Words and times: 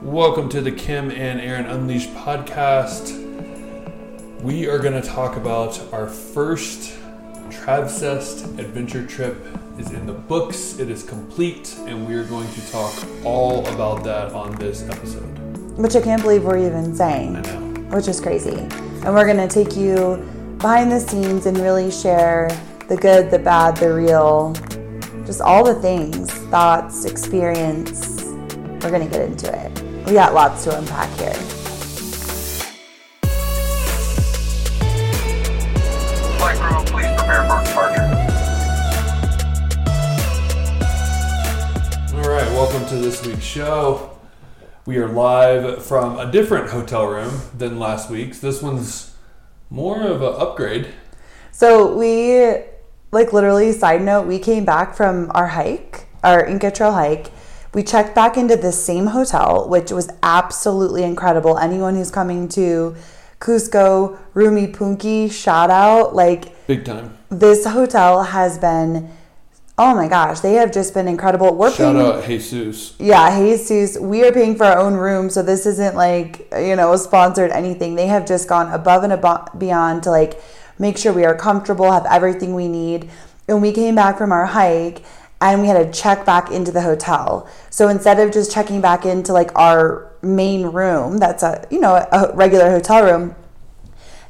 Welcome 0.00 0.48
to 0.50 0.60
the 0.60 0.70
Kim 0.70 1.10
and 1.10 1.40
Aaron 1.40 1.66
Unleashed 1.66 2.14
podcast. 2.14 3.10
We 4.40 4.68
are 4.68 4.78
going 4.78 5.00
to 5.00 5.02
talk 5.02 5.34
about 5.36 5.82
our 5.92 6.06
first 6.06 6.96
Travcest 7.48 8.56
adventure 8.60 9.04
trip. 9.04 9.36
is 9.78 9.90
in 9.90 10.06
the 10.06 10.12
books, 10.12 10.78
it 10.78 10.90
is 10.90 11.02
complete, 11.02 11.74
and 11.86 12.06
we 12.06 12.14
are 12.14 12.22
going 12.22 12.48
to 12.52 12.70
talk 12.70 12.94
all 13.24 13.66
about 13.74 14.04
that 14.04 14.32
on 14.32 14.54
this 14.56 14.88
episode. 14.88 15.26
Which 15.76 15.96
I 15.96 16.00
can't 16.00 16.22
believe 16.22 16.44
we're 16.44 16.64
even 16.64 16.94
saying. 16.94 17.34
I 17.34 17.40
know. 17.40 17.96
Which 17.96 18.06
is 18.06 18.20
crazy. 18.20 18.58
And 18.58 19.12
we're 19.12 19.26
going 19.26 19.48
to 19.48 19.48
take 19.48 19.76
you 19.76 20.24
behind 20.58 20.92
the 20.92 21.00
scenes 21.00 21.46
and 21.46 21.58
really 21.58 21.90
share 21.90 22.48
the 22.88 22.96
good, 22.96 23.32
the 23.32 23.40
bad, 23.40 23.76
the 23.78 23.92
real, 23.92 24.54
just 25.26 25.40
all 25.40 25.64
the 25.64 25.74
things, 25.80 26.30
thoughts, 26.30 27.04
experience. 27.04 28.19
We're 28.82 28.90
going 28.90 29.06
to 29.06 29.14
get 29.14 29.20
into 29.28 29.46
it. 29.52 30.06
We 30.06 30.14
got 30.14 30.32
lots 30.32 30.64
to 30.64 30.78
unpack 30.78 31.10
here. 31.18 31.34
Flight 36.38 36.56
crew, 36.56 36.84
please 36.86 37.14
prepare 37.14 37.46
for 37.46 37.62
departure. 37.62 38.06
All 42.16 42.30
right, 42.30 42.50
welcome 42.52 42.86
to 42.86 42.96
this 42.96 43.24
week's 43.26 43.44
show. 43.44 44.18
We 44.86 44.96
are 44.96 45.08
live 45.08 45.84
from 45.84 46.18
a 46.18 46.32
different 46.32 46.70
hotel 46.70 47.06
room 47.06 47.42
than 47.56 47.78
last 47.78 48.08
week's. 48.08 48.38
This 48.38 48.62
one's 48.62 49.14
more 49.68 50.00
of 50.00 50.22
an 50.22 50.34
upgrade. 50.38 50.88
So 51.52 51.94
we, 51.94 52.62
like 53.12 53.34
literally, 53.34 53.72
side 53.72 54.00
note, 54.00 54.26
we 54.26 54.38
came 54.38 54.64
back 54.64 54.94
from 54.94 55.30
our 55.34 55.48
hike, 55.48 56.06
our 56.24 56.42
Inca 56.46 56.70
Trail 56.70 56.92
hike. 56.92 57.30
We 57.72 57.82
checked 57.84 58.14
back 58.14 58.36
into 58.36 58.56
the 58.56 58.72
same 58.72 59.06
hotel, 59.08 59.68
which 59.68 59.92
was 59.92 60.10
absolutely 60.22 61.04
incredible. 61.04 61.56
Anyone 61.58 61.94
who's 61.94 62.10
coming 62.10 62.48
to 62.50 62.96
Cusco, 63.38 64.18
Rumi 64.34 64.66
Punki, 64.66 65.30
shout 65.30 65.70
out. 65.70 66.14
Like 66.14 66.66
Big 66.66 66.84
time. 66.84 67.16
this 67.30 67.64
hotel 67.64 68.24
has 68.24 68.58
been, 68.58 69.08
oh 69.78 69.94
my 69.94 70.08
gosh, 70.08 70.40
they 70.40 70.54
have 70.54 70.72
just 70.72 70.94
been 70.94 71.06
incredible. 71.06 71.54
We're 71.54 71.70
Shout 71.70 71.94
paying, 71.94 72.06
out 72.06 72.24
Jesus. 72.24 72.94
yeah, 72.98 73.38
Jesus, 73.38 73.98
we 74.00 74.24
are 74.26 74.32
paying 74.32 74.56
for 74.56 74.64
our 74.64 74.78
own 74.78 74.94
room, 74.94 75.30
so 75.30 75.40
this 75.42 75.64
isn't 75.64 75.94
like, 75.94 76.48
you 76.58 76.74
know, 76.74 76.94
sponsored 76.96 77.52
anything. 77.52 77.94
They 77.94 78.08
have 78.08 78.26
just 78.26 78.48
gone 78.48 78.72
above 78.72 79.04
and 79.04 79.12
abo- 79.12 79.56
beyond 79.58 80.02
to 80.02 80.10
like 80.10 80.42
make 80.80 80.98
sure 80.98 81.12
we 81.12 81.24
are 81.24 81.36
comfortable, 81.36 81.92
have 81.92 82.06
everything 82.06 82.54
we 82.54 82.66
need. 82.66 83.08
And 83.48 83.62
we 83.62 83.72
came 83.72 83.94
back 83.94 84.18
from 84.18 84.32
our 84.32 84.46
hike 84.46 85.02
and 85.40 85.62
we 85.62 85.68
had 85.68 85.92
to 85.92 85.98
check 85.98 86.26
back 86.26 86.50
into 86.50 86.70
the 86.70 86.82
hotel. 86.82 87.48
So 87.70 87.88
instead 87.88 88.20
of 88.20 88.32
just 88.32 88.52
checking 88.52 88.80
back 88.80 89.06
into 89.06 89.32
like 89.32 89.50
our 89.56 90.12
main 90.22 90.66
room, 90.66 91.18
that's 91.18 91.42
a, 91.42 91.66
you 91.70 91.80
know, 91.80 91.94
a 91.94 92.30
regular 92.34 92.70
hotel 92.70 93.04
room, 93.04 93.34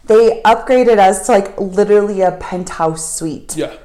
they 0.04 0.40
upgraded 0.44 0.98
us 0.98 1.26
to 1.26 1.32
like 1.32 1.58
literally 1.60 2.20
a 2.20 2.32
penthouse 2.32 3.16
suite. 3.16 3.56
Yeah. 3.56 3.76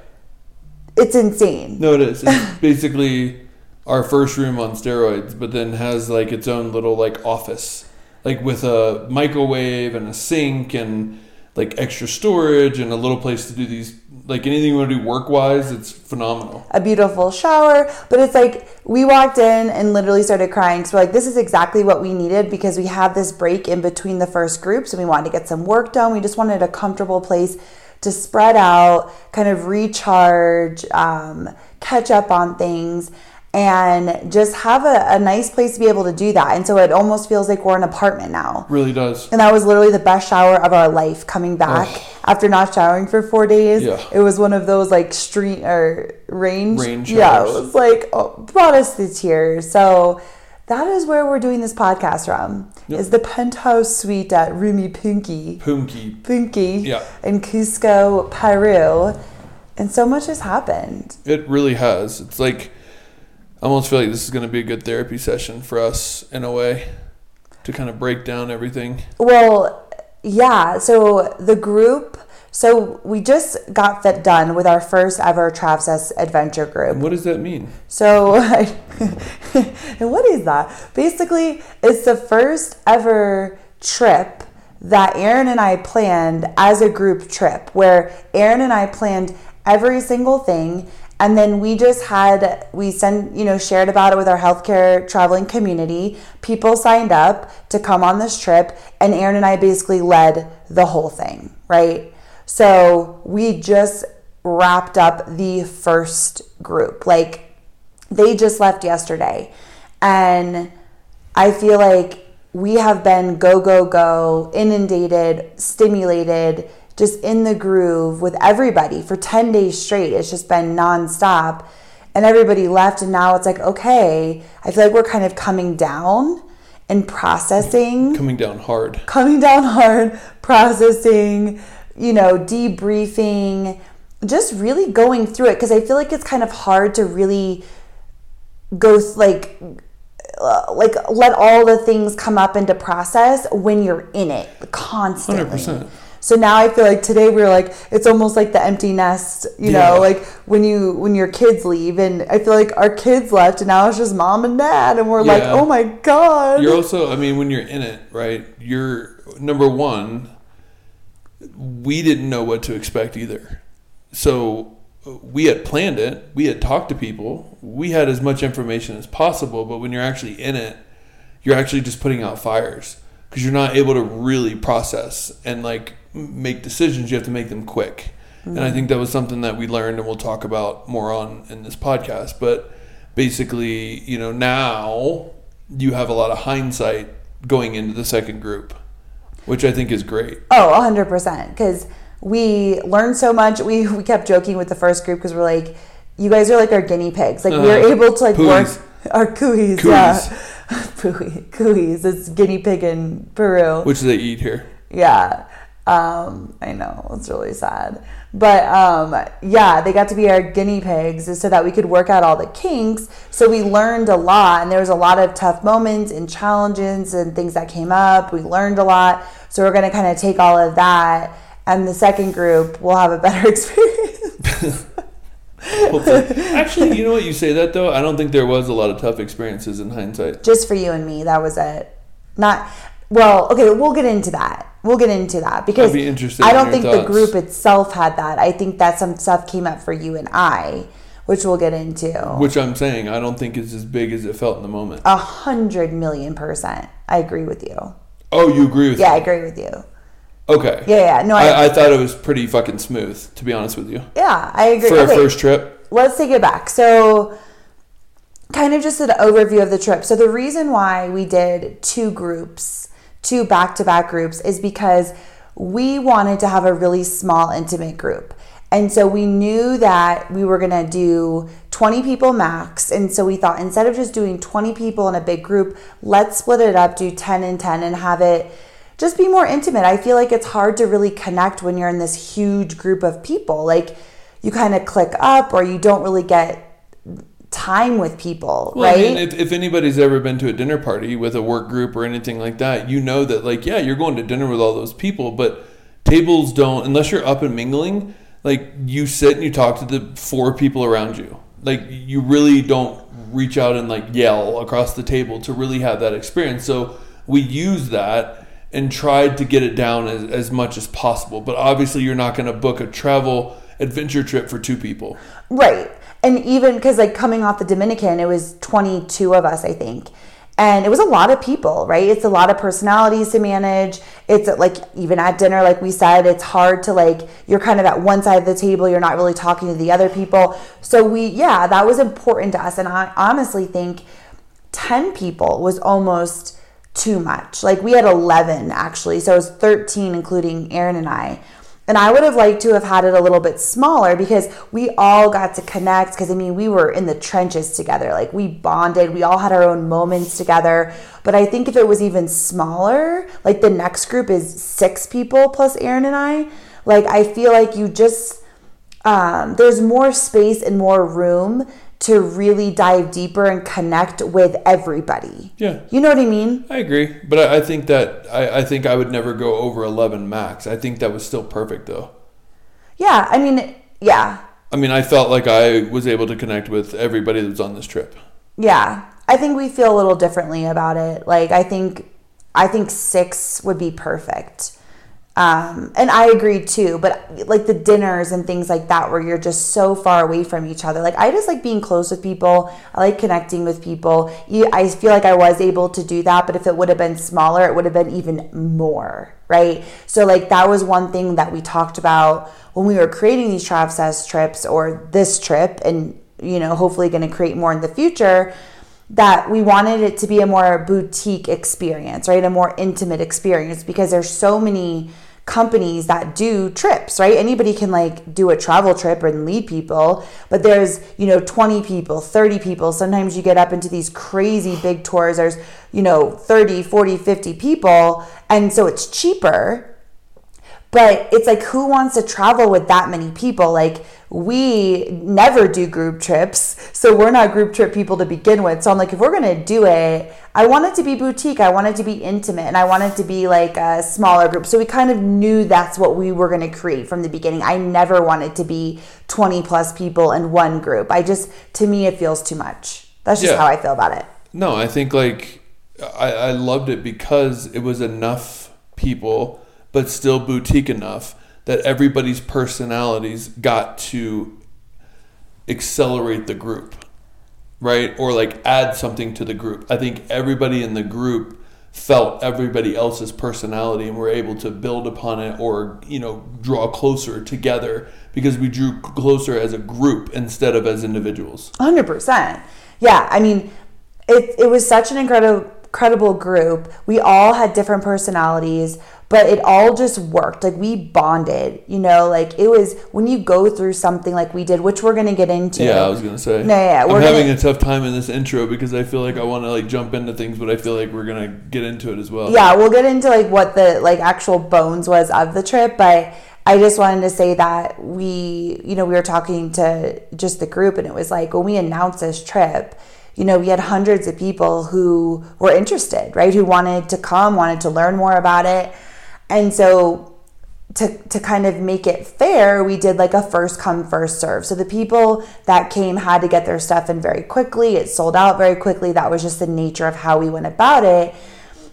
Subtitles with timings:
[0.97, 1.79] It's insane.
[1.79, 2.23] No, it is.
[2.25, 3.47] It's basically
[3.87, 7.89] our first room on steroids, but then has like its own little like office,
[8.23, 11.19] like with a microwave and a sink and
[11.55, 13.91] like extra storage and a little place to do these
[14.27, 15.71] like anything you want to do work wise.
[15.71, 16.65] It's phenomenal.
[16.71, 20.83] a beautiful shower, but it's like we walked in and literally started crying.
[20.85, 23.81] So we're like, this is exactly what we needed because we had this break in
[23.81, 26.11] between the first groups and we wanted to get some work done.
[26.11, 27.58] We just wanted a comfortable place
[28.02, 31.49] to spread out, kind of recharge, um,
[31.80, 33.11] catch up on things,
[33.55, 36.58] and just have a, a nice place to be able to do that.
[36.58, 38.66] And so it almost feels like we're an apartment now.
[38.70, 39.32] Really does.
[39.32, 41.88] And that was literally the best shower of our life coming back
[42.26, 43.83] after not showering for four days.
[43.83, 44.05] Yeah.
[44.11, 46.82] It was one of those like street or range.
[46.82, 49.71] Rain Yeah, it was like oh, brought us to tears.
[49.71, 50.20] So
[50.67, 52.70] that is where we're doing this podcast from.
[52.89, 52.99] Yep.
[52.99, 56.21] Is the penthouse suite at Rumi Punki, Poomki.
[56.23, 57.05] Punki Yeah.
[57.23, 59.17] in Cusco, Peru.
[59.77, 61.15] And so much has happened.
[61.23, 62.20] It really has.
[62.20, 62.71] It's like
[63.65, 66.43] almost feel like this is going to be a good therapy session for us in
[66.43, 66.89] a way
[67.64, 69.02] to kind of break down everything.
[69.17, 69.92] Well,
[70.23, 70.77] yeah.
[70.77, 72.20] So the group.
[72.52, 76.93] So we just got fit done with our first ever Travcess adventure group.
[76.93, 77.67] And what does that mean?
[77.89, 78.36] So,
[79.99, 80.92] and what is that?
[80.93, 84.43] Basically, it's the first ever trip
[84.80, 89.99] that Aaron and I planned as a group trip, where Aaron and I planned every
[89.99, 90.89] single thing.
[91.20, 95.08] And then we just had, we sent, you know, shared about it with our healthcare
[95.08, 96.17] traveling community.
[96.42, 100.87] People signed up to come on this trip, and Aaron and I basically led the
[100.87, 102.14] whole thing, right?
[102.45, 104.03] So we just
[104.43, 107.08] wrapped up the first group.
[107.08, 107.45] Like,
[108.11, 109.52] they just left yesterday
[110.02, 110.71] and
[111.36, 118.22] i feel like we have been go go go inundated stimulated just in the groove
[118.22, 121.66] with everybody for 10 days straight it's just been nonstop
[122.14, 125.76] and everybody left and now it's like okay i feel like we're kind of coming
[125.76, 126.42] down
[126.89, 129.01] and processing Coming down hard.
[129.06, 131.62] coming down hard, processing,
[131.98, 133.80] you know, debriefing,
[134.25, 137.63] just really going through it because I feel like it's kind of hard to really
[138.77, 139.60] go like
[140.39, 145.57] uh, like let all the things come up into process when you're in it constantly.
[145.57, 145.89] 100%.
[146.25, 149.69] So now I feel like today we're like it's almost like the empty nest, you
[149.71, 149.91] Yeah.
[149.91, 153.61] know, like when you when your kids leave and I feel like our kids left
[153.61, 157.11] and now it's just mom and dad and we're like, "Oh my god." You're also,
[157.11, 158.44] I mean, when you're in it, right?
[158.59, 160.31] You're number one.
[161.55, 163.61] We didn't know what to expect either,
[164.11, 166.27] so we had planned it.
[166.33, 167.55] We had talked to people.
[167.61, 169.63] We had as much information as possible.
[169.65, 170.75] But when you're actually in it,
[171.44, 172.97] you're actually just putting out fires
[173.29, 177.12] because you're not able to really process and like make decisions.
[177.12, 178.12] You have to make them quick.
[178.45, 181.45] And I think that was something that we learned, and we'll talk about more on
[181.50, 182.39] in this podcast.
[182.39, 182.71] But
[183.15, 185.31] basically, you know, now
[185.69, 187.07] you have a lot of hindsight
[187.47, 188.73] going into the second group,
[189.47, 190.39] which I think is great.
[190.51, 191.50] Oh, 100%.
[191.50, 191.88] Because
[192.21, 193.59] we learned so much.
[193.62, 195.75] We, we kept joking with the first group because we're like,
[196.17, 197.44] you guys are like our guinea pigs.
[197.45, 197.88] Like, we were Uh-huh.
[197.94, 198.77] able to like Pooies.
[198.77, 198.81] work.
[199.12, 200.19] Our cuis, yeah.
[200.97, 202.03] Pui- Cuis.
[202.06, 203.81] It's guinea pig in Peru.
[203.83, 204.65] which they eat here.
[204.89, 205.45] Yeah.
[205.87, 207.07] Um, I know.
[207.13, 208.03] It's really sad.
[208.33, 212.09] But um, yeah, they got to be our guinea pigs so that we could work
[212.09, 213.07] out all the kinks.
[213.29, 217.13] So we learned a lot, and there was a lot of tough moments and challenges
[217.13, 218.33] and things that came up.
[218.33, 219.25] We learned a lot.
[219.49, 222.97] So we're going to kind of take all of that, and the second group will
[222.97, 224.85] have a better experience.
[225.65, 227.23] Actually, you know what?
[227.23, 227.91] You say that though.
[227.91, 230.43] I don't think there was a lot of tough experiences in hindsight.
[230.43, 231.97] Just for you and me, that was it.
[232.38, 232.69] Not
[233.09, 233.47] well.
[233.51, 234.71] Okay, we'll get into that.
[234.83, 238.37] We'll get into that because be I don't think the group itself had that.
[238.37, 240.85] I think that some stuff came up for you and I,
[241.25, 242.11] which we'll get into.
[242.37, 245.01] Which I'm saying, I don't think is as big as it felt in the moment.
[245.03, 246.87] A hundred million percent.
[247.09, 247.95] I agree with you.
[248.31, 249.71] Oh, you agree with Yeah, I agree with you.
[250.47, 250.83] Okay.
[250.87, 251.21] Yeah, yeah.
[251.25, 254.03] No, I, I, I thought it was pretty fucking smooth, to be honest with you.
[254.15, 254.89] yeah, I agree.
[254.89, 255.87] For Okay, first trip.
[255.89, 256.69] let's take it back.
[256.69, 257.37] So,
[258.53, 260.03] kind of just an overview of the trip.
[260.03, 262.89] So, the reason why we did two groups,
[263.25, 265.13] two back to back groups, is because
[265.56, 268.33] we wanted to have a really small, intimate group.
[268.72, 272.92] And so we knew that we were going to do 20 people max.
[272.92, 276.38] And so we thought instead of just doing 20 people in a big group, let's
[276.38, 278.51] split it up, do 10 and 10, and have it
[278.98, 279.83] just be more intimate.
[279.83, 283.24] I feel like it's hard to really connect when you're in this huge group of
[283.24, 283.66] people.
[283.66, 283.98] Like
[284.42, 286.75] you kind of click up or you don't really get
[287.65, 289.06] time with people, Well, right?
[289.06, 291.95] I mean, if, if anybody's ever been to a dinner party with a work group
[291.95, 294.75] or anything like that, you know that, like, yeah, you're going to dinner with all
[294.75, 295.65] those people, but
[296.03, 298.13] tables don't, unless you're up and mingling,
[298.44, 301.39] like, you sit and you talk to the four people around you.
[301.63, 306.00] Like, you really don't reach out and, like, yell across the table to really have
[306.01, 306.63] that experience.
[306.63, 311.41] So, we use that and tried to get it down as, as much as possible.
[311.41, 315.17] But obviously, you're not going to book a travel adventure trip for two people.
[315.50, 315.89] Right.
[316.25, 320.07] And even because, like, coming off the Dominican, it was 22 of us, I think.
[320.57, 322.10] And it was a lot of people, right?
[322.10, 324.00] It's a lot of personalities to manage.
[324.27, 327.86] It's like, even at dinner, like we said, it's hard to, like, you're kind of
[327.86, 330.60] at one side of the table, you're not really talking to the other people.
[330.81, 332.80] So, we, yeah, that was important to us.
[332.80, 334.01] And I honestly think
[334.72, 336.60] 10 people was almost
[336.95, 337.62] too much.
[337.62, 339.19] Like, we had 11 actually.
[339.19, 341.42] So, it was 13, including Aaron and I.
[341.87, 344.89] And I would have liked to have had it a little bit smaller because we
[344.97, 346.13] all got to connect.
[346.13, 348.09] Because I mean, we were in the trenches together.
[348.09, 350.93] Like we bonded, we all had our own moments together.
[351.23, 355.49] But I think if it was even smaller, like the next group is six people
[355.49, 356.49] plus Aaron and I,
[356.85, 358.41] like I feel like you just,
[359.03, 365.53] um, there's more space and more room to really dive deeper and connect with everybody.
[365.57, 365.81] Yeah.
[365.89, 366.65] You know what I mean?
[366.69, 369.83] I agree, but I, I think that I, I think I would never go over
[369.83, 370.68] eleven max.
[370.68, 372.12] I think that was still perfect though.
[372.97, 373.27] Yeah.
[373.30, 374.42] I mean, yeah.
[374.71, 377.75] I mean, I felt like I was able to connect with everybody that was on
[377.75, 378.15] this trip.
[378.57, 381.27] Yeah, I think we feel a little differently about it.
[381.27, 382.12] Like I think
[382.53, 384.77] I think 6 would be perfect.
[385.37, 389.37] Um, and I agree too, but like the dinners and things like that where you're
[389.37, 391.01] just so far away from each other.
[391.01, 392.73] Like I just like being close with people.
[392.93, 394.33] I like connecting with people.
[394.71, 397.17] I feel like I was able to do that, but if it would have been
[397.17, 399.83] smaller, it would have been even more, right?
[400.05, 403.67] So like that was one thing that we talked about when we were creating these
[403.67, 407.88] Travsess trips or this trip and you know, hopefully going to create more in the
[407.88, 408.53] future
[409.10, 412.43] that we wanted it to be a more boutique experience, right?
[412.43, 415.12] A more intimate experience because there's so many
[415.45, 417.37] companies that do trips, right?
[417.37, 421.83] Anybody can like do a travel trip and lead people, but there's, you know, 20
[421.83, 422.91] people, 30 people.
[422.91, 425.37] Sometimes you get up into these crazy big tours.
[425.37, 425.57] There's,
[425.91, 428.25] you know, 30, 40, 50 people.
[428.49, 429.94] And so it's cheaper
[430.95, 433.71] but it's like who wants to travel with that many people?
[433.71, 433.97] Like
[434.29, 436.59] we never do group trips
[436.93, 438.81] so we're not group trip people to begin with.
[438.81, 441.59] So i'm like if we're gonna do it i want it to be boutique.
[441.59, 444.47] I want it to be intimate and i want it to be like a smaller
[444.47, 444.65] group.
[444.65, 447.61] So we kind of knew that's what we were gonna create from the beginning.
[447.61, 451.11] I never wanted to be 20 plus people in one group.
[451.11, 453.07] I just to me it feels too much.
[453.25, 453.59] That's just Yeah.
[453.59, 454.25] how i feel about it.
[454.53, 455.61] No, I think like
[456.17, 459.64] I, I loved it because it was enough people,
[459.95, 464.59] but still boutique enough that everybody's personalities got to
[465.69, 467.05] accelerate the group,
[467.79, 468.13] right?
[468.19, 469.89] Or like add something to the group.
[469.89, 475.07] I think everybody in the group felt everybody else's personality and were able to build
[475.07, 480.29] upon it or, you know, draw closer together because we drew closer as a group
[480.33, 481.71] instead of as individuals.
[481.79, 482.61] Hundred percent.
[482.99, 483.71] Yeah, I mean,
[484.27, 486.91] it it was such an incredible incredible group.
[487.05, 488.97] We all had different personalities,
[489.29, 490.61] but it all just worked.
[490.65, 494.65] Like we bonded, you know, like it was when you go through something like we
[494.65, 495.85] did, which we're going to get into.
[495.85, 496.63] Yeah, I was gonna say.
[496.63, 499.21] No, yeah, I'm we're having gonna- a tough time in this intro because I feel
[499.21, 501.83] like I want to like jump into things, but I feel like we're gonna get
[501.85, 502.51] into it as well.
[502.51, 506.33] yeah we'll get into like what the like actual bones was of the trip but
[506.65, 510.65] i just wanted to say that we you know we were talking to just the
[510.67, 512.99] group and it was like when we announced this trip
[513.36, 517.56] you know we had hundreds of people who were interested right who wanted to come
[517.56, 518.94] wanted to learn more about it
[519.50, 520.36] and so
[520.96, 524.65] to, to kind of make it fair, we did like a first come, first serve.
[524.65, 527.98] So the people that came had to get their stuff in very quickly.
[527.98, 529.12] It sold out very quickly.
[529.12, 531.36] That was just the nature of how we went about it.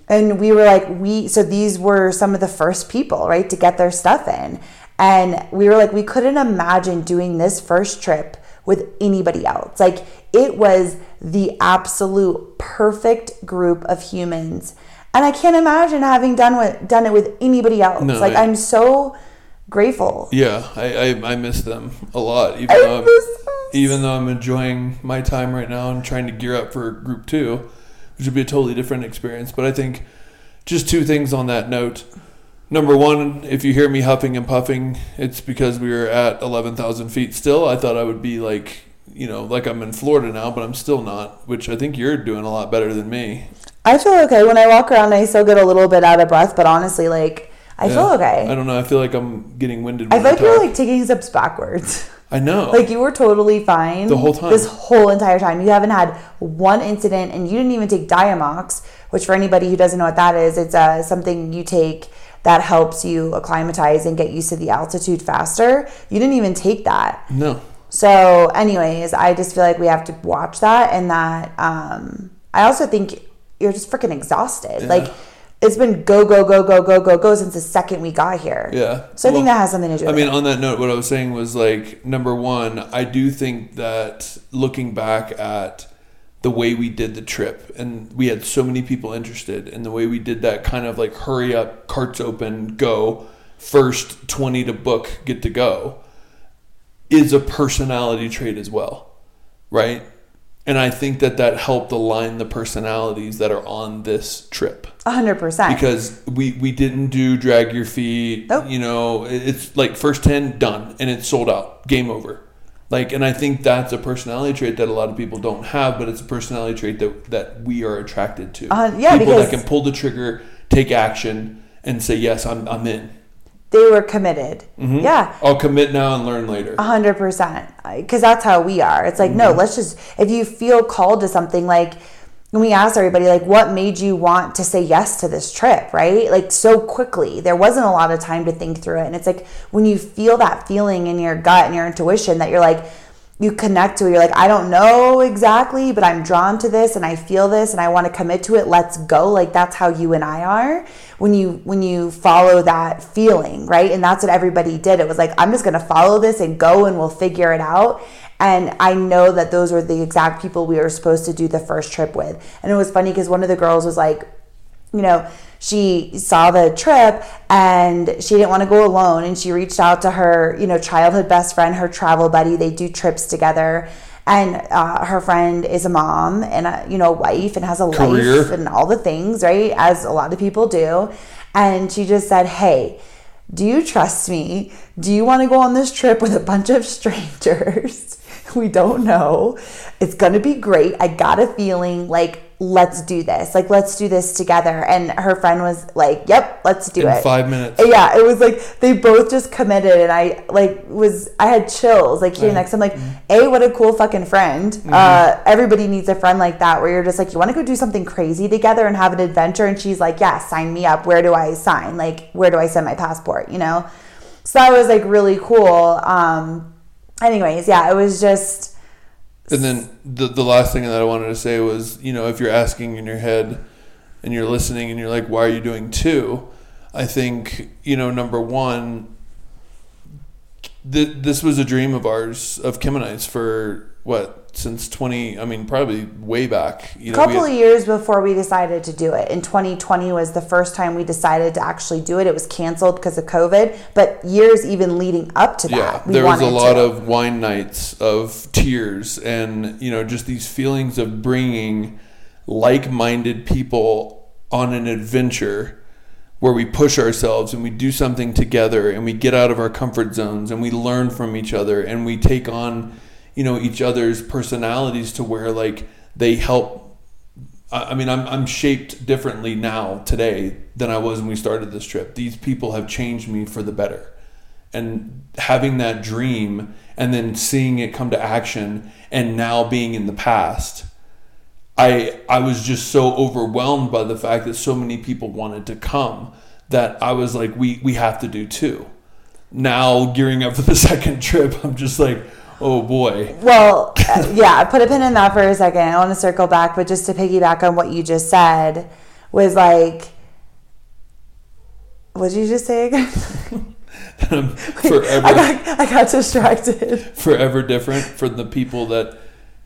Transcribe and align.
And 0.09 0.39
we 0.39 0.53
were 0.53 0.65
like, 0.65 0.89
we, 0.89 1.27
so 1.27 1.43
these 1.43 1.79
were 1.79 2.13
some 2.13 2.35
of 2.35 2.41
the 2.41 2.49
first 2.49 2.89
people, 2.89 3.29
right, 3.29 3.49
to 3.51 3.57
get 3.57 3.77
their 3.77 3.91
stuff 3.91 4.29
in. 4.29 4.61
And 4.99 5.49
we 5.51 5.69
were 5.69 5.77
like, 5.77 5.93
we 5.93 6.05
couldn't 6.05 6.37
imagine 6.37 7.03
doing 7.03 7.39
this 7.39 7.61
first 7.61 8.03
trip 8.03 8.37
with 8.65 8.89
anybody 9.01 9.45
else. 9.45 9.81
Like 9.81 10.05
it 10.33 10.57
was 10.57 10.97
the 11.23 11.57
absolute 11.61 12.59
perfect 12.59 13.47
group 13.47 13.85
of 13.85 14.03
humans. 14.11 14.75
And 15.15 15.25
I 15.25 15.31
can't 15.31 15.55
imagine 15.57 16.03
having 16.03 16.35
done 16.35 16.57
with, 16.57 16.89
done 16.89 17.07
it 17.07 17.13
with 17.13 17.37
anybody 17.41 17.81
else. 17.81 18.03
No, 18.03 18.19
like 18.19 18.35
I- 18.35 18.43
I'm 18.43 18.57
so 18.57 19.17
grateful. 19.71 20.29
Yeah, 20.33 20.69
I, 20.75 20.97
I, 21.23 21.33
I 21.33 21.37
miss 21.37 21.63
them 21.63 21.93
a 22.13 22.19
lot. 22.19 22.57
Even 22.61 22.69
though 22.77 22.99
I'm, 23.03 23.09
even 23.73 24.03
though 24.03 24.13
I'm 24.15 24.29
enjoying 24.29 24.99
my 25.03 25.21
time 25.23 25.53
right 25.55 25.69
now 25.71 25.91
and 25.91 26.05
trying 26.05 26.27
to 26.27 26.33
gear 26.33 26.57
up 26.57 26.73
for 26.73 26.91
group 26.91 27.27
two, 27.27 27.71
which 28.19 28.27
would 28.27 28.35
be 28.35 28.41
a 28.41 28.45
totally 28.45 28.75
different 28.75 29.05
experience. 29.05 29.53
But 29.53 29.65
I 29.65 29.73
think 29.73 30.05
just 30.67 30.89
two 30.89 31.05
things 31.05 31.33
on 31.33 31.47
that 31.47 31.69
note. 31.69 32.05
Number 32.71 32.97
one, 32.97 33.45
if 33.45 33.65
you 33.65 33.75
hear 33.75 33.89
me 33.89 34.01
huffing 34.01 34.35
and 34.37 34.47
puffing, 34.49 34.99
it's 35.19 35.41
because 35.43 35.79
we 35.79 35.91
were 35.91 36.07
at 36.07 36.41
11,000 36.41 37.11
feet 37.11 37.35
still. 37.35 37.69
I 37.69 37.77
thought 37.77 37.99
I 37.99 38.03
would 38.03 38.23
be 38.23 38.41
like, 38.41 38.85
you 39.23 39.29
know, 39.29 39.45
like 39.45 39.67
I'm 39.69 39.83
in 39.83 39.93
Florida 39.93 40.33
now, 40.33 40.51
but 40.51 40.63
I'm 40.65 40.75
still 40.75 41.01
not, 41.01 41.47
which 41.47 41.69
I 41.69 41.77
think 41.77 41.97
you're 41.97 42.17
doing 42.17 42.45
a 42.45 42.51
lot 42.51 42.73
better 42.73 42.93
than 42.93 43.09
me. 43.09 43.47
I 43.85 43.97
feel 43.97 44.15
okay 44.25 44.43
when 44.43 44.59
I 44.59 44.67
walk 44.67 44.91
around. 44.91 45.15
I 45.15 45.25
still 45.27 45.45
get 45.45 45.59
a 45.59 45.65
little 45.65 45.87
bit 45.87 46.03
out 46.03 46.19
of 46.21 46.27
breath, 46.29 46.57
but 46.57 46.67
honestly, 46.67 47.09
like 47.09 47.53
I 47.79 47.87
feel 47.89 48.09
Yeah. 48.09 48.15
okay. 48.15 48.47
I 48.51 48.55
don't 48.57 48.67
know. 48.67 48.77
I 48.77 48.83
feel 48.83 48.99
like 48.99 49.15
I'm 49.15 49.57
getting 49.59 49.85
winded. 49.85 50.13
I 50.13 50.17
feel 50.21 50.31
like 50.33 50.41
you're 50.41 50.59
like 50.67 50.75
taking 50.75 51.05
steps 51.05 51.31
backwards. 51.31 52.11
I 52.33 52.41
know. 52.41 52.71
Like 52.77 52.91
you 52.91 52.99
were 52.99 53.13
totally 53.13 53.65
fine 53.65 54.09
The 54.09 54.17
whole 54.17 54.35
time. 54.35 54.51
This 54.51 54.67
whole 54.67 55.09
entire 55.11 55.39
time, 55.39 55.61
you 55.61 55.69
haven't 55.69 55.91
had 55.91 56.17
one 56.41 56.81
incident, 56.81 57.31
and 57.33 57.47
you 57.49 57.57
didn't 57.59 57.73
even 57.79 57.87
take 57.87 58.09
Diamox, 58.09 58.85
which 59.11 59.25
for 59.25 59.35
anybody 59.37 59.71
who 59.71 59.77
doesn't 59.77 60.01
know 60.01 60.07
what 60.07 60.17
that 60.17 60.35
is, 60.35 60.59
it's 60.59 60.75
uh, 60.75 61.01
something 61.05 61.53
you 61.53 61.63
take 61.63 62.09
that 62.43 62.61
helps 62.61 63.05
you 63.05 63.35
acclimatize 63.35 64.05
and 64.05 64.17
get 64.17 64.31
used 64.31 64.49
to 64.49 64.57
the 64.57 64.71
altitude 64.71 65.23
faster. 65.23 65.89
You 66.11 66.19
didn't 66.19 66.35
even 66.35 66.55
take 66.55 66.85
that. 66.85 67.25
no. 67.31 67.61
So, 67.93 68.47
anyways, 68.55 69.13
I 69.13 69.35
just 69.35 69.55
feel 69.55 69.65
like 69.65 69.79
we 69.79 69.87
have 69.87 70.05
to 70.05 70.13
watch 70.23 70.61
that, 70.61 70.95
and 70.95 71.11
that 71.11 71.53
um, 71.59 72.31
I 72.55 72.63
also 72.63 72.87
think 72.87 73.21
you're 73.61 73.71
just 73.71 73.91
freaking 73.91 74.11
exhausted. 74.11 74.89
Like 74.89 75.13
it's 75.61 75.77
been 75.77 76.03
go 76.03 76.25
go 76.25 76.43
go 76.43 76.63
go 76.63 76.83
go 76.83 77.03
go 77.03 77.19
go 77.19 77.35
since 77.35 77.53
the 77.53 77.61
second 77.61 78.01
we 78.01 78.11
got 78.11 78.41
here. 78.41 78.71
Yeah. 78.73 79.09
So 79.15 79.29
I 79.29 79.33
think 79.33 79.45
that 79.45 79.59
has 79.59 79.73
something 79.73 79.91
to 79.91 79.99
do. 79.99 80.09
I 80.09 80.13
mean, 80.13 80.29
it. 80.29 80.33
on 80.33 80.45
that 80.45 80.59
note, 80.59 80.79
what 80.79 80.89
I 80.89 80.95
was 80.95 81.07
saying 81.07 81.33
was 81.33 81.55
like 81.55 82.03
number 82.03 82.35
one, 82.35 82.79
I 82.79 83.05
do 83.05 83.31
think 83.31 83.75
that 83.75 84.39
looking 84.53 84.95
back 84.95 85.39
at 85.39 85.87
the 86.41 86.51
way 86.51 86.75
we 86.75 86.89
did 86.89 87.15
the 87.15 87.21
trip, 87.21 87.71
and 87.77 88.11
we 88.15 88.29
had 88.29 88.43
so 88.43 88.65
many 88.65 88.81
people 88.81 89.13
interested, 89.13 89.69
and 89.69 89.85
the 89.85 89.91
way 89.91 90.07
we 90.07 90.19
did 90.19 90.41
that 90.41 90.65
kind 90.65 90.87
of 90.87 90.97
like 90.97 91.15
hurry 91.15 91.55
up, 91.55 91.89
carts 91.89 92.23
open, 92.23 92.77
go, 92.77 93.27
first 93.59 94.29
20 94.29 94.65
to 94.65 94.73
book, 94.73 95.21
get 95.27 95.43
to 95.43 95.51
go, 95.51 96.02
is 97.13 97.33
a 97.33 97.41
personality 97.41 98.29
trait 98.29 98.57
as 98.59 98.71
well, 98.71 99.11
right? 99.71 100.03
And 100.65 100.79
I 100.79 100.91
think 100.91 101.19
that 101.21 101.39
that 101.39 101.57
helped 101.57 101.91
align 101.91 102.39
the 102.39 102.45
personalities 102.45 103.39
that 103.39 103.51
are 103.51 103.67
on 103.67 104.05
this 104.05 104.47
trip 104.51 104.87
A 105.05 105.11
hundred 105.11 105.41
percent. 105.41 105.75
because 105.75 106.23
we 106.27 106.53
we 106.53 106.71
didn't 106.71 107.09
do 107.09 107.37
drag 107.37 107.73
your 107.75 107.85
feet 107.85 108.49
Nope. 108.49 108.67
you 108.69 108.79
know 108.79 109.25
it's 109.25 109.77
like 109.77 109.97
first 109.97 110.23
10 110.23 110.59
done 110.61 110.95
and 111.01 111.11
it's 111.11 111.27
sold 111.27 111.51
out 111.51 111.87
game 111.89 112.09
over 112.11 112.41
like 112.91 113.13
and 113.13 113.25
i 113.25 113.33
think 113.33 113.65
that's 113.65 113.93
a 113.93 113.99
personality 113.99 114.57
trait 114.57 114.77
that 114.77 114.87
a 114.89 114.93
lot 114.93 115.09
of 115.09 115.17
people 115.17 115.39
don't 115.41 115.65
have 115.67 115.99
but 115.99 116.09
it's 116.09 116.21
a 116.21 116.25
personality 116.25 116.79
trait 116.79 117.01
that 117.01 117.25
that 117.33 117.63
we 117.63 117.83
are 117.83 117.99
attracted 117.99 118.55
to 118.55 118.69
Uh, 118.73 118.95
yeah, 118.97 119.19
people 119.19 119.35
that 119.35 119.51
can 119.51 119.63
pull 119.63 119.83
the 119.83 119.91
trigger 119.93 120.43
take 120.69 120.93
action 120.93 121.61
and 121.83 122.01
say 122.01 122.15
yes 122.15 122.47
i'm, 122.47 122.69
I'm 122.69 122.87
in 122.87 123.11
they 123.73 123.91
were 123.91 124.03
committed. 124.03 124.65
Mm-hmm. 124.79 124.99
Yeah. 125.01 125.37
i'll 125.43 125.57
commit 125.57 125.93
now 125.93 126.15
and 126.15 126.25
learn 126.25 126.47
later 126.47 126.75
A 126.79 126.83
hundred 126.83 127.15
percent. 127.17 127.69
Because 127.97 128.21
that's 128.21 128.45
how 128.45 128.61
we 128.61 128.81
are. 128.81 129.05
It's 129.05 129.19
like, 129.19 129.31
Mm-hmm. 129.31 129.39
no, 129.39 129.53
let's 129.53 129.75
just, 129.77 129.99
if 130.19 130.31
you 130.31 130.45
feel 130.45 130.83
called 130.85 131.21
to 131.23 131.29
something, 131.29 131.67
like 131.67 131.95
when 132.51 132.61
we 132.61 132.73
asked 132.73 132.99
everybody, 132.99 133.27
like, 133.27 133.47
what 133.47 133.73
made 133.73 133.99
you 133.99 134.15
want 134.15 134.55
to 134.57 134.63
say 134.63 134.83
yes 134.83 135.21
to 135.21 135.29
this 135.29 135.51
trip, 135.53 135.93
right? 135.95 136.31
Like, 136.31 136.53
so 136.53 136.79
quickly. 136.79 137.41
There 137.41 137.57
wasn't 137.57 137.87
a 137.87 137.91
lot 137.91 138.11
of 138.11 138.21
time 138.21 138.45
to 138.45 138.53
think 138.53 138.83
through 138.83 139.01
it. 139.01 139.07
And 139.07 139.17
it's 139.17 139.27
like 139.27 139.47
when 139.71 139.87
you 139.87 139.97
feel 139.97 140.37
that 140.37 140.69
feeling 140.69 141.07
in 141.07 141.19
your 141.19 141.35
gut 141.35 141.65
and 141.67 141.75
your 141.75 141.87
intuition 141.87 142.37
that 142.39 142.51
you're 142.51 142.61
like, 142.61 142.85
you 143.41 143.51
connect 143.51 143.99
to 143.99 144.07
it. 144.07 144.11
You're 144.11 144.19
like, 144.19 144.37
I 144.37 144.47
don't 144.47 144.71
know 144.71 145.21
exactly, 145.21 145.93
but 145.93 146.05
I'm 146.05 146.23
drawn 146.23 146.59
to 146.59 146.69
this 146.69 146.95
and 146.95 147.05
I 147.05 147.17
feel 147.17 147.49
this 147.49 147.73
and 147.73 147.81
I 147.81 147.89
want 147.89 148.07
to 148.07 148.13
commit 148.13 148.43
to 148.45 148.55
it. 148.55 148.69
Let's 148.69 148.99
go. 148.99 149.31
Like 149.31 149.53
that's 149.53 149.75
how 149.75 149.89
you 149.89 150.13
and 150.13 150.23
I 150.23 150.45
are 150.45 150.87
when 151.19 151.35
you 151.35 151.61
when 151.65 151.83
you 151.83 152.11
follow 152.11 152.63
that 152.63 153.03
feeling, 153.03 153.67
right? 153.67 153.91
And 153.91 154.03
that's 154.03 154.23
what 154.23 154.31
everybody 154.31 154.79
did. 154.79 155.01
It 155.01 155.09
was 155.09 155.19
like, 155.19 155.33
I'm 155.39 155.51
just 155.51 155.65
gonna 155.65 155.81
follow 155.81 156.21
this 156.21 156.41
and 156.41 156.59
go 156.59 156.87
and 156.87 156.99
we'll 156.99 157.09
figure 157.09 157.53
it 157.53 157.61
out. 157.61 158.03
And 158.39 158.77
I 158.81 158.95
know 158.95 159.33
that 159.33 159.51
those 159.51 159.73
were 159.73 159.83
the 159.83 160.03
exact 160.03 160.43
people 160.43 160.67
we 160.67 160.77
were 160.77 160.89
supposed 160.89 161.25
to 161.27 161.33
do 161.33 161.49
the 161.49 161.61
first 161.61 161.93
trip 161.93 162.15
with. 162.15 162.59
And 162.63 162.71
it 162.71 162.77
was 162.77 162.91
funny 162.91 163.11
because 163.11 163.29
one 163.29 163.43
of 163.43 163.49
the 163.49 163.57
girls 163.57 163.85
was 163.85 163.97
like, 163.97 164.29
you 164.93 165.03
know, 165.03 165.31
she 165.59 166.11
saw 166.19 166.51
the 166.51 166.75
trip 166.77 167.25
and 167.49 168.09
she 168.21 168.35
didn't 168.35 168.51
want 168.51 168.63
to 168.63 168.69
go 168.69 168.85
alone. 168.85 169.25
And 169.25 169.39
she 169.39 169.53
reached 169.53 169.79
out 169.79 170.03
to 170.03 170.11
her, 170.11 170.57
you 170.59 170.67
know, 170.67 170.79
childhood 170.79 171.29
best 171.29 171.55
friend, 171.55 171.75
her 171.77 171.89
travel 171.89 172.29
buddy. 172.29 172.57
They 172.57 172.71
do 172.71 172.89
trips 172.89 173.27
together. 173.27 173.89
And 174.27 174.57
uh, 174.71 175.05
her 175.05 175.21
friend 175.21 175.65
is 175.65 175.85
a 175.85 175.89
mom 175.89 176.43
and 176.43 176.67
a, 176.67 176.87
you 176.89 176.99
know, 176.99 177.15
a 177.15 177.17
wife 177.17 177.57
and 177.57 177.65
has 177.65 177.81
a 177.81 177.91
Career. 177.91 178.43
life 178.43 178.51
and 178.51 178.69
all 178.69 178.87
the 178.87 178.97
things, 178.97 179.43
right? 179.43 179.73
As 179.77 180.05
a 180.05 180.11
lot 180.11 180.33
of 180.33 180.39
people 180.39 180.67
do. 180.67 181.13
And 181.55 181.91
she 181.91 182.07
just 182.07 182.29
said, 182.29 182.47
Hey, 182.47 183.01
do 183.53 183.65
you 183.65 183.85
trust 183.85 184.29
me? 184.29 184.73
Do 184.99 185.13
you 185.13 185.25
want 185.25 185.43
to 185.43 185.49
go 185.49 185.61
on 185.61 185.75
this 185.75 185.93
trip 185.93 186.23
with 186.23 186.35
a 186.35 186.41
bunch 186.41 186.71
of 186.71 186.85
strangers? 186.85 188.19
we 188.57 188.69
don't 188.69 189.05
know. 189.05 189.59
It's 190.01 190.15
going 190.15 190.33
to 190.33 190.41
be 190.41 190.55
great. 190.55 190.95
I 191.01 191.09
got 191.09 191.39
a 191.39 191.47
feeling 191.47 192.09
like, 192.09 192.43
let's 192.63 193.03
do 193.03 193.25
this. 193.25 193.57
Like, 193.57 193.71
let's 193.71 193.97
do 193.97 194.09
this 194.09 194.35
together. 194.35 194.85
And 194.85 195.11
her 195.19 195.35
friend 195.35 195.63
was 195.63 195.85
like, 195.97 196.23
yep, 196.29 196.61
let's 196.65 196.89
do 196.91 197.01
in 197.01 197.09
it. 197.09 197.21
five 197.21 197.51
minutes 197.51 197.83
Yeah, 197.85 198.17
it 198.17 198.25
was 198.25 198.39
like 198.39 198.79
they 198.79 198.93
both 198.93 199.29
just 199.31 199.51
committed, 199.51 199.97
and 200.01 200.13
I 200.13 200.45
like 200.49 200.85
was 200.89 201.29
I 201.41 201.49
had 201.49 201.69
chills 201.69 202.23
like 202.23 202.37
hearing 202.37 202.55
Right. 202.55 202.63
'cause 202.65 202.73
I'm 202.73 202.79
like, 202.79 202.97
a 203.29 203.49
what 203.51 203.63
a 203.63 203.71
cool 203.71 203.93
fucking 203.93 204.27
friend. 204.27 204.81
Uh, 204.89 205.39
everybody 205.45 205.89
needs 205.89 206.09
a 206.09 206.15
friend 206.15 206.39
like 206.39 206.61
that, 206.61 206.81
where 206.81 206.91
you're 206.93 207.03
just 207.03 207.19
like, 207.19 207.33
you 207.33 207.39
want 207.41 207.51
to 207.51 207.55
go 207.55 207.65
do 207.65 207.75
something 207.75 208.05
crazy 208.05 208.49
together 208.49 208.87
and 208.87 208.97
have 208.97 209.13
an 209.13 209.19
adventure, 209.19 209.67
and 209.67 209.77
she's 209.77 209.99
like, 209.99 210.21
yeah, 210.21 210.39
sign 210.39 210.73
me 210.73 210.87
up. 210.87 211.05
Where 211.05 211.21
do 211.21 211.35
I 211.35 211.55
sign? 211.55 211.97
Like, 211.97 212.31
where 212.33 212.51
do 212.53 212.59
I 212.59 212.69
send 212.69 212.87
my 212.87 212.95
passport? 212.95 213.51
You 213.51 213.59
know. 213.59 213.85
So 214.45 214.61
that 214.61 214.71
was 214.73 214.87
like 214.87 215.03
really 215.05 215.39
cool. 215.43 216.01
Um, 216.05 216.75
anyways, 217.21 217.67
yeah, 217.67 217.91
it 217.91 217.95
was 217.95 218.21
just 218.21 218.72
And 219.51 219.63
then 219.63 219.99
the 220.05 220.29
the 220.29 220.45
last 220.45 220.73
thing 220.73 220.85
that 220.85 221.01
I 221.01 221.05
wanted 221.05 221.27
to 221.27 221.37
say 221.37 221.61
was, 221.61 222.01
you 222.03 222.13
know, 222.13 222.29
if 222.29 222.41
you're 222.41 222.51
asking 222.51 222.97
in 222.97 223.07
your 223.07 223.19
head 223.19 223.63
and 224.23 224.33
you're 224.33 224.49
listening 224.49 224.91
and 224.91 224.99
you're 224.99 225.11
like, 225.11 225.27
why 225.27 225.47
are 225.47 225.49
you 225.49 225.61
doing 225.61 225.91
two? 225.91 226.49
I 226.95 227.07
think, 227.07 227.71
you 227.83 227.97
know, 227.97 228.11
number 228.11 228.41
one, 228.41 229.17
th- 230.91 231.17
this 231.19 231.43
was 231.43 231.59
a 231.59 231.65
dream 231.65 231.95
of 231.95 232.07
ours 232.07 232.59
of 232.59 232.81
Kemenites 232.81 233.29
for 233.29 233.91
what 234.05 234.42
since 234.55 234.87
20 234.89 235.39
i 235.39 235.45
mean 235.47 235.65
probably 235.65 236.05
way 236.21 236.47
back 236.47 236.95
you 236.99 237.13
a 237.13 237.17
know 237.17 237.25
couple 237.25 237.41
had- 237.43 237.51
of 237.53 237.57
years 237.57 237.87
before 237.87 238.21
we 238.21 238.35
decided 238.35 238.85
to 238.85 238.93
do 238.93 239.15
it. 239.15 239.31
In 239.31 239.41
2020 239.41 240.13
was 240.13 240.33
the 240.33 240.43
first 240.43 240.75
time 240.75 240.95
we 240.95 241.05
decided 241.05 241.55
to 241.55 241.65
actually 241.65 242.01
do 242.03 242.19
it. 242.21 242.27
It 242.27 242.35
was 242.35 242.47
canceled 242.47 242.97
because 242.97 243.17
of 243.17 243.25
COVID, 243.25 243.77
but 243.95 244.23
years 244.25 244.67
even 244.67 244.99
leading 244.99 245.31
up 245.37 245.57
to 245.59 245.69
that, 245.69 245.77
yeah 245.77 246.03
we 246.07 246.13
there 246.13 246.25
was 246.25 246.41
a 246.41 246.47
lot 246.47 246.75
to. 246.75 246.81
of 246.81 247.07
wine 247.09 247.41
nights 247.41 247.95
of 248.01 248.47
tears 248.53 249.19
and 249.19 249.81
you 249.81 249.91
know 249.91 250.05
just 250.05 250.27
these 250.27 250.47
feelings 250.47 250.99
of 250.99 251.23
bringing 251.23 251.99
like-minded 252.47 253.47
people 253.47 254.33
on 254.51 254.75
an 254.75 254.87
adventure 254.87 255.83
where 256.41 256.53
we 256.53 256.65
push 256.65 256.99
ourselves 256.99 257.55
and 257.55 257.63
we 257.63 257.71
do 257.71 257.91
something 257.93 258.35
together 258.35 258.91
and 258.91 259.05
we 259.05 259.13
get 259.13 259.33
out 259.33 259.51
of 259.51 259.59
our 259.59 259.71
comfort 259.71 260.15
zones 260.15 260.51
and 260.51 260.61
we 260.61 260.71
learn 260.71 261.09
from 261.09 261.37
each 261.37 261.55
other 261.55 261.81
and 261.81 262.05
we 262.05 262.17
take 262.17 262.49
on 262.49 262.93
you 263.35 263.45
know 263.45 263.59
each 263.59 263.81
other's 263.81 264.23
personalities 264.23 265.13
to 265.13 265.25
where 265.25 265.51
like 265.51 265.89
they 266.17 266.37
help 266.37 266.83
I 267.73 267.95
mean, 267.95 268.11
I'm, 268.11 268.29
I'm 268.29 268.45
shaped 268.45 269.07
differently 269.07 269.55
now 269.55 270.01
today 270.01 270.59
than 270.77 270.91
I 270.91 270.99
was 270.99 271.21
when 271.21 271.29
we 271.29 271.37
started 271.37 271.73
this 271.73 271.87
trip. 271.87 272.15
These 272.15 272.37
people 272.37 272.73
have 272.73 272.87
changed 272.87 273.29
me 273.29 273.47
for 273.47 273.63
the 273.63 273.73
better. 273.73 274.13
And 274.75 275.25
having 275.39 275.79
that 275.79 276.03
dream 276.03 276.75
and 276.99 277.15
then 277.15 277.35
seeing 277.35 277.79
it 277.79 277.95
come 277.95 278.11
to 278.11 278.23
action 278.23 278.93
and 279.11 279.39
now 279.39 279.65
being 279.65 279.95
in 279.95 280.07
the 280.07 280.13
past, 280.13 280.85
I 281.79 282.21
I 282.29 282.41
was 282.41 282.63
just 282.63 282.89
so 282.89 283.15
overwhelmed 283.15 283.91
by 283.91 284.05
the 284.05 284.17
fact 284.17 284.45
that 284.45 284.55
so 284.55 284.75
many 284.75 284.99
people 284.99 285.31
wanted 285.31 285.67
to 285.67 285.77
come 285.77 286.35
that 286.69 287.03
I 287.03 287.13
was 287.13 287.35
like, 287.35 287.57
we 287.57 287.81
we 287.83 287.95
have 287.95 288.21
to 288.21 288.29
do 288.29 288.47
too. 288.47 288.87
Now 289.51 290.13
gearing 290.13 290.43
up 290.43 290.57
for 290.57 290.63
the 290.63 290.77
second 290.91 291.21
trip, 291.21 291.65
I'm 291.65 291.75
just 291.75 291.99
like, 291.99 292.23
oh 292.63 292.83
boy. 292.83 293.35
Well, 293.41 293.93
uh, 294.09 294.33
yeah, 294.35 294.65
put 294.65 294.81
a 294.83 294.87
pin 294.87 295.03
in 295.03 295.15
that 295.15 295.33
for 295.33 295.41
a 295.43 295.55
second. 295.55 295.81
I 295.83 295.97
want 295.99 296.11
to 296.11 296.15
circle 296.15 296.47
back, 296.47 296.77
but 296.77 296.87
just 296.87 297.07
to 297.07 297.15
piggyback 297.15 297.63
on 297.63 297.75
what 297.77 297.91
you 297.91 298.03
just 298.03 298.31
said, 298.31 298.89
was 299.33 299.55
like, 299.55 300.09
what 302.15 302.31
did 302.31 302.39
you 302.39 302.47
just 302.49 302.67
say 302.67 302.87
again? 302.87 303.07
Forever 304.23 305.27
I 305.27 305.33
got, 305.35 305.81
I 305.81 305.85
got 305.91 306.11
distracted. 306.11 307.01
forever 307.17 307.63
different 307.63 308.05
for 308.05 308.29
the 308.29 308.45
people 308.45 308.87
that 308.87 309.19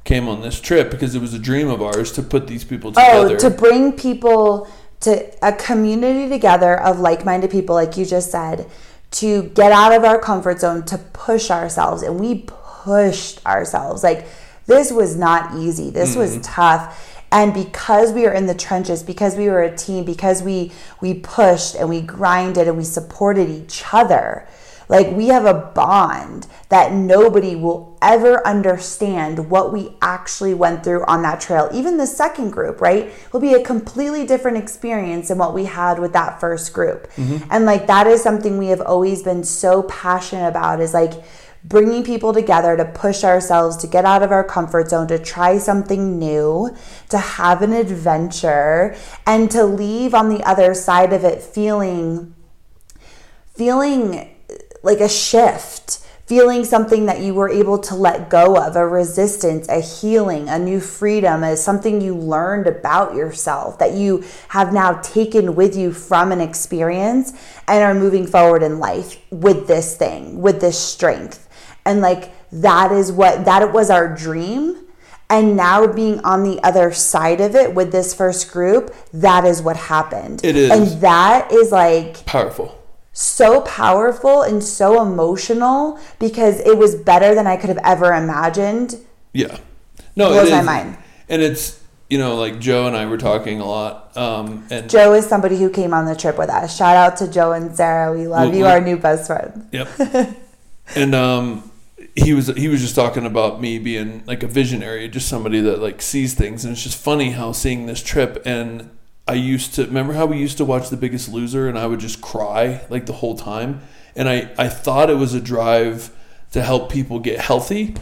came 0.04 0.28
on 0.28 0.40
this 0.40 0.60
trip 0.60 0.90
because 0.90 1.14
it 1.14 1.20
was 1.20 1.34
a 1.34 1.38
dream 1.38 1.68
of 1.68 1.82
ours 1.82 2.10
to 2.12 2.22
put 2.22 2.46
these 2.46 2.64
people 2.64 2.92
Oh, 2.96 3.24
together. 3.28 3.50
to 3.50 3.50
bring 3.56 3.92
people 3.92 4.68
to 5.00 5.30
a 5.46 5.52
community 5.52 6.28
together 6.28 6.80
of 6.80 7.00
like 7.00 7.24
minded 7.24 7.50
people, 7.50 7.74
like 7.74 7.96
you 7.96 8.06
just 8.06 8.30
said, 8.30 8.66
to 9.12 9.42
get 9.50 9.72
out 9.72 9.92
of 9.92 10.04
our 10.04 10.18
comfort 10.18 10.60
zone, 10.60 10.84
to 10.86 10.96
push 10.98 11.50
ourselves. 11.50 12.02
And 12.02 12.18
we 12.18 12.46
pushed 12.86 13.44
ourselves. 13.44 14.04
Like, 14.04 14.26
this 14.66 14.92
was 14.92 15.16
not 15.16 15.56
easy. 15.56 15.90
This 15.90 16.14
was 16.14 16.38
tough. 16.42 17.14
And 17.32 17.52
because 17.52 18.12
we 18.12 18.22
were 18.22 18.32
in 18.32 18.46
the 18.46 18.54
trenches, 18.54 19.02
because 19.02 19.36
we 19.36 19.48
were 19.48 19.62
a 19.62 19.76
team, 19.76 20.04
because 20.04 20.42
we 20.42 20.72
we 21.00 21.14
pushed 21.14 21.74
and 21.74 21.88
we 21.88 22.00
grinded 22.00 22.68
and 22.68 22.76
we 22.76 22.84
supported 22.84 23.48
each 23.48 23.82
other, 23.92 24.46
like 24.88 25.10
we 25.10 25.26
have 25.28 25.44
a 25.44 25.54
bond 25.54 26.46
that 26.68 26.92
nobody 26.92 27.56
will 27.56 27.98
ever 28.00 28.46
understand 28.46 29.50
what 29.50 29.72
we 29.72 29.96
actually 30.00 30.54
went 30.54 30.84
through 30.84 31.04
on 31.06 31.22
that 31.22 31.40
trail. 31.40 31.68
Even 31.72 31.96
the 31.96 32.06
second 32.06 32.50
group, 32.50 32.80
right? 32.80 33.12
Will 33.32 33.40
be 33.40 33.54
a 33.54 33.62
completely 33.62 34.24
different 34.24 34.56
experience 34.56 35.28
than 35.28 35.38
what 35.38 35.52
we 35.52 35.64
had 35.64 35.98
with 35.98 36.12
that 36.12 36.40
first 36.40 36.72
group. 36.72 37.10
Mm-hmm. 37.16 37.48
And 37.50 37.64
like 37.64 37.88
that 37.88 38.06
is 38.06 38.22
something 38.22 38.56
we 38.56 38.68
have 38.68 38.80
always 38.80 39.24
been 39.24 39.42
so 39.42 39.82
passionate 39.82 40.48
about 40.48 40.80
is 40.80 40.94
like 40.94 41.14
bringing 41.68 42.04
people 42.04 42.32
together 42.32 42.76
to 42.76 42.84
push 42.84 43.24
ourselves 43.24 43.76
to 43.76 43.86
get 43.86 44.04
out 44.04 44.22
of 44.22 44.30
our 44.30 44.44
comfort 44.44 44.88
zone 44.90 45.08
to 45.08 45.18
try 45.18 45.58
something 45.58 46.18
new 46.18 46.74
to 47.08 47.18
have 47.18 47.62
an 47.62 47.72
adventure 47.72 48.94
and 49.26 49.50
to 49.50 49.64
leave 49.64 50.14
on 50.14 50.28
the 50.28 50.42
other 50.44 50.74
side 50.74 51.12
of 51.12 51.24
it 51.24 51.42
feeling 51.42 52.34
feeling 53.56 54.36
like 54.82 55.00
a 55.00 55.08
shift, 55.08 55.98
feeling 56.26 56.64
something 56.64 57.06
that 57.06 57.20
you 57.20 57.34
were 57.34 57.48
able 57.48 57.78
to 57.78 57.94
let 57.94 58.28
go 58.28 58.56
of, 58.56 58.76
a 58.76 58.86
resistance, 58.86 59.68
a 59.68 59.80
healing, 59.80 60.48
a 60.48 60.58
new 60.58 60.78
freedom, 60.78 61.42
as 61.42 61.62
something 61.62 62.00
you 62.00 62.14
learned 62.14 62.66
about 62.66 63.14
yourself 63.14 63.78
that 63.78 63.92
you 63.94 64.22
have 64.48 64.72
now 64.72 64.92
taken 65.00 65.54
with 65.54 65.76
you 65.76 65.92
from 65.92 66.32
an 66.32 66.40
experience 66.40 67.32
and 67.66 67.82
are 67.82 67.94
moving 67.94 68.26
forward 68.26 68.62
in 68.62 68.78
life 68.78 69.20
with 69.30 69.66
this 69.66 69.96
thing, 69.96 70.40
with 70.40 70.60
this 70.60 70.78
strength. 70.78 71.45
And 71.86 72.00
like 72.00 72.32
that 72.52 72.92
is 72.92 73.10
what 73.12 73.44
that 73.44 73.72
was 73.72 73.90
our 73.90 74.14
dream. 74.14 74.82
And 75.28 75.56
now 75.56 75.86
being 75.88 76.20
on 76.20 76.44
the 76.44 76.62
other 76.62 76.92
side 76.92 77.40
of 77.40 77.56
it 77.56 77.74
with 77.74 77.90
this 77.90 78.14
first 78.14 78.52
group, 78.52 78.94
that 79.12 79.44
is 79.44 79.60
what 79.60 79.76
happened. 79.76 80.44
It 80.44 80.54
is. 80.56 80.70
And 80.70 81.00
that 81.02 81.50
is 81.50 81.72
like 81.72 82.24
Powerful. 82.26 82.80
so 83.12 83.60
powerful 83.62 84.42
and 84.42 84.62
so 84.62 85.02
emotional 85.02 85.98
because 86.20 86.60
it 86.60 86.78
was 86.78 86.94
better 86.94 87.34
than 87.34 87.46
I 87.46 87.56
could 87.56 87.70
have 87.70 87.80
ever 87.82 88.12
imagined. 88.12 88.96
Yeah. 89.32 89.58
No, 90.14 90.28
Blows 90.28 90.50
my 90.50 90.62
mind. 90.62 90.96
And 91.28 91.42
it's 91.42 91.82
you 92.08 92.18
know 92.18 92.36
like 92.36 92.60
Joe 92.60 92.86
and 92.86 92.96
I 92.96 93.06
were 93.06 93.18
talking 93.18 93.60
a 93.60 93.66
lot, 93.66 94.16
um, 94.16 94.64
and 94.70 94.88
Joe 94.88 95.12
is 95.14 95.26
somebody 95.26 95.58
who 95.58 95.68
came 95.70 95.92
on 95.92 96.06
the 96.06 96.14
trip 96.14 96.38
with 96.38 96.48
us. 96.50 96.76
Shout 96.76 96.96
out 96.96 97.16
to 97.16 97.26
Joe 97.28 97.50
and 97.50 97.74
Sarah. 97.74 98.12
We 98.16 98.28
love 98.28 98.46
Well, 98.50 98.54
you, 98.56 98.62
we- 98.64 98.70
our 98.70 98.80
new 98.80 98.96
best 98.96 99.26
friends. 99.26 99.66
Yep. 99.72 99.88
and 100.94 101.14
um, 101.16 101.68
he 102.16 102.32
was 102.32 102.48
he 102.48 102.68
was 102.68 102.80
just 102.80 102.94
talking 102.94 103.26
about 103.26 103.60
me 103.60 103.78
being 103.78 104.24
like 104.26 104.42
a 104.42 104.46
visionary, 104.46 105.08
just 105.08 105.28
somebody 105.28 105.60
that 105.60 105.80
like 105.80 106.00
sees 106.00 106.34
things, 106.34 106.64
and 106.64 106.72
it's 106.72 106.82
just 106.82 106.98
funny 106.98 107.30
how 107.32 107.52
seeing 107.52 107.86
this 107.86 108.02
trip 108.02 108.42
and 108.44 108.90
I 109.28 109.34
used 109.34 109.74
to 109.74 109.84
remember 109.84 110.12
how 110.12 110.26
we 110.26 110.38
used 110.38 110.56
to 110.58 110.64
watch 110.64 110.88
The 110.88 110.96
Biggest 110.96 111.28
Loser, 111.28 111.68
and 111.68 111.78
I 111.78 111.86
would 111.86 111.98
just 111.98 112.20
cry 112.20 112.86
like 112.88 113.06
the 113.06 113.14
whole 113.14 113.36
time, 113.36 113.80
and 114.14 114.28
I 114.28 114.52
I 114.56 114.68
thought 114.68 115.10
it 115.10 115.16
was 115.16 115.34
a 115.34 115.40
drive 115.40 116.10
to 116.52 116.62
help 116.62 116.92
people 116.92 117.18
get 117.18 117.40
healthy. 117.40 117.94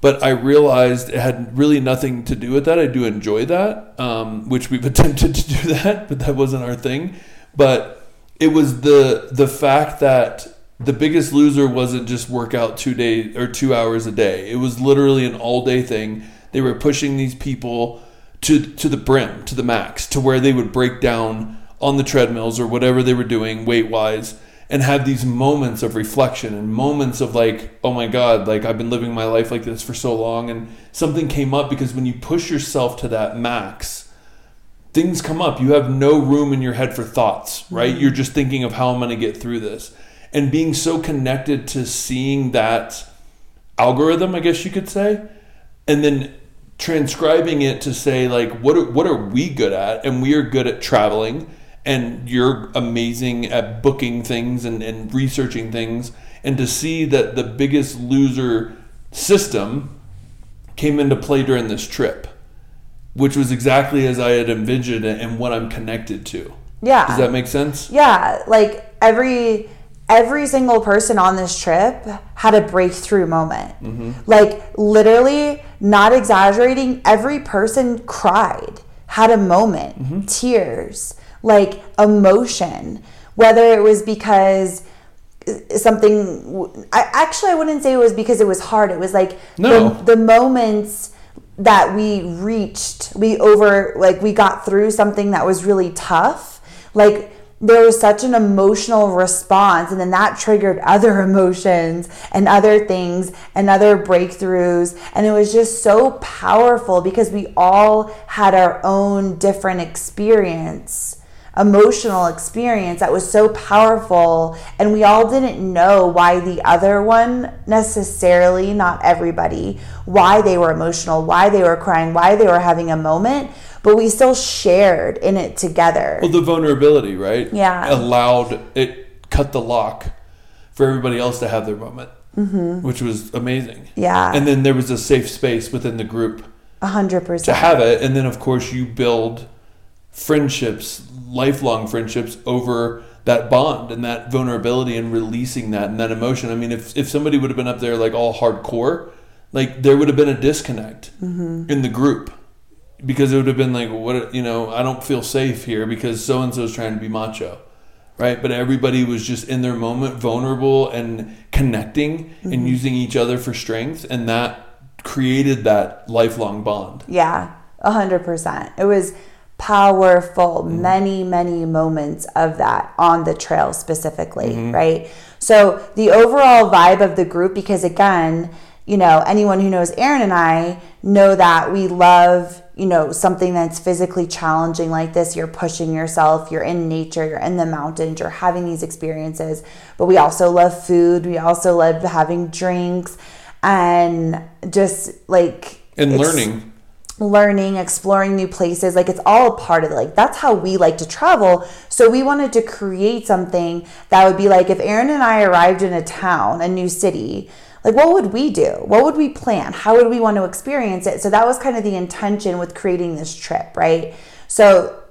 But 0.00 0.20
I 0.20 0.30
realized 0.30 1.10
it 1.10 1.20
had 1.20 1.56
really 1.56 1.78
nothing 1.78 2.24
to 2.24 2.34
do 2.34 2.50
with 2.50 2.64
that. 2.64 2.76
I 2.76 2.88
do 2.88 3.04
enjoy 3.04 3.44
that, 3.46 3.94
um, 4.00 4.48
which 4.48 4.68
we've 4.68 4.84
attempted 4.92 5.34
to 5.34 5.48
do 5.48 5.74
that, 5.74 6.08
but 6.08 6.18
that 6.20 6.34
wasn't 6.34 6.64
our 6.64 6.74
thing. 6.74 7.16
But 7.54 8.10
it 8.40 8.48
was 8.48 8.80
the 8.80 9.28
the 9.30 9.46
fact 9.46 10.00
that 10.00 10.51
the 10.84 10.92
biggest 10.92 11.32
loser 11.32 11.66
wasn't 11.66 12.08
just 12.08 12.28
work 12.28 12.54
out 12.54 12.76
two 12.76 12.94
days 12.94 13.36
or 13.36 13.46
two 13.46 13.74
hours 13.74 14.06
a 14.06 14.12
day. 14.12 14.50
It 14.50 14.56
was 14.56 14.80
literally 14.80 15.24
an 15.24 15.34
all 15.34 15.64
day 15.64 15.82
thing. 15.82 16.24
They 16.52 16.60
were 16.60 16.74
pushing 16.74 17.16
these 17.16 17.34
people 17.34 18.02
to 18.42 18.60
to 18.74 18.88
the 18.88 18.96
brim, 18.96 19.44
to 19.46 19.54
the 19.54 19.62
max, 19.62 20.06
to 20.08 20.20
where 20.20 20.40
they 20.40 20.52
would 20.52 20.72
break 20.72 21.00
down 21.00 21.58
on 21.80 21.96
the 21.96 22.04
treadmills 22.04 22.60
or 22.60 22.66
whatever 22.66 23.02
they 23.02 23.14
were 23.14 23.24
doing 23.24 23.64
weight 23.64 23.88
wise 23.88 24.38
and 24.72 24.82
have 24.82 25.04
these 25.04 25.24
moments 25.24 25.82
of 25.82 25.94
reflection 25.94 26.54
and 26.54 26.72
moments 26.72 27.20
of 27.20 27.34
like, 27.34 27.78
oh 27.84 27.92
my 27.92 28.06
God, 28.06 28.48
like 28.48 28.64
I've 28.64 28.78
been 28.78 28.88
living 28.88 29.12
my 29.12 29.24
life 29.24 29.50
like 29.50 29.64
this 29.64 29.82
for 29.82 29.92
so 29.92 30.14
long 30.14 30.48
and 30.48 30.74
something 30.92 31.28
came 31.28 31.52
up 31.52 31.68
because 31.68 31.92
when 31.92 32.06
you 32.06 32.14
push 32.14 32.50
yourself 32.50 32.96
to 33.00 33.08
that 33.08 33.36
max, 33.36 34.10
things 34.94 35.20
come 35.20 35.42
up. 35.42 35.60
You 35.60 35.74
have 35.74 35.90
no 35.90 36.18
room 36.18 36.54
in 36.54 36.62
your 36.62 36.72
head 36.72 36.96
for 36.96 37.02
thoughts, 37.02 37.70
right? 37.70 37.92
Mm-hmm. 37.92 38.00
You're 38.00 38.10
just 38.12 38.32
thinking 38.32 38.64
of 38.64 38.72
how 38.72 38.88
I'm 38.88 38.98
going 38.98 39.10
to 39.10 39.16
get 39.16 39.36
through 39.36 39.60
this. 39.60 39.94
And 40.32 40.50
being 40.50 40.74
so 40.74 40.98
connected 40.98 41.68
to 41.68 41.84
seeing 41.84 42.52
that 42.52 43.06
algorithm, 43.78 44.34
I 44.34 44.40
guess 44.40 44.64
you 44.64 44.70
could 44.70 44.88
say, 44.88 45.22
and 45.86 46.02
then 46.02 46.34
transcribing 46.78 47.62
it 47.62 47.80
to 47.82 47.94
say 47.94 48.26
like 48.26 48.50
what 48.60 48.76
are, 48.76 48.90
what 48.90 49.06
are 49.06 49.16
we 49.16 49.48
good 49.48 49.72
at? 49.72 50.04
And 50.04 50.22
we 50.22 50.34
are 50.34 50.42
good 50.42 50.66
at 50.66 50.82
traveling 50.82 51.50
and 51.84 52.28
you're 52.28 52.70
amazing 52.74 53.46
at 53.46 53.82
booking 53.82 54.22
things 54.22 54.64
and, 54.64 54.82
and 54.82 55.12
researching 55.12 55.70
things. 55.70 56.12
And 56.42 56.56
to 56.58 56.66
see 56.66 57.04
that 57.06 57.36
the 57.36 57.44
biggest 57.44 58.00
loser 58.00 58.76
system 59.12 60.00
came 60.76 60.98
into 60.98 61.14
play 61.14 61.42
during 61.42 61.68
this 61.68 61.86
trip 61.86 62.26
which 63.14 63.36
was 63.36 63.52
exactly 63.52 64.06
as 64.06 64.18
i 64.18 64.30
had 64.30 64.48
envisioned 64.48 65.04
it 65.04 65.20
and 65.20 65.38
what 65.38 65.52
i'm 65.52 65.68
connected 65.68 66.24
to. 66.26 66.52
Yeah. 66.84 67.06
does 67.06 67.18
that 67.18 67.30
make 67.30 67.46
sense? 67.46 67.90
Yeah, 67.90 68.42
like 68.48 68.92
every 69.00 69.70
every 70.12 70.46
single 70.46 70.80
person 70.80 71.18
on 71.18 71.36
this 71.36 71.58
trip 71.58 72.06
had 72.34 72.54
a 72.54 72.60
breakthrough 72.60 73.26
moment. 73.26 73.74
Like 74.28 74.76
literally, 74.76 75.62
not 75.80 76.12
exaggerating, 76.12 77.00
every 77.04 77.40
person 77.40 77.98
cried, 78.00 78.80
had 79.06 79.30
a 79.30 79.36
moment, 79.36 80.28
tears, 80.28 81.14
like 81.42 81.82
emotion, 81.98 83.02
whether 83.34 83.64
it 83.72 83.82
was 83.82 84.02
because 84.02 84.82
uh, 85.48 85.76
something 85.76 86.14
I 86.92 87.00
actually 87.12 87.50
I 87.50 87.54
wouldn't 87.54 87.82
say 87.82 87.92
it 87.94 87.96
was 87.96 88.12
because 88.12 88.40
it 88.40 88.46
was 88.46 88.60
hard. 88.60 88.90
It 88.90 88.98
was 89.00 89.12
like 89.12 89.32
No. 89.58 89.88
the, 89.88 90.14
the 90.14 90.16
moments 90.16 91.12
that 91.58 91.94
we 91.96 92.22
reached, 92.22 93.12
we 93.16 93.38
over 93.38 93.94
like 93.96 94.22
we 94.22 94.32
got 94.32 94.64
through 94.64 94.90
something 94.90 95.32
that 95.32 95.44
was 95.44 95.64
really 95.64 95.90
tough. 95.92 96.60
Like 96.94 97.32
there 97.62 97.84
was 97.84 97.98
such 97.98 98.24
an 98.24 98.34
emotional 98.34 99.12
response 99.12 99.92
and 99.92 100.00
then 100.00 100.10
that 100.10 100.38
triggered 100.38 100.78
other 100.80 101.20
emotions 101.22 102.08
and 102.32 102.48
other 102.48 102.86
things 102.86 103.32
and 103.54 103.70
other 103.70 103.96
breakthroughs. 103.96 104.98
And 105.14 105.24
it 105.24 105.32
was 105.32 105.52
just 105.52 105.82
so 105.82 106.12
powerful 106.20 107.00
because 107.00 107.30
we 107.30 107.52
all 107.56 108.12
had 108.26 108.54
our 108.54 108.80
own 108.84 109.38
different 109.38 109.80
experience 109.80 111.18
emotional 111.56 112.26
experience 112.26 113.00
that 113.00 113.12
was 113.12 113.30
so 113.30 113.50
powerful. 113.50 114.56
And 114.78 114.92
we 114.92 115.04
all 115.04 115.30
didn't 115.30 115.60
know 115.60 116.06
why 116.06 116.40
the 116.40 116.62
other 116.64 117.02
one 117.02 117.52
necessarily 117.66 118.72
not 118.72 119.04
everybody 119.04 119.78
why 120.04 120.40
they 120.42 120.58
were 120.58 120.70
emotional 120.70 121.24
why 121.24 121.48
they 121.48 121.62
were 121.62 121.76
crying 121.76 122.12
why 122.12 122.34
they 122.34 122.46
were 122.46 122.58
having 122.58 122.90
a 122.90 122.96
moment 122.96 123.50
but 123.82 123.96
we 123.96 124.08
still 124.08 124.34
shared 124.34 125.18
in 125.18 125.36
it 125.36 125.56
together 125.56 126.18
Well, 126.22 126.30
the 126.30 126.40
vulnerability, 126.40 127.16
right? 127.16 127.52
Yeah. 127.52 127.92
Allowed 127.92 128.60
it 128.74 129.30
cut 129.30 129.52
the 129.52 129.60
lock 129.60 130.06
for 130.72 130.86
everybody 130.88 131.18
else 131.18 131.38
to 131.40 131.48
have 131.48 131.66
their 131.66 131.76
moment, 131.76 132.10
mm-hmm. 132.36 132.82
which 132.82 133.02
was 133.02 133.32
amazing. 133.34 133.88
Yeah. 133.96 134.32
And 134.34 134.46
then 134.46 134.62
there 134.62 134.74
was 134.74 134.90
a 134.90 134.98
safe 134.98 135.28
space 135.28 135.72
within 135.72 135.96
the 135.96 136.04
group 136.04 136.44
a 136.80 136.88
hundred 136.88 137.20
to 137.20 137.26
percent 137.26 137.58
have 137.58 137.80
it, 137.80 138.02
and 138.02 138.16
then 138.16 138.26
of 138.26 138.40
course 138.40 138.72
you 138.72 138.86
build 138.86 139.48
friendships, 140.10 141.06
lifelong 141.26 141.86
friendships 141.86 142.38
over 142.44 143.02
that 143.24 143.48
bond 143.48 143.92
and 143.92 144.04
that 144.04 144.32
vulnerability 144.32 144.96
and 144.96 145.12
releasing 145.12 145.70
that 145.70 145.90
and 145.90 146.00
that 146.00 146.10
emotion. 146.10 146.50
I 146.50 146.56
mean, 146.56 146.72
if 146.72 146.96
if 146.96 147.08
somebody 147.08 147.38
would 147.38 147.50
have 147.50 147.56
been 147.56 147.68
up 147.68 147.80
there 147.80 147.96
like 147.96 148.14
all 148.14 148.34
hardcore, 148.34 149.10
like 149.52 149.82
there 149.82 149.96
would 149.96 150.08
have 150.08 150.16
been 150.16 150.28
a 150.28 150.38
disconnect 150.38 151.10
in 151.20 151.82
the 151.82 151.88
group 151.88 152.32
because 153.04 153.32
it 153.32 153.36
would 153.36 153.46
have 153.46 153.56
been 153.56 153.72
like, 153.72 153.90
what 153.90 154.34
you 154.34 154.42
know, 154.42 154.70
I 154.70 154.82
don't 154.82 155.02
feel 155.02 155.22
safe 155.22 155.64
here 155.64 155.86
because 155.86 156.24
so 156.24 156.42
and 156.42 156.54
so 156.54 156.62
is 156.62 156.74
trying 156.74 156.94
to 156.94 157.00
be 157.00 157.08
macho, 157.08 157.58
right? 158.18 158.40
But 158.40 158.52
everybody 158.52 159.04
was 159.04 159.26
just 159.26 159.48
in 159.48 159.62
their 159.62 159.74
moment, 159.74 160.14
vulnerable 160.14 160.90
and 160.90 161.36
connecting 161.50 162.34
and 162.42 162.52
mm-hmm. 162.52 162.66
using 162.66 162.94
each 162.94 163.16
other 163.16 163.38
for 163.38 163.54
strength, 163.54 164.06
and 164.08 164.28
that 164.28 164.68
created 165.02 165.64
that 165.64 166.08
lifelong 166.08 166.62
bond. 166.62 167.04
Yeah, 167.08 167.54
a 167.80 167.92
hundred 167.92 168.24
percent. 168.24 168.72
It 168.78 168.84
was 168.84 169.14
powerful. 169.58 170.64
Mm-hmm. 170.64 170.82
Many, 170.82 171.24
many 171.24 171.64
moments 171.64 172.26
of 172.34 172.58
that 172.58 172.92
on 172.98 173.24
the 173.24 173.34
trail 173.34 173.72
specifically, 173.72 174.50
mm-hmm. 174.50 174.72
right? 174.72 175.10
So 175.38 175.88
the 175.94 176.10
overall 176.10 176.70
vibe 176.70 177.00
of 177.00 177.16
the 177.16 177.24
group, 177.24 177.54
because 177.54 177.84
again, 177.84 178.50
you 178.86 178.96
know, 178.96 179.22
anyone 179.26 179.60
who 179.60 179.70
knows 179.70 179.90
Aaron 179.92 180.22
and 180.22 180.32
I 180.32 180.80
know 181.02 181.36
that 181.36 181.72
we 181.72 181.86
love, 181.86 182.60
you 182.74 182.86
know, 182.86 183.12
something 183.12 183.54
that's 183.54 183.78
physically 183.78 184.26
challenging 184.26 184.90
like 184.90 185.12
this. 185.12 185.36
You're 185.36 185.46
pushing 185.46 185.94
yourself, 185.94 186.50
you're 186.50 186.64
in 186.64 186.88
nature, 186.88 187.26
you're 187.26 187.38
in 187.38 187.56
the 187.56 187.66
mountains, 187.66 188.18
you're 188.18 188.28
having 188.28 188.64
these 188.64 188.82
experiences. 188.82 189.62
But 189.98 190.06
we 190.06 190.16
also 190.16 190.50
love 190.50 190.84
food. 190.84 191.26
We 191.26 191.38
also 191.38 191.76
love 191.76 192.02
having 192.02 192.48
drinks 192.48 193.16
and 193.62 194.42
just 194.68 195.12
like 195.28 195.82
And 195.96 196.18
learning. 196.18 196.72
learning, 197.20 197.76
exploring 197.76 198.34
new 198.34 198.48
places. 198.48 198.96
Like 198.96 199.08
it's 199.08 199.20
all 199.24 199.54
a 199.54 199.56
part 199.56 199.84
of 199.84 199.92
it. 199.92 199.94
Like 199.94 200.16
that's 200.16 200.38
how 200.38 200.54
we 200.54 200.76
like 200.76 200.98
to 200.98 201.06
travel. 201.06 201.64
So 201.88 202.10
we 202.10 202.24
wanted 202.24 202.52
to 202.54 202.62
create 202.62 203.28
something 203.28 203.86
that 204.08 204.26
would 204.26 204.36
be 204.36 204.48
like 204.48 204.70
if 204.70 204.80
Aaron 204.80 205.08
and 205.08 205.22
I 205.22 205.44
arrived 205.44 205.82
in 205.82 205.92
a 205.92 206.02
town, 206.02 206.60
a 206.60 206.66
new 206.66 206.88
city, 206.88 207.48
like 207.84 207.94
what 207.94 208.12
would 208.12 208.32
we 208.32 208.50
do? 208.50 208.70
What 208.84 209.04
would 209.04 209.16
we 209.16 209.28
plan? 209.28 209.72
How 209.72 209.96
would 209.96 210.08
we 210.08 210.20
want 210.20 210.36
to 210.36 210.44
experience 210.44 211.06
it? 211.06 211.20
So 211.20 211.30
that 211.30 211.46
was 211.46 211.58
kind 211.58 211.76
of 211.76 211.84
the 211.84 211.96
intention 211.96 212.58
with 212.58 212.74
creating 212.74 213.16
this 213.16 213.34
trip, 213.34 213.76
right? 213.76 214.14
So 214.48 215.01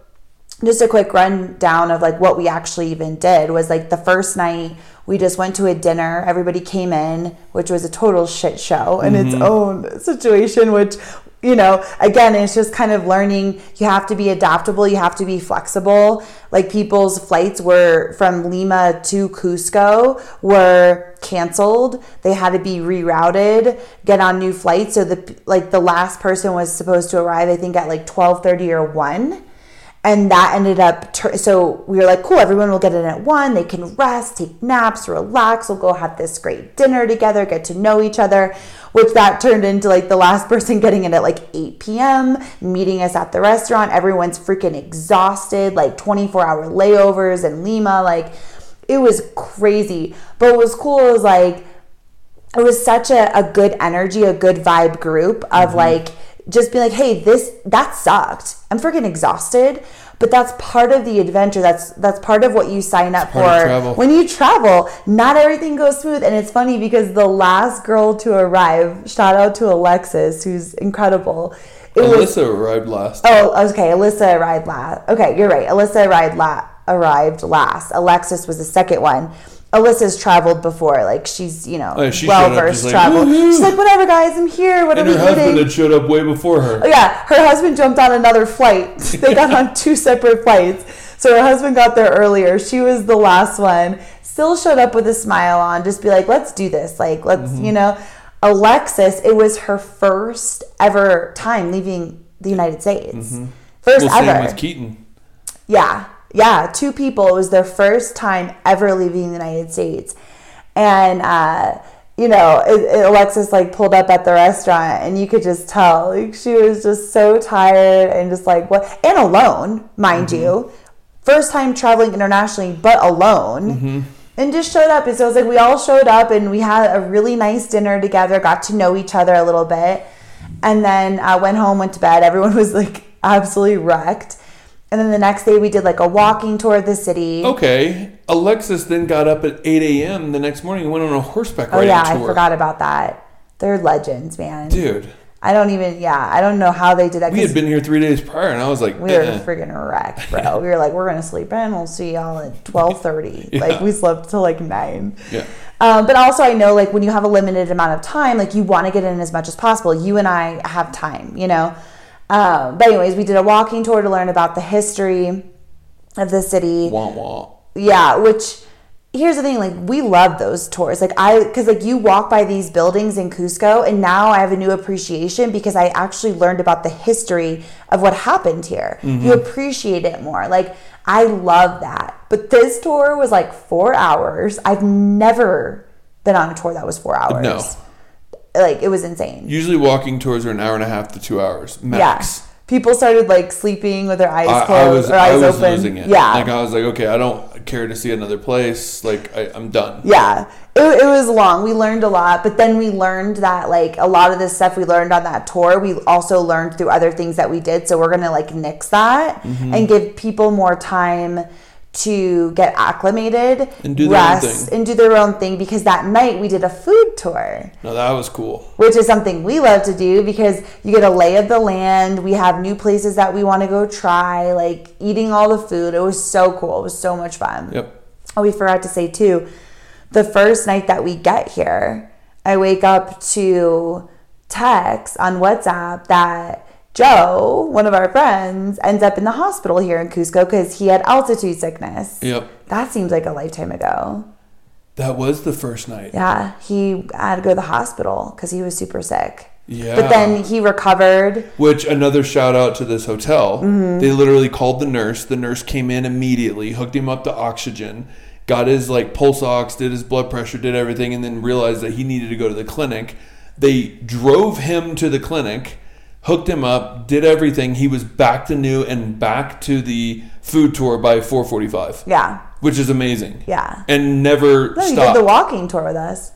just 0.63 0.81
a 0.81 0.87
quick 0.87 1.13
rundown 1.13 1.91
of 1.91 2.01
like 2.01 2.19
what 2.19 2.37
we 2.37 2.47
actually 2.47 2.91
even 2.91 3.15
did 3.15 3.49
was 3.49 3.69
like 3.69 3.89
the 3.89 3.97
first 3.97 4.37
night 4.37 4.75
we 5.05 5.17
just 5.17 5.37
went 5.37 5.55
to 5.55 5.65
a 5.65 5.75
dinner 5.75 6.23
everybody 6.27 6.59
came 6.59 6.93
in 6.93 7.35
which 7.51 7.69
was 7.69 7.83
a 7.83 7.89
total 7.89 8.27
shit 8.27 8.59
show 8.59 9.01
in 9.01 9.15
its 9.15 9.33
mm-hmm. 9.33 9.41
own 9.41 9.99
situation 9.99 10.71
which 10.71 10.95
you 11.41 11.55
know 11.55 11.83
again 11.99 12.35
it's 12.35 12.53
just 12.53 12.71
kind 12.71 12.91
of 12.91 13.07
learning 13.07 13.59
you 13.77 13.87
have 13.87 14.05
to 14.05 14.15
be 14.15 14.29
adaptable 14.29 14.87
you 14.87 14.97
have 14.97 15.15
to 15.15 15.25
be 15.25 15.39
flexible. 15.39 16.23
Like 16.51 16.69
people's 16.69 17.17
flights 17.17 17.61
were 17.61 18.13
from 18.13 18.51
lima 18.51 18.99
to 19.05 19.29
cusco 19.29 20.21
were 20.41 21.15
canceled. 21.21 22.03
They 22.23 22.33
had 22.33 22.51
to 22.51 22.59
be 22.59 22.77
rerouted 22.77 23.79
get 24.05 24.19
on 24.19 24.37
new 24.37 24.53
flights. 24.53 24.95
So 24.95 25.03
the 25.05 25.35
like 25.45 25.71
the 25.71 25.79
last 25.79 26.19
person 26.19 26.53
was 26.53 26.71
supposed 26.71 27.09
to 27.11 27.19
arrive 27.19 27.49
i 27.49 27.57
think 27.57 27.75
at 27.75 27.87
like 27.87 28.05
12:30 28.05 28.69
or 28.69 28.91
1 28.91 29.43
and 30.03 30.31
that 30.31 30.55
ended 30.55 30.79
up 30.79 31.13
tur- 31.13 31.37
so 31.37 31.83
we 31.87 31.97
were 31.97 32.05
like 32.05 32.23
cool 32.23 32.39
everyone 32.39 32.69
will 32.71 32.79
get 32.79 32.93
in 32.93 33.05
at 33.05 33.21
one 33.21 33.53
they 33.53 33.63
can 33.63 33.95
rest 33.95 34.37
take 34.37 34.61
naps 34.63 35.07
relax 35.07 35.69
we'll 35.69 35.77
go 35.77 35.93
have 35.93 36.17
this 36.17 36.39
great 36.39 36.75
dinner 36.75 37.05
together 37.05 37.45
get 37.45 37.63
to 37.63 37.73
know 37.73 38.01
each 38.01 38.17
other 38.17 38.55
which 38.93 39.13
that 39.13 39.39
turned 39.39 39.63
into 39.63 39.87
like 39.87 40.09
the 40.09 40.15
last 40.15 40.47
person 40.49 40.79
getting 40.79 41.03
in 41.03 41.13
at 41.13 41.21
like 41.21 41.39
8 41.53 41.79
p.m 41.79 42.37
meeting 42.61 43.01
us 43.01 43.15
at 43.15 43.31
the 43.31 43.39
restaurant 43.39 43.91
everyone's 43.91 44.39
freaking 44.39 44.75
exhausted 44.75 45.73
like 45.73 45.97
24 45.97 46.47
hour 46.47 46.65
layovers 46.65 47.45
in 47.45 47.63
lima 47.63 48.01
like 48.01 48.33
it 48.91 48.97
was 48.97 49.21
crazy. 49.35 50.15
But 50.37 50.51
what 50.51 50.65
was 50.65 50.75
cool 50.75 51.13
was 51.13 51.23
like 51.23 51.65
it 52.57 52.63
was 52.63 52.83
such 52.83 53.09
a, 53.09 53.37
a 53.37 53.49
good 53.51 53.77
energy, 53.79 54.23
a 54.23 54.33
good 54.33 54.57
vibe 54.57 54.99
group 54.99 55.45
of 55.45 55.69
mm-hmm. 55.69 55.77
like 55.77 56.09
just 56.49 56.71
be 56.71 56.79
like, 56.79 56.91
hey, 56.93 57.23
this 57.23 57.51
that 57.65 57.95
sucked. 57.95 58.55
I'm 58.69 58.79
freaking 58.79 59.05
exhausted. 59.05 59.83
But 60.19 60.29
that's 60.29 60.53
part 60.59 60.91
of 60.91 61.03
the 61.03 61.19
adventure. 61.19 61.61
That's 61.61 61.93
that's 61.93 62.19
part 62.19 62.43
of 62.43 62.53
what 62.53 62.69
you 62.69 62.83
sign 62.83 63.15
up 63.15 63.31
for 63.31 63.39
travel. 63.39 63.95
when 63.95 64.11
you 64.11 64.27
travel. 64.27 64.87
Not 65.07 65.35
everything 65.35 65.75
goes 65.75 65.99
smooth, 65.99 66.23
and 66.23 66.35
it's 66.35 66.51
funny 66.51 66.77
because 66.77 67.13
the 67.13 67.25
last 67.25 67.83
girl 67.83 68.15
to 68.17 68.33
arrive, 68.35 69.09
shout 69.09 69.35
out 69.35 69.55
to 69.55 69.73
Alexis, 69.73 70.43
who's 70.43 70.75
incredible. 70.75 71.55
It 71.95 72.01
was 72.01 72.35
Alyssa 72.37 72.47
arrived 72.47 72.87
last. 72.87 73.25
Oh, 73.27 73.69
okay. 73.71 73.89
Alyssa 73.89 74.35
arrived 74.39 74.67
last. 74.67 75.09
Okay, 75.09 75.35
you're 75.37 75.49
right. 75.49 75.67
Alyssa 75.67 76.07
arrived 76.07 76.37
la- 76.37 76.67
arrived 76.87 77.41
last. 77.41 77.91
Alexis 77.95 78.45
was 78.47 78.59
the 78.59 78.63
second 78.63 79.01
one. 79.01 79.31
Alyssa's 79.73 80.21
traveled 80.21 80.61
before. 80.61 81.03
Like 81.03 81.25
she's, 81.27 81.67
you 81.67 81.77
know, 81.77 81.93
Oh, 81.95 82.11
she 82.11 82.27
well 82.27 82.49
versed 82.53 82.83
like, 82.83 82.91
travel. 82.91 83.23
"Woohoo!" 83.23 83.51
She's 83.51 83.61
like, 83.61 83.77
whatever, 83.77 84.05
guys, 84.05 84.37
I'm 84.37 84.47
here. 84.47 84.85
What 84.85 84.97
and 84.97 85.07
are 85.07 85.11
her 85.13 85.17
we 85.17 85.23
husband 85.25 85.47
eating? 85.51 85.63
had 85.63 85.71
showed 85.71 85.91
up 85.93 86.09
way 86.09 86.23
before 86.23 86.61
her. 86.61 86.81
Oh, 86.83 86.87
yeah, 86.87 87.23
her 87.27 87.45
husband 87.47 87.77
jumped 87.77 87.97
on 87.99 88.11
another 88.11 88.45
flight. 88.45 88.97
they 89.21 89.33
got 89.33 89.53
on 89.53 89.73
two 89.73 89.95
separate 89.95 90.43
flights. 90.43 90.83
So 91.17 91.35
her 91.35 91.41
husband 91.41 91.75
got 91.75 91.95
there 91.95 92.09
earlier. 92.11 92.57
She 92.59 92.81
was 92.81 93.05
the 93.05 93.15
last 93.15 93.59
one. 93.59 93.99
Still 94.23 94.57
showed 94.57 94.77
up 94.79 94.95
with 94.95 95.05
a 95.07 95.13
smile 95.13 95.59
on, 95.59 95.83
just 95.83 96.01
be 96.01 96.09
like, 96.09 96.27
let's 96.27 96.51
do 96.51 96.67
this. 96.69 96.99
Like, 96.99 97.23
let's, 97.25 97.51
Mm-hmm. 97.51 97.65
you 97.65 97.71
know. 97.71 97.97
Alexis, 98.43 99.21
it 99.23 99.35
was 99.35 99.59
her 99.59 99.77
first 99.77 100.63
ever 100.79 101.31
time 101.35 101.71
leaving 101.71 102.25
the 102.41 102.49
United 102.49 102.81
States. 102.81 103.37
First 103.81 104.05
Mm-hmm. 104.07 104.15
Well, 104.15 104.29
ever. 104.29 104.45
with 104.47 104.57
Keaton. 104.57 105.05
Yeah, 105.67 106.05
yeah, 106.33 106.71
two 106.73 106.91
people. 106.93 107.27
It 107.27 107.33
was 107.33 107.49
their 107.49 107.63
first 107.63 108.15
time 108.15 108.55
ever 108.65 108.93
leaving 108.95 109.27
the 109.27 109.33
United 109.33 109.71
States, 109.71 110.15
and 110.75 111.21
uh, 111.21 111.79
you 112.17 112.27
know, 112.27 112.63
it, 112.67 112.81
it- 112.81 113.05
Alexis 113.05 113.51
like 113.51 113.73
pulled 113.73 113.93
up 113.93 114.09
at 114.09 114.25
the 114.25 114.31
restaurant, 114.33 115.03
and 115.03 115.19
you 115.19 115.27
could 115.27 115.43
just 115.43 115.67
tell 115.69 116.09
like 116.09 116.33
she 116.33 116.53
was 116.53 116.83
just 116.83 117.11
so 117.11 117.39
tired 117.39 118.09
and 118.11 118.29
just 118.29 118.45
like 118.47 118.69
what, 118.69 118.99
and 119.03 119.17
alone, 119.17 119.89
mind 119.97 120.31
you, 120.31 120.71
first 121.21 121.51
time 121.51 121.73
traveling 121.73 122.13
internationally, 122.13 122.73
but 122.81 123.03
alone. 123.03 124.05
And 124.37 124.53
just 124.53 124.71
showed 124.71 124.89
up, 124.89 125.05
and 125.07 125.15
so 125.15 125.25
it 125.25 125.27
was 125.27 125.35
like 125.35 125.45
we 125.45 125.57
all 125.57 125.77
showed 125.77 126.07
up, 126.07 126.31
and 126.31 126.49
we 126.49 126.61
had 126.61 126.95
a 126.95 127.01
really 127.01 127.35
nice 127.35 127.67
dinner 127.67 127.99
together. 128.01 128.39
Got 128.39 128.63
to 128.63 128.75
know 128.75 128.95
each 128.95 129.13
other 129.13 129.33
a 129.35 129.43
little 129.43 129.65
bit, 129.65 130.03
and 130.63 130.83
then 130.83 131.19
uh, 131.19 131.37
went 131.39 131.57
home, 131.57 131.77
went 131.77 131.93
to 131.93 131.99
bed. 131.99 132.23
Everyone 132.23 132.55
was 132.63 132.73
like 132.73 133.03
absolutely 133.23 133.77
wrecked. 133.77 134.37
And 134.91 134.99
then 134.99 135.09
the 135.09 135.17
next 135.17 135.45
day 135.45 135.57
we 135.57 135.69
did 135.69 135.85
like 135.85 136.01
a 136.01 136.07
walking 136.07 136.57
tour 136.57 136.75
of 136.75 136.85
the 136.85 136.95
city. 136.95 137.45
Okay. 137.45 138.11
Alexis 138.27 138.83
then 138.83 139.07
got 139.07 139.25
up 139.25 139.45
at 139.45 139.61
8 139.63 139.81
a.m. 139.81 140.33
the 140.33 140.39
next 140.39 140.65
morning 140.65 140.83
and 140.83 140.91
went 140.91 141.05
on 141.05 141.13
a 141.13 141.21
horseback 141.21 141.71
ride. 141.71 141.75
Oh 141.75 141.77
riding 141.77 141.89
yeah, 141.89 142.03
I 142.03 142.27
forgot 142.27 142.51
about 142.51 142.79
that. 142.79 143.25
They're 143.59 143.77
legends, 143.77 144.37
man. 144.37 144.67
Dude, 144.69 145.07
I 145.41 145.53
don't 145.53 145.69
even. 145.69 146.01
Yeah, 146.01 146.29
I 146.31 146.41
don't 146.41 146.59
know 146.59 146.71
how 146.71 146.93
they 146.93 147.09
did 147.09 147.21
that. 147.21 147.31
We 147.31 147.39
had 147.39 147.53
been 147.53 147.67
here 147.67 147.79
three 147.79 147.99
days 147.99 148.19
prior, 148.19 148.49
and 148.49 148.61
I 148.61 148.67
was 148.67 148.81
like, 148.81 148.95
we 148.95 149.11
were 149.11 149.21
eh. 149.21 149.39
friggin' 149.39 149.71
wrecked, 149.89 150.29
bro. 150.31 150.59
we 150.59 150.67
were 150.67 150.77
like, 150.77 150.93
we're 150.93 151.07
gonna 151.07 151.23
sleep 151.23 151.53
in. 151.53 151.71
We'll 151.71 151.87
see 151.87 152.13
y'all 152.13 152.39
at 152.39 152.65
twelve 152.65 153.01
thirty. 153.01 153.49
Yeah. 153.53 153.59
Like 153.59 153.81
we 153.81 153.91
slept 153.91 154.29
till 154.29 154.41
like 154.41 154.59
nine. 154.59 155.15
Yeah. 155.31 155.45
Um, 155.79 156.05
but 156.05 156.15
also, 156.15 156.43
I 156.43 156.53
know 156.53 156.73
like 156.73 156.91
when 156.91 157.03
you 157.03 157.11
have 157.11 157.23
a 157.23 157.27
limited 157.27 157.71
amount 157.71 157.93
of 157.93 158.01
time, 158.01 158.37
like 158.37 158.55
you 158.55 158.63
want 158.63 158.87
to 158.87 158.91
get 158.91 159.03
in 159.03 159.19
as 159.19 159.31
much 159.31 159.47
as 159.47 159.55
possible. 159.55 159.93
You 159.93 160.17
and 160.17 160.27
I 160.27 160.67
have 160.67 160.91
time, 160.91 161.37
you 161.37 161.47
know. 161.47 161.75
Um, 162.31 162.77
but 162.77 162.87
anyways, 162.87 163.15
we 163.15 163.25
did 163.25 163.35
a 163.35 163.43
walking 163.43 163.83
tour 163.83 164.01
to 164.01 164.09
learn 164.09 164.29
about 164.29 164.55
the 164.55 164.61
history 164.61 165.43
of 166.15 166.31
the 166.31 166.41
city. 166.41 166.87
Wah 166.89 167.09
wah. 167.09 167.49
Yeah, 167.75 168.15
which 168.15 168.61
here's 169.13 169.35
the 169.35 169.41
thing 169.41 169.57
like 169.57 169.73
we 169.89 170.01
love 170.01 170.39
those 170.39 170.69
tours. 170.69 171.01
Like 171.01 171.11
i 171.17 171.43
because 171.43 171.67
like 171.67 171.83
you 171.83 171.97
walk 171.97 172.29
by 172.29 172.45
these 172.45 172.69
buildings 172.69 173.17
in 173.17 173.29
cusco 173.29 173.85
and 173.85 173.99
now 173.99 174.29
i 174.29 174.39
have 174.39 174.53
a 174.53 174.57
new 174.57 174.71
appreciation 174.71 175.51
because 175.51 175.75
i 175.75 175.87
actually 175.87 176.31
learned 176.31 176.61
about 176.61 176.83
the 176.83 176.89
history 176.89 177.65
of 177.89 178.01
what 178.01 178.13
happened 178.13 178.65
here. 178.65 178.97
You 179.03 179.33
appreciate 179.33 180.05
it 180.05 180.21
more. 180.21 180.47
Like 180.47 180.75
i 181.05 181.25
love 181.25 181.81
that. 181.81 182.25
But 182.29 182.49
this 182.49 182.79
tour 182.79 183.17
was 183.17 183.29
like 183.31 183.53
four 183.53 183.93
hours. 183.93 184.57
I've 184.63 184.83
never 184.83 185.85
been 186.23 186.37
on 186.37 186.49
a 186.49 186.53
tour 186.55 186.73
that 186.73 186.85
was 186.85 186.97
four 186.97 187.17
hours. 187.19 187.43
No. 187.43 187.61
Like 188.55 188.81
it 188.81 188.89
was 188.89 189.03
insane 189.03 189.47
Usually 189.47 189.77
walking 189.77 190.19
tours 190.19 190.45
are 190.45 190.51
an 190.51 190.59
hour 190.59 190.73
and 190.75 190.83
a 190.83 190.87
half 190.87 191.11
to 191.13 191.19
two 191.19 191.39
hours 191.41 191.81
max. 191.81 191.99
yeah 192.41 192.47
people 192.67 192.93
started 192.93 193.27
like 193.27 193.51
sleeping 193.51 194.07
with 194.07 194.17
their 194.17 194.29
eyes 194.31 194.47
I, 194.47 194.65
closed 194.65 194.71
I 194.71 194.89
was 194.93 195.09
or 195.11 195.15
eyes 195.15 195.43
I 195.43 195.47
was 195.47 195.55
open. 195.57 195.71
losing 195.71 195.97
it. 195.97 196.07
Yeah. 196.07 196.33
like 196.35 196.47
I 196.47 196.61
was 196.61 196.71
like, 196.71 196.83
okay, 196.85 197.05
I 197.07 197.17
don't 197.17 197.65
care 197.65 197.85
to 197.85 197.93
see 197.97 198.11
another 198.11 198.37
place. 198.37 199.03
Like 199.03 199.35
I, 199.35 199.51
I'm 199.53 199.71
done. 199.71 199.99
Yeah, 200.05 200.49
it, 200.73 201.01
it 201.01 201.05
was 201.05 201.27
long. 201.27 201.63
We 201.65 201.73
learned 201.73 202.05
a 202.05 202.07
lot, 202.07 202.43
but 202.43 202.55
then 202.55 202.77
we 202.77 202.89
learned 202.89 203.35
that 203.37 203.69
like 203.69 203.97
a 203.97 204.07
lot 204.07 204.31
of 204.31 204.39
the 204.39 204.47
stuff 204.47 204.77
we 204.77 204.85
learned 204.85 205.11
on 205.11 205.23
that 205.25 205.47
tour, 205.47 205.79
we 205.79 205.99
also 206.07 206.39
learned 206.39 206.77
through 206.77 206.91
other 206.91 207.11
things 207.11 207.35
that 207.35 207.49
we 207.49 207.59
did. 207.59 207.89
So 207.89 207.99
we're 207.99 208.09
gonna 208.09 208.31
like 208.31 208.53
nix 208.55 208.87
that 208.89 209.41
Mm-hmm. 209.43 209.73
and 209.73 209.87
give 209.89 210.15
people 210.15 210.49
more 210.51 210.77
time 210.77 211.41
to 211.93 212.51
get 212.53 212.73
acclimated, 212.77 213.67
And 213.83 213.97
do 213.97 214.07
their 214.07 214.17
own 214.17 214.23
rest, 214.41 214.71
and 214.71 214.85
do 214.85 214.93
their 214.93 215.17
own 215.17 215.33
thing. 215.39 215.57
Because 215.57 215.83
that 215.83 216.05
night 216.05 216.39
we 216.39 216.47
did 216.47 216.63
a 216.63 216.69
food 216.69 217.17
tour 217.17 217.69
No, 217.83 217.93
that 217.93 218.11
was 218.11 218.29
cool. 218.29 218.59
which 218.77 218.95
is 218.95 219.05
something 219.05 219.43
we 219.43 219.59
love 219.59 219.83
to 219.83 219.93
do 219.93 220.23
because 220.23 220.61
you 220.83 220.93
get 220.93 221.03
a 221.03 221.09
lay 221.09 221.35
of 221.35 221.49
the 221.49 221.59
land. 221.59 222.23
We 222.23 222.31
have 222.33 222.61
new 222.61 222.75
places 222.75 223.15
that 223.17 223.33
we 223.33 223.43
want 223.43 223.61
to 223.63 223.67
go 223.67 223.85
try, 223.87 224.53
like 224.53 224.95
eating 224.99 225.31
all 225.33 225.49
the 225.49 225.67
food. 225.67 225.93
It 225.93 225.99
was 225.99 226.23
so 226.23 226.53
cool. 226.53 226.79
It 226.79 226.83
was 226.83 226.97
so 226.97 227.17
much 227.17 227.35
fun. 227.37 227.71
Yep. 227.73 228.03
Oh, 228.37 228.41
we 228.43 228.51
forgot 228.53 228.81
to 228.83 228.87
say 228.87 229.09
too, 229.09 229.49
the 230.11 230.23
first 230.23 230.65
night 230.67 230.87
that 230.87 231.03
we 231.03 231.15
get 231.15 231.49
here, 231.49 232.09
I 232.45 232.55
wake 232.57 232.83
up 232.85 233.19
to 233.35 234.09
text 234.47 235.17
on 235.17 235.35
WhatsApp 235.41 236.07
that 236.07 236.65
Joe, 236.93 237.67
one 237.71 237.87
of 237.87 237.93
our 237.93 238.11
friends, 238.11 238.79
ends 238.83 239.01
up 239.01 239.17
in 239.17 239.23
the 239.23 239.31
hospital 239.31 239.77
here 239.77 239.99
in 240.01 240.09
Cusco 240.09 240.45
because 240.45 240.79
he 240.79 240.87
had 240.87 241.01
altitude 241.03 241.57
sickness. 241.57 242.19
Yep. 242.21 242.67
That 242.67 242.91
seems 242.91 243.11
like 243.11 243.25
a 243.25 243.31
lifetime 243.31 243.71
ago. 243.71 244.25
That 244.95 245.17
was 245.17 245.43
the 245.43 245.53
first 245.53 245.87
night. 245.87 246.11
Yeah, 246.13 246.59
he 246.59 247.07
had 247.13 247.37
to 247.37 247.41
go 247.41 247.51
to 247.51 247.55
the 247.55 247.61
hospital 247.61 248.33
because 248.35 248.51
he 248.51 248.61
was 248.61 248.77
super 248.77 249.01
sick. 249.01 249.49
Yeah. 249.67 249.95
But 249.95 250.09
then 250.09 250.43
he 250.43 250.59
recovered. 250.59 251.49
Which 251.55 251.85
another 251.85 252.23
shout 252.23 252.55
out 252.55 252.75
to 252.75 252.85
this 252.85 253.05
hotel. 253.05 253.59
Mm-hmm. 253.59 253.99
They 253.99 254.11
literally 254.11 254.49
called 254.49 254.81
the 254.81 254.85
nurse. 254.85 255.23
The 255.23 255.37
nurse 255.37 255.63
came 255.63 255.89
in 255.89 256.05
immediately, 256.05 256.73
hooked 256.73 256.95
him 256.95 257.07
up 257.07 257.23
to 257.23 257.33
oxygen, 257.33 258.09
got 258.47 258.67
his 258.67 258.89
like 258.89 259.13
pulse 259.13 259.41
ox, 259.41 259.75
did 259.75 259.91
his 259.91 260.03
blood 260.03 260.29
pressure, 260.29 260.57
did 260.57 260.75
everything, 260.75 261.13
and 261.13 261.23
then 261.23 261.41
realized 261.41 261.79
that 261.81 261.93
he 261.93 262.03
needed 262.03 262.29
to 262.29 262.35
go 262.35 262.49
to 262.49 262.53
the 262.53 262.65
clinic. 262.65 263.15
They 263.57 263.87
drove 264.05 264.57
him 264.57 264.95
to 264.95 265.07
the 265.09 265.19
clinic, 265.19 265.77
hooked 266.21 266.47
him 266.47 266.63
up, 266.63 267.07
did 267.07 267.25
everything. 267.25 267.75
He 267.75 267.87
was 267.87 268.03
back 268.03 268.45
to 268.47 268.55
new 268.55 268.83
and 268.83 269.17
back 269.19 269.59
to 269.61 269.81
the 269.81 270.23
food 270.41 270.75
tour 270.75 270.97
by 270.97 271.19
4:45, 271.19 272.03
Yeah, 272.05 272.39
which 272.59 272.77
is 272.77 272.89
amazing. 272.89 273.43
yeah. 273.47 273.83
And 273.87 274.21
never 274.23 274.75
No, 274.75 274.81
he 274.85 274.93
stopped. 274.93 275.15
did 275.15 275.21
the 275.21 275.25
walking 275.25 275.67
tour 275.67 275.83
with 275.83 275.95
us. 275.95 276.31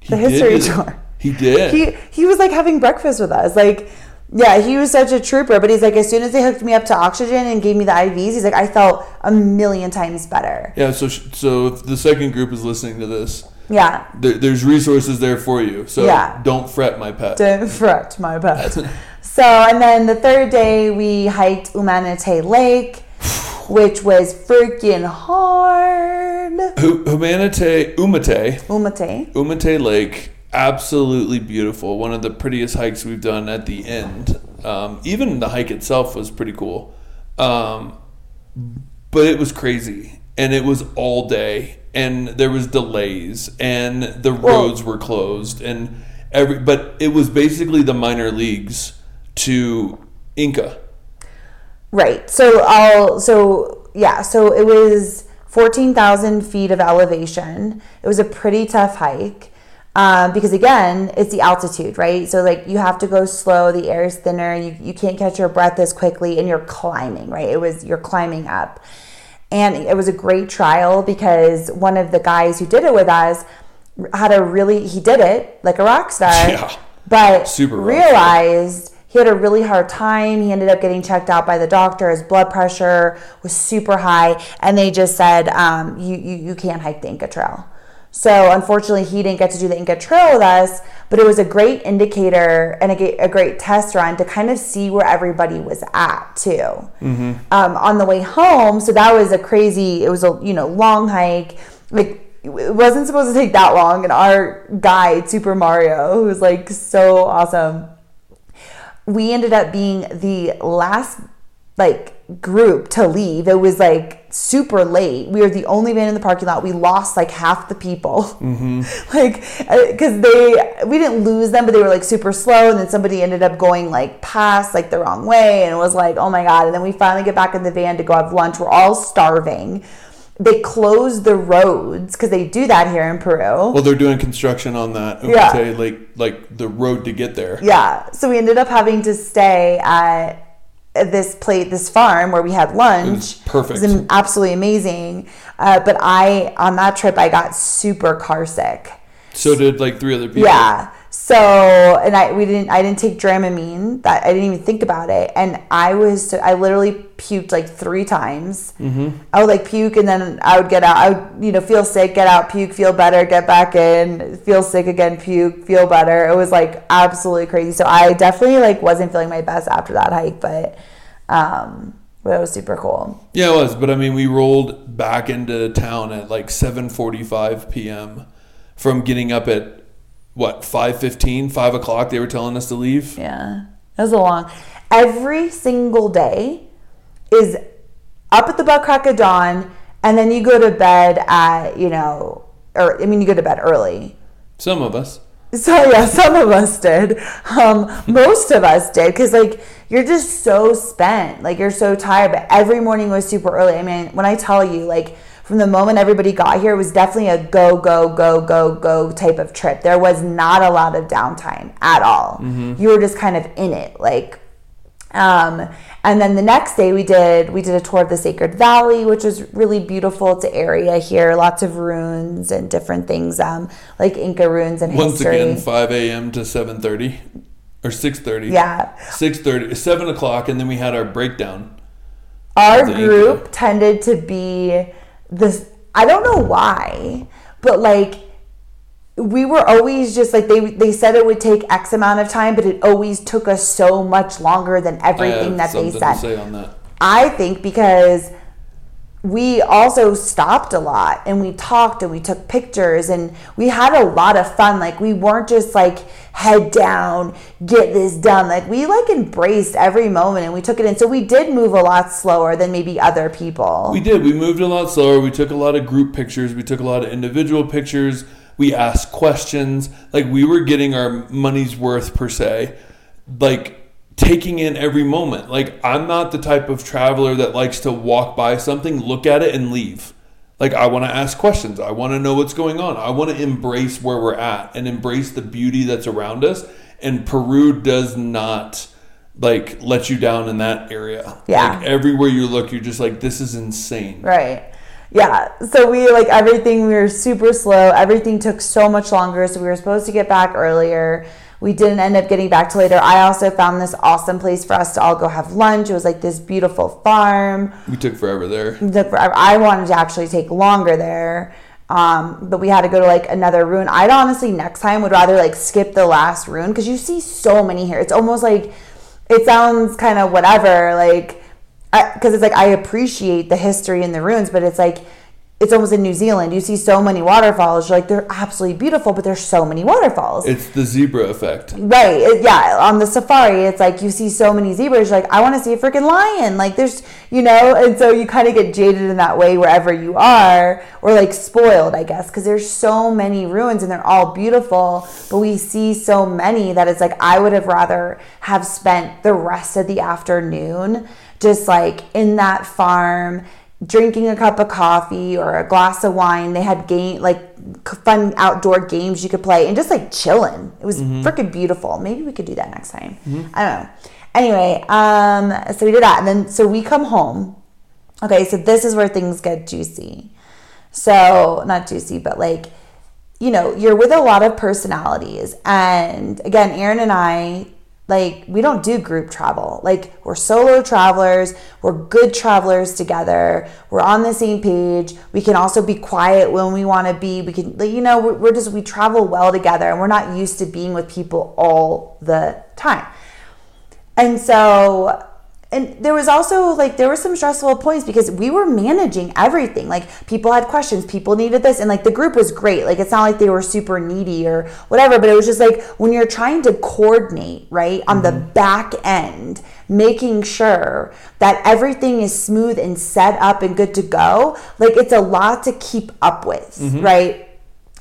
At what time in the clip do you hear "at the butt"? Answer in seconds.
188.48-188.82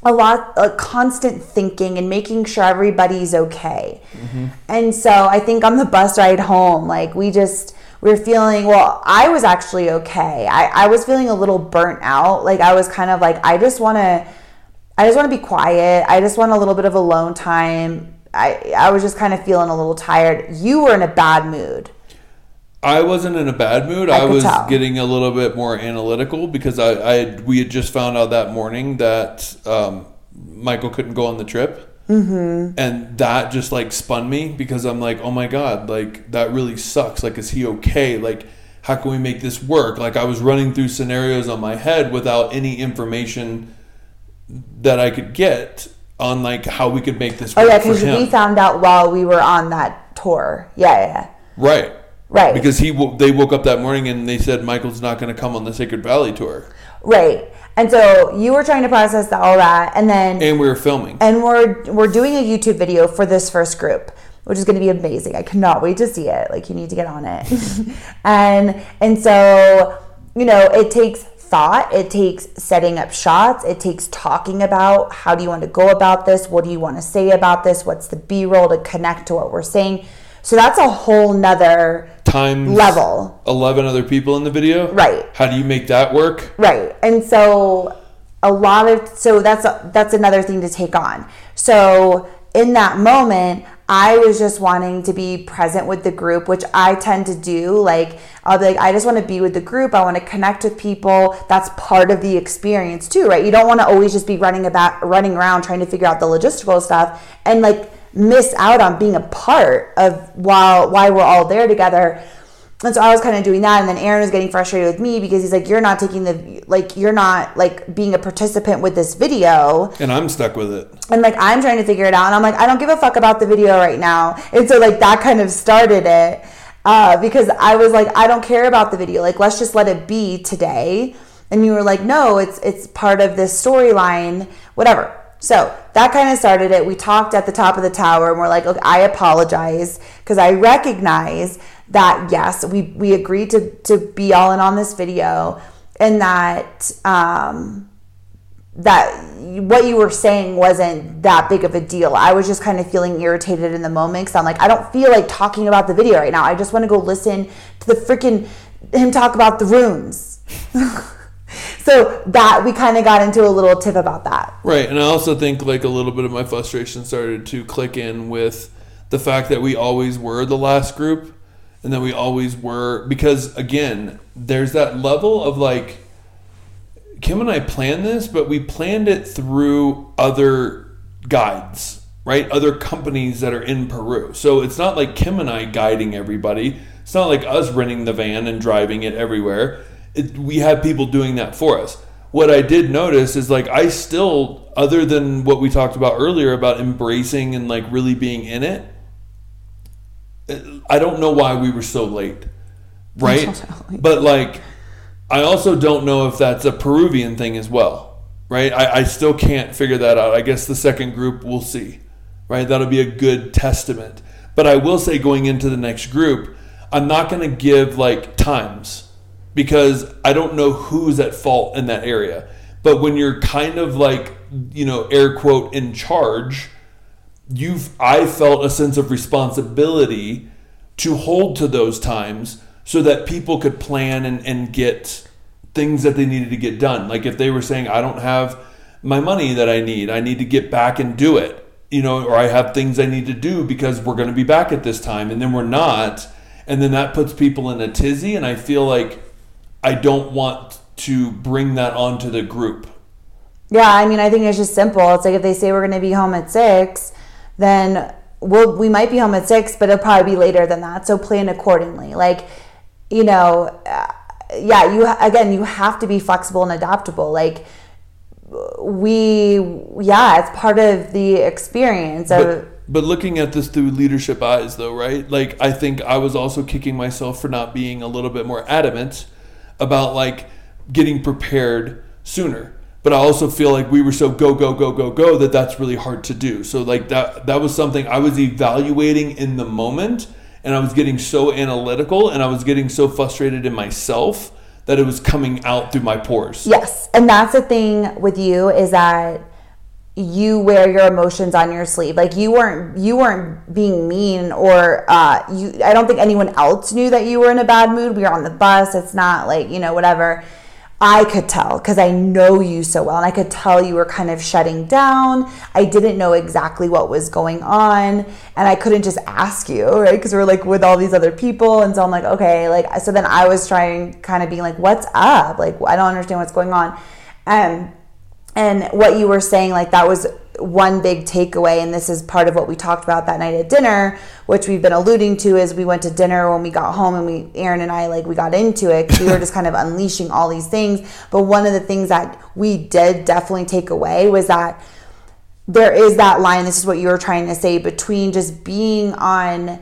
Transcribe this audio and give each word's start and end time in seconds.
A 0.05 0.11
lot 0.11 0.57
of 0.57 0.77
constant 0.77 1.41
thinking 1.41 1.97
and 1.97 2.09
making 2.09 2.45
sure 2.45 2.63
everybody's 2.63 3.33
okay. 3.33 4.01
Mm-hmm. 4.13 4.47
And 4.67 4.93
so 4.93 5.09
I 5.09 5.39
think 5.39 5.63
on 5.63 5.77
the 5.77 5.85
bus 5.85 6.17
ride 6.17 6.39
home, 6.39 6.87
like 6.87 7.15
we 7.15 7.31
just 7.31 7.75
we 8.01 8.11
are 8.11 8.17
feeling 8.17 8.65
well, 8.65 9.01
I 9.05 9.29
was 9.29 9.43
actually 9.43 9.89
okay. 9.89 10.47
I, 10.47 10.85
I 10.85 10.87
was 10.87 11.05
feeling 11.05 11.29
a 11.29 11.35
little 11.35 11.59
burnt 11.59 11.99
out. 12.01 12.43
Like 12.43 12.59
I 12.59 12.73
was 12.73 12.87
kind 12.87 13.09
of 13.09 13.21
like, 13.21 13.43
I 13.45 13.57
just 13.57 13.79
wanna 13.79 14.27
I 14.97 15.05
just 15.05 15.15
want 15.15 15.29
to 15.29 15.35
be 15.35 15.41
quiet. 15.41 16.05
I 16.07 16.19
just 16.19 16.37
want 16.37 16.51
a 16.51 16.57
little 16.57 16.75
bit 16.75 16.85
of 16.85 16.93
alone 16.93 17.33
time. 17.33 18.13
I 18.33 18.73
I 18.77 18.91
was 18.91 19.01
just 19.01 19.17
kind 19.17 19.33
of 19.33 19.43
feeling 19.43 19.69
a 19.69 19.75
little 19.75 19.95
tired. 19.95 20.55
You 20.55 20.83
were 20.83 20.93
in 20.93 21.01
a 21.01 21.07
bad 21.07 21.45
mood. 21.45 21.89
I 22.83 23.01
wasn't 23.01 23.35
in 23.37 23.47
a 23.47 23.53
bad 23.53 23.87
mood. 23.87 24.09
I, 24.09 24.21
could 24.21 24.31
was 24.31 24.43
tell. 24.43 24.67
getting 24.67 24.99
a 24.99 25.05
little 25.05 25.31
bit 25.31 25.55
more 25.55 25.77
analytical 25.77 26.47
because 26.47 26.79
I, 26.79 27.11
I 27.11 27.13
had, 27.13 27.45
we 27.45 27.59
had 27.59 27.69
just 27.69 27.93
found 27.93 28.17
out 28.17 28.31
that 28.31 28.51
morning 28.51 28.97
that 28.97 29.55
um, 29.65 30.05
Michael 30.33 30.89
couldn't 30.89 31.13
go 31.13 31.27
on 31.27 31.37
the 31.37 31.45
trip. 31.45 31.89
Mm-hmm. 32.09 32.77
And 32.77 33.17
that 33.17 33.51
just 33.51 33.71
like 33.71 33.93
spun 33.93 34.29
me 34.29 34.49
because 34.49 34.83
I'm 34.83 34.99
like, 34.99 35.21
oh 35.21 35.31
my 35.31 35.47
God, 35.47 35.89
like 35.89 36.31
that 36.31 36.51
really 36.51 36.75
sucks. 36.75 37.23
Like, 37.23 37.37
is 37.37 37.51
he 37.51 37.65
okay? 37.65 38.17
Like, 38.17 38.45
how 38.81 38.97
can 38.97 39.11
we 39.11 39.17
make 39.17 39.39
this 39.39 39.63
work? 39.63 39.97
Like, 39.97 40.17
I 40.17 40.25
was 40.25 40.41
running 40.41 40.73
through 40.73 40.89
scenarios 40.89 41.47
on 41.47 41.61
my 41.61 41.75
head 41.75 42.11
without 42.11 42.53
any 42.53 42.75
information 42.75 43.73
that 44.81 44.99
I 44.99 45.09
could 45.11 45.33
get 45.33 45.87
on 46.19 46.43
like 46.43 46.65
how 46.65 46.89
we 46.89 47.01
could 47.01 47.17
make 47.19 47.37
this 47.37 47.55
work. 47.55 47.65
Oh 47.65 47.67
yeah, 47.67 47.77
because 47.77 48.03
we 48.03 48.25
found 48.25 48.59
out 48.59 48.81
while 48.81 49.11
we 49.11 49.25
were 49.25 49.41
on 49.41 49.69
that 49.69 50.15
tour. 50.15 50.69
Yeah, 50.75 51.05
yeah. 51.05 51.29
right. 51.57 51.93
Right. 52.33 52.51
Because 52.51 52.79
he 52.79 52.89
wo- 52.89 53.15
they 53.15 53.29
woke 53.31 53.53
up 53.53 53.63
that 53.65 53.79
morning 53.79 54.07
and 54.07 54.27
they 54.27 54.39
said 54.39 54.63
Michael's 54.63 55.01
not 55.01 55.19
going 55.19 55.33
to 55.33 55.39
come 55.39 55.55
on 55.55 55.65
the 55.65 55.73
Sacred 55.73 56.01
Valley 56.01 56.33
tour. 56.33 56.67
Right. 57.03 57.53
And 57.77 57.91
so 57.91 58.35
you 58.35 58.53
were 58.53 58.63
trying 58.63 58.81
to 58.81 58.89
process 58.89 59.31
all 59.31 59.55
that, 59.57 59.93
and 59.95 60.09
then 60.09 60.41
and 60.41 60.59
we 60.59 60.67
were 60.67 60.75
filming. 60.75 61.17
and 61.21 61.43
we're 61.43 61.83
we're 61.91 62.07
doing 62.07 62.33
a 62.33 62.43
YouTube 62.43 62.77
video 62.77 63.07
for 63.07 63.25
this 63.27 63.51
first 63.51 63.77
group, 63.77 64.11
which 64.45 64.57
is 64.57 64.65
going 64.65 64.75
to 64.75 64.79
be 64.79 64.89
amazing. 64.89 65.35
I 65.35 65.43
cannot 65.43 65.83
wait 65.83 65.97
to 65.97 66.07
see 66.07 66.27
it. 66.27 66.49
Like 66.49 66.69
you 66.69 66.75
need 66.75 66.89
to 66.89 66.95
get 66.95 67.05
on 67.05 67.25
it. 67.25 67.47
and 68.23 68.83
and 68.99 69.19
so 69.19 69.99
you 70.35 70.45
know 70.45 70.69
it 70.73 70.89
takes 70.89 71.23
thought. 71.23 71.93
It 71.93 72.09
takes 72.09 72.47
setting 72.57 72.97
up 72.97 73.11
shots. 73.11 73.63
It 73.63 73.79
takes 73.79 74.07
talking 74.07 74.63
about 74.63 75.13
how 75.13 75.35
do 75.35 75.43
you 75.43 75.49
want 75.49 75.61
to 75.61 75.67
go 75.67 75.89
about 75.89 76.25
this. 76.25 76.47
What 76.47 76.63
do 76.63 76.71
you 76.71 76.79
want 76.79 76.97
to 76.97 77.01
say 77.03 77.29
about 77.29 77.63
this? 77.63 77.85
What's 77.85 78.07
the 78.07 78.15
B 78.15 78.45
roll 78.45 78.69
to 78.69 78.79
connect 78.79 79.27
to 79.27 79.35
what 79.35 79.51
we're 79.51 79.61
saying? 79.61 80.05
So 80.43 80.57
that's 80.57 80.77
a 80.77 80.89
whole 80.89 81.33
nother 81.33 82.09
Times 82.33 82.67
level. 82.71 83.39
Eleven 83.45 83.85
other 83.85 84.01
people 84.01 84.37
in 84.37 84.43
the 84.43 84.49
video. 84.49 84.91
Right. 84.91 85.23
How 85.35 85.45
do 85.45 85.55
you 85.55 85.63
make 85.63 85.85
that 85.85 86.15
work? 86.15 86.55
Right. 86.57 86.95
And 87.03 87.23
so 87.23 88.01
a 88.41 88.51
lot 88.51 88.87
of 88.87 89.07
so 89.07 89.39
that's 89.39 89.61
that's 89.93 90.15
another 90.15 90.41
thing 90.41 90.59
to 90.61 90.67
take 90.67 90.95
on. 90.95 91.29
So 91.53 92.27
in 92.55 92.73
that 92.73 92.97
moment, 92.97 93.65
I 93.87 94.17
was 94.17 94.39
just 94.39 94.59
wanting 94.59 95.03
to 95.03 95.13
be 95.13 95.43
present 95.43 95.85
with 95.85 96.03
the 96.03 96.11
group, 96.11 96.47
which 96.47 96.63
I 96.73 96.95
tend 96.95 97.27
to 97.27 97.35
do. 97.35 97.79
Like, 97.79 98.17
I'll 98.43 98.57
be 98.57 98.65
like, 98.65 98.77
I 98.77 98.91
just 98.91 99.05
want 99.05 99.19
to 99.19 99.23
be 99.23 99.39
with 99.39 99.53
the 99.53 99.61
group. 99.61 99.93
I 99.93 100.01
want 100.01 100.17
to 100.17 100.25
connect 100.25 100.63
with 100.63 100.75
people. 100.75 101.35
That's 101.49 101.69
part 101.77 102.09
of 102.09 102.21
the 102.21 102.35
experience 102.35 103.07
too, 103.07 103.27
right? 103.27 103.45
You 103.45 103.51
don't 103.51 103.67
want 103.67 103.79
to 103.81 103.85
always 103.85 104.11
just 104.11 104.25
be 104.25 104.37
running 104.37 104.65
about, 104.65 105.05
running 105.05 105.33
around 105.33 105.61
trying 105.61 105.81
to 105.81 105.85
figure 105.85 106.07
out 106.07 106.19
the 106.19 106.25
logistical 106.25 106.81
stuff 106.81 107.37
and 107.45 107.61
like 107.61 107.91
miss 108.13 108.53
out 108.57 108.81
on 108.81 108.99
being 108.99 109.15
a 109.15 109.21
part 109.21 109.93
of 109.97 110.29
while 110.35 110.89
why 110.89 111.09
we're 111.09 111.21
all 111.21 111.47
there 111.47 111.67
together. 111.67 112.23
And 112.83 112.93
so 112.93 113.01
I 113.01 113.11
was 113.11 113.21
kind 113.21 113.37
of 113.37 113.45
doing 113.45 113.61
that, 113.61 113.79
and 113.79 113.87
then 113.87 113.97
Aaron 113.97 114.19
was 114.19 114.29
getting 114.29 114.51
frustrated 114.51 114.91
with 114.91 114.99
me 114.99 115.21
because 115.21 115.41
he's 115.41 115.53
like, 115.53 115.69
"You're 115.69 115.79
not 115.79 115.99
taking 115.99 116.25
the 116.25 116.63
like, 116.67 116.97
you're 116.97 117.13
not 117.13 117.55
like 117.55 117.95
being 117.95 118.13
a 118.13 118.19
participant 118.19 118.81
with 118.81 118.93
this 118.93 119.15
video." 119.15 119.93
And 120.01 120.11
I'm 120.11 120.27
stuck 120.27 120.57
with 120.57 120.73
it. 120.73 120.91
And 121.09 121.21
like 121.21 121.35
I'm 121.39 121.61
trying 121.61 121.77
to 121.77 121.85
figure 121.85 122.05
it 122.05 122.13
out, 122.13 122.25
and 122.25 122.35
I'm 122.35 122.41
like, 122.41 122.55
I 122.55 122.65
don't 122.65 122.79
give 122.79 122.89
a 122.89 122.97
fuck 122.97 123.15
about 123.15 123.39
the 123.39 123.45
video 123.45 123.77
right 123.77 123.99
now. 123.99 124.35
And 124.51 124.67
so 124.67 124.79
like 124.79 124.99
that 124.99 125.21
kind 125.21 125.39
of 125.39 125.49
started 125.49 126.05
it 126.05 126.45
uh, 126.83 127.15
because 127.21 127.49
I 127.57 127.77
was 127.77 127.93
like, 127.93 128.09
I 128.17 128.27
don't 128.27 128.43
care 128.43 128.65
about 128.65 128.91
the 128.91 128.97
video. 128.97 129.21
Like 129.21 129.39
let's 129.39 129.59
just 129.59 129.75
let 129.75 129.87
it 129.87 130.05
be 130.05 130.43
today. 130.43 131.15
And 131.51 131.65
you 131.65 131.71
were 131.71 131.83
like, 131.83 132.01
no, 132.01 132.37
it's 132.37 132.59
it's 132.59 132.87
part 132.87 133.21
of 133.21 133.37
this 133.37 133.53
storyline, 133.63 134.49
whatever. 134.75 135.22
So 135.43 135.77
that 135.91 136.13
kind 136.13 136.29
of 136.29 136.37
started 136.37 136.71
it. 136.71 136.85
We 136.85 136.95
talked 136.95 137.33
at 137.33 137.45
the 137.45 137.51
top 137.51 137.75
of 137.75 137.83
the 137.83 137.89
tower, 137.89 138.31
and 138.31 138.39
we're 138.39 138.47
like, 138.47 138.65
okay, 138.65 138.79
I 138.81 138.99
apologize 138.99 139.99
because 140.19 140.37
I 140.37 140.53
recognize 140.53 141.59
that 141.89 142.29
yes, 142.31 142.63
we 142.63 142.83
we 142.95 143.13
agreed 143.13 143.49
to 143.49 143.69
to 143.83 143.97
be 143.97 144.33
all 144.33 144.53
in 144.53 144.61
on 144.61 144.77
this 144.77 144.93
video, 144.93 145.61
and 145.99 146.21
that. 146.21 146.91
Um, 147.03 147.89
that 148.75 149.23
what 149.37 149.85
you 149.85 149.97
were 149.97 150.09
saying 150.09 150.55
wasn't 150.55 151.21
that 151.21 151.47
big 151.47 151.63
of 151.63 151.75
a 151.75 151.79
deal. 151.79 152.15
I 152.15 152.33
was 152.33 152.47
just 152.47 152.63
kind 152.63 152.79
of 152.79 152.89
feeling 152.89 153.21
irritated 153.21 153.71
in 153.71 153.83
the 153.83 153.89
moment 153.89 154.25
because 154.25 154.35
I'm 154.35 154.45
like, 154.45 154.59
I 154.59 154.67
don't 154.67 154.91
feel 154.91 155.11
like 155.11 155.27
talking 155.27 155.67
about 155.67 155.85
the 155.85 155.93
video 155.93 156.17
right 156.17 156.31
now. 156.31 156.43
I 156.43 156.55
just 156.55 156.73
want 156.73 156.81
to 156.81 156.89
go 156.89 156.97
listen 156.97 157.47
to 157.81 157.87
the 157.87 157.93
freaking 157.93 158.47
him 158.91 159.11
talk 159.11 159.35
about 159.35 159.59
the 159.59 159.65
runes. 159.65 160.39
so 161.83 162.23
that 162.27 162.63
we 162.63 162.71
kind 162.71 162.97
of 162.97 163.03
got 163.03 163.21
into 163.21 163.45
a 163.45 163.49
little 163.49 163.75
tip 163.75 163.95
about 163.95 164.23
that. 164.23 164.53
Right. 164.63 164.87
And 164.87 164.97
I 164.97 165.03
also 165.03 165.35
think 165.35 165.65
like 165.65 165.83
a 165.83 165.89
little 165.89 166.13
bit 166.13 166.23
of 166.23 166.31
my 166.31 166.45
frustration 166.45 167.03
started 167.03 167.45
to 167.47 167.65
click 167.65 167.97
in 167.97 168.29
with 168.29 168.73
the 169.09 169.19
fact 169.19 169.49
that 169.49 169.61
we 169.61 169.75
always 169.75 170.17
were 170.17 170.45
the 170.45 170.57
last 170.57 170.95
group 170.95 171.35
and 171.83 171.91
that 171.91 171.99
we 171.99 172.13
always 172.13 172.55
were 172.55 173.05
because 173.07 173.55
again, 173.57 174.19
there's 174.33 174.71
that 174.71 174.97
level 174.99 175.43
of 175.43 175.57
like 175.57 175.97
Kim 177.21 177.41
and 177.41 177.49
I 177.49 177.59
planned 177.59 178.05
this, 178.05 178.27
but 178.27 178.47
we 178.47 178.61
planned 178.61 179.09
it 179.09 179.27
through 179.27 180.13
other 180.17 180.89
guides, 181.27 182.05
right? 182.23 182.49
Other 182.49 182.75
companies 182.75 183.41
that 183.41 183.53
are 183.53 183.61
in 183.61 183.87
Peru. 183.87 184.33
So 184.33 184.61
it's 184.61 184.77
not 184.77 184.95
like 184.95 185.17
Kim 185.17 185.39
and 185.39 185.49
I 185.49 185.65
guiding 185.65 186.15
everybody. 186.15 186.79
It's 187.01 187.13
not 187.13 187.27
like 187.27 187.43
us 187.43 187.69
renting 187.71 188.05
the 188.05 188.13
van 188.13 188.47
and 188.47 188.61
driving 188.61 189.03
it 189.03 189.15
everywhere. 189.15 189.83
It, 190.15 190.37
we 190.37 190.57
have 190.57 190.83
people 190.83 191.05
doing 191.05 191.35
that 191.35 191.55
for 191.55 191.79
us. 191.79 191.95
What 192.31 192.49
I 192.49 192.61
did 192.61 192.89
notice 192.89 193.35
is 193.35 193.49
like 193.49 193.67
I 193.67 193.89
still, 193.89 194.71
other 194.75 195.05
than 195.05 195.43
what 195.43 195.61
we 195.61 195.69
talked 195.69 195.95
about 195.95 196.13
earlier 196.17 196.53
about 196.53 196.79
embracing 196.79 197.55
and 197.55 197.67
like 197.67 197.85
really 197.91 198.15
being 198.15 198.43
in 198.43 198.63
it, 198.63 198.85
I 200.89 200.99
don't 200.99 201.19
know 201.19 201.31
why 201.31 201.55
we 201.55 201.71
were 201.71 201.81
so 201.81 202.05
late, 202.05 202.45
right? 203.15 203.63
But 203.89 204.21
like 204.21 204.61
I 205.29 205.41
also 205.41 205.75
don't 205.75 206.05
know 206.05 206.27
if 206.27 206.37
that's 206.37 206.65
a 206.65 206.71
Peruvian 206.71 207.35
thing 207.35 207.57
as 207.57 207.69
well, 207.69 208.23
right? 208.49 208.71
I, 208.73 208.97
I 208.99 209.03
still 209.03 209.33
can't 209.33 209.75
figure 209.75 209.97
that 209.97 210.17
out. 210.17 210.33
I 210.33 210.41
guess 210.41 210.67
the 210.67 210.75
second 210.75 211.15
group 211.15 211.43
we'll 211.43 211.61
see, 211.61 212.01
right? 212.47 212.67
That'll 212.67 212.87
be 212.87 212.99
a 212.99 213.09
good 213.09 213.53
testament. 213.53 214.21
But 214.55 214.67
I 214.67 214.75
will 214.75 214.99
say 214.99 215.17
going 215.17 215.45
into 215.45 215.69
the 215.69 215.77
next 215.77 216.07
group, 216.07 216.55
I'm 216.91 217.07
not 217.07 217.29
going 217.29 217.49
to 217.49 217.55
give 217.55 217.97
like 217.97 218.37
times 218.37 219.09
because 219.53 220.13
I 220.23 220.33
don't 220.33 220.55
know 220.55 220.73
who's 220.73 221.19
at 221.19 221.35
fault 221.35 221.77
in 221.77 221.85
that 221.87 222.03
area. 222.03 222.47
But 222.81 223.01
when 223.01 223.15
you're 223.15 223.39
kind 223.39 223.77
of 223.77 223.95
like, 223.95 224.33
you 224.71 224.85
know, 224.85 225.05
air 225.05 225.37
quote, 225.37 225.73
in 225.73 225.93
charge, 225.93 226.69
you've, 227.49 227.89
I 227.99 228.25
felt 228.25 228.65
a 228.65 228.69
sense 228.69 228.97
of 228.97 229.09
responsibility 229.09 230.49
to 230.97 231.15
hold 231.15 231.55
to 231.57 231.67
those 231.67 231.99
times 231.99 232.61
so 232.83 233.01
that 233.01 233.25
people 233.25 233.59
could 233.59 233.79
plan 233.79 234.25
and, 234.25 234.45
and 234.45 234.73
get 234.73 235.27
things 235.73 236.03
that 236.03 236.15
they 236.15 236.25
needed 236.25 236.49
to 236.49 236.57
get 236.57 236.79
done. 236.79 237.07
Like 237.07 237.25
if 237.25 237.37
they 237.37 237.49
were 237.49 237.61
saying, 237.61 237.87
I 237.87 238.01
don't 238.01 238.19
have 238.19 238.59
my 239.01 239.19
money 239.19 239.53
that 239.53 239.69
I 239.69 239.81
need, 239.81 240.09
I 240.09 240.19
need 240.19 240.37
to 240.39 240.45
get 240.45 240.69
back 240.69 240.99
and 240.99 241.17
do 241.17 241.37
it, 241.37 241.65
you 241.89 242.01
know, 242.01 242.25
or 242.25 242.35
I 242.35 242.47
have 242.47 242.73
things 242.73 242.99
I 242.99 243.05
need 243.05 243.25
to 243.27 243.33
do 243.33 243.63
because 243.63 244.01
we're 244.01 244.15
going 244.15 244.27
to 244.27 244.35
be 244.35 244.43
back 244.43 244.71
at 244.71 244.83
this 244.83 244.99
time 244.99 245.31
and 245.31 245.41
then 245.41 245.53
we're 245.53 245.63
not. 245.63 246.27
And 246.67 246.81
then 246.81 246.91
that 246.91 247.13
puts 247.13 247.33
people 247.33 247.69
in 247.69 247.81
a 247.81 247.91
tizzy. 247.91 248.35
And 248.35 248.45
I 248.45 248.55
feel 248.55 248.85
like 248.85 249.22
I 249.83 249.95
don't 249.95 250.31
want 250.31 250.79
to 250.95 251.31
bring 251.31 251.75
that 251.75 251.93
onto 251.93 252.29
the 252.29 252.41
group. 252.41 252.87
Yeah, 253.69 253.91
I 253.91 254.05
mean, 254.05 254.19
I 254.19 254.29
think 254.29 254.43
it's 254.43 254.57
just 254.57 254.75
simple. 254.75 255.15
It's 255.15 255.25
like 255.25 255.33
if 255.33 255.41
they 255.41 255.53
say 255.53 255.71
we're 255.71 255.81
going 255.81 255.91
to 255.91 255.99
be 255.99 256.11
home 256.11 256.33
at 256.33 256.51
six, 256.51 257.11
then 257.57 258.13
we'll, 258.39 258.77
we 258.77 258.87
might 258.87 259.09
be 259.09 259.17
home 259.17 259.33
at 259.33 259.47
six, 259.47 259.75
but 259.75 259.89
it'll 259.89 260.01
probably 260.01 260.33
be 260.33 260.37
later 260.37 260.67
than 260.67 260.81
that. 260.81 261.07
So 261.07 261.17
plan 261.17 261.49
accordingly. 261.49 262.13
Like, 262.13 262.47
you 263.09 263.23
know, 263.23 263.81
uh, 263.85 264.07
yeah, 264.55 264.93
you 264.93 265.07
again, 265.19 265.51
you 265.51 265.63
have 265.63 265.99
to 265.99 266.07
be 266.07 266.19
flexible 266.19 266.63
and 266.63 266.71
adaptable. 266.71 267.31
Like 267.31 267.65
we, 268.79 269.55
yeah, 269.99 270.39
it's 270.39 270.57
part 270.57 270.77
of 270.77 271.11
the 271.11 271.35
experience 271.35 272.29
of. 272.29 272.43
But, 272.43 272.93
but 272.93 273.03
looking 273.03 273.39
at 273.39 273.53
this 273.53 273.67
through 273.69 273.91
leadership 273.91 274.43
eyes, 274.43 274.77
though, 274.77 274.95
right? 274.95 275.27
Like, 275.29 275.59
I 275.59 275.71
think 275.71 276.01
I 276.01 276.17
was 276.17 276.35
also 276.35 276.61
kicking 276.61 276.95
myself 276.95 277.41
for 277.41 277.47
not 277.47 277.73
being 277.73 278.03
a 278.03 278.07
little 278.07 278.29
bit 278.29 278.45
more 278.45 278.69
adamant 278.69 279.25
about 279.83 280.15
like 280.15 280.49
getting 280.91 281.21
prepared 281.21 282.03
sooner. 282.23 282.75
But 283.03 283.13
I 283.13 283.17
also 283.17 283.49
feel 283.49 283.71
like 283.71 283.91
we 283.91 284.01
were 284.01 284.13
so 284.13 284.29
go 284.29 284.55
go 284.55 284.73
go 284.73 284.91
go 284.91 285.11
go 285.11 285.37
that 285.37 285.51
that's 285.51 285.79
really 285.79 285.97
hard 285.97 286.23
to 286.25 286.33
do. 286.33 286.63
So 286.63 286.81
like 286.81 287.09
that 287.09 287.45
that 287.47 287.61
was 287.61 287.75
something 287.75 288.07
I 288.07 288.19
was 288.19 288.39
evaluating 288.39 289.37
in 289.37 289.57
the 289.57 289.65
moment 289.65 290.27
and 290.63 290.73
I 290.73 290.79
was 290.79 290.93
getting 290.93 291.17
so 291.17 291.51
analytical 291.51 292.29
and 292.29 292.41
I 292.41 292.47
was 292.47 292.63
getting 292.63 292.87
so 292.87 293.09
frustrated 293.09 293.65
in 293.65 293.73
myself 293.73 294.51
that 294.85 294.99
it 294.99 295.05
was 295.05 295.19
coming 295.19 295.63
out 295.65 295.91
through 295.91 296.01
my 296.01 296.17
pores. 296.17 296.65
Yes. 296.65 297.09
And 297.13 297.27
that's 297.27 297.53
the 297.53 297.61
thing 297.61 298.19
with 298.19 298.37
you 298.37 298.69
is 298.69 298.91
that 298.91 299.41
you 300.15 300.59
wear 300.59 300.89
your 300.91 301.07
emotions 301.07 301.55
on 301.55 301.71
your 301.71 301.85
sleeve. 301.85 302.15
Like 302.15 302.35
you 302.35 302.51
weren't 302.51 302.97
you 302.97 303.17
weren't 303.17 303.73
being 303.73 304.07
mean 304.07 304.51
or 304.51 305.09
uh 305.09 305.43
you 305.51 305.73
I 305.83 305.93
don't 305.93 306.05
think 306.05 306.19
anyone 306.19 306.49
else 306.49 306.93
knew 306.93 307.09
that 307.09 307.25
you 307.25 307.39
were 307.39 307.49
in 307.49 307.57
a 307.57 307.63
bad 307.63 307.89
mood. 307.89 308.15
We 308.15 308.21
were 308.21 308.31
on 308.31 308.43
the 308.43 308.51
bus. 308.51 308.93
It's 308.93 309.15
not 309.15 309.47
like, 309.47 309.69
you 309.69 309.79
know, 309.79 309.93
whatever. 309.93 310.43
I 311.01 311.25
could 311.25 311.49
tell 311.49 311.79
because 311.79 311.97
I 311.97 312.11
know 312.11 312.61
you 312.61 312.81
so 312.81 313.03
well, 313.03 313.17
and 313.17 313.25
I 313.25 313.31
could 313.31 313.51
tell 313.51 313.83
you 313.83 313.95
were 313.95 314.05
kind 314.05 314.29
of 314.29 314.41
shutting 314.41 314.85
down. 314.85 315.51
I 315.73 315.83
didn't 315.83 316.17
know 316.17 316.31
exactly 316.31 316.87
what 316.87 317.09
was 317.09 317.27
going 317.27 317.61
on, 317.61 318.19
and 318.55 318.67
I 318.67 318.75
couldn't 318.75 319.03
just 319.03 319.17
ask 319.27 319.67
you, 319.67 319.85
right? 319.85 320.15
Because 320.15 320.31
we 320.31 320.39
are 320.39 320.45
like 320.45 320.63
with 320.63 320.81
all 320.81 320.97
these 320.97 321.13
other 321.13 321.31
people, 321.31 321.81
and 321.81 321.93
so 321.93 322.03
I'm 322.03 322.11
like, 322.11 322.23
okay, 322.23 322.69
like 322.69 322.85
so. 323.01 323.11
Then 323.11 323.25
I 323.25 323.49
was 323.49 323.67
trying, 323.67 324.21
kind 324.21 324.43
of 324.43 324.49
being 324.49 324.61
like, 324.61 324.79
what's 324.79 325.05
up? 325.13 325.59
Like 325.59 325.75
I 325.85 325.97
don't 325.97 326.07
understand 326.07 326.39
what's 326.39 326.53
going 326.53 326.71
on, 326.71 326.97
and 327.45 327.91
and 328.55 328.83
what 328.91 329.17
you 329.17 329.27
were 329.27 329.41
saying, 329.41 329.71
like 329.71 329.91
that 329.91 330.07
was 330.07 330.27
one 330.59 331.01
big 331.01 331.25
takeaway, 331.25 331.81
and 331.81 331.93
this 331.93 332.09
is 332.09 332.21
part 332.21 332.47
of 332.47 332.55
what 332.55 332.67
we 332.67 332.75
talked 332.75 333.03
about 333.03 333.25
that 333.25 333.39
night 333.39 333.55
at 333.55 333.69
dinner, 333.69 334.19
which 334.45 334.67
we've 334.67 334.81
been 334.81 334.93
alluding 334.93 335.37
to, 335.37 335.57
is 335.57 335.73
we 335.73 335.85
went 335.85 336.03
to 336.03 336.11
dinner 336.11 336.51
when 336.51 336.61
we 336.61 336.69
got 336.69 336.93
home, 336.93 337.15
and 337.15 337.25
we, 337.25 337.49
Aaron 337.55 337.81
and 337.81 337.91
I, 337.91 338.07
like 338.07 338.25
we 338.25 338.35
got 338.35 338.53
into 338.53 338.95
it 338.95 339.19
we 339.19 339.27
were 339.27 339.39
just 339.39 339.53
kind 339.53 339.67
of 339.67 339.73
unleashing 339.73 340.29
all 340.29 340.49
these 340.49 340.67
things. 340.67 341.09
But 341.31 341.43
one 341.43 341.65
of 341.65 341.73
the 341.73 341.79
things 341.79 342.09
that 342.09 342.39
we 342.55 342.77
did 342.77 343.25
definitely 343.25 343.65
take 343.65 343.89
away 343.89 344.29
was 344.29 344.47
that 344.47 344.83
there 345.67 345.93
is 345.93 346.17
that 346.17 346.41
line. 346.41 346.65
This 346.65 346.77
is 346.77 346.85
what 346.85 346.97
you 346.97 347.07
were 347.07 347.17
trying 347.17 347.47
to 347.47 347.55
say 347.55 347.77
between 347.77 348.31
just 348.31 348.63
being 348.63 349.13
on 349.13 349.79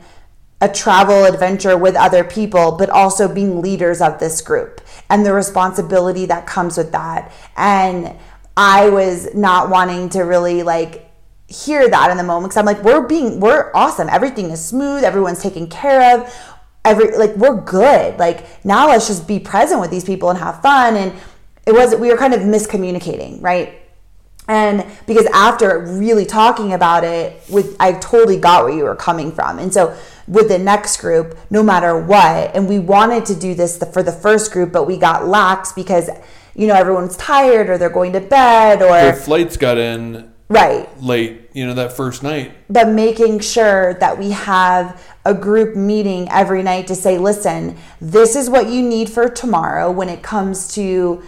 a 0.60 0.68
travel 0.68 1.24
adventure 1.24 1.76
with 1.76 1.96
other 1.96 2.22
people, 2.22 2.72
but 2.72 2.88
also 2.88 3.32
being 3.32 3.60
leaders 3.60 4.00
of 4.00 4.20
this 4.20 4.40
group 4.40 4.80
and 5.10 5.26
the 5.26 5.32
responsibility 5.32 6.24
that 6.26 6.46
comes 6.46 6.78
with 6.78 6.92
that. 6.92 7.32
And 7.56 8.16
I 8.56 8.90
was 8.90 9.34
not 9.34 9.70
wanting 9.70 10.10
to 10.10 10.22
really 10.22 10.62
like 10.62 11.10
hear 11.48 11.88
that 11.88 12.10
in 12.10 12.16
the 12.16 12.22
moment 12.22 12.50
because 12.50 12.56
I'm 12.58 12.66
like, 12.66 12.82
we're 12.82 13.06
being, 13.06 13.40
we're 13.40 13.70
awesome. 13.74 14.08
Everything 14.08 14.50
is 14.50 14.64
smooth. 14.64 15.04
Everyone's 15.04 15.42
taken 15.42 15.66
care 15.68 16.18
of. 16.18 16.34
Every 16.84 17.16
like 17.16 17.36
we're 17.36 17.60
good. 17.60 18.18
Like 18.18 18.64
now, 18.64 18.88
let's 18.88 19.06
just 19.06 19.28
be 19.28 19.38
present 19.38 19.80
with 19.80 19.90
these 19.90 20.04
people 20.04 20.30
and 20.30 20.38
have 20.38 20.60
fun. 20.62 20.96
And 20.96 21.12
it 21.66 21.72
was 21.72 21.94
we 21.94 22.08
were 22.08 22.16
kind 22.16 22.34
of 22.34 22.40
miscommunicating, 22.40 23.40
right? 23.40 23.78
And 24.48 24.84
because 25.06 25.26
after 25.32 25.78
really 25.78 26.26
talking 26.26 26.72
about 26.72 27.04
it, 27.04 27.40
with 27.48 27.76
I 27.78 27.92
totally 27.92 28.38
got 28.38 28.64
where 28.64 28.74
you 28.74 28.82
were 28.82 28.96
coming 28.96 29.30
from. 29.30 29.60
And 29.60 29.72
so 29.72 29.96
with 30.26 30.48
the 30.48 30.58
next 30.58 31.00
group, 31.00 31.38
no 31.50 31.62
matter 31.62 31.96
what, 31.96 32.54
and 32.54 32.68
we 32.68 32.80
wanted 32.80 33.24
to 33.26 33.36
do 33.36 33.54
this 33.54 33.82
for 33.92 34.02
the 34.02 34.12
first 34.12 34.50
group, 34.50 34.72
but 34.72 34.84
we 34.84 34.96
got 34.96 35.26
lax 35.26 35.72
because 35.72 36.10
you 36.54 36.66
know 36.66 36.74
everyone's 36.74 37.16
tired 37.16 37.68
or 37.70 37.78
they're 37.78 37.90
going 37.90 38.12
to 38.12 38.20
bed 38.20 38.82
or 38.82 38.90
Their 38.92 39.14
flights 39.14 39.56
got 39.56 39.78
in 39.78 40.32
right. 40.48 40.88
late, 41.02 41.50
you 41.52 41.66
know, 41.66 41.74
that 41.74 41.92
first 41.92 42.22
night. 42.22 42.52
but 42.68 42.88
making 42.88 43.40
sure 43.40 43.94
that 43.94 44.18
we 44.18 44.30
have 44.30 45.02
a 45.24 45.34
group 45.34 45.76
meeting 45.76 46.28
every 46.30 46.62
night 46.62 46.86
to 46.88 46.94
say, 46.94 47.18
listen, 47.18 47.76
this 48.00 48.34
is 48.36 48.50
what 48.50 48.68
you 48.68 48.82
need 48.82 49.08
for 49.08 49.28
tomorrow 49.28 49.90
when 49.90 50.08
it 50.08 50.22
comes 50.22 50.74
to 50.74 51.22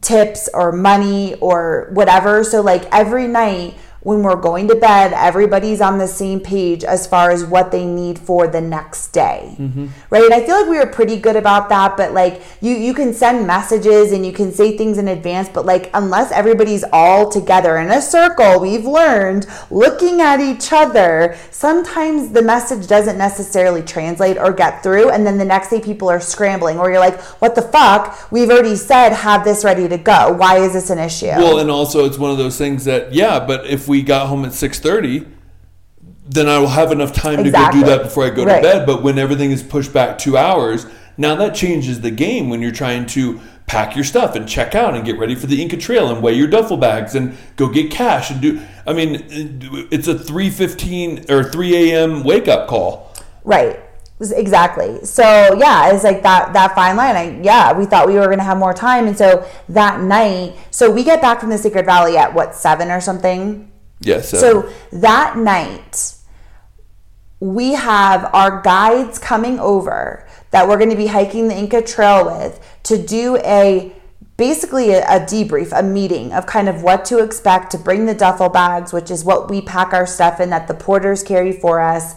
tips 0.00 0.48
or 0.54 0.70
money 0.72 1.34
or 1.36 1.90
whatever. 1.92 2.44
So, 2.44 2.60
like 2.60 2.84
every 2.92 3.26
night 3.26 3.76
when 4.00 4.22
we're 4.22 4.36
going 4.36 4.68
to 4.68 4.74
bed, 4.74 5.12
everybody's 5.12 5.80
on 5.80 5.98
the 5.98 6.06
same 6.06 6.40
page 6.40 6.84
as 6.84 7.06
far 7.06 7.30
as 7.30 7.44
what 7.44 7.72
they 7.72 7.84
need 7.84 8.18
for 8.18 8.46
the 8.46 8.60
next 8.60 9.08
day. 9.08 9.56
Mm-hmm. 9.58 9.86
Right. 10.10 10.24
And 10.24 10.34
I 10.34 10.44
feel 10.44 10.60
like 10.60 10.68
we 10.68 10.78
were 10.78 10.86
pretty 10.86 11.18
good 11.18 11.36
about 11.36 11.68
that, 11.70 11.96
but 11.96 12.12
like 12.12 12.42
you, 12.60 12.74
you 12.74 12.94
can 12.94 13.12
send 13.12 13.46
messages 13.46 14.12
and 14.12 14.24
you 14.24 14.32
can 14.32 14.52
say 14.52 14.76
things 14.76 14.98
in 14.98 15.08
advance, 15.08 15.48
but 15.48 15.66
like 15.66 15.90
unless 15.94 16.30
everybody's 16.30 16.84
all 16.92 17.28
together 17.28 17.76
in 17.78 17.90
a 17.90 18.00
circle, 18.00 18.60
we've 18.60 18.86
learned 18.86 19.46
looking 19.70 20.20
at 20.20 20.40
each 20.40 20.72
other, 20.72 21.36
sometimes 21.50 22.30
the 22.30 22.42
message 22.42 22.86
doesn't 22.86 23.18
necessarily 23.18 23.82
translate 23.82 24.38
or 24.38 24.52
get 24.52 24.82
through. 24.82 25.10
And 25.10 25.26
then 25.26 25.38
the 25.38 25.44
next 25.44 25.70
day 25.70 25.80
people 25.80 26.08
are 26.08 26.20
scrambling, 26.20 26.78
or 26.78 26.90
you're 26.90 27.00
like, 27.00 27.20
what 27.40 27.54
the 27.54 27.62
fuck? 27.62 28.30
We've 28.30 28.50
already 28.50 28.76
said, 28.76 29.12
have 29.12 29.44
this 29.44 29.64
ready 29.64 29.88
to 29.88 29.98
go. 29.98 30.32
Why 30.32 30.58
is 30.58 30.72
this 30.72 30.90
an 30.90 30.98
issue? 30.98 31.26
Well, 31.26 31.58
and 31.58 31.70
also 31.70 32.04
it's 32.04 32.18
one 32.18 32.30
of 32.30 32.38
those 32.38 32.56
things 32.56 32.84
that 32.84 33.12
yeah, 33.12 33.40
but 33.40 33.66
if 33.66 33.87
we 33.88 34.02
got 34.02 34.28
home 34.28 34.44
at 34.44 34.52
six 34.52 34.78
thirty, 34.78 35.26
then 36.28 36.48
I 36.48 36.58
will 36.58 36.68
have 36.68 36.92
enough 36.92 37.12
time 37.12 37.40
Exactly. 37.40 37.80
to 37.80 37.86
go 37.86 37.90
do 37.90 37.96
that 37.98 38.04
before 38.04 38.24
I 38.24 38.30
go 38.30 38.44
Right. 38.44 38.56
to 38.56 38.62
bed. 38.62 38.86
But 38.86 39.02
when 39.02 39.18
everything 39.18 39.50
is 39.50 39.62
pushed 39.62 39.92
back 39.92 40.18
two 40.18 40.36
hours, 40.36 40.86
now 41.16 41.34
that 41.36 41.54
changes 41.54 42.00
the 42.02 42.10
game 42.10 42.48
when 42.50 42.60
you're 42.62 42.70
trying 42.70 43.06
to 43.06 43.40
pack 43.66 43.94
your 43.94 44.04
stuff 44.04 44.34
and 44.34 44.48
check 44.48 44.74
out 44.74 44.94
and 44.94 45.04
get 45.04 45.18
ready 45.18 45.34
for 45.34 45.46
the 45.46 45.60
Inca 45.60 45.76
Trail 45.76 46.08
and 46.10 46.22
weigh 46.22 46.32
your 46.34 46.46
duffel 46.46 46.76
bags 46.78 47.14
and 47.14 47.36
go 47.56 47.68
get 47.68 47.90
cash 47.90 48.30
and 48.30 48.40
do. 48.40 48.60
I 48.86 48.92
mean, 48.94 49.24
it's 49.90 50.08
a 50.08 50.18
three 50.18 50.48
fifteen 50.50 51.24
or 51.30 51.44
three 51.44 51.90
a.m. 51.92 52.24
wake 52.24 52.48
up 52.48 52.68
call. 52.68 53.12
Right. 53.44 53.80
Exactly. 54.20 55.04
So 55.04 55.22
yeah, 55.58 55.92
it's 55.92 56.02
like 56.02 56.22
that 56.24 56.52
that 56.52 56.74
fine 56.74 56.96
line. 56.96 57.14
I 57.14 57.40
yeah, 57.42 57.72
we 57.72 57.84
thought 57.84 58.08
we 58.08 58.14
were 58.14 58.28
gonna 58.28 58.42
have 58.42 58.58
more 58.58 58.74
time, 58.74 59.06
and 59.06 59.16
so 59.16 59.46
that 59.68 60.00
night, 60.00 60.54
so 60.72 60.90
we 60.90 61.04
get 61.04 61.20
back 61.20 61.38
from 61.40 61.50
the 61.50 61.58
Sacred 61.58 61.86
Valley 61.86 62.16
at 62.16 62.34
what 62.34 62.54
seven 62.56 62.90
or 62.90 63.00
something. 63.00 63.67
Yes. 64.00 64.30
So 64.30 64.70
that 64.92 65.36
night, 65.36 66.14
we 67.40 67.74
have 67.74 68.30
our 68.32 68.60
guides 68.62 69.18
coming 69.18 69.58
over 69.58 70.26
that 70.50 70.66
we're 70.66 70.78
going 70.78 70.90
to 70.90 70.96
be 70.96 71.08
hiking 71.08 71.48
the 71.48 71.56
Inca 71.56 71.82
Trail 71.82 72.24
with 72.24 72.60
to 72.84 73.00
do 73.00 73.36
a 73.38 73.92
basically 74.36 74.92
a, 74.92 75.02
a 75.02 75.20
debrief, 75.20 75.76
a 75.78 75.82
meeting 75.82 76.32
of 76.32 76.46
kind 76.46 76.68
of 76.68 76.82
what 76.82 77.04
to 77.04 77.18
expect 77.18 77.70
to 77.72 77.78
bring 77.78 78.06
the 78.06 78.14
duffel 78.14 78.48
bags, 78.48 78.92
which 78.92 79.10
is 79.10 79.24
what 79.24 79.50
we 79.50 79.60
pack 79.60 79.92
our 79.92 80.06
stuff 80.06 80.40
in 80.40 80.50
that 80.50 80.68
the 80.68 80.74
porters 80.74 81.22
carry 81.22 81.52
for 81.52 81.80
us. 81.80 82.14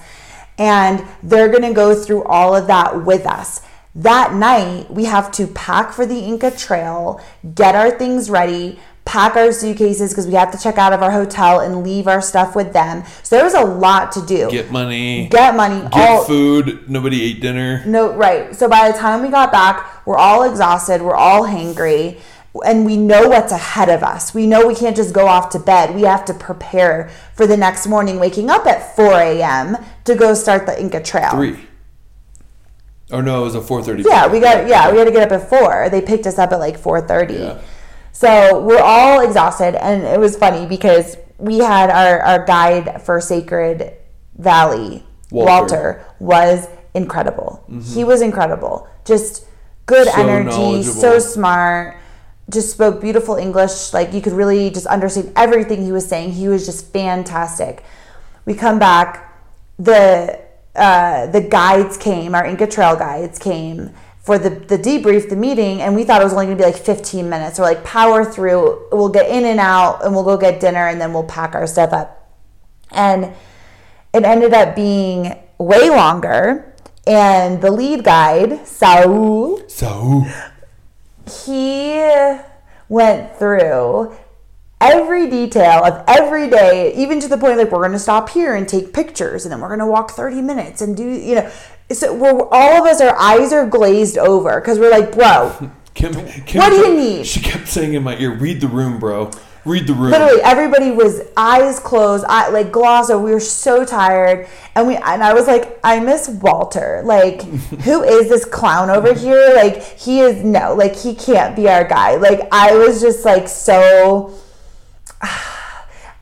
And 0.58 1.06
they're 1.24 1.50
going 1.50 1.64
to 1.64 1.74
go 1.74 1.96
through 1.96 2.24
all 2.26 2.56
of 2.56 2.68
that 2.68 3.04
with 3.04 3.26
us. 3.26 3.62
That 3.96 4.34
night, 4.34 4.90
we 4.90 5.06
have 5.06 5.32
to 5.34 5.48
pack 5.48 5.92
for 5.92 6.06
the 6.06 6.20
Inca 6.20 6.52
Trail, 6.52 7.20
get 7.56 7.76
our 7.76 7.92
things 7.92 8.30
ready, 8.30 8.80
pack 9.06 9.36
our 9.36 9.52
suitcases 9.52 10.12
because 10.12 10.28
we 10.28 10.34
have 10.34 10.52
to 10.52 10.58
check 10.58 10.78
out 10.78 10.94
of 10.94 11.02
our 11.02 11.12
hotel 11.12 11.60
and 11.60 11.84
leave 11.84 12.08
our 12.08 12.22
stuff 12.22 12.56
with 12.56 12.74
them. 12.74 13.04
So 13.24 13.36
there 13.36 13.44
was 13.46 13.54
a 13.54 13.64
lot 13.64 14.12
to 14.14 14.26
do. 14.26 14.50
get 14.50 14.72
money. 14.72 15.28
Get 15.30 15.56
money. 15.56 15.82
get 15.90 16.10
all 16.10 16.24
food. 16.24 16.90
Nobody 16.90 17.24
ate 17.24 17.42
dinner. 17.42 17.84
no 17.86 18.14
right. 18.14 18.56
So 18.56 18.70
by 18.70 18.92
the 18.92 18.98
time 18.98 19.22
we 19.22 19.30
got 19.30 19.52
back, 19.52 20.06
we're 20.06 20.18
all 20.18 20.44
exhausted. 20.44 21.02
We're 21.02 21.16
all 21.16 21.46
hangry. 21.46 22.20
And 22.66 22.86
we 22.86 22.98
know 22.98 23.30
what's 23.30 23.54
ahead 23.54 23.88
of 23.88 24.04
us. 24.04 24.34
We 24.34 24.46
know 24.46 24.68
we 24.68 24.76
can't 24.76 24.96
just 24.96 25.14
go 25.14 25.28
off 25.28 25.52
to 25.52 25.60
bed. 25.60 25.96
We 25.96 26.02
have 26.02 26.26
to 26.26 26.34
prepare 26.34 27.10
for 27.34 27.48
the 27.48 27.56
next 27.56 27.88
morning, 27.88 28.20
waking 28.20 28.50
up 28.50 28.66
at 28.66 28.94
4 28.98 29.06
a.m. 29.14 29.78
to 30.04 30.16
go 30.16 30.34
start 30.34 30.66
the 30.66 30.78
Inca 30.80 31.02
Trail. 31.02 31.32
Three. 31.32 31.68
Or 33.10 33.22
no, 33.22 33.42
it 33.42 33.46
was 33.46 33.56
a 33.56 33.62
four 33.62 33.84
thirty. 33.84 34.04
Yeah, 34.04 34.28
we 34.28 34.40
got 34.40 34.68
yeah, 34.70 34.90
we 34.90 34.98
had 34.98 35.04
to 35.04 35.12
get 35.12 35.30
up 35.30 35.34
at 35.38 35.50
four. 35.50 35.90
They 35.90 36.02
picked 36.02 36.26
us 36.26 36.40
up 36.40 36.54
at 36.54 36.60
like 36.60 36.78
four 36.78 37.02
thirty. 37.02 37.34
Yeah. 37.34 37.62
So 38.12 38.60
we're 38.60 38.82
all 38.82 39.22
exhausted, 39.22 39.76
and 39.84 40.04
it 40.04 40.20
was 40.20 40.38
funny 40.38 40.66
because 40.68 41.18
we 41.38 41.60
had 41.60 41.90
our 41.90 42.20
our 42.22 42.46
guide 42.46 43.02
for 43.02 43.20
Sacred 43.20 43.94
Valley, 44.38 45.04
Walter. 45.32 45.52
Walter, 45.52 46.06
was 46.20 46.68
incredible. 46.94 47.64
He 47.94 48.04
was 48.04 48.22
incredible. 48.22 48.88
Just 49.06 49.46
good 49.86 50.08
Mm-hmm. 50.08 50.22
So 50.22 50.28
energy, 50.28 50.84
so 50.84 51.20
smart. 51.20 51.98
Just 52.50 52.72
spoke 52.72 53.02
beautiful 53.02 53.36
English. 53.36 53.94
Like 53.94 54.14
you 54.14 54.22
could 54.22 54.34
really 54.34 54.70
just 54.70 54.86
understand 54.88 55.32
everything 55.36 55.84
he 55.84 55.92
was 55.92 56.08
saying. 56.08 56.34
He 56.34 56.48
was 56.48 56.66
just 56.66 56.92
fantastic. 56.92 57.84
We 58.46 58.54
come 58.56 58.80
back. 58.80 59.34
The 59.80 60.40
uh, 60.76 61.28
the 61.28 61.42
guides 61.42 61.98
came. 61.98 62.36
Our 62.36 62.46
Inca 62.46 62.68
Trail 62.68 62.96
guides 62.96 63.40
came 63.40 63.92
for 64.22 64.38
the 64.38 64.50
the 64.50 64.78
debrief, 64.78 65.30
the 65.30 65.36
meeting, 65.36 65.82
and 65.82 65.96
we 65.96 66.04
thought 66.04 66.22
it 66.22 66.24
was 66.24 66.34
only 66.34 66.46
going 66.46 66.58
to 66.58 66.64
be 66.64 66.72
like 66.72 66.82
15 66.82 67.28
minutes. 67.28 67.58
We're 67.58 67.66
like 67.66 67.84
power 67.84 68.24
through. 68.24 68.88
We'll 68.92 69.10
get 69.10 69.30
in 69.30 69.46
and 69.46 69.60
out, 69.60 70.06
and 70.06 70.14
we'll 70.14 70.24
go 70.24 70.38
get 70.38 70.60
dinner, 70.60 70.88
and 70.88 71.02
then 71.02 71.12
we'll 71.14 71.24
pack 71.24 71.56
our 71.56 71.66
stuff 71.66 71.92
up. 71.92 72.30
And 72.92 73.34
it 74.14 74.24
ended 74.24 74.54
up 74.54 74.76
being 74.76 75.38
way 75.58 75.90
longer. 75.90 76.68
And 77.08 77.62
the 77.62 77.72
lead 77.72 78.04
guide, 78.04 78.68
Saul, 78.68 79.68
Saul, 79.68 80.28
he 81.48 82.00
went 82.90 83.36
through 83.38 84.16
every 84.80 85.28
detail 85.28 85.84
of 85.84 86.04
every 86.08 86.48
day, 86.48 86.94
even 86.94 87.20
to 87.22 87.28
the 87.28 87.38
point 87.38 87.58
like 87.58 87.72
we're 87.72 87.80
going 87.80 87.92
to 87.92 88.00
stop 88.00 88.30
here 88.30 88.54
and 88.54 88.70
take 88.70 88.94
pictures, 88.94 89.46
and 89.46 89.52
then 89.52 89.62
we're 89.62 89.68
going 89.68 89.80
to 89.80 89.88
walk 89.88 90.12
30 90.12 90.44
minutes 90.44 90.82
and 90.82 90.96
do, 90.96 91.04
you 91.10 91.36
know. 91.36 91.52
So 91.94 92.14
we're 92.14 92.48
all 92.52 92.82
of 92.82 92.86
us, 92.86 93.02
our 93.02 93.18
eyes 93.18 93.52
are 93.54 93.66
glazed 93.66 94.18
over 94.18 94.60
because 94.60 94.80
we're 94.80 94.92
like, 94.92 95.12
bro, 95.12 95.72
Kim, 95.94 96.14
Kim 96.46 96.60
What 96.60 96.70
do 96.70 96.78
you 96.78 96.96
need? 96.96 97.28
She 97.28 97.42
kept 97.42 97.68
saying 97.68 97.94
in 97.94 98.04
my 98.04 98.18
ear, 98.18 98.34
"Read 98.34 98.62
the 98.62 98.68
room, 98.68 99.00
bro. 99.00 99.32
Read 99.66 99.86
the 99.86 99.94
room." 99.94 100.12
literally 100.12 100.42
everybody 100.42 100.90
was 100.90 101.22
eyes 101.38 101.80
closed, 101.80 102.26
I, 102.28 102.50
like 102.50 102.72
gloss 102.72 103.10
over. 103.10 103.24
We 103.24 103.32
were 103.32 103.40
so 103.40 103.86
tired, 103.86 104.48
and 104.76 104.88
we 104.88 104.96
and 104.96 105.24
I 105.24 105.34
was 105.34 105.48
like, 105.48 105.80
I 105.84 106.00
miss 106.00 106.30
Walter. 106.30 107.02
Like, 107.04 107.42
who 107.84 108.04
is 108.04 108.30
this 108.30 108.46
clown 108.46 108.90
over 108.90 109.14
here? 109.14 109.54
Like, 109.56 109.84
he 109.84 110.22
is 110.22 110.44
no, 110.44 110.74
like 110.74 110.96
he 110.96 111.14
can't 111.14 111.56
be 111.56 111.70
our 111.70 111.84
guy. 111.84 112.16
Like, 112.16 112.48
I 112.52 112.76
was 112.76 113.02
just 113.02 113.26
like 113.26 113.48
so. 113.48 114.34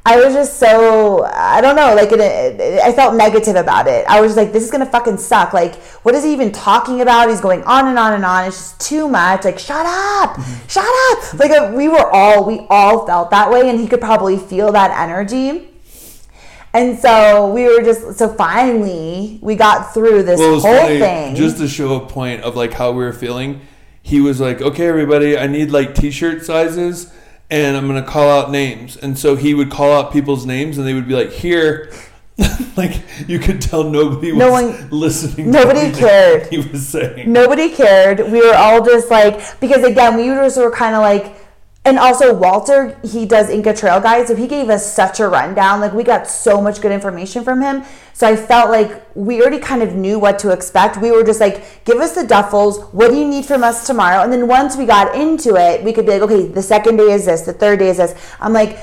I 0.05 0.15
was 0.15 0.33
just 0.33 0.57
so 0.57 1.23
I 1.25 1.61
don't 1.61 1.75
know 1.75 1.93
like 1.93 2.11
it, 2.11 2.19
it, 2.19 2.81
I 2.81 2.91
felt 2.93 3.15
negative 3.15 3.55
about 3.55 3.87
it. 3.87 4.05
I 4.07 4.21
was 4.21 4.29
just 4.29 4.37
like 4.37 4.51
this 4.53 4.63
is 4.63 4.71
gonna 4.71 4.85
fucking 4.85 5.17
suck. 5.17 5.53
Like 5.53 5.75
what 6.03 6.15
is 6.15 6.23
he 6.23 6.31
even 6.33 6.51
talking 6.51 7.01
about? 7.01 7.29
He's 7.29 7.41
going 7.41 7.63
on 7.63 7.87
and 7.87 7.99
on 7.99 8.13
and 8.13 8.25
on. 8.25 8.45
It's 8.45 8.57
just 8.57 8.79
too 8.79 9.07
much. 9.07 9.43
Like 9.45 9.59
shut 9.59 9.85
up, 9.85 10.39
shut 10.67 10.85
up. 11.11 11.33
Like 11.39 11.51
uh, 11.51 11.73
we 11.75 11.89
were 11.89 12.09
all 12.11 12.45
we 12.45 12.65
all 12.69 13.05
felt 13.05 13.29
that 13.31 13.51
way, 13.51 13.69
and 13.69 13.79
he 13.79 13.87
could 13.87 14.01
probably 14.01 14.37
feel 14.37 14.71
that 14.71 14.91
energy. 14.97 15.67
And 16.73 16.97
so 16.99 17.51
we 17.51 17.65
were 17.65 17.83
just 17.83 18.17
so 18.17 18.29
finally 18.33 19.39
we 19.41 19.55
got 19.55 19.93
through 19.93 20.23
this 20.23 20.39
Well, 20.39 20.59
whole 20.59 20.81
funny, 20.81 20.99
thing. 20.99 21.35
just 21.35 21.57
to 21.57 21.67
show 21.67 21.95
a 21.95 22.05
point 22.07 22.41
of 22.43 22.55
like 22.55 22.73
how 22.73 22.91
we 22.91 23.03
were 23.03 23.13
feeling. 23.13 23.61
He 24.01 24.21
was 24.21 24.39
like, 24.39 24.61
"Okay, 24.61 24.87
everybody, 24.87 25.37
I 25.37 25.45
need 25.47 25.71
like 25.71 25.93
T-shirt 25.93 26.45
sizes, 26.45 27.11
and 27.49 27.75
I'm 27.77 27.87
gonna 27.87 28.03
call 28.03 28.29
out 28.29 28.51
names." 28.51 28.97
And 28.97 29.17
so 29.17 29.35
he 29.35 29.53
would 29.53 29.69
call 29.69 29.91
out 29.91 30.11
people's 30.11 30.45
names, 30.45 30.77
and 30.77 30.87
they 30.87 30.93
would 30.93 31.07
be 31.07 31.15
like, 31.15 31.31
"Here." 31.31 31.91
like 32.77 33.01
you 33.27 33.37
could 33.37 33.61
tell 33.61 33.83
nobody 33.83 34.31
was 34.31 34.49
one- 34.49 34.89
listening. 34.91 35.51
nobody 35.51 35.91
cared. 35.91 36.47
He 36.47 36.57
was 36.57 36.87
saying. 36.87 37.31
Nobody 37.31 37.69
cared. 37.69 38.19
We 38.31 38.39
were 38.45 38.55
all 38.55 38.83
just 38.85 39.09
like 39.11 39.59
because 39.59 39.83
again 39.83 40.15
we 40.15 40.25
just 40.25 40.57
were 40.57 40.71
kind 40.71 40.95
of 40.95 41.01
like, 41.01 41.35
and 41.89 41.99
also 41.99 42.33
Walter 42.33 42.97
he 43.03 43.25
does 43.25 43.49
Inca 43.49 43.73
Trail 43.73 43.99
Guide, 43.99 44.27
so 44.27 44.35
he 44.35 44.47
gave 44.47 44.69
us 44.69 44.93
such 44.93 45.19
a 45.19 45.27
rundown. 45.27 45.81
Like 45.81 45.93
we 45.93 46.03
got 46.03 46.27
so 46.27 46.61
much 46.61 46.81
good 46.81 46.91
information 46.91 47.43
from 47.43 47.61
him. 47.61 47.83
So 48.13 48.27
I 48.27 48.35
felt 48.35 48.69
like 48.69 49.05
we 49.15 49.41
already 49.41 49.59
kind 49.59 49.81
of 49.81 49.95
knew 49.95 50.19
what 50.19 50.39
to 50.39 50.51
expect. 50.51 50.97
We 50.97 51.11
were 51.11 51.23
just 51.23 51.39
like, 51.39 51.83
give 51.85 51.97
us 51.97 52.13
the 52.13 52.21
duffels. 52.21 52.93
What 52.93 53.09
do 53.09 53.17
you 53.17 53.27
need 53.27 53.45
from 53.45 53.63
us 53.63 53.87
tomorrow? 53.87 54.21
And 54.21 54.31
then 54.31 54.47
once 54.47 54.77
we 54.77 54.85
got 54.85 55.15
into 55.15 55.55
it, 55.55 55.83
we 55.83 55.91
could 55.91 56.05
be 56.05 56.13
like, 56.13 56.21
okay, 56.21 56.47
the 56.47 56.61
second 56.61 56.97
day 56.97 57.11
is 57.11 57.25
this, 57.25 57.41
the 57.41 57.53
third 57.53 57.79
day 57.79 57.89
is 57.89 57.97
this. 57.97 58.15
I'm 58.39 58.53
like. 58.53 58.77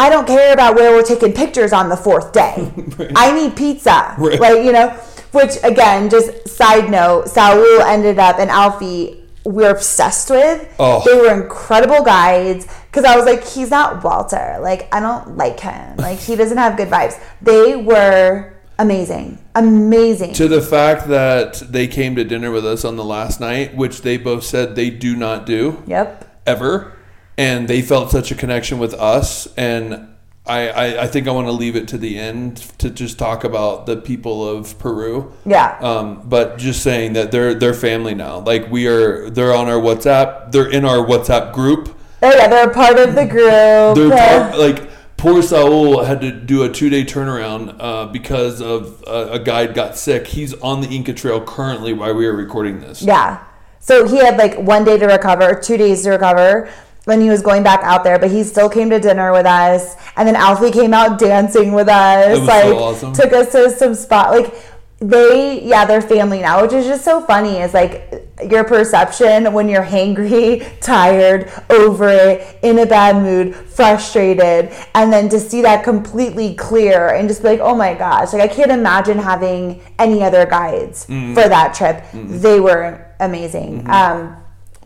I 0.00 0.10
don't 0.10 0.28
care 0.28 0.52
about 0.52 0.76
where 0.76 0.92
we're 0.92 1.02
taking 1.02 1.32
pictures 1.32 1.72
on 1.72 1.88
the 1.88 1.96
fourth 1.96 2.32
day. 2.32 2.72
I 3.16 3.32
need 3.32 3.56
pizza. 3.56 4.14
Right. 4.16 4.38
Like, 4.38 4.64
you 4.64 4.70
know, 4.70 4.90
which 5.32 5.56
again, 5.64 6.08
just 6.08 6.48
side 6.48 6.88
note, 6.88 7.28
Saul 7.28 7.82
ended 7.82 8.18
up 8.20 8.38
and 8.38 8.48
Alfie 8.48 9.17
we're 9.48 9.70
obsessed 9.70 10.30
with. 10.30 10.72
Oh. 10.78 11.02
They 11.04 11.18
were 11.18 11.42
incredible 11.42 12.02
guides 12.02 12.66
because 12.86 13.04
I 13.04 13.16
was 13.16 13.24
like, 13.24 13.44
he's 13.44 13.70
not 13.70 14.04
Walter. 14.04 14.58
Like, 14.60 14.92
I 14.94 15.00
don't 15.00 15.36
like 15.36 15.60
him. 15.60 15.96
Like, 16.08 16.18
he 16.18 16.36
doesn't 16.36 16.56
have 16.56 16.76
good 16.76 16.88
vibes. 16.88 17.20
They 17.42 17.76
were 17.76 18.54
amazing, 18.78 19.38
amazing. 19.54 20.32
to 20.34 20.48
the 20.48 20.62
fact 20.62 21.08
that 21.08 21.54
they 21.68 21.86
came 21.86 22.16
to 22.16 22.24
dinner 22.24 22.50
with 22.50 22.64
us 22.64 22.84
on 22.84 22.96
the 22.96 23.04
last 23.04 23.40
night, 23.40 23.76
which 23.76 24.02
they 24.02 24.16
both 24.16 24.44
said 24.44 24.74
they 24.74 24.90
do 24.90 25.16
not 25.16 25.44
do 25.44 25.82
yep. 25.86 26.40
ever, 26.46 26.96
and 27.36 27.68
they 27.68 27.82
felt 27.82 28.10
such 28.10 28.30
a 28.30 28.34
connection 28.34 28.78
with 28.78 28.94
us. 28.94 29.48
And 29.56 30.08
I, 30.48 30.68
I, 30.68 31.02
I 31.02 31.06
think 31.06 31.28
I 31.28 31.30
want 31.30 31.46
to 31.46 31.52
leave 31.52 31.76
it 31.76 31.88
to 31.88 31.98
the 31.98 32.18
end 32.18 32.56
to 32.78 32.90
just 32.90 33.18
talk 33.18 33.44
about 33.44 33.86
the 33.86 33.96
people 33.96 34.48
of 34.48 34.78
Peru. 34.78 35.32
Yeah. 35.44 35.78
Um, 35.80 36.22
but 36.28 36.58
just 36.58 36.82
saying 36.82 37.12
that 37.12 37.30
they're 37.30 37.54
they're 37.54 37.74
family 37.74 38.14
now. 38.14 38.38
Like 38.38 38.70
we 38.70 38.86
are, 38.86 39.28
they're 39.30 39.54
on 39.54 39.68
our 39.68 39.80
WhatsApp. 39.80 40.52
They're 40.52 40.70
in 40.70 40.84
our 40.84 41.04
WhatsApp 41.06 41.52
group. 41.52 41.94
Oh 42.22 42.34
yeah, 42.34 42.48
they're 42.48 42.70
a 42.70 42.74
part 42.74 42.98
of 42.98 43.14
the 43.14 43.26
group. 43.26 43.96
They're 43.96 44.48
part, 44.50 44.58
like 44.58 44.90
poor 45.18 45.42
Saul 45.42 46.02
had 46.02 46.20
to 46.22 46.32
do 46.32 46.62
a 46.62 46.70
two 46.70 46.88
day 46.88 47.04
turnaround 47.04 47.76
uh, 47.78 48.06
because 48.06 48.62
of 48.62 49.04
uh, 49.06 49.28
a 49.32 49.38
guide 49.38 49.74
got 49.74 49.96
sick. 49.96 50.26
He's 50.26 50.54
on 50.54 50.80
the 50.80 50.88
Inca 50.88 51.12
Trail 51.12 51.44
currently 51.44 51.92
while 51.92 52.14
we 52.14 52.26
are 52.26 52.34
recording 52.34 52.80
this. 52.80 53.02
Yeah. 53.02 53.44
So 53.80 54.08
he 54.08 54.16
had 54.18 54.36
like 54.38 54.56
one 54.58 54.84
day 54.84 54.98
to 54.98 55.06
recover, 55.06 55.54
two 55.54 55.76
days 55.76 56.02
to 56.04 56.10
recover 56.10 56.70
when 57.08 57.22
he 57.22 57.30
was 57.30 57.40
going 57.40 57.62
back 57.62 57.80
out 57.82 58.04
there, 58.04 58.18
but 58.18 58.30
he 58.30 58.44
still 58.44 58.68
came 58.68 58.90
to 58.90 59.00
dinner 59.00 59.32
with 59.32 59.46
us. 59.46 59.96
And 60.16 60.28
then 60.28 60.36
Alfie 60.36 60.70
came 60.70 60.92
out 60.92 61.18
dancing 61.18 61.72
with 61.72 61.88
us. 61.88 62.38
like 62.46 62.64
so 62.64 62.78
awesome. 62.78 63.12
took 63.14 63.32
us 63.32 63.50
to 63.52 63.70
some 63.70 63.94
spot 63.94 64.30
like 64.30 64.54
they 65.00 65.62
yeah, 65.62 65.86
they're 65.86 66.02
family 66.02 66.40
now, 66.40 66.60
which 66.60 66.72
is 66.72 66.84
just 66.84 67.04
so 67.04 67.20
funny 67.22 67.58
is 67.58 67.72
like 67.72 68.12
your 68.50 68.62
perception 68.64 69.52
when 69.54 69.68
you're 69.70 69.84
hangry, 69.84 70.66
tired, 70.80 71.50
over 71.70 72.08
it, 72.08 72.58
in 72.62 72.78
a 72.80 72.84
bad 72.86 73.16
mood, 73.22 73.54
frustrated, 73.54 74.70
and 74.94 75.10
then 75.12 75.28
to 75.30 75.40
see 75.40 75.62
that 75.62 75.84
completely 75.84 76.54
clear 76.56 77.08
and 77.14 77.26
just 77.28 77.42
be 77.42 77.48
like, 77.48 77.60
oh 77.60 77.74
my 77.74 77.94
gosh, 77.94 78.32
like 78.34 78.42
I 78.42 78.52
can't 78.52 78.70
imagine 78.72 79.18
having 79.18 79.80
any 79.98 80.22
other 80.22 80.44
guides 80.44 81.06
Mm. 81.06 81.32
for 81.34 81.48
that 81.48 81.72
trip. 81.74 82.04
They 82.12 82.60
were 82.60 83.06
amazing. 83.18 83.84
Mm-hmm. 83.84 83.90
Um, 83.90 84.36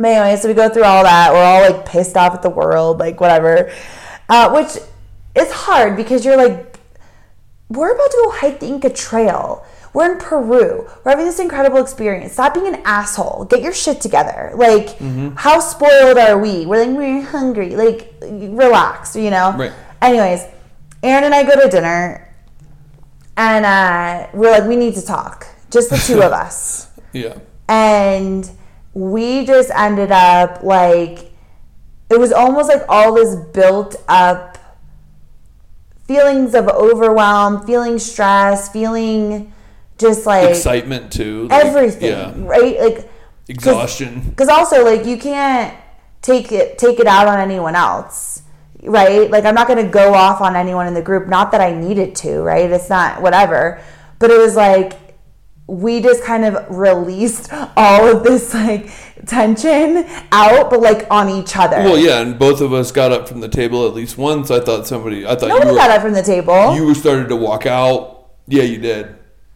anyway, 0.04 0.36
so 0.36 0.48
we 0.48 0.54
go 0.54 0.68
through 0.68 0.84
all 0.84 1.02
that. 1.04 1.32
We're 1.32 1.42
all 1.42 1.70
like 1.70 1.86
pissed 1.86 2.16
off 2.16 2.34
at 2.34 2.42
the 2.42 2.50
world, 2.50 2.98
like 2.98 3.20
whatever. 3.20 3.72
Uh, 4.28 4.50
which 4.52 4.78
is 5.34 5.52
hard 5.52 5.96
because 5.96 6.24
you're 6.24 6.36
like, 6.36 6.78
we're 7.68 7.92
about 7.94 8.10
to 8.10 8.16
go 8.24 8.30
hike 8.30 8.60
the 8.60 8.66
Inca 8.66 8.90
Trail. 8.90 9.64
We're 9.94 10.12
in 10.12 10.18
Peru. 10.18 10.88
We're 11.04 11.10
having 11.10 11.26
this 11.26 11.38
incredible 11.38 11.78
experience. 11.78 12.32
Stop 12.32 12.54
being 12.54 12.66
an 12.66 12.80
asshole. 12.86 13.44
Get 13.44 13.60
your 13.62 13.74
shit 13.74 14.00
together. 14.00 14.52
Like, 14.54 14.86
Mm-hmm. 14.98 15.30
how 15.36 15.60
spoiled 15.60 16.16
are 16.16 16.38
we? 16.38 16.64
We're 16.64 16.86
like, 16.86 16.96
we're 16.96 17.22
hungry. 17.22 17.76
Like, 17.76 18.14
relax, 18.22 19.14
you 19.16 19.30
know? 19.30 19.52
Right. 19.52 19.72
Anyways, 20.00 20.44
Aaron 21.02 21.24
and 21.24 21.34
I 21.34 21.42
go 21.44 21.60
to 21.60 21.68
dinner, 21.68 22.32
and 23.36 23.64
uh, 23.66 24.28
we're 24.34 24.50
like, 24.50 24.64
we 24.64 24.76
need 24.76 24.94
to 24.94 25.02
talk. 25.04 25.46
Just 25.70 25.90
the 25.90 25.96
two 25.98 26.22
of 26.22 26.32
us 26.46 26.88
Yeah. 27.12 27.36
and 27.68 28.50
we 28.94 29.44
just 29.46 29.70
ended 29.70 30.10
up 30.12 30.62
like 30.62 31.30
it 32.10 32.18
was 32.18 32.32
almost 32.32 32.68
like 32.68 32.82
all 32.88 33.14
this 33.14 33.34
built 33.52 33.96
up 34.08 34.58
feelings 36.06 36.54
of 36.54 36.68
overwhelm 36.68 37.64
feeling 37.66 37.98
stress 37.98 38.68
feeling 38.68 39.52
just 39.98 40.26
like 40.26 40.50
Excitement 40.50 41.12
too. 41.12 41.46
like, 41.48 41.64
everything 41.64 42.08
Yeah. 42.10 42.32
right 42.36 42.78
like 42.80 43.10
Exhaustion. 43.48 44.20
because 44.30 44.48
also 44.48 44.84
like 44.84 45.06
you 45.06 45.16
can't 45.16 45.74
take 46.20 46.52
it 46.52 46.76
take 46.78 47.00
it 47.00 47.06
out 47.06 47.26
on 47.28 47.38
anyone 47.38 47.74
else 47.74 48.42
right 48.82 49.30
like 49.30 49.44
i'm 49.44 49.54
not 49.54 49.66
going 49.68 49.84
to 49.84 49.90
go 49.90 50.12
off 50.12 50.40
on 50.40 50.54
anyone 50.56 50.86
in 50.86 50.94
the 50.94 51.02
group 51.02 51.28
not 51.28 51.50
that 51.52 51.60
i 51.60 51.72
needed 51.72 52.14
to 52.16 52.40
right 52.42 52.70
it's 52.70 52.88
not 52.90 53.22
whatever 53.22 53.80
but 54.18 54.30
it 54.30 54.38
was 54.38 54.54
like 54.56 54.94
we 55.66 56.00
just 56.00 56.22
kind 56.24 56.44
of 56.44 56.66
released 56.68 57.52
all 57.76 58.06
of 58.06 58.24
this 58.24 58.52
like 58.52 58.90
tension 59.26 60.04
out 60.32 60.68
but 60.68 60.80
like 60.80 61.06
on 61.10 61.28
each 61.28 61.56
other 61.56 61.76
Well, 61.78 61.96
yeah, 61.98 62.20
and 62.20 62.38
both 62.38 62.60
of 62.60 62.72
us 62.72 62.90
got 62.90 63.12
up 63.12 63.28
from 63.28 63.40
the 63.40 63.48
table 63.48 63.86
at 63.86 63.94
least 63.94 64.18
once. 64.18 64.50
I 64.50 64.60
thought 64.60 64.86
somebody. 64.86 65.24
I 65.24 65.36
thought 65.36 65.48
nobody 65.48 65.68
you 65.68 65.72
were. 65.72 65.78
got 65.78 65.90
up 65.90 66.02
from 66.02 66.12
the 66.12 66.22
table 66.22 66.74
You 66.74 66.84
were 66.86 66.94
started 66.94 67.28
to 67.28 67.36
walk 67.36 67.64
out. 67.66 68.30
Yeah, 68.48 68.64
you 68.64 68.78
did. 68.78 69.14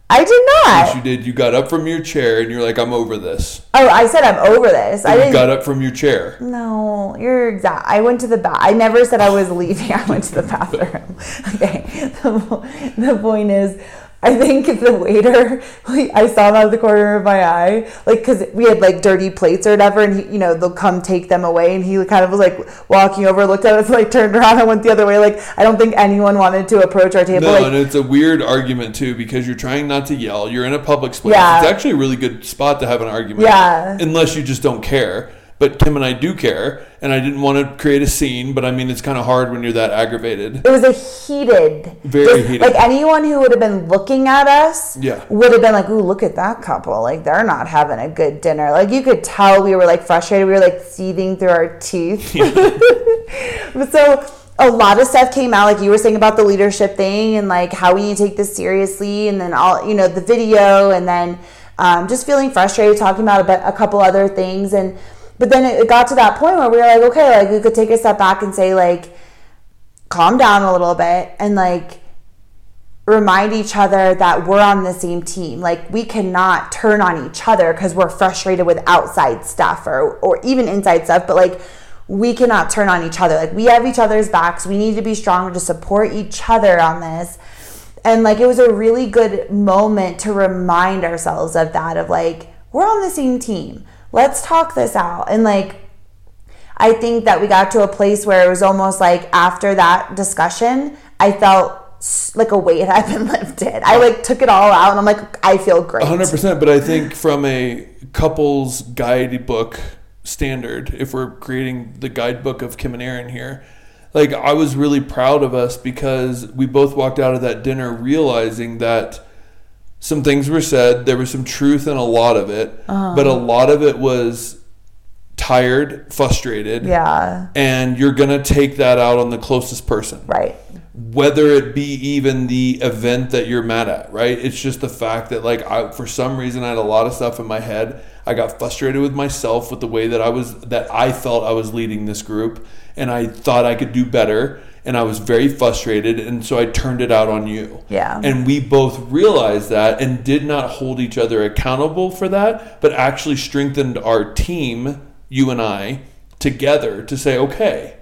i 0.09 0.23
did 0.23 0.29
not. 0.29 0.65
Yes, 0.65 0.95
you 0.95 1.01
did. 1.01 1.25
You 1.25 1.33
got 1.33 1.53
up 1.53 1.69
from 1.69 1.85
your 1.85 2.01
chair 2.01 2.39
and 2.39 2.49
you're 2.49 2.63
like, 2.63 2.79
"I'm 2.79 2.93
over 2.93 3.17
this." 3.17 3.61
oh 3.73 3.87
i 3.89 4.07
said 4.07 4.23
i'm 4.23 4.39
over 4.51 4.69
this 4.69 5.05
i 5.05 5.15
didn't 5.17 5.33
got 5.33 5.49
up 5.49 5.63
from 5.63 5.81
your 5.81 5.91
chair. 5.91 6.37
No, 6.39 7.15
you're 7.19 7.49
exact. 7.49 7.85
I 7.85 7.99
went 8.01 8.21
to 8.21 8.27
the 8.27 8.37
bath. 8.37 8.57
I 8.59 8.71
never 8.71 9.03
said 9.03 9.19
I 9.19 9.29
was 9.29 9.51
leaving. 9.51 9.91
I 10.01 10.05
went 10.05 10.23
to 10.25 10.35
the 10.35 10.43
bathroom. 10.43 11.17
Okay. 11.55 11.83
The, 12.23 12.93
the 12.97 13.17
point 13.21 13.51
is, 13.51 13.81
I 14.23 14.35
think 14.35 14.65
the 14.79 14.93
waiter, 14.93 15.61
like, 15.87 16.11
I 16.13 16.27
saw 16.27 16.49
him 16.49 16.55
out 16.55 16.65
of 16.65 16.71
the 16.71 16.77
corner 16.77 17.15
of 17.15 17.23
my 17.23 17.43
eye, 17.43 17.91
like, 18.05 18.19
because 18.19 18.45
we 18.53 18.65
had 18.65 18.79
like 18.79 19.01
dirty 19.01 19.29
plates 19.29 19.67
or 19.67 19.71
whatever, 19.71 20.01
and 20.01 20.19
he, 20.19 20.33
you 20.33 20.39
know, 20.39 20.55
they'll 20.55 20.71
come 20.71 21.01
take 21.01 21.29
them 21.29 21.43
away, 21.43 21.75
and 21.75 21.83
he 21.83 22.03
kind 22.05 22.25
of 22.25 22.31
was 22.31 22.39
like 22.39 22.59
walking 22.89 23.25
over, 23.25 23.45
looked 23.45 23.65
at 23.65 23.75
us, 23.75 23.89
like 23.97 24.09
turned 24.09 24.35
around 24.35 24.57
and 24.59 24.67
went 24.67 24.83
the 24.83 24.89
other 24.89 25.05
way. 25.05 25.17
Like, 25.19 25.39
I 25.57 25.63
don't 25.63 25.77
think 25.77 25.93
anyone 25.95 26.37
wanted 26.37 26.67
to 26.69 26.81
approach 26.81 27.15
our 27.15 27.25
table. 27.25 27.41
No, 27.41 27.51
like, 27.53 27.63
and 27.65 27.75
it's 27.75 27.95
a 27.95 28.03
weird 28.03 28.41
argument 28.41 28.95
too 28.95 29.15
because 29.15 29.45
you're 29.45 29.55
trying 29.55 29.87
not 29.87 30.07
to 30.07 30.15
yell. 30.15 30.49
You're 30.49 30.65
in 30.65 30.73
a 30.73 30.79
public 30.79 31.13
space. 31.13 31.33
Yeah. 31.33 31.59
It's 31.61 31.71
actually 31.71 31.91
a 31.91 31.97
really 31.97 32.15
good 32.15 32.43
spot 32.43 32.79
to 32.79 32.87
have 32.87 33.01
an 33.01 33.07
argument. 33.07 33.43
Yeah. 33.43 33.97
Unless 33.99 34.35
you 34.35 34.43
just 34.43 34.63
don't 34.63 34.81
care. 34.81 35.31
But 35.59 35.79
Kim 35.79 35.95
and 35.95 36.05
I 36.05 36.13
do 36.13 36.35
care, 36.35 36.85
and 37.01 37.11
I 37.11 37.19
didn't 37.19 37.41
want 37.41 37.57
to 37.57 37.81
create 37.81 38.03
a 38.03 38.07
scene. 38.07 38.53
But 38.53 38.63
I 38.63 38.69
mean, 38.69 38.91
it's 38.91 39.01
kind 39.01 39.17
of 39.17 39.25
hard 39.25 39.51
when 39.51 39.63
you're 39.63 39.71
that 39.73 39.89
aggravated. 39.89 40.57
it 40.63 40.69
was 40.69 40.83
a 40.83 40.91
heated, 40.91 41.97
Very 42.03 42.25
just- 42.27 42.49
heated. 42.49 42.61
Like 42.61 42.75
anyone 42.75 43.23
who 43.23 43.39
would 43.39 43.49
have 43.49 43.59
been 43.59 43.87
looking 43.87 44.27
at 44.27 44.47
us, 44.47 44.97
Yeah. 44.97 45.23
would 45.29 45.51
have 45.51 45.61
been 45.61 45.73
like, 45.73 45.89
"Ooh, 45.89 45.99
look 46.01 46.21
at 46.21 46.35
that 46.35 46.61
couple! 46.61 47.01
Like 47.01 47.23
they're 47.23 47.43
not 47.43 47.67
having 47.67 47.97
a 47.97 48.07
good 48.07 48.39
dinner." 48.41 48.71
Like 48.71 48.91
you 48.91 49.01
could 49.01 49.23
tell 49.23 49.63
we 49.63 49.75
were 49.75 49.85
like 49.85 50.03
frustrated. 50.03 50.45
We 50.47 50.53
were 50.53 50.59
like 50.59 50.81
seething 50.81 51.37
through 51.37 51.49
our 51.49 51.79
teeth. 51.79 52.35
but 53.73 53.91
so 53.91 54.31
a 54.59 54.69
lot 54.69 54.99
of 54.99 55.07
stuff 55.07 55.33
came 55.33 55.53
out, 55.53 55.65
like 55.65 55.81
you 55.83 55.89
were 55.89 55.97
saying 55.97 56.15
about 56.15 56.35
the 56.35 56.43
leadership 56.43 56.95
thing 56.97 57.35
and 57.35 57.47
like 57.47 57.73
how 57.73 57.93
we 57.95 58.01
need 58.01 58.17
to 58.17 58.27
take 58.27 58.37
this 58.37 58.55
seriously, 58.55 59.27
and 59.27 59.39
then 59.41 59.53
all 59.53 59.87
you 59.87 59.95
know 59.95 60.07
the 60.07 60.21
video, 60.21 60.91
and 60.91 61.07
then 61.07 61.39
um, 61.79 62.07
just 62.07 62.25
feeling 62.25 62.49
frustrated, 62.51 62.97
talking 62.97 63.21
about 63.23 63.41
a, 63.41 63.43
bit, 63.43 63.59
a 63.63 63.71
couple 63.71 63.99
other 63.99 64.27
things, 64.27 64.73
and 64.73 64.97
but 65.39 65.49
then 65.49 65.65
it, 65.65 65.87
got 65.87 66.07
to 66.07 66.15
that 66.15 66.37
point 66.37 66.57
where 66.57 66.69
we 66.69 66.77
were 66.77 66.83
like, 66.83 67.01
okay, 67.01 67.43
like 67.43 67.49
we 67.51 67.59
could 67.59 67.75
take 67.75 67.89
a 67.89 67.97
step 67.97 68.17
back 68.17 68.41
and 68.41 68.53
say 68.53 68.73
like, 68.73 69.15
calm 70.09 70.37
down 70.37 70.63
a 70.63 70.71
little 70.71 70.95
bit, 70.95 71.35
and 71.39 71.55
like 71.55 72.01
remind 73.05 73.53
each 73.53 73.75
other 73.75 74.13
that 74.15 74.45
we're 74.45 74.61
on 74.61 74.83
the 74.83 74.93
same 74.93 75.21
team. 75.23 75.61
Like 75.61 75.89
we 75.89 76.03
cannot 76.03 76.71
turn 76.71 77.01
on 77.01 77.25
each 77.25 77.47
other 77.47 77.71
because 77.73 77.95
we're 77.95 78.09
frustrated 78.09 78.65
with 78.65 78.83
outside 78.85 79.45
stuff 79.45 79.87
or 79.87 80.19
or 80.19 80.39
even 80.43 80.67
inside 80.67 81.05
stuff, 81.05 81.25
but 81.27 81.35
like 81.35 81.61
we 82.07 82.33
cannot 82.33 82.69
turn 82.69 82.89
on 82.89 83.03
each 83.03 83.19
other. 83.19 83.35
Like 83.35 83.53
we 83.53 83.65
have 83.65 83.85
each 83.85 83.99
other's 83.99 84.29
backs. 84.29 84.65
We 84.65 84.77
need 84.77 84.95
to 84.95 85.01
be 85.01 85.15
stronger 85.15 85.53
to 85.53 85.59
support 85.59 86.13
each 86.13 86.49
other 86.49 86.79
on 86.79 87.01
this. 87.01 87.37
And 88.03 88.23
like 88.23 88.39
it 88.39 88.47
was 88.47 88.59
a 88.59 88.73
really 88.73 89.07
good 89.07 89.51
moment 89.51 90.19
to 90.21 90.33
remind 90.33 91.03
ourselves 91.03 91.55
of 91.55 91.73
that 91.73 91.97
of 91.97 92.09
like 92.09 92.53
we're 92.71 92.87
on 92.87 93.01
the 93.01 93.09
same 93.09 93.39
team. 93.39 93.85
Let's 94.11 94.41
talk 94.41 94.75
this 94.75 94.95
out. 94.95 95.29
And 95.29 95.43
like 95.43 95.87
I 96.77 96.93
think 96.93 97.25
that 97.25 97.41
we 97.41 97.47
got 97.47 97.71
to 97.71 97.83
a 97.83 97.87
place 97.87 98.25
where 98.25 98.45
it 98.45 98.49
was 98.49 98.61
almost 98.61 99.01
like 99.01 99.27
after 99.33 99.73
that 99.75 100.15
discussion, 100.15 100.95
I 101.19 101.31
felt 101.31 101.81
like 102.35 102.51
a 102.51 102.57
weight 102.57 102.87
had 102.87 103.07
been 103.07 103.27
lifted. 103.27 103.83
I 103.83 103.97
like 103.97 104.23
took 104.23 104.41
it 104.41 104.49
all 104.49 104.71
out 104.71 104.91
and 104.91 104.99
I'm 104.99 105.05
like, 105.05 105.45
I 105.45 105.57
feel 105.57 105.83
great. 105.83 106.05
100%. 106.05 106.59
But 106.59 106.69
I 106.69 106.79
think 106.79 107.13
from 107.13 107.43
a 107.45 107.87
couple's 108.13 108.83
guidebook 108.83 109.79
standard, 110.23 110.93
if 110.93 111.13
we're 111.13 111.31
creating 111.31 111.95
the 111.99 112.09
guidebook 112.09 112.61
of 112.61 112.77
Kim 112.77 112.93
and 112.93 113.01
Aaron 113.01 113.29
here, 113.29 113.65
like 114.13 114.31
I 114.33 114.53
was 114.53 114.75
really 114.75 115.01
proud 115.01 115.43
of 115.43 115.53
us 115.53 115.77
because 115.77 116.47
we 116.51 116.67
both 116.67 116.95
walked 116.95 117.19
out 117.19 117.33
of 117.33 117.41
that 117.41 117.63
dinner 117.63 117.91
realizing 117.91 118.77
that 118.77 119.19
some 119.99 120.23
things 120.23 120.49
were 120.49 120.61
said. 120.61 121.05
There 121.05 121.17
was 121.17 121.29
some 121.29 121.43
truth 121.43 121.87
in 121.87 121.97
a 121.97 122.03
lot 122.03 122.37
of 122.37 122.49
it, 122.49 122.83
Uh-huh. 122.87 123.15
but 123.15 123.25
a 123.27 123.33
lot 123.33 123.69
of 123.69 123.81
it 123.83 123.97
was 123.97 124.57
tired, 125.35 126.11
frustrated. 126.13 126.85
Yeah, 126.85 127.47
And 127.55 127.97
you're 127.97 128.11
going 128.13 128.29
to 128.29 128.41
take 128.43 128.77
that 128.77 128.97
out 128.97 129.19
on 129.19 129.29
the 129.29 129.37
closest 129.37 129.85
person 129.87 130.21
right. 130.25 130.55
whether 130.93 131.47
it 131.47 131.75
be 131.75 131.93
even 131.93 132.47
the 132.47 132.79
event 132.81 133.29
that 133.31 133.47
you're 133.47 133.61
mad 133.63 133.87
at, 133.87 134.11
right? 134.11 134.37
It's 134.37 134.59
just 134.59 134.81
the 134.81 134.89
fact 134.89 135.29
that 135.29 135.43
like 135.43 135.61
I 135.69 135.91
for 135.91 136.07
some 136.07 136.37
reason 136.37 136.63
I 136.63 136.69
had 136.69 136.77
a 136.77 136.81
lot 136.81 137.05
of 137.05 137.13
stuff 137.13 137.39
in 137.39 137.45
my 137.45 137.59
head. 137.59 138.03
I 138.25 138.33
got 138.33 138.59
frustrated 138.59 139.01
with 139.01 139.13
myself 139.13 139.71
with 139.71 139.79
the 139.79 139.87
way 139.87 140.07
that 140.07 140.21
I 140.21 140.29
was 140.29 140.59
that 140.61 140.93
I 140.93 141.11
felt 141.13 141.43
I 141.45 141.51
was 141.51 141.73
leading 141.73 142.05
this 142.07 142.21
group 142.23 142.65
and 142.97 143.09
I 143.11 143.27
thought 143.27 143.63
I 143.63 143.75
could 143.75 143.93
do 143.93 144.05
better 144.05 144.59
and 144.87 144.95
I 144.95 145.03
was 145.03 145.19
very 145.19 145.49
frustrated 145.49 146.17
and 146.17 146.43
so 146.43 146.57
I 146.57 146.65
turned 146.65 147.01
it 147.01 147.11
out 147.11 147.27
on 147.27 147.45
you. 147.45 147.83
Yeah. 147.89 148.21
And 148.23 148.47
we 148.47 148.61
both 148.61 148.97
realized 149.11 149.69
that 149.69 150.01
and 150.01 150.23
did 150.23 150.45
not 150.45 150.69
hold 150.69 151.01
each 151.01 151.17
other 151.17 151.43
accountable 151.43 152.09
for 152.09 152.29
that, 152.29 152.79
but 152.79 152.93
actually 152.93 153.35
strengthened 153.35 153.97
our 153.97 154.33
team, 154.33 155.05
you 155.27 155.51
and 155.51 155.61
I, 155.61 156.03
together 156.39 157.03
to 157.03 157.17
say, 157.17 157.37
okay, 157.37 157.97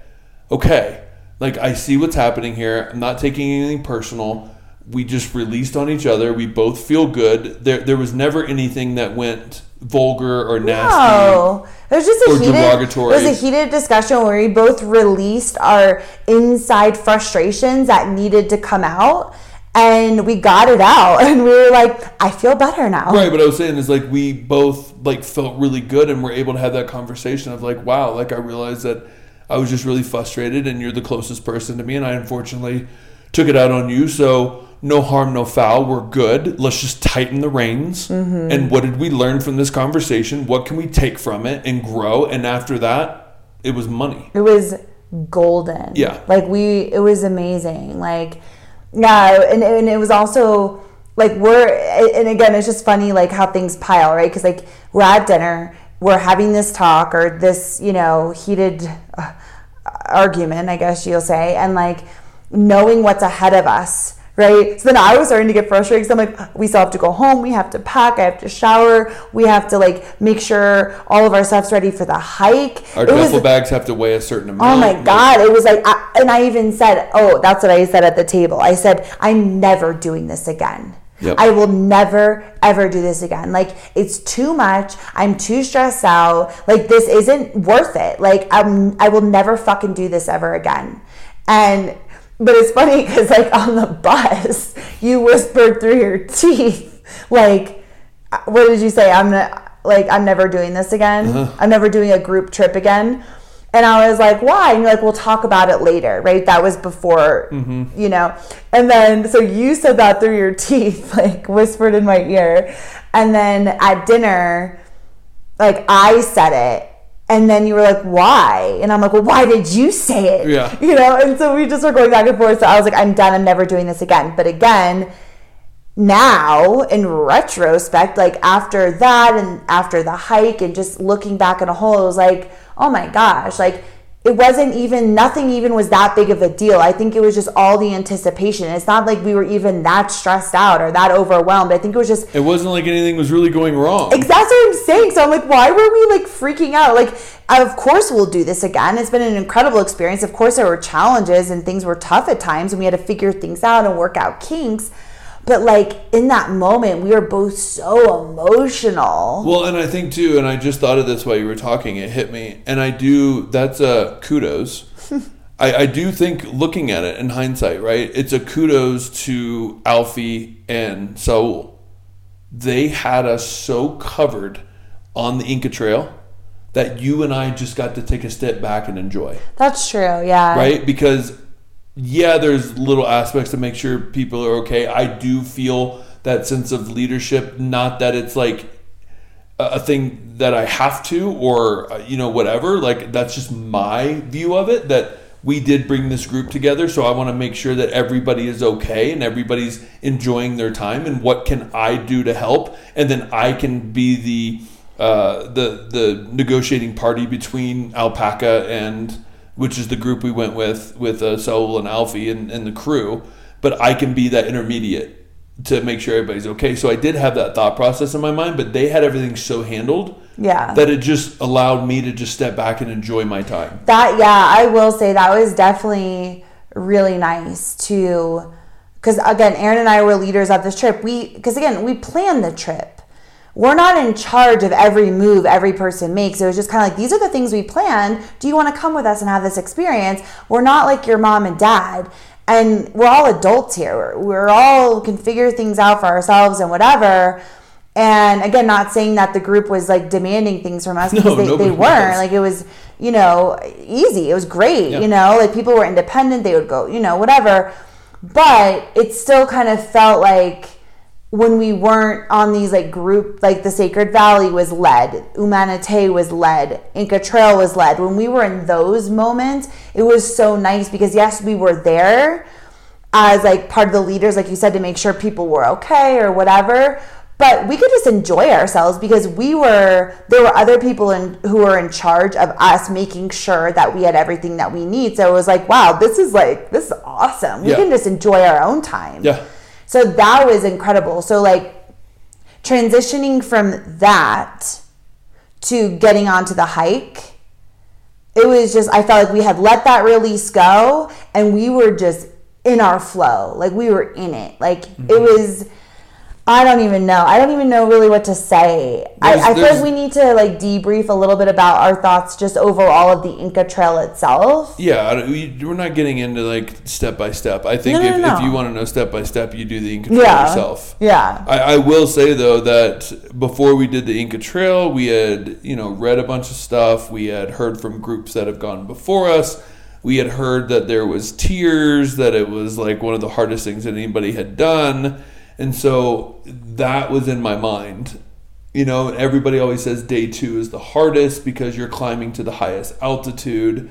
okay, 0.51 1.03
like 1.39 1.57
I 1.57 1.73
see 1.73 1.97
what's 1.97 2.15
happening 2.15 2.55
here. 2.55 2.89
I'm 2.93 2.99
not 2.99 3.17
taking 3.17 3.49
anything 3.49 3.83
personal. 3.83 4.55
We 4.87 5.03
just 5.05 5.33
released 5.33 5.75
on 5.75 5.89
each 5.89 6.05
other. 6.05 6.33
We 6.33 6.45
both 6.45 6.85
feel 6.85 7.07
good. 7.07 7.63
There, 7.63 7.79
there 7.79 7.97
was 7.97 8.13
never 8.13 8.45
anything 8.45 8.93
that 8.95 9.15
went 9.15 9.63
vulgar 9.81 10.47
or 10.47 10.59
nasty. 10.59 10.95
No, 10.95 11.67
It 11.91 11.95
was 11.95 12.05
just 12.05 12.27
a 12.27 12.31
heated. 12.39 12.55
It 12.55 12.97
was 12.97 13.23
a 13.25 13.31
heated 13.33 13.69
discussion 13.69 14.23
where 14.23 14.39
we 14.39 14.47
both 14.47 14.81
released 14.81 15.57
our 15.59 16.01
inside 16.27 16.97
frustrations 16.97 17.87
that 17.87 18.09
needed 18.09 18.49
to 18.49 18.57
come 18.57 18.83
out, 18.83 19.35
and 19.75 20.25
we 20.25 20.35
got 20.35 20.67
it 20.67 20.81
out, 20.81 21.19
and 21.21 21.43
we 21.43 21.49
were 21.49 21.69
like, 21.69 22.21
"I 22.21 22.31
feel 22.31 22.55
better 22.55 22.89
now." 22.89 23.11
Right, 23.11 23.29
but 23.29 23.39
I 23.39 23.45
was 23.45 23.57
saying 23.57 23.77
is 23.77 23.87
like 23.89 24.09
we 24.09 24.33
both 24.33 24.95
like 25.05 25.23
felt 25.23 25.59
really 25.59 25.81
good 25.81 26.09
and 26.09 26.23
were 26.23 26.31
able 26.31 26.53
to 26.53 26.59
have 26.59 26.73
that 26.73 26.87
conversation 26.87 27.51
of 27.51 27.61
like, 27.61 27.85
wow, 27.85 28.13
like 28.13 28.31
I 28.31 28.37
realized 28.37 28.83
that 28.83 29.05
I 29.49 29.57
was 29.57 29.69
just 29.69 29.85
really 29.85 30.03
frustrated 30.03 30.65
and 30.65 30.81
you're 30.81 30.91
the 30.91 31.01
closest 31.01 31.45
person 31.45 31.77
to 31.77 31.83
me 31.83 31.95
and 31.95 32.05
I 32.05 32.13
unfortunately 32.13 32.87
took 33.35 33.47
it 33.49 33.55
out 33.55 33.69
on 33.69 33.89
you. 33.89 34.07
So 34.07 34.67
no 34.81 35.01
harm, 35.01 35.33
no 35.33 35.45
foul. 35.45 35.85
We're 35.85 36.07
good. 36.07 36.59
Let's 36.59 36.79
just 36.79 37.03
tighten 37.03 37.41
the 37.41 37.49
reins. 37.49 38.07
Mm-hmm. 38.07 38.51
And 38.51 38.71
what 38.71 38.83
did 38.83 38.97
we 38.97 39.09
learn 39.09 39.41
from 39.41 39.57
this 39.57 39.69
conversation? 39.69 40.45
What 40.45 40.65
can 40.65 40.77
we 40.77 40.87
take 40.87 41.19
from 41.19 41.45
it 41.45 41.65
and 41.65 41.83
grow? 41.83 42.25
And 42.25 42.45
after 42.47 42.79
that, 42.79 43.41
it 43.63 43.71
was 43.71 43.87
money. 43.87 44.31
It 44.33 44.41
was 44.41 44.75
golden. 45.29 45.95
Yeah. 45.95 46.21
Like 46.27 46.47
we, 46.47 46.91
it 46.93 46.99
was 46.99 47.23
amazing. 47.23 47.99
Like, 47.99 48.41
yeah, 48.93 49.41
and, 49.51 49.61
and 49.63 49.89
it 49.89 49.97
was 49.97 50.11
also 50.11 50.81
like 51.17 51.33
we're, 51.33 51.67
and 52.15 52.27
again, 52.27 52.55
it's 52.55 52.67
just 52.67 52.85
funny 52.85 53.11
like 53.11 53.31
how 53.31 53.51
things 53.51 53.75
pile, 53.77 54.15
right? 54.15 54.29
Because 54.29 54.43
like 54.43 54.65
we're 54.93 55.01
at 55.01 55.27
dinner, 55.27 55.75
we're 55.99 56.17
having 56.17 56.53
this 56.53 56.71
talk 56.71 57.13
or 57.13 57.37
this, 57.37 57.81
you 57.81 57.91
know, 57.91 58.31
heated 58.31 58.87
uh, 59.17 59.33
argument, 60.05 60.69
I 60.69 60.77
guess 60.77 61.05
you'll 61.07 61.21
say, 61.21 61.55
and 61.55 61.73
like 61.73 61.99
knowing 62.51 63.03
what's 63.03 63.23
ahead 63.23 63.53
of 63.53 63.65
us. 63.67 64.19
Right. 64.37 64.81
So 64.81 64.89
then 64.89 64.97
I 64.97 65.15
was 65.17 65.27
starting 65.29 65.47
to 65.47 65.53
get 65.53 65.69
frustrated 65.69 66.05
because 66.05 66.11
I'm 66.11 66.17
like, 66.35 66.55
we 66.55 66.67
still 66.67 66.81
have 66.81 66.91
to 66.91 66.97
go 66.97 67.13
home. 67.13 67.41
We 67.41 67.51
have 67.51 67.69
to 67.69 67.79
pack. 67.79 68.19
I 68.19 68.23
have 68.23 68.37
to 68.41 68.49
shower. 68.49 69.15
We 69.31 69.45
have 69.45 69.69
to 69.69 69.77
like 69.77 70.19
make 70.19 70.41
sure 70.41 71.01
all 71.07 71.25
of 71.25 71.33
our 71.33 71.45
stuff's 71.45 71.71
ready 71.71 71.89
for 71.89 72.03
the 72.03 72.17
hike. 72.19 72.83
Our 72.97 73.03
It 73.03 73.13
was- 73.13 73.27
duffel 73.27 73.39
bags 73.39 73.69
have 73.69 73.85
to 73.85 73.93
weigh 73.93 74.15
a 74.15 74.19
certain 74.21 74.49
amount. 74.49 74.73
Oh 74.73 74.77
my 74.77 75.01
God. 75.03 75.39
It 75.39 75.49
was 75.49 75.63
like, 75.63 75.81
I, 75.85 76.11
and 76.19 76.29
I 76.29 76.45
even 76.47 76.73
said, 76.73 77.09
oh, 77.13 77.39
that's 77.41 77.63
what 77.63 77.71
I 77.71 77.85
said 77.85 78.03
at 78.03 78.17
the 78.17 78.25
table. 78.25 78.59
I 78.59 78.75
said, 78.75 79.09
I'm 79.21 79.61
never 79.61 79.93
doing 79.93 80.27
this 80.27 80.49
again. 80.49 80.95
Yep. 81.21 81.37
I 81.39 81.51
will 81.51 81.67
never, 81.67 82.43
ever 82.61 82.89
do 82.89 83.01
this 83.01 83.21
again. 83.21 83.53
Like, 83.53 83.73
it's 83.95 84.19
too 84.19 84.53
much. 84.53 84.95
I'm 85.13 85.37
too 85.37 85.63
stressed 85.63 86.03
out. 86.03 86.53
Like, 86.67 86.89
this 86.89 87.07
isn't 87.07 87.55
worth 87.55 87.95
it. 87.95 88.19
Like, 88.19 88.49
I'm, 88.51 88.99
I 88.99 89.07
will 89.07 89.21
never 89.21 89.55
fucking 89.55 89.93
do 89.93 90.09
this 90.09 90.27
ever 90.27 90.55
again. 90.55 90.99
And, 91.47 91.95
but 92.39 92.55
it's 92.55 92.71
funny 92.71 93.03
because, 93.05 93.29
like, 93.29 93.53
on 93.53 93.75
the 93.75 93.85
bus, 94.03 94.75
you 95.01 95.19
whispered 95.21 95.79
through 95.79 95.99
your 95.99 96.17
teeth, 96.19 97.03
like, 97.29 97.83
what 98.45 98.67
did 98.67 98.81
you 98.81 98.89
say? 98.89 99.11
I'm 99.11 99.31
not, 99.31 99.77
like, 99.83 100.07
I'm 100.09 100.25
never 100.25 100.47
doing 100.47 100.73
this 100.73 100.91
again. 100.93 101.27
Uh-huh. 101.27 101.55
I'm 101.59 101.69
never 101.69 101.89
doing 101.89 102.11
a 102.11 102.19
group 102.19 102.51
trip 102.51 102.75
again. 102.75 103.23
And 103.73 103.85
I 103.85 104.09
was 104.09 104.19
like, 104.19 104.41
why? 104.41 104.71
And 104.73 104.83
you're 104.83 104.91
like, 104.91 105.01
we'll 105.01 105.11
talk 105.11 105.43
about 105.43 105.69
it 105.69 105.81
later, 105.81 106.21
right? 106.21 106.45
That 106.45 106.63
was 106.63 106.77
before, 106.77 107.49
Mm-hmm. 107.51 107.99
you 107.99 108.07
know. 108.07 108.33
And 108.71 108.89
then, 108.89 109.27
so 109.27 109.39
you 109.41 109.75
said 109.75 109.97
that 109.97 110.19
through 110.21 110.37
your 110.37 110.53
teeth, 110.67 111.13
like 111.15 111.47
whispered 111.49 111.93
in 111.93 112.05
my 112.05 112.19
ear. 112.23 112.73
And 113.13 113.35
then 113.35 113.67
at 113.67 114.05
dinner, 114.05 114.79
like 115.59 115.85
I 115.89 116.21
said 116.21 116.53
it. 116.53 116.89
And 117.27 117.49
then 117.49 117.65
you 117.65 117.73
were 117.73 117.81
like, 117.81 118.03
why? 118.03 118.79
And 118.81 118.93
I'm 118.93 119.01
like, 119.01 119.11
well, 119.11 119.23
why 119.23 119.45
did 119.45 119.67
you 119.67 119.91
say 119.91 120.41
it? 120.41 120.49
Yeah. 120.49 120.77
You 120.79 120.93
know? 120.93 121.17
And 121.17 121.37
so 121.37 121.55
we 121.55 121.65
just 121.65 121.83
were 121.83 121.91
going 121.91 122.11
back 122.11 122.27
and 122.27 122.37
forth. 122.37 122.59
So 122.59 122.67
I 122.67 122.77
was 122.77 122.85
like, 122.85 122.93
I'm 122.93 123.13
done. 123.13 123.33
I'm 123.33 123.43
never 123.43 123.65
doing 123.65 123.87
this 123.87 124.03
again. 124.03 124.35
But 124.35 124.45
again, 124.45 125.11
now 125.95 126.81
in 126.81 127.07
retrospect 127.07 128.17
like 128.17 128.35
after 128.43 128.91
that 128.91 129.33
and 129.35 129.61
after 129.69 130.03
the 130.03 130.11
hike 130.11 130.61
and 130.61 130.75
just 130.75 130.99
looking 130.99 131.37
back 131.37 131.61
in 131.61 131.69
a 131.69 131.73
hole 131.73 132.01
it 132.01 132.05
was 132.05 132.17
like 132.17 132.51
oh 132.77 132.89
my 132.89 133.07
gosh 133.07 133.57
like 133.59 133.81
it 134.25 134.35
wasn't 134.35 134.73
even 134.73 135.13
nothing 135.13 135.49
even 135.49 135.73
was 135.73 135.89
that 135.89 136.15
big 136.15 136.29
of 136.29 136.41
a 136.41 136.49
deal 136.49 136.79
i 136.79 136.91
think 136.91 137.15
it 137.15 137.21
was 137.21 137.35
just 137.35 137.49
all 137.55 137.77
the 137.77 137.93
anticipation 137.93 138.67
it's 138.67 138.87
not 138.87 139.05
like 139.05 139.21
we 139.23 139.35
were 139.35 139.43
even 139.43 139.83
that 139.83 140.11
stressed 140.11 140.55
out 140.55 140.81
or 140.81 140.91
that 140.91 141.11
overwhelmed 141.11 141.71
i 141.71 141.77
think 141.77 141.93
it 141.95 141.97
was 141.97 142.07
just 142.07 142.33
It 142.35 142.39
wasn't 142.41 142.71
like 142.71 142.87
anything 142.87 143.15
was 143.15 143.31
really 143.31 143.49
going 143.49 143.75
wrong. 143.75 144.11
Exactly 144.13 144.55
what 144.57 144.67
I'm 144.67 144.85
saying. 144.85 145.11
So 145.11 145.23
I'm 145.23 145.29
like, 145.29 145.47
why 145.47 145.71
were 145.71 145.77
we 145.77 146.05
like 146.17 146.27
freaking 146.27 146.73
out? 146.73 146.95
Like, 146.95 147.09
of 147.49 147.75
course 147.75 148.11
we'll 148.11 148.29
do 148.29 148.43
this 148.43 148.63
again. 148.63 148.97
It's 148.97 149.09
been 149.09 149.21
an 149.21 149.35
incredible 149.35 149.79
experience. 149.79 150.23
Of 150.23 150.33
course 150.33 150.55
there 150.57 150.65
were 150.65 150.77
challenges 150.77 151.49
and 151.51 151.63
things 151.63 151.85
were 151.85 151.95
tough 151.95 152.27
at 152.27 152.39
times 152.39 152.73
and 152.73 152.79
we 152.79 152.85
had 152.85 152.91
to 152.91 152.97
figure 152.97 153.31
things 153.31 153.63
out 153.63 153.85
and 153.85 153.97
work 153.97 154.17
out 154.17 154.39
kinks. 154.39 154.91
But 155.45 155.61
like 155.61 155.93
in 156.11 156.27
that 156.29 156.49
moment, 156.49 157.01
we 157.01 157.11
were 157.11 157.21
both 157.21 157.57
so 157.57 158.29
emotional. 158.29 159.43
Well, 159.45 159.65
and 159.65 159.77
I 159.77 159.85
think 159.87 160.11
too, 160.11 160.37
and 160.37 160.47
I 160.47 160.55
just 160.55 160.79
thought 160.79 160.97
of 160.97 161.05
this 161.05 161.25
while 161.25 161.37
you 161.37 161.45
were 161.45 161.55
talking. 161.55 161.97
It 161.97 162.09
hit 162.09 162.31
me, 162.31 162.61
and 162.65 162.79
I 162.79 162.89
do. 162.89 163.47
That's 163.47 163.79
a 163.79 164.19
kudos. 164.21 164.89
I, 165.59 165.73
I 165.73 165.85
do 165.85 166.11
think 166.11 166.43
looking 166.45 166.91
at 166.91 167.03
it 167.03 167.17
in 167.17 167.29
hindsight, 167.29 167.81
right? 167.81 168.11
It's 168.13 168.33
a 168.33 168.39
kudos 168.39 169.23
to 169.25 169.81
Alfie 169.85 170.63
and 170.67 171.17
Saul. 171.17 171.79
They 172.51 172.89
had 172.89 173.25
us 173.25 173.47
so 173.47 173.91
covered 173.97 174.61
on 175.15 175.37
the 175.37 175.45
Inca 175.45 175.69
Trail 175.69 176.13
that 176.73 176.99
you 176.99 177.23
and 177.23 177.33
I 177.33 177.51
just 177.51 177.77
got 177.77 177.95
to 177.95 178.01
take 178.01 178.25
a 178.25 178.29
step 178.29 178.61
back 178.61 178.89
and 178.89 178.99
enjoy 178.99 179.37
That's 179.55 179.89
true. 179.89 180.01
Yeah. 180.01 180.55
right? 180.57 180.85
Because 180.85 181.37
yeah, 181.95 182.37
there's 182.37 182.77
little 182.77 183.07
aspects 183.07 183.51
to 183.51 183.57
make 183.57 183.75
sure 183.75 183.99
people 183.99 184.45
are 184.45 184.55
okay. 184.57 184.87
I 184.87 185.17
do 185.17 185.41
feel 185.41 186.03
that 186.23 186.45
sense 186.45 186.71
of 186.71 186.91
leadership, 186.91 187.59
not 187.59 187.99
that 187.99 188.15
it's 188.15 188.35
like 188.35 188.69
a 189.57 189.79
thing 189.79 190.33
that 190.37 190.53
I 190.53 190.65
have 190.65 191.01
to 191.03 191.31
or 191.31 191.91
uh, 191.91 191.99
you 191.99 192.17
know 192.17 192.29
whatever. 192.29 192.79
Like 192.79 193.13
that's 193.13 193.35
just 193.35 193.51
my 193.51 194.19
view 194.21 194.55
of 194.55 194.69
it. 194.69 194.89
That 194.89 195.17
we 195.43 195.59
did 195.61 195.87
bring 195.87 196.09
this 196.09 196.25
group 196.25 196.49
together, 196.49 196.89
so 196.89 197.05
I 197.05 197.11
want 197.11 197.29
to 197.29 197.33
make 197.33 197.55
sure 197.55 197.75
that 197.75 197.89
everybody 197.91 198.47
is 198.47 198.61
okay 198.61 199.11
and 199.11 199.23
everybody's 199.23 199.85
enjoying 200.01 200.57
their 200.57 200.71
time. 200.71 201.05
And 201.05 201.21
what 201.21 201.45
can 201.45 201.69
I 201.73 201.95
do 201.95 202.23
to 202.23 202.33
help? 202.33 202.75
And 202.95 203.09
then 203.09 203.29
I 203.31 203.53
can 203.53 203.91
be 203.91 204.15
the 204.15 205.01
uh, 205.01 205.43
the 205.43 205.87
the 205.89 206.27
negotiating 206.33 206.95
party 206.95 207.25
between 207.25 207.95
Alpaca 207.95 208.67
and 208.69 209.23
which 209.55 209.77
is 209.77 209.87
the 209.87 209.95
group 209.95 210.23
we 210.23 210.31
went 210.31 210.53
with 210.53 210.95
with 210.97 211.21
uh, 211.21 211.37
Saul 211.37 211.77
and 211.79 211.87
Alfie 211.87 212.29
and, 212.29 212.51
and 212.51 212.65
the 212.67 212.71
crew. 212.71 213.23
But 213.61 213.81
I 213.81 213.93
can 213.93 214.13
be 214.13 214.27
that 214.29 214.47
intermediate 214.47 215.25
to 215.65 215.81
make 215.81 216.01
sure 216.01 216.15
everybody's 216.15 216.45
okay. 216.47 216.75
So 216.75 216.89
I 216.89 216.95
did 216.95 217.15
have 217.15 217.35
that 217.35 217.55
thought 217.55 217.75
process 217.75 218.13
in 218.13 218.21
my 218.21 218.31
mind, 218.31 218.57
but 218.57 218.73
they 218.73 218.89
had 218.89 219.03
everything 219.03 219.35
so 219.35 219.63
handled 219.63 220.21
Yeah. 220.37 220.73
that 220.73 220.89
it 220.89 220.97
just 220.97 221.39
allowed 221.39 221.85
me 221.87 222.01
to 222.01 222.11
just 222.11 222.33
step 222.33 222.55
back 222.55 222.81
and 222.81 222.91
enjoy 222.91 223.23
my 223.23 223.41
time. 223.41 223.79
That 223.85 224.17
yeah, 224.19 224.45
I 224.49 224.67
will 224.67 224.91
say 224.91 225.13
that 225.13 225.29
was 225.37 225.55
definitely 225.55 226.45
really 226.75 227.17
nice 227.17 227.75
to 227.87 228.53
because 228.95 229.17
again, 229.19 229.53
Aaron 229.53 229.77
and 229.77 229.87
I 229.87 230.01
were 230.01 230.15
leaders 230.15 230.49
of 230.49 230.63
this 230.63 230.79
trip. 230.79 231.03
We 231.03 231.29
because 231.33 231.55
again, 231.57 231.83
we 231.83 231.93
planned 231.93 232.43
the 232.43 232.51
trip. 232.51 232.94
We're 233.55 233.73
not 233.73 233.97
in 233.97 234.13
charge 234.13 234.63
of 234.63 234.73
every 234.73 235.09
move 235.09 235.45
every 235.45 235.71
person 235.71 236.13
makes. 236.13 236.41
It 236.41 236.45
was 236.45 236.57
just 236.57 236.69
kind 236.69 236.83
of 236.83 236.89
like 236.89 236.97
these 236.97 237.13
are 237.13 237.19
the 237.19 237.29
things 237.29 237.53
we 237.53 237.63
planned. 237.63 238.21
Do 238.39 238.49
you 238.49 238.55
want 238.55 238.73
to 238.73 238.79
come 238.79 238.93
with 238.93 239.05
us 239.05 239.21
and 239.21 239.29
have 239.29 239.43
this 239.43 239.57
experience? 239.57 240.21
We're 240.49 240.61
not 240.61 240.85
like 240.85 241.07
your 241.07 241.17
mom 241.17 241.45
and 241.45 241.57
dad. 241.57 242.11
And 242.47 242.93
we're 242.93 243.07
all 243.07 243.33
adults 243.33 243.75
here. 243.75 243.95
We're, 243.95 244.19
we're 244.19 244.49
all 244.49 244.99
can 245.01 245.17
figure 245.17 245.51
things 245.51 245.79
out 245.79 246.01
for 246.01 246.07
ourselves 246.07 246.59
and 246.59 246.69
whatever. 246.69 247.41
And 247.95 248.43
again, 248.43 248.67
not 248.67 248.91
saying 248.91 249.15
that 249.15 249.33
the 249.33 249.39
group 249.39 249.69
was 249.69 249.87
like 249.87 250.09
demanding 250.09 250.61
things 250.61 250.83
from 250.83 250.97
us 250.97 251.13
because 251.13 251.37
they, 251.37 251.47
nobody 251.47 251.69
they 251.69 251.75
weren't. 251.75 252.17
Like 252.17 252.33
it 252.33 252.41
was, 252.41 252.65
you 252.99 253.11
know, 253.11 253.57
easy. 253.79 254.31
It 254.31 254.33
was 254.33 254.43
great. 254.43 254.91
Yeah. 254.91 254.99
You 254.99 255.07
know, 255.07 255.37
like 255.39 255.53
people 255.53 255.73
were 255.73 255.85
independent. 255.85 256.43
They 256.43 256.55
would 256.55 256.67
go, 256.67 256.87
you 256.87 256.99
know, 256.99 257.15
whatever. 257.15 257.73
But 258.21 258.85
it 258.95 259.13
still 259.13 259.47
kind 259.47 259.69
of 259.69 259.89
felt 259.91 260.19
like 260.19 260.74
when 261.35 261.57
we 261.57 261.73
weren't 261.73 262.29
on 262.31 262.53
these 262.53 262.71
like 262.71 262.89
group, 262.91 263.41
like 263.41 263.63
the 263.63 263.71
Sacred 263.71 264.11
Valley 264.11 264.49
was 264.49 264.71
led, 264.71 265.11
Humantay 265.33 266.11
was 266.11 266.31
led, 266.31 266.81
Inca 266.93 267.19
Trail 267.19 267.57
was 267.57 267.75
led. 267.75 267.99
When 267.99 268.15
we 268.15 268.27
were 268.27 268.43
in 268.43 268.65
those 268.65 269.09
moments, 269.09 269.67
it 269.93 270.03
was 270.03 270.35
so 270.35 270.55
nice 270.55 270.87
because 270.89 271.13
yes, 271.13 271.41
we 271.41 271.55
were 271.55 271.75
there 271.75 272.47
as 273.13 273.43
like 273.43 273.69
part 273.69 273.87
of 273.87 273.93
the 273.93 274.01
leaders, 274.01 274.35
like 274.35 274.49
you 274.49 274.55
said, 274.55 274.73
to 274.73 274.79
make 274.79 274.97
sure 274.97 275.13
people 275.13 275.47
were 275.47 275.65
okay 275.65 276.19
or 276.19 276.31
whatever. 276.31 277.01
But 277.37 277.67
we 277.67 277.75
could 277.75 277.89
just 277.89 278.07
enjoy 278.07 278.49
ourselves 278.51 278.97
because 278.97 279.27
we 279.27 279.55
were 279.55 280.15
there 280.29 280.41
were 280.41 280.55
other 280.55 280.79
people 280.79 281.11
in, 281.11 281.33
who 281.43 281.57
were 281.57 281.77
in 281.77 281.91
charge 281.91 282.33
of 282.37 282.49
us 282.59 282.89
making 282.89 283.31
sure 283.31 283.73
that 283.73 283.93
we 283.93 284.03
had 284.03 284.15
everything 284.15 284.55
that 284.55 284.71
we 284.71 284.85
need. 284.85 285.17
So 285.17 285.27
it 285.29 285.33
was 285.33 285.45
like, 285.45 285.67
wow, 285.67 285.91
this 285.99 286.17
is 286.17 286.31
like 286.33 286.69
this 286.71 286.85
is 286.85 286.93
awesome. 287.03 287.63
We 287.63 287.71
Yeah. 287.71 287.75
can 287.75 287.89
just 287.89 288.07
enjoy 288.07 288.41
our 288.41 288.61
own 288.63 288.81
time. 288.81 289.21
Yeah. 289.21 289.43
So 289.85 290.03
that 290.03 290.45
was 290.45 290.63
incredible. 290.63 291.21
So 291.21 291.41
like 291.41 291.73
transitioning 292.63 293.43
from 293.43 293.97
that 293.99 294.81
to 295.61 295.97
getting 295.97 296.27
onto 296.27 296.53
the 296.53 296.65
hike, 296.65 297.35
it 298.35 298.47
was 298.47 298.73
just 298.73 298.89
I 298.89 299.03
felt 299.03 299.25
like 299.25 299.33
we 299.33 299.43
had 299.43 299.59
let 299.59 299.83
that 299.85 300.03
release 300.03 300.49
go 300.49 301.11
and 301.33 301.53
we 301.53 301.69
were 301.69 301.95
just 301.95 302.27
in 302.65 302.81
our 302.81 302.99
flow. 302.99 303.53
Like 303.55 303.71
we 303.71 303.89
were 303.89 304.11
in 304.13 304.33
it. 304.33 304.59
Like 304.59 304.85
it 304.85 304.97
mm-hmm. 304.97 305.23
was 305.23 305.69
I 306.47 306.63
don't 306.63 306.81
even 306.81 307.07
know. 307.07 307.23
I 307.25 307.39
don't 307.39 307.49
even 307.49 307.69
know 307.69 307.87
really 307.87 308.07
what 308.07 308.25
to 308.25 308.35
say. 308.35 309.03
I, 309.19 309.31
There's- 309.31 309.43
I 309.43 309.53
feel 309.55 309.63
there's- 309.63 309.81
like 309.81 309.83
we 309.83 309.99
need 309.99 310.11
to 310.11 310.33
like 310.35 310.59
debrief 310.59 311.09
a 311.09 311.13
little 311.13 311.35
bit 311.35 311.47
about 311.47 311.77
our 311.81 311.99
thoughts 311.99 312.35
just 312.35 312.55
overall 312.55 313.09
of 313.09 313.23
the 313.23 313.31
Inca 313.31 313.63
Trail 313.63 313.97
itself. 313.97 314.75
Yeah, 314.77 315.25
we, 315.27 315.57
we're 315.63 315.73
not 315.73 315.95
getting 315.95 316.19
into 316.19 316.41
like 316.43 316.73
step 316.85 317.17
by 317.17 317.31
step. 317.31 317.65
I 317.65 317.77
think 317.77 317.95
No, 317.95 318.03
no, 318.09 318.15
if, 318.15 318.21
no, 318.21 318.37
if 318.37 318.43
you 318.43 318.51
want 318.51 318.67
to 318.67 318.73
know 318.75 318.85
step 318.85 319.11
by 319.11 319.23
step, 319.23 319.55
you 319.55 319.65
do 319.65 319.79
the 319.79 319.95
Inca 319.95 320.09
Trail 320.09 320.21
Yeah. 320.21 320.47
yourself. 320.47 320.95
Yeah. 320.99 321.43
I, 321.47 321.57
I 321.59 321.77
will 321.77 322.05
say 322.05 322.33
though 322.33 322.61
that 322.61 323.11
before 323.39 323.73
we 323.75 323.87
did 323.87 324.05
the 324.05 324.21
Inca 324.21 324.37
Trail, 324.37 324.91
we 324.91 325.07
had 325.07 325.57
you 325.63 325.75
know 325.75 325.89
read 325.89 326.19
a 326.19 326.23
bunch 326.23 326.51
of 326.51 326.55
stuff. 326.57 327.09
We 327.09 327.25
had 327.25 327.49
heard 327.51 327.81
from 327.81 328.01
groups 328.01 328.33
that 328.33 328.45
have 328.45 328.59
gone 328.59 328.85
before 328.85 329.29
us. 329.29 329.63
We 330.03 330.17
had 330.17 330.27
heard 330.27 330.69
that 330.69 330.87
there 330.87 331.07
was 331.07 331.31
tears, 331.31 332.17
that 332.17 332.35
it 332.35 332.47
was 332.51 332.77
like 332.77 333.01
one 333.01 333.15
of 333.15 333.21
the 333.21 333.29
hardest 333.29 333.63
things 333.63 333.85
that 333.85 333.95
anybody 333.95 334.33
had 334.33 334.55
done, 334.55 335.23
and 335.57 335.73
so 335.75 336.41
that 336.45 337.11
was 337.11 337.27
in 337.27 337.41
my 337.41 337.55
mind. 337.55 338.19
You 338.73 338.83
know, 338.85 339.09
everybody 339.09 339.57
always 339.59 339.83
says 339.83 340.03
day 340.03 340.27
two 340.27 340.59
is 340.59 340.69
the 340.69 340.79
hardest 340.79 341.45
because 341.45 341.77
you're 341.77 341.87
climbing 341.87 342.33
to 342.33 342.43
the 342.43 342.51
highest 342.51 342.95
altitude, 343.01 343.89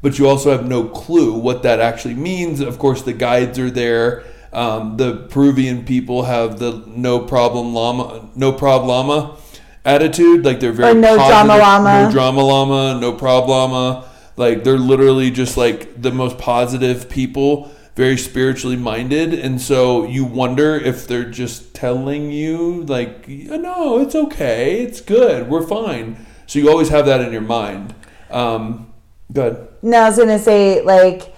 but 0.00 0.18
you 0.18 0.26
also 0.26 0.50
have 0.50 0.66
no 0.66 0.84
clue 0.84 1.34
what 1.38 1.62
that 1.64 1.80
actually 1.80 2.14
means. 2.14 2.60
Of 2.60 2.78
course, 2.78 3.02
the 3.02 3.12
guides 3.12 3.58
are 3.58 3.70
there. 3.70 4.24
Um, 4.52 4.96
the 4.96 5.16
Peruvian 5.30 5.84
people 5.84 6.24
have 6.24 6.58
the 6.58 6.82
no 6.86 7.20
problem 7.20 7.74
llama, 7.74 8.28
no 8.34 8.52
problem 8.52 8.88
llama 8.88 9.36
attitude. 9.84 10.44
Like 10.44 10.60
they're 10.60 10.72
very 10.72 10.92
Or 10.92 10.94
no 10.94 11.16
positive, 11.16 11.46
drama 11.46 11.58
llama. 11.58 12.04
no 12.04 12.10
drama 12.10 12.42
llama, 12.42 13.00
no 13.00 13.12
problem 13.12 13.50
llama. 13.72 14.08
Like 14.36 14.64
they're 14.64 14.78
literally 14.78 15.30
just 15.30 15.56
like 15.56 16.00
the 16.00 16.10
most 16.10 16.38
positive 16.38 17.08
people, 17.10 17.70
very 17.94 18.16
spiritually 18.16 18.76
minded, 18.76 19.34
and 19.34 19.60
so 19.60 20.04
you 20.04 20.24
wonder 20.24 20.76
if 20.76 21.06
they're 21.06 21.28
just 21.30 21.74
telling 21.74 22.30
you 22.30 22.84
like, 22.84 23.28
no, 23.28 23.98
it's 24.00 24.14
okay, 24.14 24.80
it's 24.82 25.00
good, 25.00 25.48
we're 25.48 25.66
fine. 25.66 26.24
So 26.46 26.58
you 26.58 26.70
always 26.70 26.88
have 26.88 27.06
that 27.06 27.20
in 27.20 27.32
your 27.32 27.42
mind. 27.42 27.94
Um, 28.30 28.92
good. 29.32 29.68
No, 29.82 30.00
I 30.00 30.08
was 30.08 30.18
gonna 30.18 30.38
say 30.38 30.82
like 30.82 31.34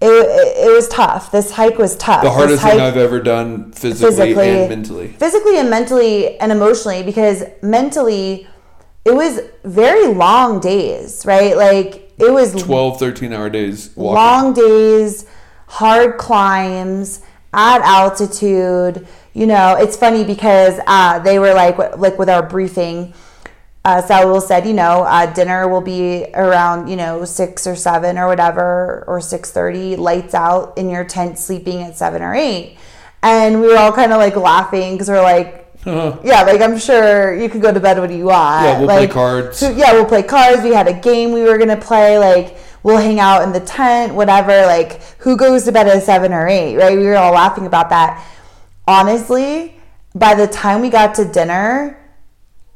it, 0.00 0.06
it, 0.08 0.68
it 0.68 0.72
was 0.74 0.88
tough. 0.88 1.30
This 1.32 1.50
hike 1.52 1.78
was 1.78 1.96
tough. 1.96 2.22
The 2.22 2.30
hardest 2.30 2.62
hike- 2.62 2.72
thing 2.72 2.80
I've 2.82 2.96
ever 2.98 3.20
done 3.20 3.72
physically, 3.72 4.10
Physically. 4.34 4.48
and 4.48 4.68
mentally. 4.68 5.08
physically 5.08 5.58
and 5.58 5.70
mentally 5.70 6.38
and 6.38 6.52
emotionally 6.52 7.02
because 7.02 7.44
mentally 7.62 8.46
it 9.04 9.14
was 9.14 9.40
very 9.64 10.06
long 10.08 10.58
days 10.60 11.24
right 11.26 11.56
like 11.56 12.12
it 12.18 12.32
was 12.32 12.54
12, 12.62 12.98
13 12.98 13.32
hour 13.32 13.48
days 13.48 13.90
walking. 13.94 14.14
long 14.16 14.52
days 14.52 15.26
hard 15.68 16.16
climbs 16.18 17.20
at 17.52 17.80
altitude 17.82 19.06
you 19.34 19.46
know 19.46 19.76
it's 19.78 19.96
funny 19.96 20.24
because 20.24 20.78
uh, 20.86 21.18
they 21.20 21.38
were 21.38 21.54
like 21.54 21.78
like 21.96 22.18
with 22.18 22.28
our 22.28 22.42
briefing 22.46 23.12
uh, 23.84 24.02
Saul 24.02 24.40
said, 24.40 24.66
you 24.66 24.72
know, 24.72 25.04
uh, 25.04 25.32
dinner 25.32 25.68
will 25.68 25.80
be 25.80 26.26
around, 26.34 26.88
you 26.88 26.96
know, 26.96 27.24
six 27.24 27.68
or 27.68 27.76
seven 27.76 28.18
or 28.18 28.26
whatever, 28.26 29.04
or 29.06 29.20
six 29.20 29.52
thirty. 29.52 29.94
Lights 29.94 30.34
out 30.34 30.76
in 30.76 30.90
your 30.90 31.04
tent, 31.04 31.38
sleeping 31.38 31.82
at 31.82 31.96
seven 31.96 32.20
or 32.20 32.34
eight, 32.34 32.78
and 33.22 33.60
we 33.60 33.68
were 33.68 33.76
all 33.78 33.92
kind 33.92 34.10
of 34.10 34.18
like 34.18 34.34
laughing 34.34 34.94
because 34.94 35.08
we're 35.08 35.22
like, 35.22 35.72
yeah, 35.86 36.42
like 36.42 36.60
I'm 36.60 36.78
sure 36.80 37.32
you 37.32 37.48
could 37.48 37.62
go 37.62 37.72
to 37.72 37.78
bed 37.78 38.00
when 38.00 38.10
you 38.10 38.24
want. 38.24 38.64
Yeah, 38.66 38.78
we'll 38.80 38.88
play 38.88 39.06
cards. 39.06 39.58
so- 39.58 39.70
yeah, 39.70 39.92
we'll 39.92 40.04
play 40.04 40.24
cards. 40.24 40.64
We 40.64 40.70
had 40.70 40.88
a 40.88 40.92
game 40.94 41.30
we 41.30 41.42
were 41.42 41.56
gonna 41.56 41.76
play. 41.76 42.18
Like 42.18 42.56
we'll 42.86 42.98
hang 42.98 43.18
out 43.18 43.42
in 43.42 43.52
the 43.52 43.58
tent, 43.58 44.14
whatever. 44.14 44.64
Like 44.64 45.02
who 45.18 45.36
goes 45.36 45.64
to 45.64 45.72
bed 45.72 45.88
at 45.88 46.04
seven 46.04 46.32
or 46.32 46.46
eight, 46.46 46.76
right? 46.76 46.96
We 46.96 47.04
were 47.04 47.16
all 47.16 47.32
laughing 47.32 47.66
about 47.66 47.90
that. 47.90 48.24
Honestly, 48.86 49.74
by 50.14 50.36
the 50.36 50.46
time 50.46 50.80
we 50.80 50.88
got 50.88 51.16
to 51.16 51.24
dinner, 51.24 51.98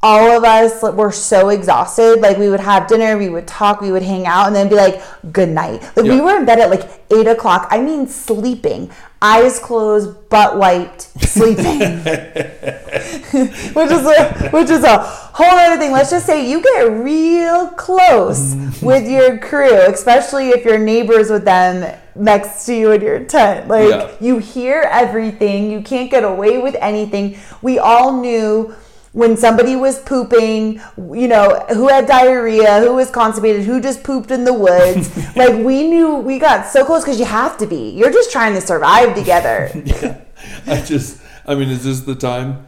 all 0.03 0.37
of 0.37 0.43
us 0.43 0.83
were 0.83 1.13
so 1.13 1.51
exhausted. 1.51 2.21
Like 2.21 2.39
we 2.39 2.49
would 2.49 2.59
have 2.59 2.89
dinner, 2.89 3.17
we 3.17 3.29
would 3.29 3.47
talk, 3.47 3.81
we 3.81 3.93
would 3.93 4.03
hang 4.03 4.27
out, 4.27 4.49
and 4.49 4.57
then 4.57 4.69
be 4.69 4.75
like, 4.75 5.01
"Good 5.31 5.51
night." 5.51 5.81
Like 5.97 6.07
we 6.07 6.21
were 6.21 6.37
in 6.37 6.45
bed 6.45 6.59
at 6.59 6.71
like 6.71 6.91
eight 7.13 7.29
o'clock. 7.29 7.69
I 7.71 7.81
mean, 7.81 8.09
sleeping, 8.09 8.91
eyes 9.23 9.59
closed, 9.59 10.29
butt 10.31 10.57
wiped, 10.59 11.03
sleeping. 11.23 11.81
which 13.75 13.91
is 13.91 14.05
a 14.07 14.49
which 14.51 14.71
is 14.71 14.85
a 14.85 14.99
whole 14.99 15.47
other 15.47 15.79
thing. 15.79 15.93
Let's 15.93 16.11
just 16.11 16.27
say 16.27 16.49
you 16.51 16.63
get 16.63 16.91
real 16.91 17.69
close 17.69 18.55
with 18.83 19.09
your 19.09 19.39
crew, 19.39 19.73
especially 19.73 20.51
if 20.51 20.65
you're 20.65 20.79
neighbors 20.79 21.31
with 21.31 21.45
them 21.45 21.97
next 22.15 22.67
to 22.67 22.75
you 22.75 22.93
in 22.93 23.01
your 23.03 23.21
tent. 23.25 23.69
Like 23.69 23.89
Yeah. 23.91 24.11
you 24.21 24.39
hear 24.39 24.83
everything. 24.91 25.71
You 25.71 25.81
can't 25.83 26.11
get 26.11 26.25
away 26.25 26.59
with 26.59 26.75
anything. 26.81 27.39
We 27.63 27.79
all 27.79 28.21
knew 28.21 28.75
when 29.13 29.37
somebody 29.37 29.75
was 29.75 29.99
pooping, 29.99 30.81
you 30.97 31.27
know, 31.27 31.65
who 31.71 31.89
had 31.89 32.07
diarrhea, 32.07 32.81
who 32.81 32.95
was 32.95 33.11
constipated, 33.11 33.65
who 33.65 33.81
just 33.81 34.05
pooped 34.05 34.31
in 34.31 34.45
the 34.45 34.53
woods. 34.53 35.17
like 35.37 35.55
we 35.65 35.89
knew 35.89 36.17
we 36.17 36.39
got 36.39 36.69
so 36.69 36.85
close 36.85 37.03
because 37.03 37.19
you 37.19 37.27
have 37.27 37.59
to 37.59 37.67
be. 37.67 37.91
You're 37.91 38.13
just 38.13 38.31
trying 38.31 38.55
to 38.55 38.61
survive 38.61 39.17
together. 39.17 39.71
yeah. 39.85 40.21
I 40.67 40.81
just, 40.83 41.21
I 41.45 41.57
mean, 41.57 41.69
is 41.71 41.85
this 41.85 42.01
the 42.01 42.15
time? 42.15 42.67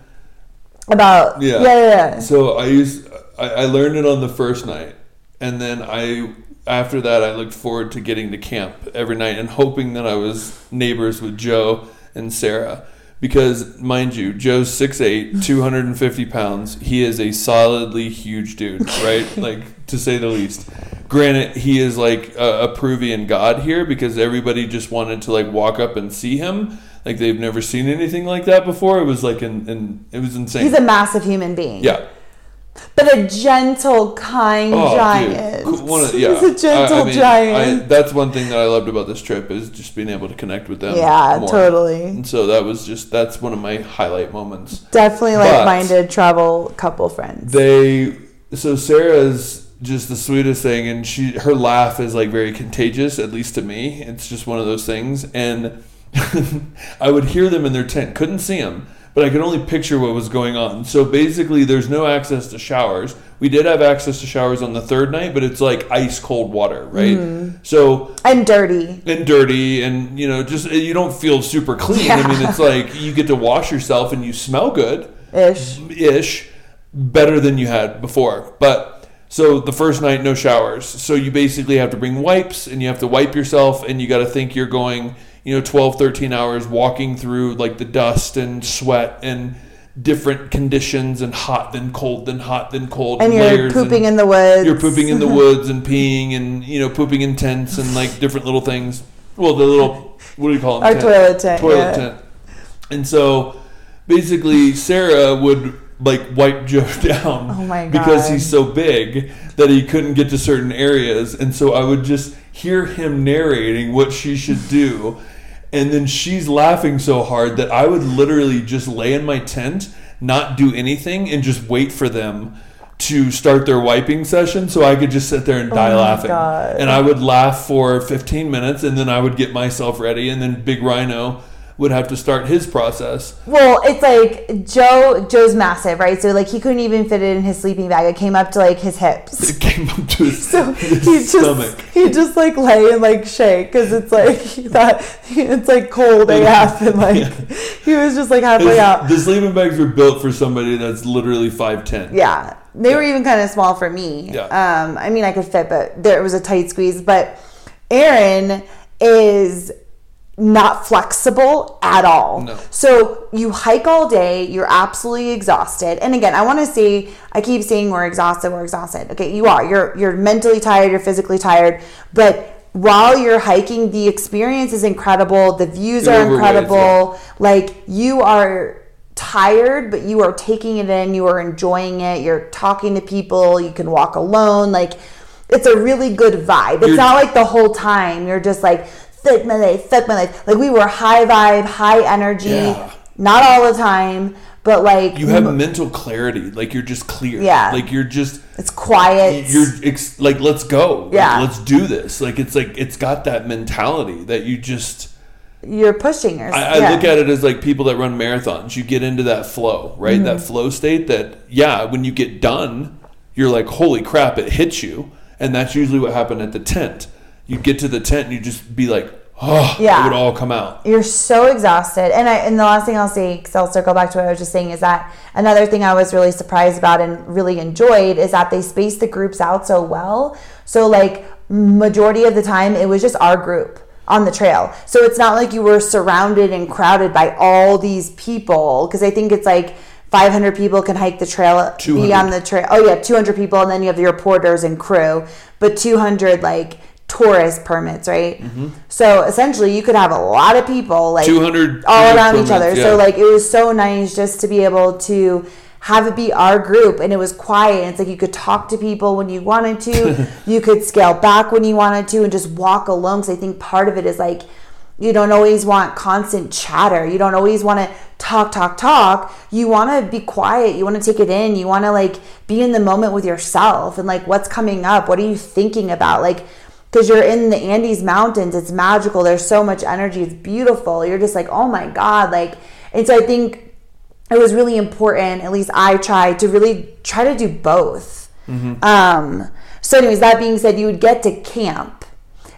About 0.89 1.41
Yeah. 1.41 1.63
yeah, 1.63 1.63
yeah, 1.63 1.87
yeah. 1.87 2.19
So 2.19 2.59
I 2.59 2.67
used, 2.67 3.09
I, 3.39 3.49
I 3.51 3.65
learned 3.67 3.97
it 3.97 4.05
on 4.05 4.21
the 4.21 4.29
first 4.29 4.67
night, 4.67 4.97
and 5.41 5.61
then 5.61 5.81
I, 5.81 6.35
after 6.67 7.01
that, 7.01 7.23
I 7.23 7.35
looked 7.35 7.55
forward 7.55 7.93
to 7.93 8.01
getting 8.01 8.33
to 8.33 8.39
camp 8.39 8.89
every 8.95 9.15
night 9.15 9.39
and 9.39 9.49
hoping 9.49 9.93
that 9.93 10.09
I 10.09 10.15
was 10.15 10.61
neighbors 10.73 11.23
with 11.23 11.39
Joe 11.39 11.87
and 12.17 12.33
Sarah. 12.33 12.85
Because, 13.23 13.79
mind 13.79 14.17
you, 14.17 14.33
Joe's 14.33 14.69
6'8, 14.69 15.45
250 15.45 16.27
pounds. 16.27 16.75
He 16.81 17.05
is 17.05 17.21
a 17.21 17.31
solidly 17.31 18.09
huge 18.09 18.57
dude, 18.57 18.81
right? 19.05 19.25
like, 19.37 19.87
to 19.87 19.97
say 19.97 20.19
the 20.19 20.27
least. 20.27 20.69
Granted, 21.09 21.57
he 21.57 21.79
is 21.79 21.97
like 21.97 22.35
a, 22.35 22.65
a 22.65 22.75
Peruvian 22.75 23.29
god 23.29 23.61
here 23.61 23.87
because 23.87 24.19
everybody 24.19 24.67
just 24.67 24.91
wanted 24.91 25.23
to 25.23 25.33
like 25.33 25.53
walk 25.53 25.79
up 25.79 25.95
and 25.95 26.13
see 26.13 26.37
him. 26.37 26.79
Like, 27.05 27.19
they've 27.19 27.39
never 27.39 27.63
seen 27.63 27.87
anything 27.87 28.25
like 28.25 28.45
that 28.47 28.65
before. 28.65 28.99
It 28.99 29.05
was 29.05 29.23
like, 29.23 29.41
an, 29.41 29.69
an, 29.71 30.05
it 30.11 30.19
was 30.19 30.35
insane. 30.35 30.65
He's 30.65 30.75
a 30.75 30.81
massive 30.81 31.23
human 31.23 31.55
being. 31.55 31.85
yeah. 31.85 32.09
But 32.97 33.17
a 33.17 33.27
gentle, 33.27 34.13
kind 34.15 34.73
Oh, 34.75 34.95
giant. 34.97 35.65
dude. 35.67 35.81
One 35.81 36.05
of- 36.05 36.15
yeah. 36.15 36.35
He's 36.41 36.43
a 36.43 36.59
gentle 36.69 36.97
I- 36.99 37.01
I 37.01 37.05
mean, 37.05 37.15
giant. 37.15 37.83
I, 37.83 37.87
that's 37.87 38.13
one 38.15 38.33
thing 38.33 38.49
that 38.49 38.59
I 38.59 38.65
loved 38.67 38.89
about 38.89 39.07
this 39.07 39.21
trip 39.23 39.51
is 39.51 39.69
just 39.71 39.95
being 39.95 40.09
able 40.09 40.29
to 40.29 40.35
connect 40.35 40.69
with 40.69 40.81
them. 40.81 40.97
Yeah, 40.97 41.39
more. 41.41 41.49
totally. 41.49 42.05
And 42.05 42.27
so 42.27 42.47
that 42.49 42.65
was 42.65 42.87
just 42.87 43.11
that's 43.11 43.41
one 43.43 43.53
of 43.53 43.59
my 43.59 43.77
highlight 43.77 44.33
moments. 44.33 44.79
Definitely 44.91 45.37
like 45.37 45.65
minded 45.67 46.11
travel 46.11 46.73
couple 46.77 47.09
friends. 47.09 47.53
They 47.53 48.17
so 48.55 48.77
Sarah's 48.77 49.69
just 49.83 50.09
the 50.09 50.17
sweetest 50.17 50.63
thing, 50.63 50.87
and 50.89 51.07
she 51.07 51.33
her 51.39 51.55
laugh 51.55 51.99
is 52.01 52.15
like 52.15 52.31
very 52.31 52.53
contagious. 52.53 53.19
At 53.19 53.33
least 53.33 53.55
to 53.57 53.63
me, 53.63 54.03
it's 54.03 54.29
just 54.29 54.47
one 54.47 54.59
of 54.59 54.65
those 54.67 54.87
things. 54.87 55.25
And 55.35 55.83
I 57.01 57.11
would 57.11 57.25
hear 57.27 57.49
them 57.49 57.65
in 57.67 57.73
their 57.73 57.87
tent, 57.87 58.15
couldn't 58.15 58.39
see 58.41 58.61
them, 58.61 58.87
but 59.15 59.25
I 59.25 59.31
could 59.31 59.41
only 59.41 59.65
picture 59.65 59.99
what 59.99 60.15
was 60.15 60.29
going 60.29 60.57
on. 60.57 60.85
So 60.85 61.05
basically, 61.05 61.65
there's 61.65 61.89
no 61.89 62.07
access 62.07 62.49
to 62.49 62.59
showers. 62.59 63.15
We 63.41 63.49
did 63.49 63.67
have 63.67 63.83
access 63.83 64.21
to 64.21 64.27
showers 64.27 64.63
on 64.63 64.73
the 64.73 64.81
third 64.81 65.13
night, 65.13 65.35
but 65.35 65.43
it's 65.43 65.61
like 65.61 65.91
ice 65.91 66.21
cold 66.21 66.53
water, 66.53 66.87
right? 66.87 67.19
Mm-hmm. 67.19 67.43
So 67.63 68.15
and 68.25 68.47
dirty. 68.47 69.03
and 69.07 69.27
dirty 69.27 69.83
and 69.83 70.19
you 70.19 70.29
know 70.29 70.43
just 70.43 70.71
you 70.71 70.95
don't 70.95 71.13
feel 71.13 71.43
super 71.43 71.77
clean 71.77 72.11
i 72.11 72.27
mean 72.27 72.49
it's 72.49 72.59
like 72.59 72.95
you 73.01 73.13
get 73.13 73.27
to 73.29 73.37
wash 73.37 73.71
yourself 73.71 74.13
and 74.13 74.25
you 74.25 74.33
smell 74.33 74.71
good 74.71 75.13
Ish. 75.33 75.79
ish 75.91 76.49
better 76.93 77.41
than 77.41 77.59
you 77.59 77.67
had 77.67 78.01
before 78.01 78.55
but 78.59 79.09
so 79.29 79.61
the 79.61 79.73
first 79.73 80.03
night 80.03 80.23
no 80.23 80.35
showers 80.35 80.85
so 80.87 81.15
you 81.15 81.31
basically 81.31 81.77
have 81.77 81.91
to 81.91 81.97
bring 81.97 82.21
wipes 82.21 82.67
and 82.67 82.83
you 82.83 82.89
have 82.89 82.99
to 82.99 83.07
wipe 83.07 83.35
yourself 83.35 83.85
and 83.89 84.01
you 84.01 84.09
got 84.09 84.19
to 84.19 84.27
think 84.27 84.55
you're 84.55 84.67
going 84.67 85.15
you 85.45 85.55
know 85.55 85.61
12 85.61 85.97
13 85.99 86.33
hours 86.33 86.67
walking 86.67 87.17
through 87.17 87.55
like 87.55 87.79
the 87.79 87.85
dust 87.85 88.37
and 88.37 88.65
sweat 88.65 89.19
and 89.23 89.55
different 90.01 90.51
conditions 90.51 91.21
and 91.21 91.35
hot 91.35 91.73
then 91.73 91.93
cold 91.93 92.25
then 92.27 92.39
hot 92.39 92.71
then 92.71 92.87
cold 92.89 93.21
And 93.21 93.33
you're 93.35 93.71
pooping 93.71 94.07
and- 94.07 94.13
in 94.13 94.17
the 94.17 94.25
woods. 94.27 94.65
you're 94.65 94.81
pooping 94.81 95.09
in 95.09 95.19
the 95.19 95.29
woods 95.41 95.69
and 95.69 95.85
peeing 95.85 96.33
and 96.35 96.65
you 96.65 96.79
know 96.79 96.89
pooping 96.89 97.21
in 97.23 97.37
tents 97.37 97.77
and 97.79 97.95
like 97.95 98.19
different 98.19 98.47
little 98.47 98.61
things. 98.63 99.03
Well, 99.37 99.55
the 99.55 99.65
little 99.65 100.19
what 100.37 100.49
do 100.49 100.55
you 100.55 100.61
call 100.61 100.83
it 100.83 100.87
Our 100.87 101.01
toilet 101.01 101.39
tent, 101.41 101.61
Toilet 101.61 101.77
yeah. 101.77 101.93
tent. 101.93 102.25
And 102.91 103.07
so 103.09 103.61
basically, 104.07 104.73
Sarah 104.75 105.35
would 105.37 105.79
like 106.01 106.23
wipe 106.37 106.67
Joe 106.73 106.87
down 107.03 107.51
Oh 107.51 107.65
my 107.67 107.89
because 107.89 108.29
he's 108.29 108.49
so 108.49 108.65
big 108.65 109.31
that 109.57 109.69
he 109.71 109.83
couldn't 109.83 110.15
get 110.15 110.31
to 110.31 110.39
certain 110.39 110.73
areas, 110.73 111.35
and 111.35 111.55
so 111.55 111.75
I 111.75 111.85
would 111.85 112.05
just 112.05 112.35
hear 112.51 112.87
him 112.87 113.25
narrating 113.25 113.93
what 113.93 114.13
she 114.13 114.37
should 114.37 114.69
do. 114.69 115.19
And 115.73 115.91
then 115.91 116.07
she's 116.07 116.49
laughing 116.49 116.99
so 116.99 117.23
hard 117.23 117.57
that 117.57 117.71
I 117.71 117.87
would 117.87 118.03
literally 118.03 118.61
just 118.61 118.87
lay 118.87 119.15
in 119.15 119.25
my 119.25 119.39
tent, 119.39 119.89
not 120.21 120.57
do 120.57 120.75
anything, 120.75 121.31
and 121.31 121.43
just 121.43 121.69
wait 121.69 121.93
for 121.93 122.09
them 122.09 122.57
to 122.99 123.31
start 123.33 123.67
their 123.67 123.81
wiping 123.81 124.25
session 124.25 124.69
so 124.69 124.85
I 124.85 124.95
could 124.95 125.11
just 125.11 125.29
sit 125.29 125.45
there 125.45 125.59
and 125.59 125.73
oh 125.73 125.75
die 125.75 125.91
Oh 125.93 125.97
my 125.97 126.01
laughing. 126.01 126.29
God. 126.29 126.77
And 126.77 126.89
I 126.91 127.01
would 127.01 127.21
laugh 127.21 127.67
for 127.67 128.01
15 128.01 128.51
minutes 128.51 128.85
and 128.85 128.97
then 128.97 129.09
I 129.09 129.19
would 129.21 129.37
get 129.37 129.53
myself 129.53 129.99
ready 129.99 130.29
and 130.29 130.41
then 130.41 130.63
Big 130.63 130.83
Rhino 130.83 131.43
would 131.83 131.91
have 131.91 132.09
to 132.09 132.17
start 132.17 132.47
his 132.47 132.67
process. 132.67 133.39
Well, 133.45 133.81
it's 133.85 134.01
like 134.03 134.65
Joe. 134.67 135.27
Joe's 135.29 135.55
massive, 135.55 135.99
right? 135.99 136.21
So 136.23 136.31
like 136.33 136.49
he 136.49 136.59
couldn't 136.61 136.79
even 136.81 137.09
fit 137.09 137.21
it 137.23 137.37
in 137.37 137.43
his 137.43 137.59
sleeping 137.59 137.89
bag. 137.89 138.07
It 138.07 138.17
came 138.19 138.35
up 138.35 138.51
to 138.53 138.61
like 138.61 138.79
his 138.79 138.97
hips. 138.97 139.51
It 139.51 139.61
came 139.61 139.89
up 139.91 140.07
to 140.09 140.25
his, 140.25 140.49
So 140.51 140.73
his 140.73 141.05
he 141.05 141.13
just 141.19 141.29
stomach. 141.31 141.81
he 141.93 142.09
just 142.11 142.37
like 142.37 142.57
lay 142.57 142.91
and 142.93 143.03
like 143.03 143.27
shake 143.27 143.67
because 143.73 143.93
it's 143.93 144.13
like 144.13 144.39
he 144.57 144.69
thought 144.69 145.03
it's 145.29 145.69
like 145.69 145.91
cold 145.91 146.31
AF 146.31 146.81
and 146.81 146.97
like 146.99 147.33
he 147.85 147.95
was 147.95 148.15
just 148.15 148.31
like 148.31 148.45
halfway 148.45 148.71
His- 148.71 148.79
out. 148.79 149.09
the 149.09 149.19
sleeping 149.19 149.53
bags 149.55 149.79
were 149.79 149.87
built 149.87 150.23
for 150.23 150.33
somebody 150.33 150.77
that's 150.77 151.05
literally 151.05 151.51
five 151.51 151.85
ten. 151.85 152.15
Yeah, 152.15 152.57
they 152.75 152.95
were 152.95 153.03
even 153.03 153.25
kind 153.25 153.41
of 153.41 153.51
small 153.51 153.75
for 153.75 153.91
me. 153.91 154.31
Yeah. 154.33 154.45
Um, 154.47 154.97
I 154.97 155.11
mean, 155.11 155.25
I 155.25 155.33
could 155.33 155.45
fit, 155.47 155.69
but 155.69 156.01
there 156.03 156.23
was 156.23 156.33
a 156.33 156.41
tight 156.41 156.71
squeeze. 156.71 157.03
But 157.03 157.39
Aaron 157.91 158.63
is 159.01 159.73
not 160.39 160.87
flexible 160.87 161.79
at 161.83 162.05
all. 162.05 162.41
No. 162.43 162.59
So 162.71 163.29
you 163.33 163.51
hike 163.51 163.87
all 163.87 164.09
day, 164.09 164.47
you're 164.47 164.71
absolutely 164.71 165.31
exhausted. 165.31 166.03
And 166.03 166.15
again, 166.15 166.35
I 166.35 166.43
want 166.43 166.59
to 166.59 166.67
say 166.67 167.11
I 167.33 167.41
keep 167.41 167.63
saying 167.63 167.91
we're 167.91 168.07
exhausted, 168.07 168.51
we're 168.51 168.63
exhausted. 168.63 169.11
Okay, 169.11 169.35
you 169.35 169.47
are. 169.47 169.65
You're 169.65 169.97
you're 169.99 170.13
mentally 170.17 170.59
tired, 170.59 170.91
you're 170.91 171.01
physically 171.01 171.39
tired, 171.39 171.83
but 172.15 172.49
while 172.73 173.19
you're 173.19 173.39
hiking, 173.39 173.91
the 173.91 174.09
experience 174.09 174.73
is 174.73 174.83
incredible. 174.85 175.57
The 175.57 175.67
views 175.67 176.09
are 176.09 176.23
overweighs, 176.25 176.35
incredible. 176.35 177.21
Like 177.39 177.83
you 177.87 178.23
are 178.23 178.81
tired, 179.15 179.91
but 179.91 180.03
you 180.03 180.23
are 180.23 180.33
taking 180.33 180.79
it 180.79 180.89
in, 180.89 181.15
you 181.15 181.27
are 181.27 181.39
enjoying 181.39 182.01
it, 182.01 182.23
you're 182.23 182.49
talking 182.49 182.95
to 182.95 183.03
people, 183.03 183.61
you 183.61 183.73
can 183.73 183.91
walk 183.91 184.17
alone. 184.17 184.73
Like 184.73 184.95
it's 185.51 185.67
a 185.67 185.77
really 185.79 186.15
good 186.15 186.47
vibe. 186.47 186.77
It's 186.79 186.87
You're- 186.89 186.97
not 186.97 187.15
like 187.15 187.35
the 187.35 187.45
whole 187.45 187.75
time 187.75 188.27
you're 188.27 188.41
just 188.41 188.63
like 188.63 188.87
life, 189.25 189.85
fuck 189.85 190.09
my 190.09 190.15
life. 190.15 190.47
Like 190.47 190.57
we 190.59 190.71
were 190.71 190.87
high 190.87 191.25
vibe, 191.25 191.65
high 191.65 192.03
energy, 192.13 192.49
Yeah. 192.51 192.93
not 193.17 193.43
all 193.45 193.73
the 193.73 193.79
time, 193.79 194.37
but 194.65 194.83
like 194.83 195.19
You 195.19 195.29
have 195.29 195.53
mental 195.55 195.91
clarity, 195.91 196.51
like 196.51 196.75
you're 196.75 196.83
just 196.83 197.07
clear. 197.07 197.41
Yeah. 197.43 197.71
like 197.73 197.91
you're 197.93 198.05
just 198.05 198.41
it's 198.59 198.71
quiet. 198.71 199.49
you're 199.49 199.67
ex- 199.83 200.21
like 200.21 200.41
let's 200.41 200.65
go. 200.65 201.05
Like, 201.05 201.15
Yeah. 201.15 201.41
let's 201.41 201.59
do 201.59 201.87
this. 201.87 202.21
Like 202.21 202.39
it's 202.39 202.55
like 202.55 202.77
it's 202.79 202.97
got 202.97 203.25
that 203.25 203.47
mentality 203.49 204.25
that 204.25 204.45
you 204.45 204.59
just. 204.59 205.09
you're 205.67 205.95
pushing 205.95 206.39
yourself. 206.39 206.65
I, 206.65 206.79
I 206.87 206.91
look 206.95 207.05
at 207.05 207.19
it 207.19 207.29
as 207.29 207.43
like 207.43 207.61
people 207.63 207.85
that 207.87 207.97
run 207.97 208.19
marathons. 208.19 208.77
You 208.77 208.83
get 208.85 209.03
into 209.03 209.23
that 209.25 209.47
flow, 209.47 209.95
right? 209.99 210.17
Mm-hmm. 210.17 210.25
That 210.25 210.41
flow 210.41 210.71
state. 210.71 211.07
That 211.09 211.39
yeah, 211.49 211.85
when 211.85 212.05
you 212.05 212.13
get 212.13 212.41
done, 212.41 212.99
you're 213.35 213.51
like, 213.51 213.67
holy 213.67 214.03
crap, 214.03 214.39
it 214.39 214.53
hits 214.53 214.83
you, 214.83 215.11
and 215.41 215.55
that's 215.55 215.75
usually 215.75 215.99
what 215.99 216.13
happened 216.13 216.43
at 216.43 216.53
the 216.53 216.59
tent. 216.61 217.07
You 217.53 217.59
get 217.59 217.79
to 217.81 217.89
the 217.89 218.01
tent 218.01 218.25
and 218.25 218.33
you'd 218.33 218.45
just 218.45 218.75
be 218.75 218.87
like, 218.87 219.13
oh, 219.43 219.77
Yeah. 219.79 220.01
it 220.01 220.05
would 220.09 220.17
all 220.17 220.33
come 220.33 220.51
out. 220.51 220.87
you're 220.87 221.03
so 221.03 221.47
exhausted 221.47 222.11
and 222.17 222.27
I 222.27 222.37
and 222.47 222.59
the 222.59 222.65
last 222.65 222.87
thing 222.87 222.97
I'll 222.97 223.09
say 223.09 223.37
because 223.37 223.55
I'll 223.55 223.71
circle 223.71 223.93
back 223.93 224.11
to 224.13 224.19
what 224.19 224.27
I 224.27 224.31
was 224.31 224.39
just 224.39 224.53
saying 224.53 224.71
is 224.71 224.81
that 224.81 225.13
another 225.35 225.67
thing 225.67 225.85
I 225.85 225.93
was 225.93 226.15
really 226.15 226.33
surprised 226.33 226.79
about 226.79 227.03
and 227.03 227.13
really 227.29 227.59
enjoyed 227.59 228.17
is 228.17 228.31
that 228.31 228.51
they 228.51 228.63
spaced 228.63 229.01
the 229.01 229.07
groups 229.07 229.39
out 229.39 229.67
so 229.67 229.83
well 229.83 230.35
so 230.65 230.87
like 230.89 231.27
majority 231.51 232.25
of 232.25 232.35
the 232.35 232.43
time 232.43 232.75
it 232.75 232.89
was 232.89 233.03
just 233.03 233.17
our 233.21 233.37
group 233.37 233.81
on 234.09 234.25
the 234.25 234.31
trail 234.33 234.73
so 234.87 235.01
it's 235.05 235.19
not 235.19 235.35
like 235.35 235.53
you 235.53 235.63
were 235.63 235.81
surrounded 235.81 236.53
and 236.53 236.71
crowded 236.71 237.13
by 237.13 237.35
all 237.39 237.77
these 237.77 238.11
people 238.13 238.87
because 238.87 239.03
I 239.03 239.11
think 239.11 239.31
it's 239.31 239.45
like 239.45 239.75
500 240.11 240.57
people 240.57 240.83
can 240.83 240.97
hike 240.97 241.19
the 241.19 241.27
trail 241.27 241.75
200. 241.79 242.07
be 242.07 242.15
on 242.15 242.31
the 242.31 242.41
trail 242.41 242.67
oh 242.71 242.87
yeah 242.87 242.97
200 243.03 243.37
people 243.37 243.61
and 243.61 243.71
then 243.71 243.83
you 243.83 243.89
have 243.89 243.99
your 243.99 244.13
porters 244.15 244.65
and 244.65 244.79
crew 244.79 245.27
but 245.59 245.77
200 245.77 246.43
like 246.43 246.79
tourist 247.13 247.65
permits 247.65 248.09
right? 248.09 248.41
Mm-hmm. 248.41 248.69
so 248.89 249.25
essentially 249.25 249.77
you 249.77 249.83
could 249.83 249.95
have 249.95 250.11
a 250.11 250.19
lot 250.19 250.57
of 250.57 250.67
people 250.67 251.13
like 251.13 251.27
200 251.27 251.85
all 251.85 252.17
around 252.17 252.33
permits, 252.33 252.51
each 252.51 252.55
other 252.55 252.75
yeah. 252.75 252.83
so 252.83 252.97
like 252.97 253.19
it 253.19 253.25
was 253.25 253.49
so 253.49 253.73
nice 253.73 254.17
just 254.17 254.41
to 254.41 254.49
be 254.49 254.65
able 254.65 254.97
to 254.99 255.47
have 255.83 256.07
it 256.07 256.15
be 256.15 256.33
our 256.33 256.61
group 256.61 257.01
and 257.01 257.13
it 257.13 257.17
was 257.17 257.33
quiet. 257.33 257.89
It's 257.89 257.99
like 257.99 258.07
you 258.07 258.17
could 258.17 258.33
talk 258.33 258.69
to 258.69 258.79
people 258.79 259.17
when 259.17 259.29
you 259.29 259.41
wanted 259.43 259.81
to. 259.81 260.29
You 260.47 260.61
could 260.61 260.85
scale 260.85 261.15
back 261.15 261.51
when 261.51 261.65
you 261.65 261.75
wanted 261.75 262.07
to 262.09 262.23
and 262.23 262.31
just 262.31 262.51
walk 262.51 262.89
alone 262.89 263.21
because 263.21 263.37
i 263.37 263.41
think 263.41 263.59
part 263.59 263.89
of 263.89 263.97
it 263.97 264.07
is 264.07 264.19
like 264.19 264.43
you 264.99 265.13
don't 265.13 265.33
always 265.33 265.67
want 265.67 265.97
constant 265.97 266.53
chatter. 266.53 267.05
You 267.05 267.19
don't 267.19 267.35
always 267.35 267.65
want 267.65 267.81
to 267.81 267.97
talk 268.19 268.53
talk 268.53 268.77
talk. 268.77 269.35
You 269.51 269.67
want 269.67 269.91
to 269.91 270.11
be 270.11 270.25
quiet. 270.25 270.77
You 270.77 270.85
want 270.85 271.03
to 271.03 271.13
take 271.13 271.21
it 271.21 271.29
in. 271.29 271.57
You 271.57 271.67
want 271.67 271.85
to 271.85 271.91
like 271.91 272.17
be 272.47 272.63
in 272.63 272.71
the 272.71 272.79
moment 272.79 273.13
with 273.13 273.25
yourself 273.25 273.99
and 273.99 274.07
like 274.07 274.27
what's 274.27 274.49
coming 274.49 274.85
up? 274.85 275.09
What 275.09 275.19
are 275.19 275.27
you 275.27 275.37
thinking 275.37 275.91
about? 275.91 276.23
Like 276.23 276.45
because 276.93 277.09
you're 277.09 277.23
in 277.23 277.49
the 277.49 277.57
Andes 277.57 278.03
Mountains. 278.03 278.55
It's 278.55 278.71
magical. 278.71 279.23
There's 279.23 279.47
so 279.47 279.65
much 279.65 279.83
energy. 279.83 280.23
It's 280.23 280.35
beautiful. 280.35 281.05
You're 281.07 281.19
just 281.19 281.35
like, 281.35 281.49
oh 281.49 281.67
my 281.67 281.89
God. 281.89 282.31
Like, 282.31 282.55
and 282.93 283.07
so 283.07 283.17
I 283.17 283.27
think 283.27 283.75
it 284.31 284.39
was 284.39 284.53
really 284.53 284.77
important, 284.77 285.43
at 285.43 285.51
least 285.51 285.71
I 285.73 285.97
tried 285.97 286.39
to 286.41 286.49
really 286.49 286.95
try 287.03 287.25
to 287.25 287.35
do 287.35 287.49
both. 287.49 288.31
Um, 288.83 289.51
so, 289.81 289.99
anyways, 289.99 290.21
that 290.21 290.39
being 290.39 290.59
said, 290.59 290.79
you 290.79 290.87
would 290.87 291.01
get 291.01 291.23
to 291.23 291.41
camp. 291.41 292.05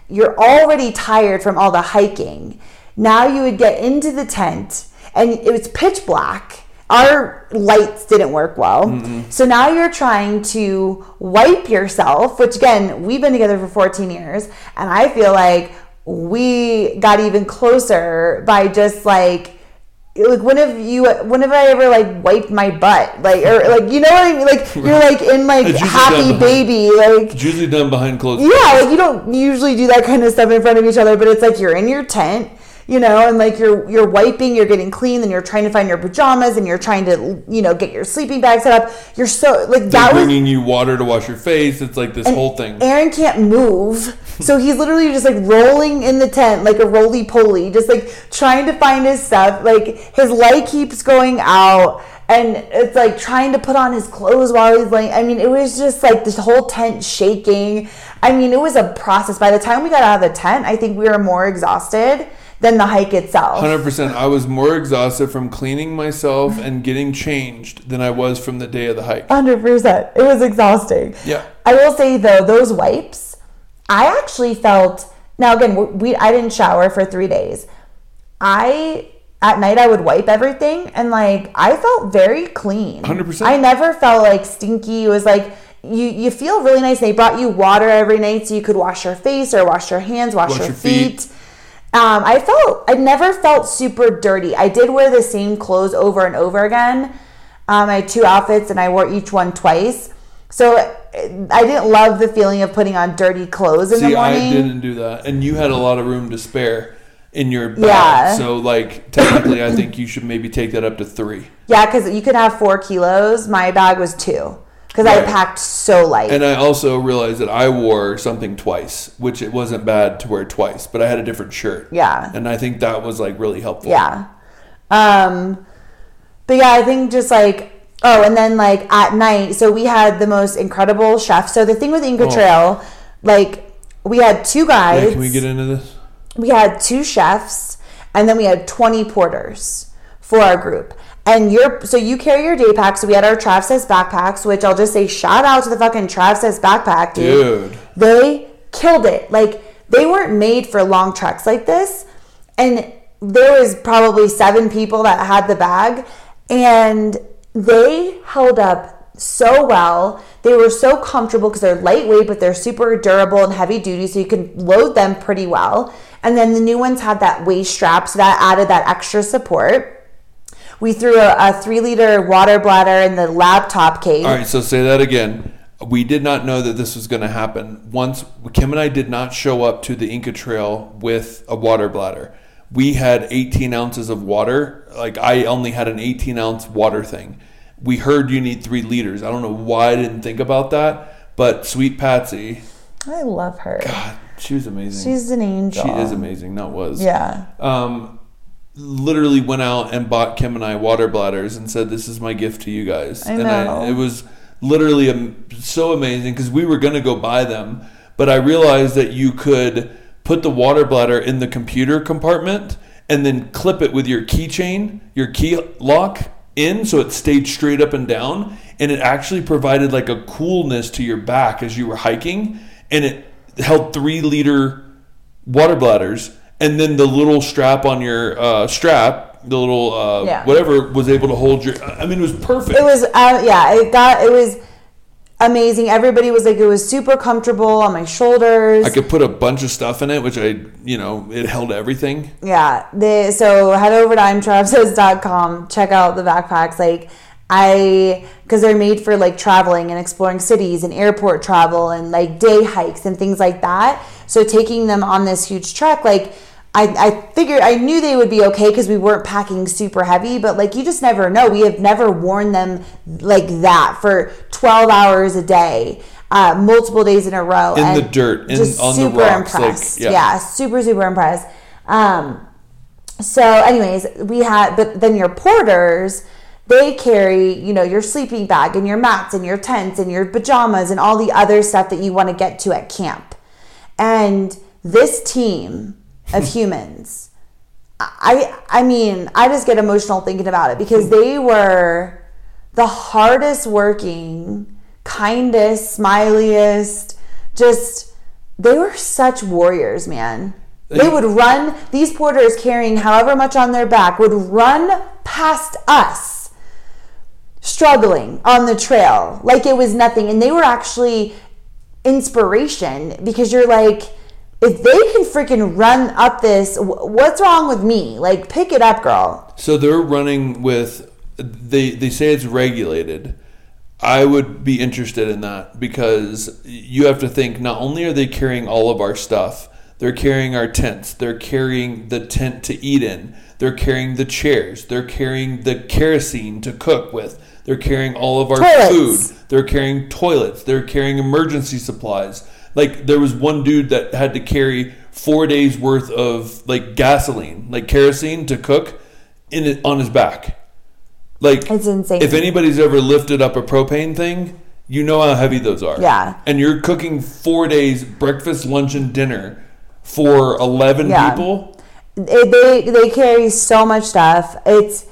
You're 0.09 0.37
already 0.37 0.91
tired 0.91 1.41
from 1.41 1.57
all 1.57 1.71
the 1.71 1.81
hiking. 1.81 2.59
Now 2.97 3.27
you 3.27 3.41
would 3.43 3.57
get 3.57 3.83
into 3.83 4.11
the 4.11 4.25
tent 4.25 4.87
and 5.15 5.31
it 5.31 5.51
was 5.51 5.67
pitch 5.69 6.05
black. 6.05 6.64
Our 6.89 7.47
lights 7.51 8.05
didn't 8.05 8.31
work 8.31 8.57
well. 8.57 8.83
So 9.29 9.45
now 9.45 9.69
you're 9.69 9.91
trying 9.91 10.43
to 10.53 11.03
wipe 11.19 11.67
yourself, 11.69 12.39
which 12.39 12.55
again, 12.57 13.03
we've 13.03 13.21
been 13.21 13.31
together 13.33 13.57
for 13.57 13.67
14 13.67 14.11
years. 14.11 14.45
And 14.77 14.89
I 14.89 15.09
feel 15.09 15.31
like 15.33 15.71
we 16.05 16.97
got 16.99 17.19
even 17.19 17.45
closer 17.45 18.43
by 18.45 18.67
just 18.67 19.03
like, 19.05 19.53
like 20.17 20.41
when 20.41 20.55
have 20.55 20.79
you 20.79 21.03
when 21.23 21.41
have 21.41 21.51
I 21.51 21.67
ever 21.67 21.89
like 21.89 22.23
wiped 22.23 22.49
my 22.49 22.71
butt 22.71 23.21
like 23.21 23.43
or 23.45 23.67
like 23.79 23.91
you 23.91 23.99
know 23.99 24.07
what 24.09 24.23
I 24.23 24.31
mean 24.31 24.45
like 24.45 24.73
you're 24.73 24.85
like 24.97 25.21
in 25.21 25.45
like 25.45 25.67
happy 25.75 26.31
behind- 26.31 26.39
baby 26.39 26.89
like 26.89 27.33
It's 27.33 27.43
usually 27.43 27.67
done 27.67 27.89
behind 27.89 28.21
closed 28.21 28.41
yeah, 28.41 28.79
like 28.79 28.91
you 28.91 28.95
don't 28.95 29.33
usually 29.33 29.75
do 29.75 29.87
that 29.87 30.05
kind 30.05 30.23
of 30.23 30.31
stuff 30.31 30.49
in 30.51 30.61
front 30.61 30.77
of 30.77 30.85
each 30.85 30.95
other, 30.95 31.17
but 31.17 31.27
it's 31.27 31.41
like 31.41 31.59
you're 31.59 31.75
in 31.75 31.89
your 31.89 32.05
tent, 32.05 32.49
you 32.87 32.99
know, 32.99 33.27
and 33.27 33.37
like 33.37 33.57
you're 33.57 33.89
you're 33.89 34.07
wiping, 34.07 34.55
you're 34.55 34.67
getting 34.67 34.91
clean, 34.91 35.21
then 35.21 35.31
you're 35.31 35.41
trying 35.41 35.63
to 35.63 35.71
find 35.71 35.87
your 35.87 35.97
pajamas, 35.97 36.57
and 36.57 36.67
you're 36.67 36.77
trying 36.77 37.05
to 37.05 37.41
you 37.47 37.61
know 37.61 37.73
get 37.73 37.91
your 37.91 38.03
sleeping 38.03 38.41
bag 38.41 38.61
set 38.61 38.79
up. 38.79 38.93
You're 39.15 39.27
so 39.27 39.65
like 39.69 39.83
They're 39.83 39.89
that 39.89 40.13
was 40.13 40.23
bringing 40.23 40.45
you 40.45 40.61
water 40.61 40.95
to 40.95 41.03
wash 41.03 41.27
your 41.27 41.37
face. 41.37 41.81
It's 41.81 41.97
like 41.97 42.13
this 42.13 42.27
whole 42.27 42.55
thing. 42.55 42.81
Aaron 42.83 43.11
can't 43.11 43.41
move, 43.41 44.15
so 44.39 44.57
he's 44.57 44.77
literally 44.77 45.07
just 45.07 45.25
like 45.25 45.37
rolling 45.37 46.03
in 46.03 46.19
the 46.19 46.27
tent 46.27 46.63
like 46.63 46.77
a 46.77 46.85
roly 46.85 47.25
poly, 47.25 47.71
just 47.71 47.89
like 47.89 48.13
trying 48.29 48.67
to 48.67 48.73
find 48.73 49.05
his 49.05 49.21
stuff. 49.21 49.63
Like 49.63 49.97
his 50.15 50.29
light 50.29 50.67
keeps 50.67 51.01
going 51.01 51.39
out, 51.39 52.03
and 52.29 52.55
it's 52.55 52.95
like 52.95 53.17
trying 53.17 53.51
to 53.53 53.59
put 53.59 53.75
on 53.75 53.93
his 53.93 54.05
clothes 54.05 54.51
while 54.51 54.77
he's 54.77 54.91
laying. 54.91 55.11
I 55.11 55.23
mean, 55.23 55.39
it 55.39 55.49
was 55.49 55.75
just 55.75 56.03
like 56.03 56.23
this 56.23 56.37
whole 56.37 56.67
tent 56.67 57.03
shaking. 57.03 57.89
I 58.21 58.31
mean, 58.31 58.53
it 58.53 58.59
was 58.59 58.75
a 58.75 58.93
process. 58.93 59.39
By 59.39 59.49
the 59.49 59.59
time 59.59 59.81
we 59.81 59.89
got 59.89 60.03
out 60.03 60.23
of 60.23 60.29
the 60.29 60.35
tent, 60.35 60.65
I 60.65 60.75
think 60.75 60.99
we 60.99 61.09
were 61.09 61.17
more 61.17 61.47
exhausted 61.47 62.27
than 62.61 62.77
the 62.77 62.85
hike 62.85 63.13
itself. 63.13 63.59
Hundred 63.59 63.83
percent. 63.83 64.15
I 64.15 64.27
was 64.27 64.47
more 64.47 64.75
exhausted 64.75 65.29
from 65.29 65.49
cleaning 65.49 65.95
myself 65.95 66.57
and 66.57 66.83
getting 66.83 67.11
changed 67.13 67.89
than 67.89 68.01
I 68.01 68.09
was 68.11 68.43
from 68.43 68.59
the 68.59 68.67
day 68.67 68.85
of 68.87 68.95
the 68.95 69.03
hike. 69.03 69.27
Hundred 69.27 69.61
percent. 69.61 70.09
It 70.15 70.23
was 70.23 70.41
exhausting. 70.41 71.15
Yeah. 71.25 71.45
I 71.65 71.73
will 71.75 71.91
say 71.93 72.17
though, 72.17 72.43
those 72.45 72.71
wipes, 72.71 73.37
I 73.89 74.05
actually 74.21 74.55
felt. 74.55 75.13
Now 75.37 75.55
again, 75.55 75.99
we 75.99 76.15
I 76.15 76.31
didn't 76.31 76.53
shower 76.53 76.89
for 76.89 77.03
three 77.05 77.27
days. 77.27 77.67
I 78.39 79.09
at 79.41 79.59
night 79.59 79.77
I 79.77 79.87
would 79.87 80.01
wipe 80.01 80.27
everything, 80.27 80.87
and 80.95 81.09
like 81.09 81.51
I 81.55 81.75
felt 81.75 82.11
very 82.13 82.47
clean. 82.47 83.03
100%. 83.03 83.45
I 83.45 83.57
never 83.57 83.93
felt 83.93 84.23
like 84.23 84.45
stinky. 84.45 85.03
It 85.05 85.09
was 85.09 85.25
like. 85.25 85.57
You, 85.87 86.05
you 86.07 86.31
feel 86.31 86.63
really 86.63 86.81
nice. 86.81 86.99
They 86.99 87.11
brought 87.11 87.39
you 87.39 87.47
water 87.47 87.87
every 87.87 88.17
night 88.17 88.47
so 88.47 88.55
you 88.55 88.63
could 88.63 88.75
wash 88.75 89.05
your 89.05 89.13
face 89.13 89.53
or 89.53 89.63
wash 89.67 89.91
your 89.91 89.99
hands, 89.99 90.33
wash, 90.33 90.49
Wash 90.49 90.57
your, 90.57 90.67
your 90.69 90.75
feet. 90.75 91.21
feet. 91.21 91.31
Um, 91.95 92.25
I 92.25 92.39
felt 92.41 92.83
I 92.89 92.95
never 92.95 93.31
felt 93.31 93.69
super 93.69 94.19
dirty. 94.19 94.53
I 94.53 94.67
did 94.67 94.89
wear 94.89 95.09
the 95.09 95.21
same 95.21 95.55
clothes 95.55 95.93
over 95.93 96.25
and 96.25 96.35
over 96.35 96.65
again. 96.65 97.05
Um, 97.69 97.89
I 97.89 98.01
had 98.01 98.09
two 98.09 98.25
outfits 98.25 98.69
and 98.69 98.77
I 98.77 98.89
wore 98.89 99.09
each 99.09 99.31
one 99.31 99.53
twice. 99.53 100.13
So 100.49 100.75
uh, 100.75 100.93
I 101.51 101.63
didn't 101.63 101.89
love 101.89 102.19
the 102.19 102.27
feeling 102.27 102.61
of 102.63 102.73
putting 102.73 102.97
on 102.97 103.15
dirty 103.15 103.47
clothes 103.47 103.93
in 103.93 104.01
the 104.01 104.09
See, 104.09 104.15
I 104.15 104.37
didn't 104.37 104.81
do 104.81 104.95
that, 104.95 105.25
and 105.25 105.41
you 105.41 105.55
had 105.55 105.71
a 105.71 105.77
lot 105.77 105.97
of 105.97 106.05
room 106.05 106.29
to 106.31 106.37
spare 106.37 106.97
in 107.31 107.49
your 107.49 107.69
bag. 107.69 107.85
Yeah. 107.85 108.35
So, 108.35 108.57
like, 108.57 109.11
technically, 109.11 109.63
I 109.63 109.71
think 109.71 109.97
you 109.97 110.05
should 110.05 110.25
maybe 110.25 110.49
take 110.49 110.71
that 110.71 110.83
up 110.83 110.97
to 110.97 111.05
three. 111.05 111.47
Yeah, 111.67 111.85
because 111.85 112.09
you 112.13 112.21
could 112.21 112.35
have 112.35 112.59
four 112.59 112.77
kilos. 112.77 113.47
My 113.47 113.71
bag 113.71 113.99
was 113.99 114.13
two 114.15 114.57
because 114.95 115.07
I 115.07 115.25
packed 115.25 115.59
so 115.59 116.07
light. 116.07 116.31
And 116.31 116.43
I 116.43 116.55
also 116.55 116.97
realized 116.97 117.39
that 117.39 117.49
I 117.49 117.67
wore 117.67 118.17
something 118.17 118.55
twice, 118.55 119.13
which 119.17 119.41
it 119.41 119.51
wasn't 119.51 119.83
bad 119.83 120.21
to 120.21 120.29
wear 120.29 120.45
twice, 120.45 120.87
but 120.87 121.01
I 121.01 121.07
had 121.07 121.19
a 121.19 121.23
different 121.23 121.51
shirt. 121.51 121.89
Yeah. 121.91 122.31
And 122.33 122.47
I 122.47 122.55
think 122.55 122.79
that 122.79 123.03
was 123.03 123.19
like 123.19 123.37
really 123.37 123.59
helpful. 123.59 123.91
Yeah. 123.91 124.27
Um, 124.89 125.65
but 126.47 126.55
yeah, 126.57 126.71
I 126.71 126.83
think 126.83 127.11
just 127.11 127.29
like 127.29 127.73
oh, 128.03 128.23
and 128.23 128.37
then 128.37 128.55
like 128.55 128.89
at 128.91 129.13
night, 129.15 129.55
so 129.55 129.69
we 129.71 129.83
had 129.85 130.19
the 130.19 130.27
most 130.27 130.55
incredible 130.55 131.17
chef. 131.19 131.49
So 131.49 131.65
the 131.65 131.75
thing 131.75 131.91
with 131.91 132.03
Inca 132.03 132.25
Oh. 132.25 132.31
Trail, 132.31 132.85
like 133.21 133.75
we 134.05 134.19
had 134.19 134.45
two 134.45 134.59
Yeah, 134.59 134.65
guys. 134.67 135.09
can 135.11 135.19
we 135.19 135.29
get 135.29 135.43
into 135.43 135.65
this? 135.65 135.95
we 136.37 136.49
had 136.49 136.79
two 136.79 137.03
chefs 137.03 137.77
and 138.13 138.27
then 138.29 138.37
we 138.37 138.43
had 138.45 138.67
20 138.67 139.05
porters 139.05 139.91
for 140.21 140.39
our 140.39 140.55
group. 140.57 140.93
And 141.25 141.51
you're 141.51 141.81
so 141.81 141.97
you 141.97 142.17
carry 142.17 142.43
your 142.43 142.55
day 142.55 142.71
pack. 142.73 142.97
So 142.97 143.07
we 143.07 143.13
had 143.13 143.23
our 143.23 143.35
Travsys 143.35 143.87
backpacks, 143.87 144.45
which 144.45 144.63
I'll 144.63 144.77
just 144.77 144.93
say 144.93 145.07
shout 145.07 145.43
out 145.43 145.63
to 145.63 145.69
the 145.69 145.77
fucking 145.77 146.07
Travsys 146.07 146.59
backpack, 146.59 147.13
dude. 147.13 147.71
Dude. 147.71 147.79
They 147.95 148.51
killed 148.71 149.05
it. 149.05 149.31
Like 149.31 149.89
they 149.89 150.05
weren't 150.05 150.33
made 150.33 150.67
for 150.67 150.83
long 150.83 151.13
treks 151.13 151.45
like 151.45 151.65
this. 151.65 152.05
And 152.57 152.93
there 153.21 153.59
was 153.59 153.75
probably 153.75 154.29
seven 154.29 154.69
people 154.69 155.03
that 155.03 155.25
had 155.25 155.47
the 155.47 155.55
bag 155.55 156.05
and 156.49 157.17
they 157.53 158.19
held 158.25 158.59
up 158.59 158.95
so 159.19 159.65
well. 159.65 160.23
They 160.41 160.53
were 160.53 160.69
so 160.69 160.97
comfortable 160.97 161.49
because 161.49 161.61
they're 161.61 161.81
lightweight, 161.81 162.27
but 162.27 162.39
they're 162.39 162.53
super 162.53 162.97
durable 162.97 163.43
and 163.43 163.53
heavy 163.53 163.79
duty, 163.79 164.07
so 164.07 164.19
you 164.19 164.25
can 164.25 164.55
load 164.57 164.93
them 164.93 165.15
pretty 165.15 165.47
well. 165.47 165.93
And 166.21 166.37
then 166.37 166.53
the 166.53 166.59
new 166.59 166.77
ones 166.77 167.01
had 167.01 167.19
that 167.21 167.45
waist 167.45 167.73
strap, 167.73 168.07
so 168.07 168.17
that 168.17 168.37
added 168.41 168.67
that 168.67 168.87
extra 168.87 169.23
support. 169.23 169.94
We 170.79 170.93
threw 170.93 171.17
a, 171.19 171.35
a 171.37 171.53
three 171.53 171.79
liter 171.79 172.21
water 172.21 172.59
bladder 172.59 173.07
in 173.07 173.15
the 173.15 173.27
laptop 173.27 174.03
case. 174.03 174.25
All 174.25 174.35
right, 174.35 174.47
so 174.47 174.61
say 174.61 174.83
that 174.83 175.01
again. 175.01 175.53
We 175.85 176.03
did 176.03 176.23
not 176.23 176.45
know 176.45 176.61
that 176.61 176.73
this 176.73 176.95
was 176.95 177.07
going 177.07 177.21
to 177.21 177.27
happen. 177.27 177.91
Once 177.91 178.25
Kim 178.53 178.71
and 178.71 178.79
I 178.79 178.87
did 178.89 179.09
not 179.09 179.33
show 179.33 179.63
up 179.63 179.81
to 179.83 179.95
the 179.95 180.09
Inca 180.09 180.31
Trail 180.31 180.97
with 180.99 181.43
a 181.47 181.55
water 181.55 181.89
bladder. 181.89 182.33
We 182.71 182.93
had 182.93 183.27
18 183.29 183.73
ounces 183.73 184.09
of 184.09 184.23
water. 184.23 184.87
Like 184.95 185.17
I 185.17 185.45
only 185.45 185.71
had 185.71 185.87
an 185.87 185.99
18 185.99 186.37
ounce 186.37 186.67
water 186.67 187.03
thing. 187.03 187.39
We 187.81 187.97
heard 187.97 188.29
you 188.31 188.41
need 188.41 188.63
three 188.63 188.81
liters. 188.81 189.21
I 189.21 189.29
don't 189.31 189.41
know 189.41 189.51
why 189.51 189.89
I 189.89 189.95
didn't 189.95 190.21
think 190.21 190.39
about 190.39 190.71
that, 190.71 191.35
but 191.35 191.65
sweet 191.65 191.97
Patsy, 191.97 192.61
I 193.05 193.23
love 193.23 193.59
her. 193.59 193.81
God, 193.83 194.17
she 194.39 194.55
was 194.55 194.65
amazing. 194.65 195.11
She's 195.11 195.29
an 195.29 195.41
angel. 195.41 195.83
she 195.83 195.91
is 195.91 196.11
amazing. 196.11 196.55
Not 196.55 196.71
was. 196.71 197.03
Yeah. 197.03 197.45
um, 197.59 198.19
literally 198.75 199.41
went 199.41 199.61
out 199.61 199.93
and 199.93 200.09
bought 200.09 200.37
Kim 200.37 200.55
and 200.55 200.63
I 200.63 200.75
water 200.75 201.07
bladders 201.07 201.55
and 201.55 201.69
said, 201.69 201.89
"This 201.89 202.07
is 202.07 202.19
my 202.19 202.33
gift 202.33 202.61
to 202.63 202.71
you 202.71 202.85
guys." 202.85 203.25
I 203.25 203.33
and 203.33 203.43
know. 203.43 203.81
I, 203.81 203.87
it 203.87 203.93
was 203.93 204.23
literally 204.61 205.09
am- 205.09 205.45
so 205.59 205.93
amazing 205.93 206.33
because 206.33 206.49
we 206.49 206.65
were 206.65 206.77
gonna 206.77 207.01
go 207.01 207.15
buy 207.15 207.43
them, 207.43 207.81
but 208.17 208.29
I 208.29 208.35
realized 208.35 208.95
that 208.95 209.11
you 209.13 209.31
could 209.31 209.95
put 210.23 210.43
the 210.43 210.49
water 210.49 210.85
bladder 210.85 211.19
in 211.19 211.39
the 211.39 211.47
computer 211.47 211.99
compartment 211.99 212.77
and 213.07 213.25
then 213.25 213.49
clip 213.51 213.81
it 213.81 213.93
with 213.93 214.07
your 214.07 214.23
keychain, 214.23 214.99
your 215.13 215.27
key 215.27 215.59
lock 215.79 216.31
in, 216.55 216.85
so 216.85 216.99
it 216.99 217.11
stayed 217.11 217.47
straight 217.47 217.81
up 217.81 217.93
and 217.93 218.07
down, 218.07 218.57
and 218.79 218.91
it 218.91 218.99
actually 218.99 219.41
provided 219.41 219.93
like 219.93 220.09
a 220.09 220.21
coolness 220.23 220.89
to 220.89 221.03
your 221.03 221.17
back 221.17 221.61
as 221.61 221.77
you 221.77 221.85
were 221.85 221.97
hiking, 221.97 222.59
and 222.89 223.05
it 223.05 223.25
held 223.57 223.93
three 223.93 224.21
liter 224.21 224.83
water 225.45 225.75
bladders, 225.75 226.35
and 226.59 226.79
then 226.79 226.97
the 226.97 227.05
little 227.05 227.41
strap 227.41 227.85
on 227.85 228.01
your 228.01 228.39
uh, 228.39 228.67
strap, 228.67 229.41
the 229.43 229.57
little 229.57 229.93
uh, 229.93 230.23
Yeah. 230.23 230.45
whatever, 230.45 230.89
was 230.91 231.09
able 231.09 231.27
to 231.27 231.35
hold 231.35 231.63
your. 231.65 231.81
I 231.83 232.05
mean, 232.05 232.19
it 232.19 232.21
was 232.21 232.33
perfect. 232.33 232.77
It 232.77 232.83
was, 232.83 233.03
uh, 233.03 233.41
yeah, 233.43 233.73
it 233.75 233.91
got, 233.91 234.23
it 234.23 234.31
was 234.31 234.57
amazing. 235.39 235.89
Everybody 235.89 236.31
was 236.31 236.45
like, 236.45 236.57
it 236.57 236.65
was 236.65 236.87
super 236.89 237.17
comfortable 237.17 237.81
on 237.81 237.91
my 237.93 238.05
shoulders. 238.05 238.85
I 238.85 238.89
could 238.89 239.09
put 239.09 239.21
a 239.21 239.27
bunch 239.27 239.63
of 239.63 239.69
stuff 239.69 240.01
in 240.01 240.09
it, 240.09 240.23
which 240.23 240.37
I, 240.37 240.61
you 240.83 240.97
know, 240.97 241.27
it 241.31 241.45
held 241.45 241.71
everything. 241.71 242.31
Yeah. 242.41 242.87
They, 242.93 243.31
so 243.31 243.71
head 243.71 243.91
over 243.93 244.15
to 244.15 244.21
imtravsays.com, 244.21 245.67
check 245.67 245.91
out 245.91 246.15
the 246.15 246.23
backpacks. 246.23 246.79
Like, 246.79 247.09
I, 247.49 248.25
because 248.43 248.61
they're 248.61 248.77
made 248.77 249.01
for 249.01 249.17
like 249.17 249.37
traveling 249.37 249.91
and 249.91 249.99
exploring 249.99 250.39
cities 250.39 250.83
and 250.83 250.91
airport 250.93 251.43
travel 251.43 251.91
and 251.91 252.09
like 252.11 252.39
day 252.39 252.63
hikes 252.63 253.05
and 253.05 253.17
things 253.17 253.39
like 253.39 253.61
that. 253.61 254.03
So 254.27 254.43
taking 254.43 254.87
them 254.87 255.03
on 255.03 255.25
this 255.25 255.47
huge 255.47 255.73
trek, 255.73 256.03
like, 256.03 256.33
I, 256.73 256.87
I 256.97 257.31
figured 257.31 257.61
I 257.61 257.75
knew 257.75 258.01
they 258.01 258.17
would 258.17 258.29
be 258.29 258.43
okay 258.43 258.69
because 258.69 258.89
we 258.89 258.97
weren't 258.97 259.23
packing 259.25 259.65
super 259.65 260.03
heavy, 260.03 260.37
but 260.39 260.57
like 260.57 260.75
you 260.75 260.83
just 260.83 261.01
never 261.01 261.29
know. 261.29 261.47
We 261.47 261.61
have 261.61 261.79
never 261.79 262.11
worn 262.11 262.51
them 262.51 262.83
like 263.05 263.47
that 263.61 263.99
for 264.01 264.33
12 264.51 264.89
hours 264.89 265.37
a 265.37 265.41
day, 265.41 266.03
uh, 266.31 266.53
multiple 266.61 267.05
days 267.05 267.27
in 267.27 267.33
a 267.33 267.41
row. 267.41 267.75
In 267.75 267.93
the 267.93 268.01
dirt, 268.01 268.49
in- 268.49 268.57
just 268.57 268.81
on 268.81 268.93
the 268.93 269.03
super 269.03 269.19
rocks, 269.19 269.53
like, 269.53 269.63
impressed. 269.63 269.99
yeah. 270.01 270.11
yeah, 270.11 270.37
super, 270.37 270.83
super 270.83 271.03
impressed. 271.03 271.47
Um, 271.87 272.45
so, 273.21 273.41
anyways, 273.41 274.07
we 274.17 274.39
had, 274.39 274.75
but 274.75 274.99
then 274.99 275.15
your 275.15 275.29
porters, 275.29 276.25
they 276.67 276.95
carry, 276.95 277.53
you 277.53 277.73
know, 277.73 277.83
your 277.83 278.01
sleeping 278.01 278.47
bag 278.47 278.75
and 278.75 278.85
your 278.85 278.97
mats 278.97 279.33
and 279.33 279.45
your 279.45 279.57
tents 279.57 279.97
and 279.97 280.11
your 280.11 280.25
pajamas 280.25 280.91
and 280.91 280.99
all 280.99 281.17
the 281.17 281.31
other 281.31 281.63
stuff 281.63 281.89
that 281.89 281.99
you 281.99 282.11
want 282.11 282.27
to 282.27 282.35
get 282.35 282.59
to 282.59 282.73
at 282.73 282.89
camp. 282.89 283.33
And 283.97 284.57
this 284.83 285.23
team 285.23 285.97
of 286.33 286.47
humans, 286.53 287.31
I, 287.99 288.57
I 288.69 288.83
mean, 288.83 289.29
I 289.35 289.47
just 289.47 289.65
get 289.65 289.77
emotional 289.77 290.21
thinking 290.21 290.47
about 290.47 290.71
it 290.71 290.77
because 290.77 291.09
they 291.09 291.39
were 291.39 292.21
the 292.73 292.87
hardest 292.87 293.67
working, 293.67 294.77
kindest, 295.05 295.97
smiliest, 295.97 297.15
just 297.55 298.13
they 298.59 298.77
were 298.77 298.93
such 298.95 299.43
warriors, 299.43 300.07
man. 300.07 300.53
They 300.87 301.09
would 301.09 301.23
run, 301.23 301.75
these 301.91 302.13
porters 302.13 302.55
carrying 302.55 302.97
however 302.97 303.35
much 303.35 303.55
on 303.55 303.71
their 303.71 303.87
back 303.87 304.19
would 304.19 304.33
run 304.33 305.03
past 305.23 305.75
us, 305.87 306.51
struggling 307.59 308.39
on 308.45 308.65
the 308.65 308.75
trail 308.75 309.41
like 309.43 309.65
it 309.65 309.75
was 309.75 309.95
nothing. 309.95 310.29
And 310.29 310.41
they 310.41 310.51
were 310.51 310.63
actually 310.63 311.33
inspiration 312.05 313.15
because 313.23 313.51
you're 313.51 313.67
like, 313.67 314.03
if 314.61 314.81
they 314.81 315.11
can 315.13 315.25
freaking 315.25 315.77
run 315.77 316.11
up 316.11 316.41
this, 316.41 316.77
what's 316.79 317.41
wrong 317.41 317.67
with 317.67 317.83
me? 317.83 318.17
Like, 318.19 318.49
pick 318.49 318.71
it 318.71 318.81
up, 318.81 319.03
girl. 319.03 319.53
So 319.57 319.77
they're 319.77 319.99
running 320.01 320.61
with 320.61 321.11
they 321.37 321.91
they 321.91 322.09
say 322.09 322.33
it's 322.33 322.45
regulated. 322.45 323.37
I 323.99 324.25
would 324.25 324.63
be 324.63 324.79
interested 324.79 325.29
in 325.29 325.41
that 325.41 325.79
because 325.79 326.61
you 326.65 327.07
have 327.07 327.19
to 327.19 327.29
think 327.29 327.59
not 327.59 327.81
only 327.81 328.05
are 328.05 328.13
they 328.13 328.27
carrying 328.27 328.67
all 328.67 328.89
of 328.91 329.01
our 329.01 329.15
stuff, 329.15 329.69
they're 329.99 330.11
carrying 330.11 330.55
our 330.55 330.67
tents, 330.67 331.13
they're 331.13 331.37
carrying 331.37 332.09
the 332.09 332.25
tent 332.25 332.63
to 332.65 332.83
eat 332.83 333.01
in, 333.01 333.35
they're 333.57 333.73
carrying 333.73 334.15
the 334.15 334.25
chairs, 334.25 334.85
they're 334.85 335.05
carrying 335.05 335.61
the 335.61 335.79
kerosene 335.79 336.61
to 336.61 336.73
cook 336.73 337.13
with, 337.13 337.41
they're 337.63 337.77
carrying 337.77 338.15
all 338.15 338.41
of 338.41 338.51
our 338.51 338.57
Toilets. 338.57 339.31
food, 339.31 339.34
they're 339.49 339.63
carrying 339.63 340.09
toilets, 340.09 340.63
they're 340.63 340.83
carrying 340.83 341.17
emergency 341.17 341.77
supplies. 341.77 342.47
Like 342.75 343.05
there 343.05 343.19
was 343.19 343.33
one 343.33 343.63
dude 343.63 343.89
that 343.89 344.13
had 344.13 344.33
to 344.33 344.39
carry 344.39 344.93
four 345.11 345.47
days 345.47 345.77
worth 345.77 346.11
of 346.11 346.67
like 346.67 346.95
gasoline, 346.95 347.67
like 347.69 347.87
kerosene 347.87 348.45
to 348.47 348.57
cook 348.57 348.99
in 349.51 349.63
it 349.65 349.79
on 349.85 349.99
his 349.99 350.09
back. 350.09 350.59
Like 351.39 351.69
It's 351.69 351.87
insane. 351.87 352.21
If 352.21 352.33
anybody's 352.33 352.79
ever 352.79 352.99
lifted 352.99 353.41
up 353.41 353.55
a 353.55 353.61
propane 353.61 354.15
thing, 354.15 354.59
you 354.87 355.03
know 355.03 355.21
how 355.21 355.35
heavy 355.35 355.59
those 355.59 355.81
are. 355.83 355.99
Yeah. 355.99 356.39
And 356.45 356.59
you're 356.59 356.81
cooking 356.81 357.21
four 357.21 357.67
days 357.67 358.03
breakfast, 358.03 358.65
lunch, 358.65 358.93
and 358.95 359.13
dinner 359.13 359.63
for 360.03 360.57
eleven 360.59 361.09
Yeah. 361.09 361.29
people. 361.31 361.77
It- 362.17 362.51
they 362.51 362.89
they 362.91 363.09
carry 363.09 363.49
so 363.49 363.85
much 363.85 364.03
stuff. 364.03 364.55
It's 364.65 365.05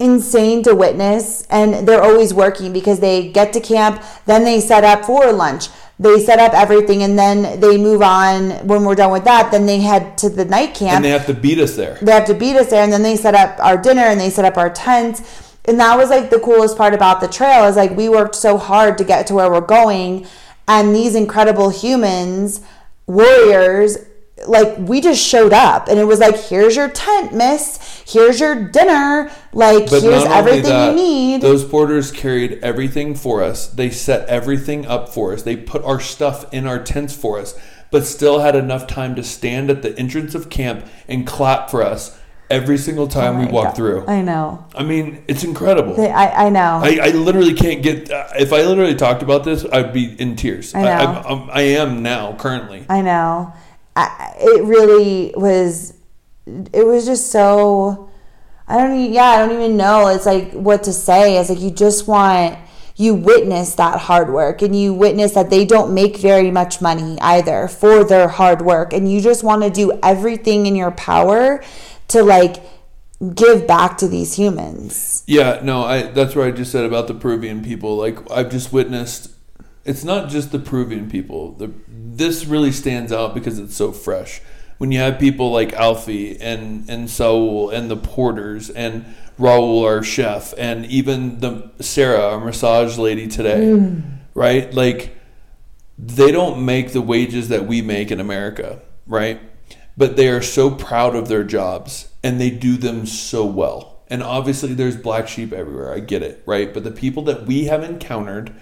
insane 0.00 0.62
to 0.64 0.74
witness, 0.74 1.46
and 1.50 1.86
they're 1.86 2.02
always 2.02 2.34
working 2.34 2.72
because 2.72 2.98
they 3.00 3.28
get 3.28 3.52
to 3.52 3.60
camp, 3.60 4.02
then 4.26 4.44
they 4.44 4.60
set 4.60 4.82
up 4.82 5.04
for 5.04 5.32
lunch. 5.32 5.68
They 5.98 6.18
set 6.18 6.38
up 6.38 6.54
everything, 6.54 7.02
and 7.02 7.18
then 7.18 7.60
they 7.60 7.76
move 7.76 8.00
on. 8.02 8.66
When 8.66 8.84
we're 8.84 8.94
done 8.94 9.12
with 9.12 9.24
that, 9.24 9.52
then 9.52 9.66
they 9.66 9.80
head 9.80 10.16
to 10.18 10.30
the 10.30 10.46
night 10.46 10.74
camp. 10.74 10.96
And 10.96 11.04
they 11.04 11.10
have 11.10 11.26
to 11.26 11.34
beat 11.34 11.58
us 11.58 11.76
there. 11.76 11.98
they 12.00 12.12
have 12.12 12.24
to 12.26 12.34
beat 12.34 12.56
us 12.56 12.70
there 12.70 12.82
and 12.82 12.92
then 12.92 13.02
they 13.02 13.16
set 13.16 13.34
up 13.34 13.58
our 13.60 13.76
dinner 13.76 14.02
and 14.02 14.18
they 14.18 14.30
set 14.30 14.44
up 14.46 14.56
our 14.56 14.70
tents 14.70 15.20
and 15.66 15.78
that 15.78 15.96
was 15.96 16.08
like 16.08 16.30
the 16.30 16.40
coolest 16.40 16.76
part 16.78 16.94
about 16.94 17.20
the 17.20 17.28
trail 17.28 17.64
is 17.66 17.76
like 17.76 17.90
we 17.96 18.08
worked 18.08 18.34
so 18.34 18.56
hard 18.56 18.96
to 18.98 19.04
get 19.04 19.26
to 19.26 19.34
where 19.34 19.50
we're 19.50 19.60
going 19.60 20.26
and 20.66 20.94
these 20.96 21.14
incredible 21.14 21.68
humans 21.68 22.62
warriors 23.06 23.98
like 24.46 24.76
we 24.78 25.00
just 25.00 25.22
showed 25.26 25.52
up 25.52 25.88
and 25.88 25.98
it 25.98 26.04
was 26.04 26.18
like 26.18 26.36
here's 26.36 26.74
your 26.74 26.88
tent 26.88 27.34
miss 27.34 28.02
here's 28.06 28.40
your 28.40 28.68
dinner 28.68 29.30
like 29.52 29.90
But 29.90 30.02
here's 30.02 30.24
everything 30.24 30.62
that, 30.62 30.90
you 30.90 30.94
need 30.96 31.40
those 31.42 31.64
porters 31.64 32.10
carried 32.10 32.58
everything 32.62 33.14
for 33.14 33.42
us. 33.42 33.66
They 33.66 33.90
set 33.90 34.28
everything 34.28 34.86
up 34.86 35.08
for 35.08 35.32
us. 35.32 35.42
They 35.42 35.56
put 35.56 35.82
our 35.84 36.00
stuff 36.00 36.52
in 36.54 36.66
our 36.66 36.82
tents 36.82 37.14
for 37.14 37.38
us, 37.38 37.58
but 37.90 38.06
still 38.06 38.38
had 38.40 38.54
enough 38.56 38.86
time 38.86 39.14
to 39.16 39.22
stand 39.22 39.70
at 39.70 39.82
the 39.82 39.98
entrance 39.98 40.34
of 40.34 40.48
camp 40.50 40.86
and 41.08 41.26
clap 41.26 41.68
for 41.70 41.82
us 41.82 42.18
every 42.48 42.78
single 42.78 43.06
time 43.06 43.38
we 43.38 43.44
Oh 43.44 43.46
my 43.46 43.52
walked 43.52 43.68
God. 43.68 43.76
through. 43.76 44.06
i 44.06 44.20
know 44.22 44.66
I 44.74 44.82
mean, 44.82 45.22
it's 45.28 45.44
incredible. 45.44 45.94
They- 45.94 46.10
I, 46.10 46.46
I 46.46 46.48
know 46.50 46.80
I, 46.82 46.98
I 47.02 47.08
literally 47.10 47.54
can't 47.54 47.82
get. 47.82 48.10
Uh, 48.10 48.26
if 48.38 48.52
I 48.52 48.62
literally 48.62 48.94
talked 48.96 49.22
about 49.22 49.44
this, 49.44 49.64
I'd 49.72 49.92
be 49.92 50.20
in 50.20 50.36
tears. 50.36 50.74
I 50.74 50.82
know. 50.82 50.90
I, 50.90 51.32
I'm, 51.32 51.50
I 51.50 51.60
am 51.62 52.02
now 52.02 52.34
currently. 52.36 52.84
I 52.88 53.02
know. 53.02 53.52
I, 53.96 54.36
it 54.38 54.64
really 54.64 55.32
was. 55.36 55.94
It 56.46 56.86
was 56.86 57.06
just 57.06 57.30
so. 57.30 58.10
I 58.66 58.78
don't 58.78 58.98
even. 58.98 59.12
Yeah, 59.12 59.24
I 59.24 59.38
don't 59.38 59.52
even 59.52 59.76
know. 59.76 60.08
It's 60.08 60.26
like 60.26 60.52
what 60.52 60.84
to 60.84 60.92
say. 60.92 61.38
It's 61.38 61.50
like 61.50 61.60
you 61.60 61.70
just 61.70 62.06
want. 62.06 62.58
You 62.96 63.14
witness 63.14 63.76
that 63.76 63.98
hard 63.98 64.30
work, 64.30 64.60
and 64.60 64.78
you 64.78 64.92
witness 64.92 65.32
that 65.32 65.48
they 65.48 65.64
don't 65.64 65.94
make 65.94 66.18
very 66.18 66.50
much 66.50 66.82
money 66.82 67.18
either 67.22 67.66
for 67.66 68.04
their 68.04 68.28
hard 68.28 68.60
work, 68.60 68.92
and 68.92 69.10
you 69.10 69.22
just 69.22 69.42
want 69.42 69.62
to 69.62 69.70
do 69.70 69.98
everything 70.02 70.66
in 70.66 70.76
your 70.76 70.90
power 70.90 71.64
to 72.08 72.22
like 72.22 72.56
give 73.34 73.66
back 73.66 73.98
to 73.98 74.08
these 74.08 74.34
humans. 74.34 75.22
Yeah, 75.26 75.60
no, 75.62 75.84
I 75.84 76.02
that's 76.02 76.34
what 76.34 76.46
I 76.46 76.50
just 76.50 76.72
said 76.72 76.84
about 76.84 77.06
the 77.06 77.14
Peruvian 77.14 77.62
people. 77.62 77.96
Like 77.96 78.18
I've 78.30 78.50
just 78.50 78.72
witnessed 78.72 79.30
it's 79.90 80.04
not 80.04 80.28
just 80.28 80.52
the 80.52 80.60
Peruvian 80.60 81.10
people. 81.10 81.52
The 81.52 81.72
this 81.88 82.46
really 82.46 82.70
stands 82.70 83.10
out 83.12 83.34
because 83.34 83.58
it's 83.58 83.74
so 83.74 83.90
fresh. 83.90 84.40
When 84.78 84.92
you 84.92 85.00
have 85.00 85.18
people 85.18 85.50
like 85.50 85.72
Alfie 85.72 86.40
and 86.40 86.88
and 86.88 87.10
Saul 87.10 87.70
and 87.70 87.90
the 87.90 87.96
porters 87.96 88.70
and 88.70 89.04
Raul 89.36 89.84
our 89.84 90.04
chef 90.04 90.54
and 90.56 90.86
even 90.86 91.40
the 91.40 91.70
Sarah 91.80 92.20
our 92.20 92.40
massage 92.40 92.98
lady 92.98 93.26
today, 93.26 93.62
mm. 93.62 94.02
right? 94.32 94.72
Like 94.72 95.16
they 95.98 96.30
don't 96.30 96.64
make 96.64 96.92
the 96.92 97.02
wages 97.02 97.48
that 97.48 97.66
we 97.66 97.82
make 97.82 98.12
in 98.12 98.20
America, 98.20 98.80
right? 99.08 99.40
But 99.96 100.16
they 100.16 100.28
are 100.28 100.40
so 100.40 100.70
proud 100.70 101.16
of 101.16 101.26
their 101.26 101.44
jobs 101.44 102.12
and 102.22 102.40
they 102.40 102.50
do 102.50 102.76
them 102.76 103.06
so 103.06 103.44
well. 103.44 104.02
And 104.06 104.22
obviously, 104.22 104.74
there's 104.74 104.96
black 104.96 105.26
sheep 105.28 105.52
everywhere. 105.52 105.92
I 105.92 106.00
get 106.00 106.22
it, 106.22 106.42
right? 106.46 106.72
But 106.72 106.84
the 106.84 106.90
people 106.90 107.22
that 107.24 107.46
we 107.46 107.66
have 107.66 107.84
encountered, 107.84 108.52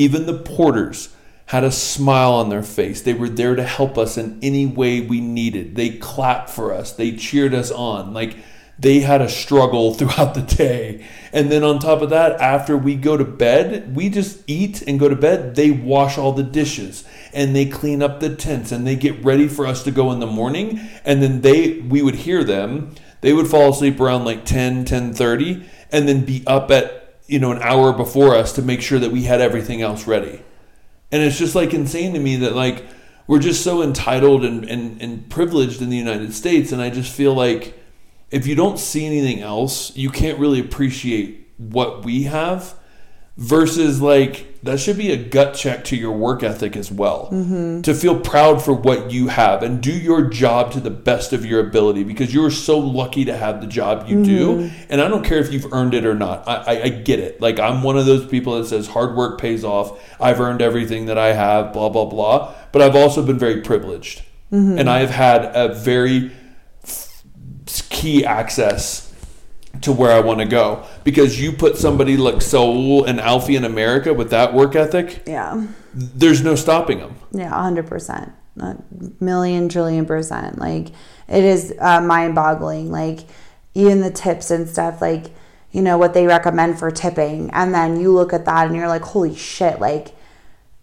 even 0.00 0.26
the 0.26 0.38
porters, 0.38 1.14
had 1.46 1.64
a 1.64 1.70
smile 1.70 2.32
on 2.32 2.48
their 2.48 2.62
face. 2.62 3.02
They 3.02 3.12
were 3.12 3.28
there 3.28 3.56
to 3.56 3.64
help 3.64 3.98
us 3.98 4.16
in 4.16 4.38
any 4.40 4.66
way 4.66 5.00
we 5.00 5.20
needed. 5.20 5.74
They 5.74 5.90
clapped 5.90 6.48
for 6.48 6.72
us, 6.72 6.92
they 6.92 7.12
cheered 7.16 7.54
us 7.54 7.70
on. 7.70 8.14
Like, 8.14 8.36
they 8.78 9.00
had 9.00 9.20
a 9.20 9.28
struggle 9.28 9.92
throughout 9.94 10.34
the 10.34 10.42
day. 10.42 11.06
And 11.32 11.52
then 11.52 11.62
on 11.62 11.78
top 11.78 12.00
of 12.00 12.10
that, 12.10 12.40
after 12.40 12.76
we 12.76 12.94
go 12.94 13.16
to 13.16 13.24
bed, 13.24 13.94
we 13.94 14.08
just 14.08 14.42
eat 14.46 14.80
and 14.82 14.98
go 14.98 15.08
to 15.08 15.16
bed. 15.16 15.54
They 15.54 15.70
wash 15.70 16.16
all 16.16 16.32
the 16.32 16.42
dishes 16.42 17.04
and 17.32 17.54
they 17.54 17.66
clean 17.66 18.02
up 18.02 18.20
the 18.20 18.34
tents 18.34 18.72
and 18.72 18.86
they 18.86 18.96
get 18.96 19.22
ready 19.22 19.46
for 19.48 19.66
us 19.66 19.84
to 19.84 19.90
go 19.90 20.10
in 20.12 20.20
the 20.20 20.26
morning. 20.26 20.80
And 21.04 21.22
then 21.22 21.42
they 21.42 21.80
we 21.80 22.00
would 22.00 22.16
hear 22.16 22.42
them. 22.42 22.94
They 23.20 23.32
would 23.34 23.48
fall 23.48 23.70
asleep 23.70 24.00
around 24.00 24.24
like 24.24 24.44
10, 24.44 24.86
10:30 24.86 25.64
and 25.92 26.08
then 26.08 26.24
be 26.24 26.42
up 26.46 26.70
at, 26.70 26.99
you 27.30 27.38
know, 27.38 27.52
an 27.52 27.62
hour 27.62 27.92
before 27.92 28.34
us 28.34 28.52
to 28.54 28.62
make 28.62 28.82
sure 28.82 28.98
that 28.98 29.12
we 29.12 29.22
had 29.22 29.40
everything 29.40 29.80
else 29.80 30.06
ready. 30.06 30.42
And 31.12 31.22
it's 31.22 31.38
just 31.38 31.54
like 31.54 31.72
insane 31.72 32.12
to 32.14 32.18
me 32.18 32.36
that 32.36 32.56
like 32.56 32.84
we're 33.28 33.38
just 33.38 33.62
so 33.62 33.82
entitled 33.82 34.44
and, 34.44 34.64
and, 34.64 35.00
and 35.00 35.30
privileged 35.30 35.80
in 35.80 35.90
the 35.90 35.96
United 35.96 36.34
States. 36.34 36.72
And 36.72 36.82
I 36.82 36.90
just 36.90 37.12
feel 37.14 37.32
like 37.32 37.78
if 38.32 38.48
you 38.48 38.56
don't 38.56 38.80
see 38.80 39.06
anything 39.06 39.40
else, 39.40 39.96
you 39.96 40.10
can't 40.10 40.40
really 40.40 40.58
appreciate 40.58 41.48
what 41.56 42.04
we 42.04 42.24
have 42.24 42.74
versus 43.40 44.02
like 44.02 44.46
that 44.62 44.78
should 44.78 44.98
be 44.98 45.10
a 45.10 45.16
gut 45.16 45.54
check 45.54 45.82
to 45.84 45.96
your 45.96 46.12
work 46.12 46.42
ethic 46.42 46.76
as 46.76 46.92
well. 46.92 47.30
Mm-hmm. 47.32 47.80
To 47.80 47.94
feel 47.94 48.20
proud 48.20 48.62
for 48.62 48.74
what 48.74 49.10
you 49.10 49.28
have 49.28 49.62
and 49.62 49.82
do 49.82 49.90
your 49.90 50.28
job 50.28 50.72
to 50.72 50.80
the 50.80 50.90
best 50.90 51.32
of 51.32 51.46
your 51.46 51.66
ability 51.66 52.04
because 52.04 52.34
you're 52.34 52.50
so 52.50 52.78
lucky 52.78 53.24
to 53.24 53.34
have 53.34 53.62
the 53.62 53.66
job 53.66 54.06
you 54.06 54.22
do. 54.22 54.48
Mm-hmm. 54.48 54.92
And 54.92 55.00
i 55.00 55.08
don't 55.08 55.24
care 55.24 55.38
if 55.38 55.50
you've 55.50 55.72
earned 55.72 55.94
it 55.94 56.04
or 56.04 56.14
not. 56.14 56.46
I, 56.46 56.54
I, 56.54 56.82
I 56.82 56.88
get 56.90 57.18
it. 57.18 57.40
Like 57.40 57.58
i'm 57.58 57.82
one 57.82 57.96
of 57.96 58.04
those 58.04 58.26
people 58.26 58.58
that 58.58 58.66
says 58.66 58.86
hard 58.88 59.16
work 59.16 59.40
pays 59.40 59.64
off. 59.64 59.98
I've 60.20 60.38
earned 60.38 60.60
everything 60.60 61.06
that 61.06 61.16
i 61.16 61.32
have 61.32 61.72
blah 61.72 61.88
blah 61.88 62.04
blah. 62.04 62.54
But 62.72 62.82
i've 62.82 62.96
also 62.96 63.24
been 63.24 63.38
very 63.38 63.62
privileged. 63.62 64.22
Mm-hmm. 64.52 64.78
And 64.78 64.90
i've 64.90 65.10
had 65.10 65.50
a 65.56 65.74
very 65.74 66.30
key 67.88 68.24
access 68.26 69.09
to 69.82 69.92
where 69.92 70.12
I 70.12 70.20
want 70.20 70.40
to 70.40 70.46
go 70.46 70.84
because 71.04 71.40
you 71.40 71.52
put 71.52 71.76
somebody 71.76 72.16
like 72.16 72.42
Saul 72.42 73.04
and 73.04 73.20
Alfie 73.20 73.56
in 73.56 73.64
America 73.64 74.12
with 74.12 74.30
that 74.30 74.52
work 74.52 74.74
ethic, 74.76 75.22
Yeah. 75.26 75.66
there's 75.94 76.42
no 76.42 76.54
stopping 76.54 76.98
them. 76.98 77.14
Yeah, 77.32 77.48
hundred 77.50 77.86
percent, 77.86 78.32
a 78.60 78.76
million 79.20 79.68
trillion 79.68 80.04
percent. 80.06 80.58
Like 80.58 80.88
it 81.28 81.44
is 81.44 81.72
uh, 81.78 82.00
mind 82.00 82.34
boggling. 82.34 82.90
Like 82.90 83.20
even 83.74 84.00
the 84.00 84.10
tips 84.10 84.50
and 84.50 84.68
stuff. 84.68 85.00
Like 85.00 85.26
you 85.70 85.80
know 85.82 85.96
what 85.96 86.12
they 86.14 86.26
recommend 86.26 86.78
for 86.78 86.90
tipping, 86.90 87.48
and 87.52 87.72
then 87.72 88.00
you 88.00 88.12
look 88.12 88.32
at 88.32 88.44
that 88.44 88.66
and 88.66 88.74
you're 88.76 88.88
like, 88.88 89.02
holy 89.02 89.34
shit! 89.36 89.80
Like 89.80 90.08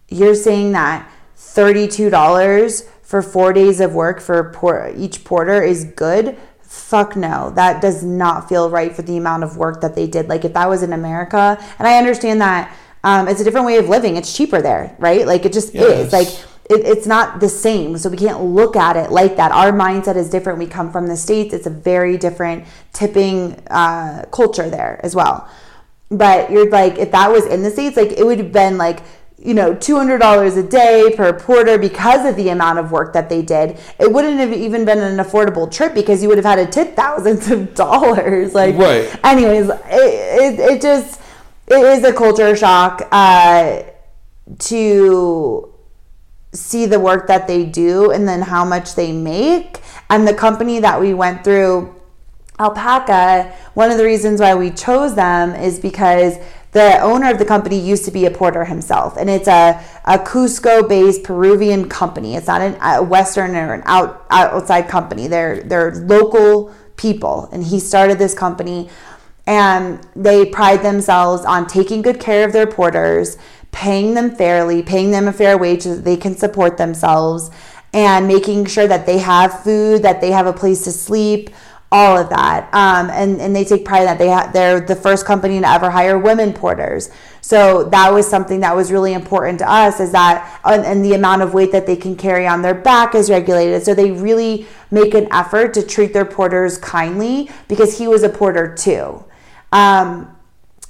you're 0.08 0.34
saying 0.34 0.72
that 0.72 1.08
thirty 1.36 1.86
two 1.86 2.08
dollars 2.10 2.88
for 3.02 3.20
four 3.22 3.52
days 3.52 3.80
of 3.80 3.94
work 3.94 4.18
for 4.20 4.50
por- 4.50 4.92
each 4.96 5.24
porter 5.24 5.62
is 5.62 5.84
good. 5.84 6.36
Fuck 6.68 7.16
no, 7.16 7.50
that 7.56 7.80
does 7.80 8.04
not 8.04 8.46
feel 8.46 8.68
right 8.68 8.94
for 8.94 9.00
the 9.00 9.16
amount 9.16 9.42
of 9.42 9.56
work 9.56 9.80
that 9.80 9.94
they 9.94 10.06
did. 10.06 10.28
Like 10.28 10.44
if 10.44 10.52
that 10.52 10.68
was 10.68 10.82
in 10.82 10.92
America, 10.92 11.58
and 11.78 11.88
I 11.88 11.96
understand 11.96 12.42
that 12.42 12.76
um, 13.02 13.26
it's 13.26 13.40
a 13.40 13.44
different 13.44 13.66
way 13.66 13.78
of 13.78 13.88
living. 13.88 14.16
It's 14.16 14.36
cheaper 14.36 14.60
there, 14.60 14.94
right? 14.98 15.26
Like 15.26 15.46
it 15.46 15.54
just 15.54 15.74
is. 15.74 16.12
Like 16.12 16.28
it, 16.68 16.84
it's 16.84 17.06
not 17.06 17.40
the 17.40 17.48
same. 17.48 17.96
So 17.96 18.10
we 18.10 18.18
can't 18.18 18.42
look 18.42 18.76
at 18.76 18.96
it 18.96 19.10
like 19.10 19.36
that. 19.36 19.50
Our 19.50 19.72
mindset 19.72 20.16
is 20.16 20.28
different. 20.28 20.58
We 20.58 20.66
come 20.66 20.92
from 20.92 21.06
the 21.06 21.16
States. 21.16 21.54
It's 21.54 21.66
a 21.66 21.70
very 21.70 22.18
different 22.18 22.66
tipping 22.92 23.54
uh, 23.70 24.26
culture 24.30 24.68
there 24.68 25.00
as 25.02 25.14
well. 25.14 25.48
But 26.10 26.50
you're 26.50 26.68
like, 26.68 26.98
if 26.98 27.12
that 27.12 27.30
was 27.30 27.46
in 27.46 27.62
the 27.62 27.70
States, 27.70 27.96
like 27.96 28.12
it 28.12 28.26
would 28.26 28.38
have 28.38 28.52
been 28.52 28.76
like, 28.76 29.00
you 29.40 29.54
know, 29.54 29.72
$200 29.74 30.56
a 30.56 30.62
day 30.68 31.14
per 31.16 31.32
porter 31.32 31.78
because 31.78 32.26
of 32.28 32.34
the 32.36 32.48
amount 32.48 32.78
of 32.78 32.90
work 32.90 33.12
that 33.12 33.28
they 33.28 33.40
did. 33.40 33.78
It 34.00 34.12
wouldn't 34.12 34.38
have 34.40 34.52
even 34.52 34.84
been 34.84 34.98
an 34.98 35.24
affordable 35.24 35.70
trip 35.70 35.94
because 35.94 36.22
you 36.22 36.28
would 36.28 36.38
have 36.38 36.44
had 36.44 36.56
to 36.56 36.66
tip 36.66 36.96
thousands 36.96 37.48
of 37.50 37.74
dollars. 37.76 38.54
Like, 38.54 38.76
Right. 38.76 39.08
anyways, 39.24 39.68
it, 39.68 39.78
it, 39.90 40.60
it 40.60 40.82
just, 40.82 41.20
it 41.68 41.78
is 41.78 42.02
a 42.04 42.12
culture 42.12 42.56
shock 42.56 43.06
uh, 43.12 43.82
to 44.58 45.72
see 46.52 46.86
the 46.86 46.98
work 46.98 47.28
that 47.28 47.46
they 47.46 47.64
do 47.64 48.10
and 48.10 48.26
then 48.26 48.42
how 48.42 48.64
much 48.64 48.94
they 48.94 49.12
make. 49.12 49.80
And 50.10 50.26
the 50.26 50.34
company 50.34 50.80
that 50.80 51.00
we 51.00 51.14
went 51.14 51.44
through, 51.44 51.94
Alpaca, 52.58 53.54
one 53.74 53.90
of 53.92 53.98
the 53.98 54.04
reasons 54.04 54.40
why 54.40 54.54
we 54.56 54.70
chose 54.70 55.14
them 55.14 55.54
is 55.54 55.78
because 55.78 56.38
the 56.72 57.00
owner 57.00 57.30
of 57.30 57.38
the 57.38 57.44
company 57.44 57.78
used 57.78 58.04
to 58.04 58.10
be 58.10 58.26
a 58.26 58.30
porter 58.30 58.64
himself. 58.64 59.16
And 59.16 59.30
it's 59.30 59.48
a, 59.48 59.82
a 60.04 60.18
Cusco 60.18 60.86
based 60.88 61.24
Peruvian 61.24 61.88
company. 61.88 62.36
It's 62.36 62.46
not 62.46 62.60
an, 62.60 62.76
a 62.82 63.02
Western 63.02 63.56
or 63.56 63.72
an 63.72 63.82
out, 63.86 64.26
outside 64.30 64.88
company. 64.88 65.28
They're, 65.28 65.62
they're 65.62 65.94
local 65.94 66.74
people. 66.96 67.48
And 67.52 67.64
he 67.64 67.80
started 67.80 68.18
this 68.18 68.34
company 68.34 68.90
and 69.46 70.06
they 70.14 70.44
pride 70.44 70.82
themselves 70.82 71.42
on 71.46 71.66
taking 71.66 72.02
good 72.02 72.20
care 72.20 72.46
of 72.46 72.52
their 72.52 72.66
porters, 72.66 73.38
paying 73.72 74.12
them 74.12 74.30
fairly, 74.30 74.82
paying 74.82 75.10
them 75.10 75.26
a 75.26 75.32
fair 75.32 75.56
wage 75.56 75.82
so 75.82 75.96
that 75.96 76.04
they 76.04 76.18
can 76.18 76.36
support 76.36 76.76
themselves, 76.76 77.50
and 77.94 78.28
making 78.28 78.66
sure 78.66 78.86
that 78.86 79.06
they 79.06 79.16
have 79.16 79.62
food, 79.62 80.02
that 80.02 80.20
they 80.20 80.30
have 80.30 80.46
a 80.46 80.52
place 80.52 80.84
to 80.84 80.92
sleep, 80.92 81.48
all 81.90 82.18
of 82.18 82.28
that. 82.28 82.68
Um, 82.74 83.10
and, 83.10 83.40
and 83.40 83.56
they 83.56 83.64
take 83.64 83.84
pride 83.84 84.00
in 84.00 84.06
that 84.06 84.18
they 84.18 84.28
ha- 84.28 84.50
they're 84.52 84.80
the 84.80 84.94
first 84.94 85.24
company 85.24 85.58
to 85.58 85.68
ever 85.68 85.90
hire 85.90 86.18
women 86.18 86.52
porters. 86.52 87.10
So 87.40 87.84
that 87.84 88.12
was 88.12 88.28
something 88.28 88.60
that 88.60 88.76
was 88.76 88.92
really 88.92 89.14
important 89.14 89.58
to 89.60 89.70
us 89.70 90.00
is 90.00 90.12
that, 90.12 90.60
and, 90.64 90.84
and 90.84 91.04
the 91.04 91.14
amount 91.14 91.42
of 91.42 91.54
weight 91.54 91.72
that 91.72 91.86
they 91.86 91.96
can 91.96 92.14
carry 92.14 92.46
on 92.46 92.60
their 92.60 92.74
back 92.74 93.14
is 93.14 93.30
regulated. 93.30 93.82
So 93.84 93.94
they 93.94 94.10
really 94.10 94.66
make 94.90 95.14
an 95.14 95.28
effort 95.32 95.72
to 95.74 95.82
treat 95.82 96.12
their 96.12 96.26
porters 96.26 96.76
kindly 96.76 97.50
because 97.68 97.98
he 97.98 98.06
was 98.06 98.22
a 98.22 98.28
porter 98.28 98.74
too. 98.74 99.24
Um, 99.72 100.34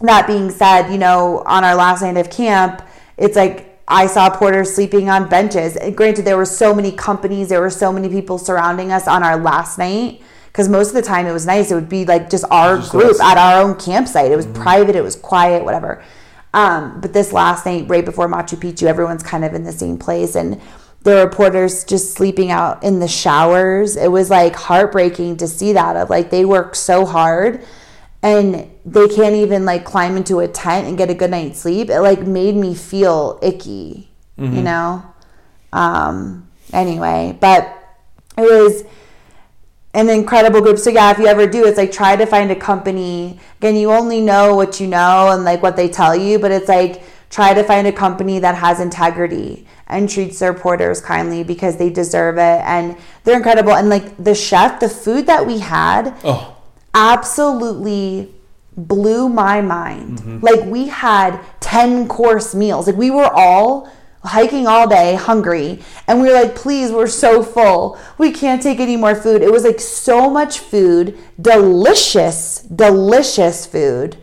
that 0.01 0.27
being 0.27 0.51
said, 0.51 0.91
you 0.91 0.99
know, 0.99 1.43
on 1.47 1.63
our 1.65 1.75
last 1.75 2.03
night 2.03 2.17
of 2.17 2.31
camp, 2.31 2.83
it's 3.17 3.37
like 3.37 3.81
I 3.87 4.07
saw 4.07 4.31
porters 4.31 4.75
sleeping 4.75 5.09
on 5.09 5.29
benches. 5.29 5.77
And 5.77 5.97
Granted, 5.97 6.25
there 6.25 6.37
were 6.37 6.45
so 6.45 6.75
many 6.75 6.93
companies, 6.93 7.49
there 7.49 7.61
were 7.61 7.71
so 7.71 7.93
many 7.93 8.09
people 8.09 8.39
surrounding 8.39 8.93
us 8.93 9.09
on 9.09 9.23
our 9.23 9.39
last 9.39 9.79
night. 9.79 10.23
Because 10.49 10.69
most 10.69 10.89
of 10.89 10.95
the 10.95 11.03
time 11.03 11.27
it 11.27 11.33
was 11.33 11.47
nice. 11.47 11.71
It 11.71 11.75
would 11.75 11.89
be 11.89 12.05
like 12.05 12.29
just 12.29 12.45
our 12.51 12.79
Just 12.79 12.91
group 12.91 13.21
at 13.23 13.39
our 13.39 13.63
own 13.63 13.77
campsite. 13.77 14.33
It 14.33 14.37
was 14.37 14.47
private, 14.47 14.97
it 14.97 15.03
was 15.03 15.17
quiet, 15.17 15.65
whatever. 15.65 16.03
Um, 16.53 17.01
but 17.01 17.13
this 17.13 17.33
last 17.33 17.65
night, 17.67 17.87
right 17.89 18.05
before 18.05 18.29
Machu 18.29 18.59
Picchu, 18.59 18.85
everyone's 18.85 19.23
kind 19.23 19.45
of 19.45 19.55
in 19.55 19.65
the 19.65 19.73
same 19.73 19.99
place. 19.99 20.35
And 20.35 20.61
the 21.03 21.25
reporters 21.25 21.85
just 21.85 22.15
sleeping 22.15 22.51
out 22.51 22.83
in 22.83 22.99
the 22.99 23.09
showers. 23.09 23.97
It 23.97 24.11
was 24.11 24.31
like 24.31 24.57
heartbreaking 24.57 25.37
to 25.39 25.47
see 25.47 25.73
that. 25.75 25.97
Of 25.97 26.11
like 26.11 26.31
they 26.31 26.45
work 26.45 26.75
so 26.75 27.05
hard 27.07 27.65
and 28.23 28.69
they 28.85 29.09
can't 29.09 29.37
even 29.37 29.65
like 29.65 29.85
climb 29.85 30.17
into 30.17 30.41
a 30.41 30.49
tent 30.49 30.89
and 30.89 30.99
get 30.99 31.11
a 31.11 31.15
good 31.15 31.31
night's 31.31 31.61
sleep. 31.61 31.89
It 31.89 32.01
like 32.01 32.23
made 32.23 32.57
me 32.57 32.75
feel 32.75 33.39
icky, 33.43 34.11
you 34.37 34.63
know? 34.63 35.05
Um, 35.73 36.49
anyway, 36.73 37.37
but 37.41 37.77
it 38.37 38.43
was 38.43 38.85
an 39.95 40.11
incredible 40.11 40.61
group. 40.61 40.79
So 40.79 40.91
yeah, 40.91 41.11
if 41.11 41.19
you 41.19 41.27
ever 41.27 41.47
do, 41.47 41.65
it's 41.65 41.79
like 41.79 41.93
try 41.93 42.17
to 42.17 42.27
find 42.27 42.51
a 42.51 42.57
company. 42.57 43.41
Again, 43.59 43.77
you 43.77 43.91
only 43.91 44.21
know 44.21 44.55
what 44.55 44.81
you 44.81 44.87
know 44.87 45.31
and 45.31 45.45
like 45.45 45.63
what 45.63 45.77
they 45.77 45.89
tell 45.89 46.15
you, 46.15 46.39
but 46.39 46.51
it's 46.51 46.69
like 46.69 47.03
try 47.31 47.55
to 47.55 47.63
find 47.63 47.87
a 47.87 47.93
company 47.93 48.39
that 48.39 48.55
has 48.55 48.81
integrity 48.81 49.67
and 49.87 50.09
treats 50.09 50.39
their 50.39 50.55
porters 50.55 51.01
kindly 51.01 51.43
because 51.43 51.77
they 51.77 51.91
deserve 51.91 52.37
it 52.37 52.61
and 52.65 52.97
they're 53.25 53.37
incredible. 53.37 53.73
And 53.73 53.89
like 53.89 54.23
the 54.23 54.35
chef, 54.35 54.81
the 54.81 54.89
food 54.89 55.27
that 55.27 55.47
we 55.47 55.59
had 55.59 56.15
Oh, 56.23 56.57
absolutely 56.95 58.35
blew 58.77 59.29
my 59.29 59.61
mind. 59.61 60.19
Mm-hmm. 60.19 60.41
Like 60.41 60.65
we 60.67 60.89
had 60.89 61.41
10 61.61 62.09
course 62.09 62.55
meals. 62.55 62.87
Like 62.87 62.97
we 62.97 63.11
were 63.11 63.31
all 63.33 63.91
hiking 64.25 64.67
all 64.67 64.89
day, 64.89 65.15
hungry. 65.15 65.81
And 66.07 66.21
we 66.21 66.29
were 66.29 66.35
like, 66.35 66.55
please, 66.55 66.91
we're 66.93 67.07
so 67.07 67.43
full. 67.43 67.99
We 68.19 68.33
can't 68.33 68.63
take 68.63 68.81
any 68.81 68.97
more 68.97 69.15
food. 69.15 69.43
It 69.43 69.53
was 69.53 69.65
like 69.65 69.81
so 69.81 70.29
much 70.31 70.59
food, 70.59 71.17
delicious, 71.41 72.61
delicious 72.63 73.67
food. 73.67 74.17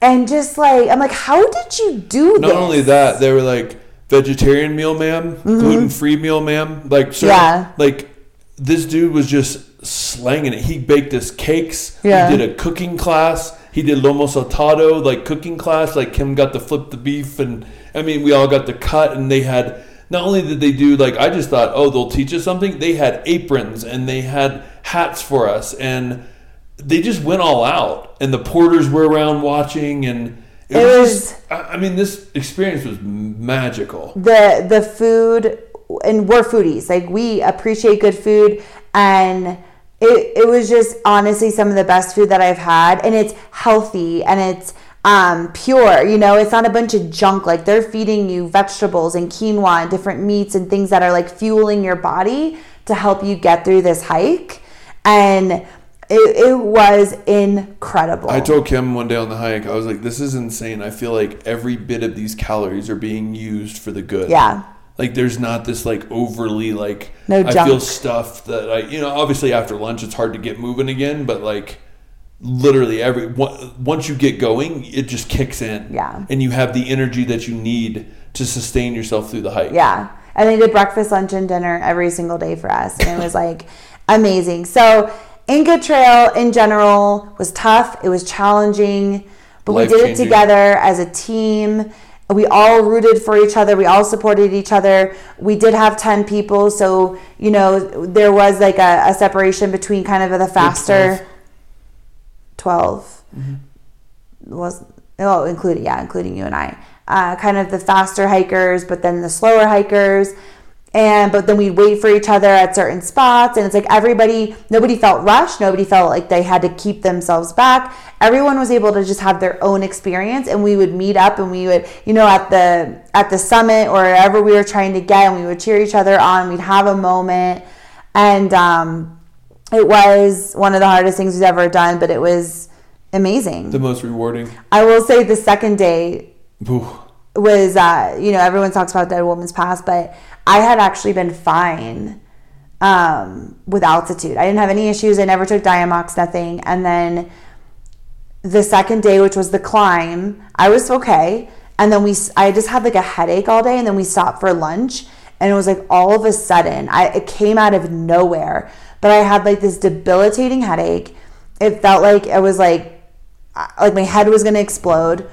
And 0.00 0.28
just 0.28 0.58
like, 0.58 0.88
I'm 0.90 0.98
like, 0.98 1.10
how 1.12 1.48
did 1.50 1.78
you 1.78 1.98
do 1.98 2.34
that? 2.34 2.40
Not 2.40 2.48
this? 2.48 2.56
only 2.56 2.80
that, 2.82 3.20
they 3.20 3.32
were 3.32 3.42
like 3.42 3.76
vegetarian 4.08 4.76
meal, 4.76 4.96
ma'am, 4.96 5.40
gluten 5.42 5.88
free 5.88 6.16
meal, 6.16 6.40
ma'am. 6.40 6.88
Like, 6.88 7.08
Mm-hmm. 7.08 7.26
Yeah. 7.26 7.72
like 7.78 8.10
this 8.56 8.84
dude 8.86 9.12
was 9.12 9.26
just 9.26 9.84
slanging 9.84 10.52
it. 10.52 10.60
He 10.60 10.78
baked 10.78 11.12
us 11.14 11.30
cakes. 11.30 11.98
Yeah. 12.02 12.30
He 12.30 12.36
did 12.36 12.50
a 12.50 12.54
cooking 12.54 12.96
class. 12.96 13.58
He 13.72 13.82
did 13.82 13.98
lomo 13.98 14.26
saltado, 14.28 15.02
like 15.04 15.24
cooking 15.24 15.58
class. 15.58 15.96
Like 15.96 16.12
Kim 16.12 16.34
got 16.34 16.52
to 16.54 16.60
flip 16.60 16.90
the 16.90 16.96
beef, 16.96 17.38
and 17.38 17.66
I 17.96 18.02
mean, 18.02 18.22
we 18.22 18.32
all 18.32 18.46
got 18.46 18.66
to 18.66 18.72
cut, 18.72 19.16
and 19.16 19.30
they 19.30 19.40
had. 19.42 19.82
Not 20.08 20.22
only 20.22 20.40
did 20.42 20.60
they 20.60 20.70
do 20.70 20.96
like 20.96 21.16
I 21.16 21.30
just 21.30 21.50
thought, 21.50 21.72
oh, 21.74 21.90
they'll 21.90 22.08
teach 22.10 22.32
us 22.32 22.44
something. 22.44 22.78
They 22.78 22.94
had 22.94 23.22
aprons 23.26 23.82
and 23.82 24.08
they 24.08 24.20
had 24.20 24.62
hats 24.84 25.20
for 25.20 25.48
us, 25.48 25.74
and 25.74 26.24
they 26.76 27.02
just 27.02 27.22
went 27.22 27.40
all 27.42 27.64
out. 27.64 28.16
And 28.20 28.32
the 28.32 28.38
porters 28.38 28.88
were 28.88 29.08
around 29.08 29.42
watching, 29.42 30.06
and 30.06 30.44
it, 30.68 30.76
It 30.76 30.84
was. 31.00 31.08
was- 31.08 31.34
I 31.50 31.76
mean, 31.76 31.96
this 31.96 32.30
experience 32.34 32.84
was 32.84 33.00
magical. 33.00 34.12
the 34.14 34.64
the 34.68 34.80
food 34.82 35.58
and 36.04 36.28
we're 36.28 36.42
foodies 36.42 36.88
like 36.88 37.08
we 37.08 37.40
appreciate 37.42 38.00
good 38.00 38.14
food 38.14 38.62
and 38.92 39.56
it, 40.00 40.32
it 40.36 40.48
was 40.48 40.68
just 40.68 40.96
honestly 41.04 41.48
some 41.50 41.68
of 41.68 41.76
the 41.76 41.84
best 41.84 42.12
food 42.16 42.28
that 42.28 42.40
i've 42.40 42.58
had 42.58 42.98
and 43.06 43.14
it's 43.14 43.34
healthy 43.52 44.24
and 44.24 44.40
it's 44.40 44.74
um, 45.06 45.52
pure 45.52 46.04
you 46.04 46.18
know 46.18 46.34
it's 46.36 46.50
not 46.50 46.66
a 46.66 46.70
bunch 46.70 46.92
of 46.92 47.10
junk. 47.10 47.46
Like 47.46 47.64
they're 47.64 47.80
feeding 47.80 48.28
you 48.28 48.48
vegetables 48.48 49.14
and 49.14 49.30
quinoa 49.30 49.82
and 49.82 49.90
different 49.90 50.20
meats 50.20 50.56
and 50.56 50.68
things 50.68 50.90
that 50.90 51.02
are 51.02 51.12
like 51.12 51.30
fueling 51.30 51.84
your 51.84 51.96
body 51.96 52.58
to 52.86 52.94
help 52.94 53.24
you 53.24 53.36
get 53.36 53.64
through 53.64 53.82
this 53.82 54.02
hike. 54.02 54.60
And 55.04 55.52
it, 55.52 56.36
it 56.48 56.58
was 56.58 57.12
incredible. 57.26 58.30
I 58.30 58.40
told 58.40 58.66
Kim 58.66 58.94
one 58.94 59.06
day 59.06 59.14
on 59.14 59.28
the 59.28 59.36
hike, 59.36 59.64
I 59.64 59.74
was 59.74 59.86
like, 59.86 60.02
"This 60.02 60.20
is 60.20 60.34
insane. 60.34 60.82
I 60.82 60.90
feel 60.90 61.12
like 61.12 61.46
every 61.46 61.76
bit 61.76 62.02
of 62.02 62.16
these 62.16 62.34
calories 62.34 62.90
are 62.90 62.96
being 62.96 63.34
used 63.36 63.78
for 63.78 63.92
the 63.92 64.02
good." 64.02 64.28
yeah. 64.28 64.64
Like 64.98 65.14
there's 65.14 65.38
not 65.38 65.66
this 65.66 65.84
like 65.84 66.10
overly 66.10 66.72
like 66.72 67.12
No 67.28 67.44
I 67.46 67.52
feel 67.52 67.80
stuff 67.80 68.46
that 68.46 68.72
I 68.72 68.78
you 68.78 68.98
know 68.98 69.10
obviously 69.10 69.52
after 69.52 69.76
lunch 69.76 70.02
it's 70.02 70.14
hard 70.14 70.32
to 70.32 70.38
get 70.38 70.58
moving 70.58 70.88
again, 70.88 71.26
but 71.26 71.42
like 71.42 71.78
literally 72.40 73.02
every 73.02 73.26
once 73.28 74.08
you 74.08 74.14
get 74.14 74.38
going, 74.38 74.84
it 74.84 75.08
just 75.08 75.28
kicks 75.28 75.62
in. 75.62 75.92
Yeah. 75.92 76.26
And 76.28 76.42
you 76.42 76.50
have 76.50 76.74
the 76.74 76.88
energy 76.88 77.24
that 77.24 77.48
you 77.48 77.54
need 77.54 78.12
to 78.34 78.44
sustain 78.44 78.94
yourself 78.94 79.30
through 79.30 79.42
the 79.42 79.50
hike. 79.50 79.72
Yeah. 79.72 80.14
And 80.34 80.48
they 80.48 80.58
did 80.58 80.70
breakfast, 80.70 81.10
lunch, 81.10 81.32
and 81.32 81.48
dinner 81.48 81.80
every 81.82 82.10
single 82.10 82.36
day 82.36 82.56
for 82.56 82.70
us. 82.70 82.98
And 83.00 83.20
it 83.20 83.24
was 83.24 83.34
like 83.34 83.66
amazing. 84.08 84.66
So, 84.66 85.14
Inca 85.48 85.78
Trail 85.78 86.32
in 86.34 86.52
general 86.52 87.34
was 87.38 87.52
tough. 87.52 88.04
It 88.04 88.08
was 88.08 88.24
challenging, 88.24 89.30
but 89.64 89.74
we 89.74 89.86
did 89.86 90.10
it 90.10 90.16
together 90.16 90.52
as 90.52 90.98
a 90.98 91.08
team. 91.08 91.92
We 92.28 92.46
all 92.46 92.82
rooted 92.82 93.22
for 93.22 93.36
each 93.36 93.56
other. 93.56 93.76
We 93.76 93.86
all 93.86 94.04
supported 94.04 94.52
each 94.52 94.72
other. 94.72 95.14
We 95.38 95.54
did 95.54 95.72
have 95.72 95.96
10 95.96 96.24
people. 96.24 96.72
So, 96.72 97.16
you 97.38 97.52
know, 97.52 98.04
there 98.04 98.32
was 98.32 98.58
like 98.58 98.78
a, 98.78 99.04
a 99.06 99.14
separation 99.14 99.70
between 99.70 100.02
kind 100.02 100.24
of 100.24 100.36
the 100.36 100.48
faster 100.48 101.24
12 102.56 103.22
was 104.46 104.84
oh 105.18 105.44
including 105.44 105.84
yeah 105.84 106.00
including 106.00 106.36
you 106.36 106.44
and 106.44 106.54
i. 106.54 106.76
Uh, 107.08 107.36
kind 107.36 107.56
of 107.56 107.70
the 107.70 107.78
faster 107.78 108.26
hikers 108.28 108.84
but 108.84 109.02
then 109.02 109.20
the 109.22 109.30
slower 109.30 109.66
hikers. 109.66 110.34
And 110.94 111.30
but 111.30 111.46
then 111.46 111.58
we'd 111.58 111.72
wait 111.72 112.00
for 112.00 112.08
each 112.08 112.28
other 112.28 112.48
at 112.48 112.74
certain 112.74 113.02
spots 113.02 113.58
and 113.58 113.66
it's 113.66 113.74
like 113.74 113.86
everybody 113.90 114.56
nobody 114.70 114.96
felt 114.96 115.24
rushed 115.24 115.60
nobody 115.60 115.84
felt 115.84 116.08
like 116.08 116.30
they 116.30 116.42
had 116.42 116.62
to 116.62 116.70
keep 116.70 117.02
themselves 117.02 117.52
back. 117.52 117.94
Everyone 118.20 118.58
was 118.58 118.70
able 118.70 118.92
to 118.92 119.04
just 119.04 119.20
have 119.20 119.38
their 119.38 119.62
own 119.62 119.82
experience 119.82 120.48
and 120.48 120.64
we 120.64 120.74
would 120.74 120.94
meet 120.94 121.16
up 121.16 121.38
and 121.38 121.50
we 121.50 121.66
would 121.66 121.86
you 122.06 122.14
know 122.14 122.26
at 122.26 122.48
the 122.48 123.02
at 123.12 123.28
the 123.28 123.36
summit 123.36 123.88
or 123.88 124.02
wherever 124.04 124.40
we 124.40 124.52
were 124.52 124.64
trying 124.64 124.94
to 124.94 125.00
get 125.02 125.26
and 125.26 125.38
we 125.38 125.46
would 125.46 125.60
cheer 125.60 125.80
each 125.82 125.94
other 125.94 126.18
on 126.18 126.48
we'd 126.48 126.60
have 126.60 126.86
a 126.86 126.96
moment. 126.96 127.62
And 128.14 128.54
um 128.54 129.15
it 129.72 129.86
was 129.86 130.54
one 130.54 130.74
of 130.74 130.80
the 130.80 130.86
hardest 130.86 131.16
things 131.16 131.34
we've 131.34 131.42
ever 131.42 131.68
done, 131.68 131.98
but 131.98 132.10
it 132.10 132.20
was 132.20 132.68
amazing. 133.12 133.70
The 133.70 133.78
most 133.78 134.02
rewarding. 134.02 134.50
I 134.70 134.84
will 134.84 135.02
say 135.02 135.24
the 135.24 135.36
second 135.36 135.78
day 135.78 136.34
Ooh. 136.68 136.86
was, 137.34 137.76
uh, 137.76 138.16
you 138.20 138.32
know, 138.32 138.38
everyone 138.38 138.70
talks 138.70 138.92
about 138.92 139.08
Dead 139.08 139.22
Woman's 139.22 139.52
Pass, 139.52 139.82
but 139.82 140.14
I 140.46 140.58
had 140.58 140.78
actually 140.78 141.12
been 141.12 141.34
fine 141.34 142.20
um, 142.80 143.58
with 143.66 143.82
altitude. 143.82 144.36
I 144.36 144.44
didn't 144.44 144.58
have 144.58 144.70
any 144.70 144.88
issues. 144.88 145.18
I 145.18 145.24
never 145.24 145.44
took 145.44 145.62
Diamox, 145.62 146.16
nothing. 146.16 146.60
And 146.60 146.84
then 146.84 147.30
the 148.42 148.62
second 148.62 149.02
day, 149.02 149.20
which 149.20 149.34
was 149.34 149.50
the 149.50 149.58
climb, 149.58 150.42
I 150.54 150.68
was 150.68 150.90
okay. 150.90 151.48
And 151.78 151.92
then 151.92 152.02
we, 152.02 152.14
I 152.36 152.52
just 152.52 152.68
had 152.68 152.84
like 152.84 152.94
a 152.94 153.02
headache 153.02 153.48
all 153.48 153.62
day, 153.62 153.78
and 153.78 153.86
then 153.86 153.96
we 153.96 154.04
stopped 154.04 154.40
for 154.40 154.52
lunch, 154.52 155.06
and 155.40 155.52
it 155.52 155.54
was 155.54 155.66
like 155.66 155.84
all 155.90 156.14
of 156.14 156.24
a 156.24 156.32
sudden, 156.32 156.88
I 156.88 157.08
it 157.08 157.26
came 157.26 157.58
out 157.58 157.74
of 157.74 157.90
nowhere. 157.90 158.70
But 159.06 159.12
I 159.12 159.22
had 159.22 159.44
like 159.44 159.60
this 159.60 159.78
debilitating 159.78 160.62
headache. 160.62 161.14
It 161.60 161.80
felt 161.80 162.02
like 162.02 162.26
it 162.26 162.42
was 162.42 162.58
like, 162.58 163.04
like 163.80 163.94
my 163.94 164.02
head 164.02 164.28
was 164.28 164.42
gonna 164.42 164.58
explode. 164.58 165.30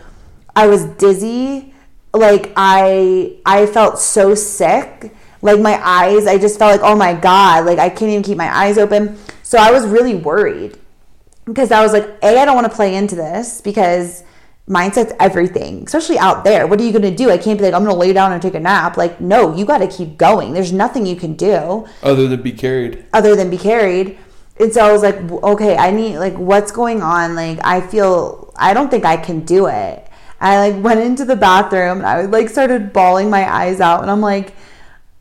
I 0.55 0.67
was 0.67 0.85
dizzy. 0.85 1.73
Like 2.13 2.53
I, 2.55 3.35
I 3.47 3.65
felt 3.65 3.97
so 3.97 4.35
sick. 4.35 5.11
Like 5.41 5.59
my 5.59 5.81
eyes, 5.83 6.27
I 6.27 6.37
just 6.37 6.59
felt 6.59 6.71
like, 6.71 6.87
oh 6.87 6.95
my 6.95 7.15
god, 7.15 7.65
like 7.65 7.79
I 7.79 7.89
can't 7.89 8.11
even 8.11 8.21
keep 8.21 8.37
my 8.37 8.55
eyes 8.55 8.77
open. 8.77 9.17
So 9.41 9.57
I 9.57 9.71
was 9.71 9.87
really 9.87 10.13
worried 10.13 10.77
because 11.45 11.71
I 11.71 11.81
was 11.81 11.93
like, 11.93 12.07
A, 12.21 12.37
I 12.39 12.45
don't 12.45 12.53
want 12.53 12.69
to 12.69 12.75
play 12.75 12.93
into 12.93 13.15
this 13.15 13.59
because 13.59 14.23
mindset's 14.69 15.13
everything, 15.19 15.83
especially 15.85 16.17
out 16.17 16.43
there. 16.43 16.67
What 16.67 16.79
are 16.79 16.83
you 16.83 16.91
going 16.91 17.03
to 17.03 17.15
do? 17.15 17.29
I 17.29 17.37
can't 17.37 17.59
be 17.59 17.65
like, 17.65 17.73
I'm 17.73 17.83
going 17.83 17.93
to 17.93 17.99
lay 17.99 18.13
down 18.13 18.31
and 18.31 18.41
take 18.41 18.55
a 18.55 18.59
nap. 18.59 18.95
Like, 18.95 19.19
no, 19.19 19.55
you 19.55 19.65
got 19.65 19.79
to 19.79 19.87
keep 19.87 20.17
going. 20.17 20.53
There's 20.53 20.71
nothing 20.71 21.05
you 21.05 21.15
can 21.15 21.33
do 21.33 21.85
Other 22.01 22.27
than 22.27 22.41
be 22.41 22.53
carried. 22.53 23.05
other 23.13 23.35
than 23.35 23.49
be 23.49 23.57
carried. 23.57 24.17
And 24.59 24.71
so 24.71 24.85
I 24.85 24.91
was 24.91 25.01
like, 25.01 25.15
okay, 25.19 25.75
I 25.75 25.91
need, 25.91 26.17
like, 26.19 26.35
what's 26.35 26.71
going 26.71 27.01
on? 27.01 27.35
Like, 27.35 27.59
I 27.63 27.81
feel, 27.81 28.53
I 28.55 28.73
don't 28.73 28.89
think 28.89 29.03
I 29.03 29.17
can 29.17 29.41
do 29.41 29.67
it. 29.67 30.07
I 30.39 30.69
like 30.69 30.83
went 30.83 30.99
into 30.99 31.25
the 31.25 31.35
bathroom 31.35 31.99
and 31.99 32.05
I 32.05 32.21
like 32.23 32.49
started 32.49 32.91
bawling 32.93 33.29
my 33.29 33.51
eyes 33.51 33.79
out. 33.79 34.01
And 34.01 34.11
I'm 34.11 34.21
like, 34.21 34.53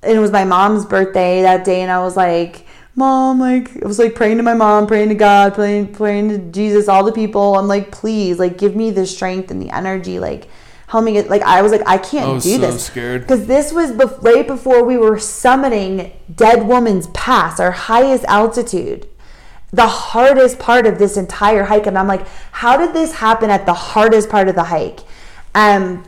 and 0.02 0.16
it 0.16 0.19
was 0.19 0.32
my 0.32 0.44
mom's 0.44 0.85
birthday 0.85 1.43
that 1.43 1.64
day. 1.64 1.81
And 1.81 1.90
I 1.90 2.02
was 2.02 2.16
like, 2.16 2.61
mom, 2.94 3.40
like, 3.40 3.82
I 3.82 3.86
was 3.86 3.98
like 3.98 4.14
praying 4.14 4.36
to 4.36 4.43
my 4.43 4.55
mom, 4.55 4.86
praying 4.86 5.09
to 5.10 5.14
God, 5.14 5.55
praying, 5.55 5.94
praying 5.94 6.28
to 6.28 6.39
Jesus, 6.39 6.89
all 6.89 7.05
the 7.05 7.12
people. 7.12 7.59
I'm 7.59 7.69
like, 7.69 7.90
please, 7.90 8.39
like, 8.39 8.59
give 8.59 8.77
me 8.77 8.90
the 8.90 9.06
strength 9.06 9.51
and 9.51 9.60
the 9.60 9.70
energy. 9.70 10.19
Like, 10.19 10.48
help 10.89 11.05
me 11.05 11.12
get, 11.12 11.31
like, 11.31 11.43
I 11.43 11.62
was 11.62 11.73
like, 11.73 11.86
I 11.86 11.98
can't 11.98 12.28
I 12.28 12.32
do 12.35 12.40
so 12.40 12.59
this. 12.59 12.85
scared. 12.86 13.23
Because 13.23 13.47
this 13.47 13.73
was 13.73 13.93
bef- 13.93 14.23
right 14.23 14.47
before 14.47 14.85
we 14.85 14.98
were 14.98 15.16
summiting 15.16 16.12
Dead 16.35 16.66
Woman's 16.66 17.06
Pass, 17.09 17.59
our 17.59 17.70
highest 17.73 18.24
altitude, 18.24 19.09
the 19.73 19.86
hardest 19.86 20.59
part 20.59 20.86
of 20.86 20.98
this 20.98 21.16
entire 21.16 21.64
hike. 21.64 21.86
And 21.86 21.97
I'm 21.97 22.06
like, 22.06 22.27
how 22.52 22.77
did 22.77 22.93
this 22.93 23.14
happen 23.14 23.48
at 23.48 23.64
the 23.64 23.73
hardest 23.74 24.28
part 24.28 24.48
of 24.48 24.55
the 24.55 24.64
hike? 24.64 25.01
Um, 25.55 26.05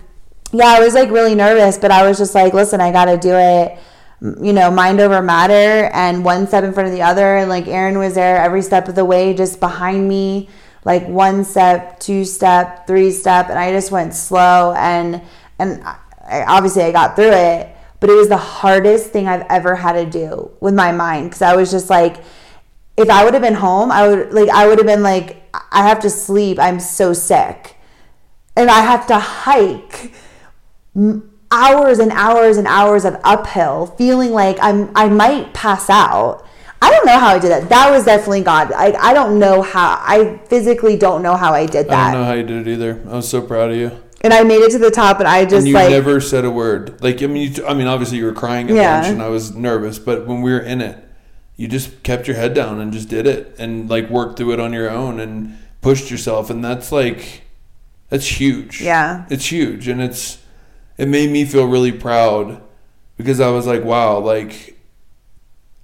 yeah, 0.53 0.67
I 0.67 0.81
was 0.81 0.95
like 0.95 1.11
really 1.11 1.35
nervous, 1.35 1.79
but 1.79 1.91
I 1.91 2.07
was 2.07 2.19
just 2.19 2.35
like, 2.35 2.53
listen, 2.53 2.81
I 2.81 2.93
got 2.93 3.07
to 3.07 3.17
do 3.17 3.35
it. 3.35 3.79
You 4.25 4.55
know, 4.55 4.71
mind 4.71 5.01
over 5.01 5.21
matter, 5.21 5.91
and 5.93 6.25
one 6.25 6.47
step 6.47 6.65
in 6.65 6.73
front 6.73 6.89
of 6.89 6.95
the 6.95 7.03
other. 7.03 7.37
And 7.37 7.51
like 7.51 7.69
Aaron 7.69 7.99
was 7.99 8.15
there 8.15 8.39
every 8.39 8.63
step 8.63 8.89
of 8.89 8.95
the 8.95 9.05
way, 9.05 9.35
just 9.35 9.61
behind 9.61 10.09
me, 10.09 10.49
like 10.87 11.07
one 11.07 11.45
step, 11.45 12.01
two 12.01 12.25
step, 12.25 12.87
three 12.87 13.11
step, 13.11 13.51
and 13.51 13.59
I 13.59 13.71
just 13.71 13.91
went 13.91 14.15
slow. 14.15 14.73
And 14.79 15.21
and 15.59 15.83
I, 15.85 16.45
obviously 16.49 16.85
I 16.85 16.91
got 16.91 17.17
through 17.17 17.33
it, 17.33 17.77
but 18.01 18.09
it 18.09 18.15
was 18.15 18.31
the 18.31 18.39
hardest 18.39 19.11
thing 19.11 19.29
I've 19.29 19.45
ever 19.51 19.77
had 19.77 19.93
to 19.93 20.07
do 20.07 20.51
with 20.59 20.73
my 20.73 20.91
mind 20.91 21.29
because 21.29 21.43
I 21.43 21.55
was 21.55 21.71
just 21.71 21.91
like, 21.91 22.17
if 22.97 23.11
I 23.11 23.25
would 23.25 23.35
have 23.35 23.43
been 23.43 23.53
home, 23.53 23.93
I 23.93 24.09
would 24.09 24.33
like 24.33 24.49
I 24.49 24.67
would 24.67 24.79
have 24.79 24.87
been 24.87 25.03
like, 25.03 25.43
I 25.71 25.87
have 25.87 26.01
to 26.01 26.09
sleep. 26.09 26.59
I'm 26.59 26.81
so 26.81 27.13
sick, 27.13 27.77
and 28.57 28.71
I 28.71 28.81
have 28.81 29.07
to 29.09 29.19
hike 29.19 30.15
hours 31.55 32.01
and 32.01 32.11
hours 32.13 32.57
and 32.57 32.67
hours 32.67 33.05
of 33.05 33.17
uphill, 33.23 33.87
feeling 33.87 34.33
like 34.33 34.59
I'm 34.61 34.91
I 34.97 35.09
might 35.09 35.55
pass 35.55 35.89
out. 35.89 36.45
I 36.83 36.91
don't 36.91 37.07
know 37.07 37.19
how 37.19 37.29
I 37.29 37.39
did 37.39 37.51
that. 37.51 37.69
That 37.71 37.91
was 37.91 38.05
definitely 38.05 38.43
God. 38.43 38.71
I, 38.73 38.93
I 38.93 39.15
don't 39.15 39.39
know 39.39 39.63
how. 39.63 39.99
I 40.03 40.39
physically 40.49 40.97
don't 40.99 41.23
know 41.23 41.37
how 41.37 41.55
I 41.55 41.65
did 41.65 41.89
that. 41.89 42.09
I 42.09 42.13
don't 42.13 42.21
know 42.21 42.27
how 42.27 42.35
you 42.35 42.43
did 42.43 42.67
it 42.67 42.71
either. 42.71 43.01
I 43.09 43.15
was 43.17 43.29
so 43.29 43.41
proud 43.41 43.71
of 43.71 43.77
you. 43.77 43.91
And 44.21 44.33
I 44.35 44.43
made 44.43 44.61
it 44.63 44.71
to 44.73 44.79
the 44.79 44.91
top, 44.91 45.19
and 45.19 45.29
I 45.29 45.45
just 45.45 45.55
And 45.59 45.69
you 45.69 45.75
like 45.75 45.91
never 45.91 46.21
said 46.21 46.45
a 46.45 46.51
word. 46.51 47.03
Like 47.03 47.23
I 47.23 47.27
mean, 47.27 47.53
you, 47.55 47.67
I 47.67 47.73
mean, 47.75 47.87
obviously 47.87 48.19
you 48.19 48.25
were 48.25 48.33
crying 48.33 48.71
a 48.71 48.75
Yeah. 48.75 49.01
bunch, 49.01 49.13
and 49.13 49.23
I 49.23 49.29
was 49.29 49.55
nervous. 49.55 49.99
But 49.99 50.27
when 50.27 50.43
we 50.43 50.51
were 50.53 50.61
in 50.61 50.81
it, 50.81 50.99
you 51.57 51.69
just 51.69 52.03
kept 52.03 52.27
your 52.27 52.37
head 52.37 52.53
down 52.53 52.81
and 52.81 52.93
just 52.93 53.09
did 53.09 53.27
it, 53.27 53.55
and 53.59 53.89
like 53.89 54.11
worked 54.11 54.37
through 54.39 54.53
it 54.53 54.61
on 54.61 54.73
your 54.73 54.91
own, 54.91 55.21
and 55.21 55.57
pushed 55.83 56.11
yourself, 56.11 56.51
and 56.51 56.65
that's 56.65 56.91
like, 56.91 57.43
that's 58.09 58.41
huge. 58.41 58.81
Yeah. 58.81 59.25
it's 59.31 59.51
huge, 59.53 59.89
and 59.89 60.03
it's 60.03 60.39
it 60.99 61.09
made 61.09 61.31
me 61.31 61.45
feel 61.45 61.67
really 61.67 61.93
proud 61.93 62.63
because 63.17 63.41
I 63.41 63.49
was 63.51 63.67
like, 63.67 63.85
wow, 63.85 64.19
like 64.19 64.79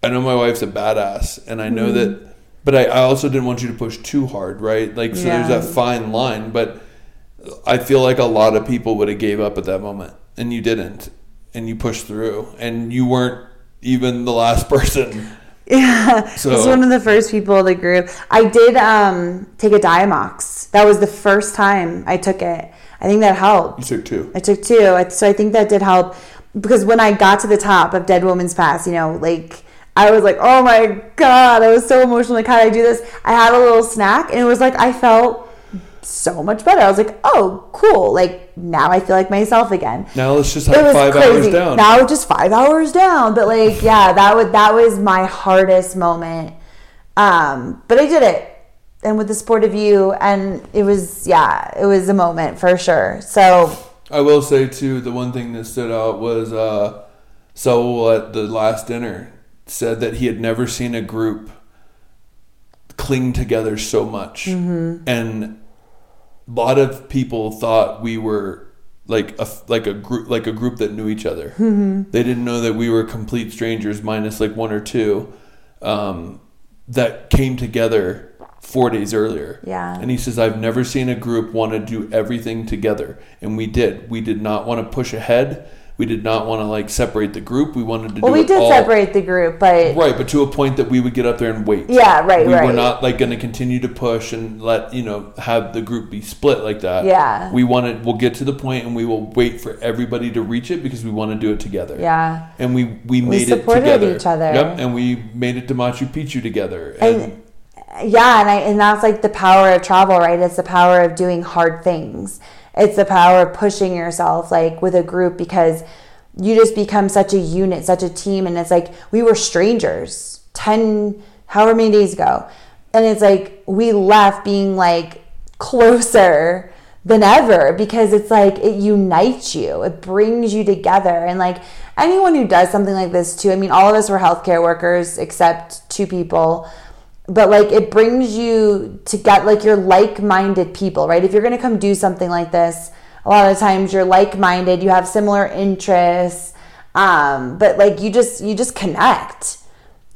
I 0.03 0.09
know 0.09 0.21
my 0.21 0.35
wife's 0.35 0.63
a 0.63 0.67
badass 0.67 1.47
and 1.47 1.61
I 1.61 1.69
know 1.69 1.87
Mm-hmm. 1.93 1.95
that 2.25 2.31
but 2.63 2.75
I, 2.75 2.85
I 2.85 2.99
also 3.05 3.29
didn't 3.31 3.47
want 3.47 3.63
you 3.63 3.69
to 3.69 3.75
push 3.75 3.97
too 3.99 4.27
hard, 4.27 4.61
right? 4.61 4.95
Like 4.95 5.17
so 5.17 5.27
Yeah. 5.27 5.47
there's 5.49 5.65
that 5.67 5.75
fine 5.75 6.13
line, 6.13 6.51
but 6.51 6.83
I 7.67 7.79
feel 7.79 8.03
like 8.03 8.19
a 8.19 8.25
lot 8.25 8.55
of 8.55 8.67
people 8.67 8.97
would 8.99 9.09
have 9.09 9.19
gave 9.19 9.41
up 9.41 9.57
at 9.57 9.65
that 9.65 9.81
moment 9.81 10.13
and 10.37 10.53
you 10.53 10.61
didn't. 10.61 11.11
And 11.55 11.67
you 11.69 11.75
pushed 11.75 12.07
through 12.07 12.55
and 12.59 12.93
you 12.93 13.07
weren't 13.07 13.49
even 13.83 14.25
the 14.25 14.33
last 14.33 14.69
person. 14.77 15.31
Yeah, 15.67 16.27
So- 16.35 16.51
it's 16.51 16.67
one 16.67 16.83
of 16.83 16.91
the 16.91 16.99
first 16.99 17.31
people 17.31 17.57
in 17.61 17.65
the 17.65 17.77
group. 17.77 18.09
I 18.29 18.45
did 18.49 18.75
um, 18.77 19.47
take 19.57 19.73
a 19.73 19.79
Diamox. 19.79 20.69
That 20.73 20.85
was 20.85 20.99
the 20.99 21.07
first 21.07 21.55
time 21.55 22.03
I 22.09 22.17
took 22.17 22.43
it. 22.43 22.73
I 23.01 23.07
think 23.07 23.21
that 23.21 23.37
helped. 23.37 23.81
You 23.81 23.97
took 23.97 24.05
two. 24.05 24.33
I 24.35 24.41
took 24.41 24.63
two, 24.63 25.05
so 25.11 25.29
I 25.29 25.33
think 25.33 25.53
that 25.55 25.69
did 25.69 25.83
help 25.83 26.15
because 26.59 26.85
when 26.85 27.01
I 27.01 27.13
got 27.13 27.41
to 27.41 27.47
the 27.47 27.57
top 27.57 27.95
of 27.95 28.07
Dead 28.07 28.25
Woman's 28.25 28.55
Pass, 28.55 28.87
you 28.87 28.93
know, 28.93 29.15
like 29.17 29.65
I 29.97 30.11
was 30.11 30.23
like, 30.23 30.37
oh 30.41 30.63
my 30.63 31.03
god, 31.17 31.63
I 31.63 31.71
was 31.71 31.87
so 31.87 32.03
emotional. 32.03 32.35
Like, 32.35 32.47
how 32.47 32.59
did 32.59 32.67
I 32.67 32.71
do 32.71 32.83
this? 32.83 33.01
I 33.25 33.33
had 33.33 33.55
a 33.55 33.59
little 33.59 33.83
snack, 33.83 34.31
and 34.31 34.39
it 34.41 34.45
was 34.45 34.61
like 34.61 34.75
I 34.79 34.93
felt 34.93 35.49
so 36.03 36.43
much 36.43 36.65
better. 36.65 36.81
I 36.81 36.89
was 36.89 36.99
like, 36.99 37.19
oh, 37.25 37.69
cool. 37.73 38.13
Like 38.13 38.57
now 38.57 38.91
I 38.91 39.01
feel 39.01 39.17
like 39.17 39.31
myself 39.31 39.71
again 39.71 40.07
Now 40.15 40.33
let's 40.33 40.53
just 40.53 40.69
it 40.69 40.83
was 40.83 40.93
five 40.93 41.13
crazy. 41.13 41.29
hours 41.29 41.49
down. 41.49 41.77
Now 41.77 42.07
just 42.07 42.29
five 42.29 42.53
hours 42.53 42.93
down. 42.93 43.35
But 43.35 43.47
like, 43.47 43.83
yeah, 43.83 44.13
that 44.13 44.35
was 44.37 44.51
that 44.53 44.75
was 44.75 44.99
my 44.99 45.27
hardest 45.27 45.97
moment. 45.97 46.55
Um, 47.17 47.83
but 47.89 47.99
I 47.99 48.07
did 48.07 48.23
it. 48.23 48.50
And 49.03 49.17
with 49.17 49.29
the 49.29 49.35
sport 49.35 49.65
of 49.65 49.75
you, 49.75 50.13
and 50.13 50.67
it 50.73 50.83
was 50.83 51.27
yeah, 51.27 51.73
it 51.79 51.87
was 51.87 52.09
a 52.09 52.15
moment 52.15 52.59
for 52.59 52.77
sure. 52.77 53.21
So 53.23 53.77
I 54.11 54.21
will 54.21 54.43
say 54.43 54.67
too, 54.69 55.01
the 55.01 55.13
one 55.13 55.33
thing 55.33 55.53
that 55.55 55.65
stood 55.65 55.91
out 55.91 56.21
was 56.21 56.53
uh, 56.53 57.05
Saul 57.55 58.11
at 58.11 58.33
the 58.33 58.43
last 58.43 58.87
dinner 58.87 59.33
said 59.67 60.01
that 60.01 60.15
he 60.15 60.27
had 60.27 60.41
never 60.41 60.67
seen 60.67 60.95
a 60.95 61.01
group 61.01 61.51
cling 62.97 63.33
together 63.33 63.79
so 63.79 64.05
much, 64.05 64.45
Mm-hmm. 64.47 65.05
and 65.09 65.45
a 65.45 66.51
lot 66.51 66.79
of 66.79 67.09
people 67.09 67.53
thought 67.53 68.03
we 68.03 68.19
were 68.19 68.67
like 69.07 69.39
a 69.39 69.47
like 69.69 69.87
a 69.87 69.95
group 69.95 70.29
like 70.29 70.47
a 70.47 70.53
group 70.53 70.77
that 70.77 70.93
knew 70.93 71.09
each 71.09 71.25
other. 71.25 71.51
Mm-hmm. 71.51 72.11
They 72.11 72.23
didn't 72.23 72.45
know 72.45 72.61
that 72.61 72.75
we 72.75 72.91
were 72.91 73.05
complete 73.05 73.53
strangers, 73.53 74.03
minus 74.03 74.41
like 74.41 74.55
one 74.55 74.73
or 74.73 74.81
two 74.81 75.33
um, 75.81 76.41
that 76.89 77.31
came 77.31 77.57
together 77.57 78.30
four 78.61 78.91
days 78.91 79.13
earlier. 79.13 79.61
Yeah. 79.65 79.99
And 79.99 80.11
he 80.11 80.17
says, 80.17 80.39
I've 80.39 80.59
never 80.59 80.85
seen 80.85 81.09
a 81.09 81.15
group 81.17 81.53
want 81.53 81.73
to 81.73 81.79
do 81.79 82.09
everything 82.13 82.67
together. 82.67 83.19
And 83.41 83.57
we 83.57 83.67
did. 83.67 84.09
We 84.11 84.21
did 84.21 84.41
not 84.41 84.67
want 84.67 84.85
to 84.85 84.95
push 84.95 85.13
ahead. 85.13 85.69
We 85.97 86.07
did 86.07 86.25
not 86.25 86.47
want 86.47 86.61
to 86.61 86.65
like 86.65 86.89
separate 86.89 87.35
the 87.35 87.43
group. 87.43 87.77
We 87.77 87.83
wanted 87.83 88.15
to 88.15 88.21
well, 88.23 88.33
do 88.33 88.39
we 88.39 88.45
it 88.45 88.49
did 88.49 88.57
all. 88.59 88.71
separate 88.71 89.13
the 89.13 89.21
group, 89.21 89.59
but 89.59 89.95
Right, 89.95 90.17
but 90.17 90.29
to 90.29 90.43
a 90.43 90.47
point 90.47 90.79
that 90.79 90.89
we 90.89 90.99
would 90.99 91.13
get 91.13 91.27
up 91.27 91.37
there 91.37 91.53
and 91.53 91.67
wait. 91.67 91.91
Yeah, 91.91 92.21
right, 92.25 92.47
We 92.47 92.55
were 92.55 92.73
not 92.73 93.03
like 93.03 93.19
going 93.19 93.33
to 93.33 93.37
continue 93.37 93.81
to 93.81 93.89
push 93.89 94.33
and 94.33 94.63
let, 94.63 94.95
you 94.95 95.03
know, 95.03 95.35
have 95.37 95.75
the 95.75 95.83
group 95.83 96.11
be 96.11 96.23
split 96.23 96.61
like 96.61 96.81
that. 96.81 97.05
Yeah. 97.05 97.53
We 97.53 97.65
wanted, 97.65 98.03
we'll 98.03 98.17
get 98.17 98.35
to 98.37 98.45
the 98.45 98.55
point 98.55 98.87
and 98.87 98.97
we 98.97 99.05
will 99.05 99.31
wait 99.33 99.61
for 99.61 99.77
everybody 99.81 100.31
to 100.31 100.41
reach 100.41 100.71
it 100.71 100.83
because 100.83 101.05
we 101.05 101.11
want 101.11 101.33
to 101.33 101.39
do 101.39 101.53
it 101.53 101.61
together. 101.61 101.97
yeah. 102.01 102.51
And 102.59 102.75
we, 102.75 102.85
we 103.05 103.21
made 103.21 103.43
it 103.43 103.49
supported 103.49 103.81
together. 103.83 104.17
each 104.17 104.25
other. 104.25 104.55
Yep. 104.55 104.79
And 104.79 104.95
we 104.95 105.17
made 105.35 105.57
it 105.59 105.69
to 105.69 105.75
Machu 105.75 106.07
Picchu 106.07 106.41
together. 106.41 106.97
And, 106.99 107.23
And 107.23 107.43
yeah, 108.05 108.41
and 108.41 108.51
I 108.51 108.57
and 108.61 108.81
that's 108.81 109.03
like 109.03 109.23
the 109.23 109.29
power 109.29 109.71
of 109.71 109.83
travel, 109.83 110.19
right? 110.19 110.39
It's 110.39 110.57
the 110.57 110.63
power 110.63 111.01
of 111.01 111.17
doing 111.17 111.43
hard 111.43 111.83
things. 111.83 112.41
It's 112.77 112.97
the 112.97 113.05
power 113.05 113.49
of 113.49 113.55
pushing 113.57 113.97
yourself 113.97 114.51
like 114.51 114.81
with 114.81 114.95
a 114.95 115.03
group 115.03 115.37
because 115.37 115.83
you 116.41 116.55
just 116.55 116.75
become 116.75 117.09
such 117.09 117.33
a 117.33 117.39
unit, 117.39 117.85
such 117.85 118.03
a 118.03 118.09
team 118.09 118.47
and 118.47 118.57
it's 118.57 118.71
like 118.71 118.93
we 119.11 119.23
were 119.23 119.35
strangers 119.35 120.41
10 120.55 121.23
however 121.47 121.75
many 121.75 121.91
days 121.91 122.13
ago. 122.13 122.49
And 122.93 123.05
it's 123.05 123.21
like 123.21 123.63
we 123.67 123.93
left 123.93 124.45
being 124.45 124.77
like 124.77 125.23
closer 125.59 126.73
than 127.05 127.23
ever 127.23 127.73
because 127.73 128.13
it's 128.13 128.31
like 128.31 128.59
it 128.59 128.77
unites 128.77 129.55
you 129.55 129.83
it 129.83 130.03
brings 130.03 130.53
you 130.53 130.63
together 130.63 131.09
and 131.09 131.39
like 131.39 131.57
anyone 131.97 132.35
who 132.35 132.47
does 132.47 132.71
something 132.71 132.93
like 132.93 133.11
this 133.11 133.35
too 133.35 133.51
i 133.51 133.57
mean 133.57 133.71
all 133.71 133.89
of 133.89 133.95
us 133.95 134.11
were 134.11 134.19
healthcare 134.19 134.63
workers 134.63 135.17
except 135.17 135.89
two 135.89 136.07
people 136.07 136.69
but 137.31 137.49
like 137.49 137.73
it 137.73 137.91
brings 137.91 138.37
you 138.37 139.01
to 139.07 139.17
get 139.17 139.47
like 139.47 139.65
you're 139.65 139.77
like-minded 139.77 140.75
people 140.75 141.09
right 141.09 141.25
if 141.25 141.33
you're 141.33 141.43
going 141.43 141.57
to 141.57 141.63
come 141.63 141.79
do 141.79 141.95
something 141.95 142.29
like 142.29 142.53
this 142.53 142.91
a 143.25 143.29
lot 143.29 143.51
of 143.51 143.59
times 143.59 143.93
you're 143.93 144.05
like-minded 144.05 144.83
you 144.83 144.91
have 144.91 145.07
similar 145.07 145.47
interests 145.47 146.55
um, 146.95 147.57
but 147.57 147.79
like 147.79 148.01
you 148.01 148.11
just 148.11 148.43
you 148.43 148.55
just 148.55 148.75
connect 148.75 149.59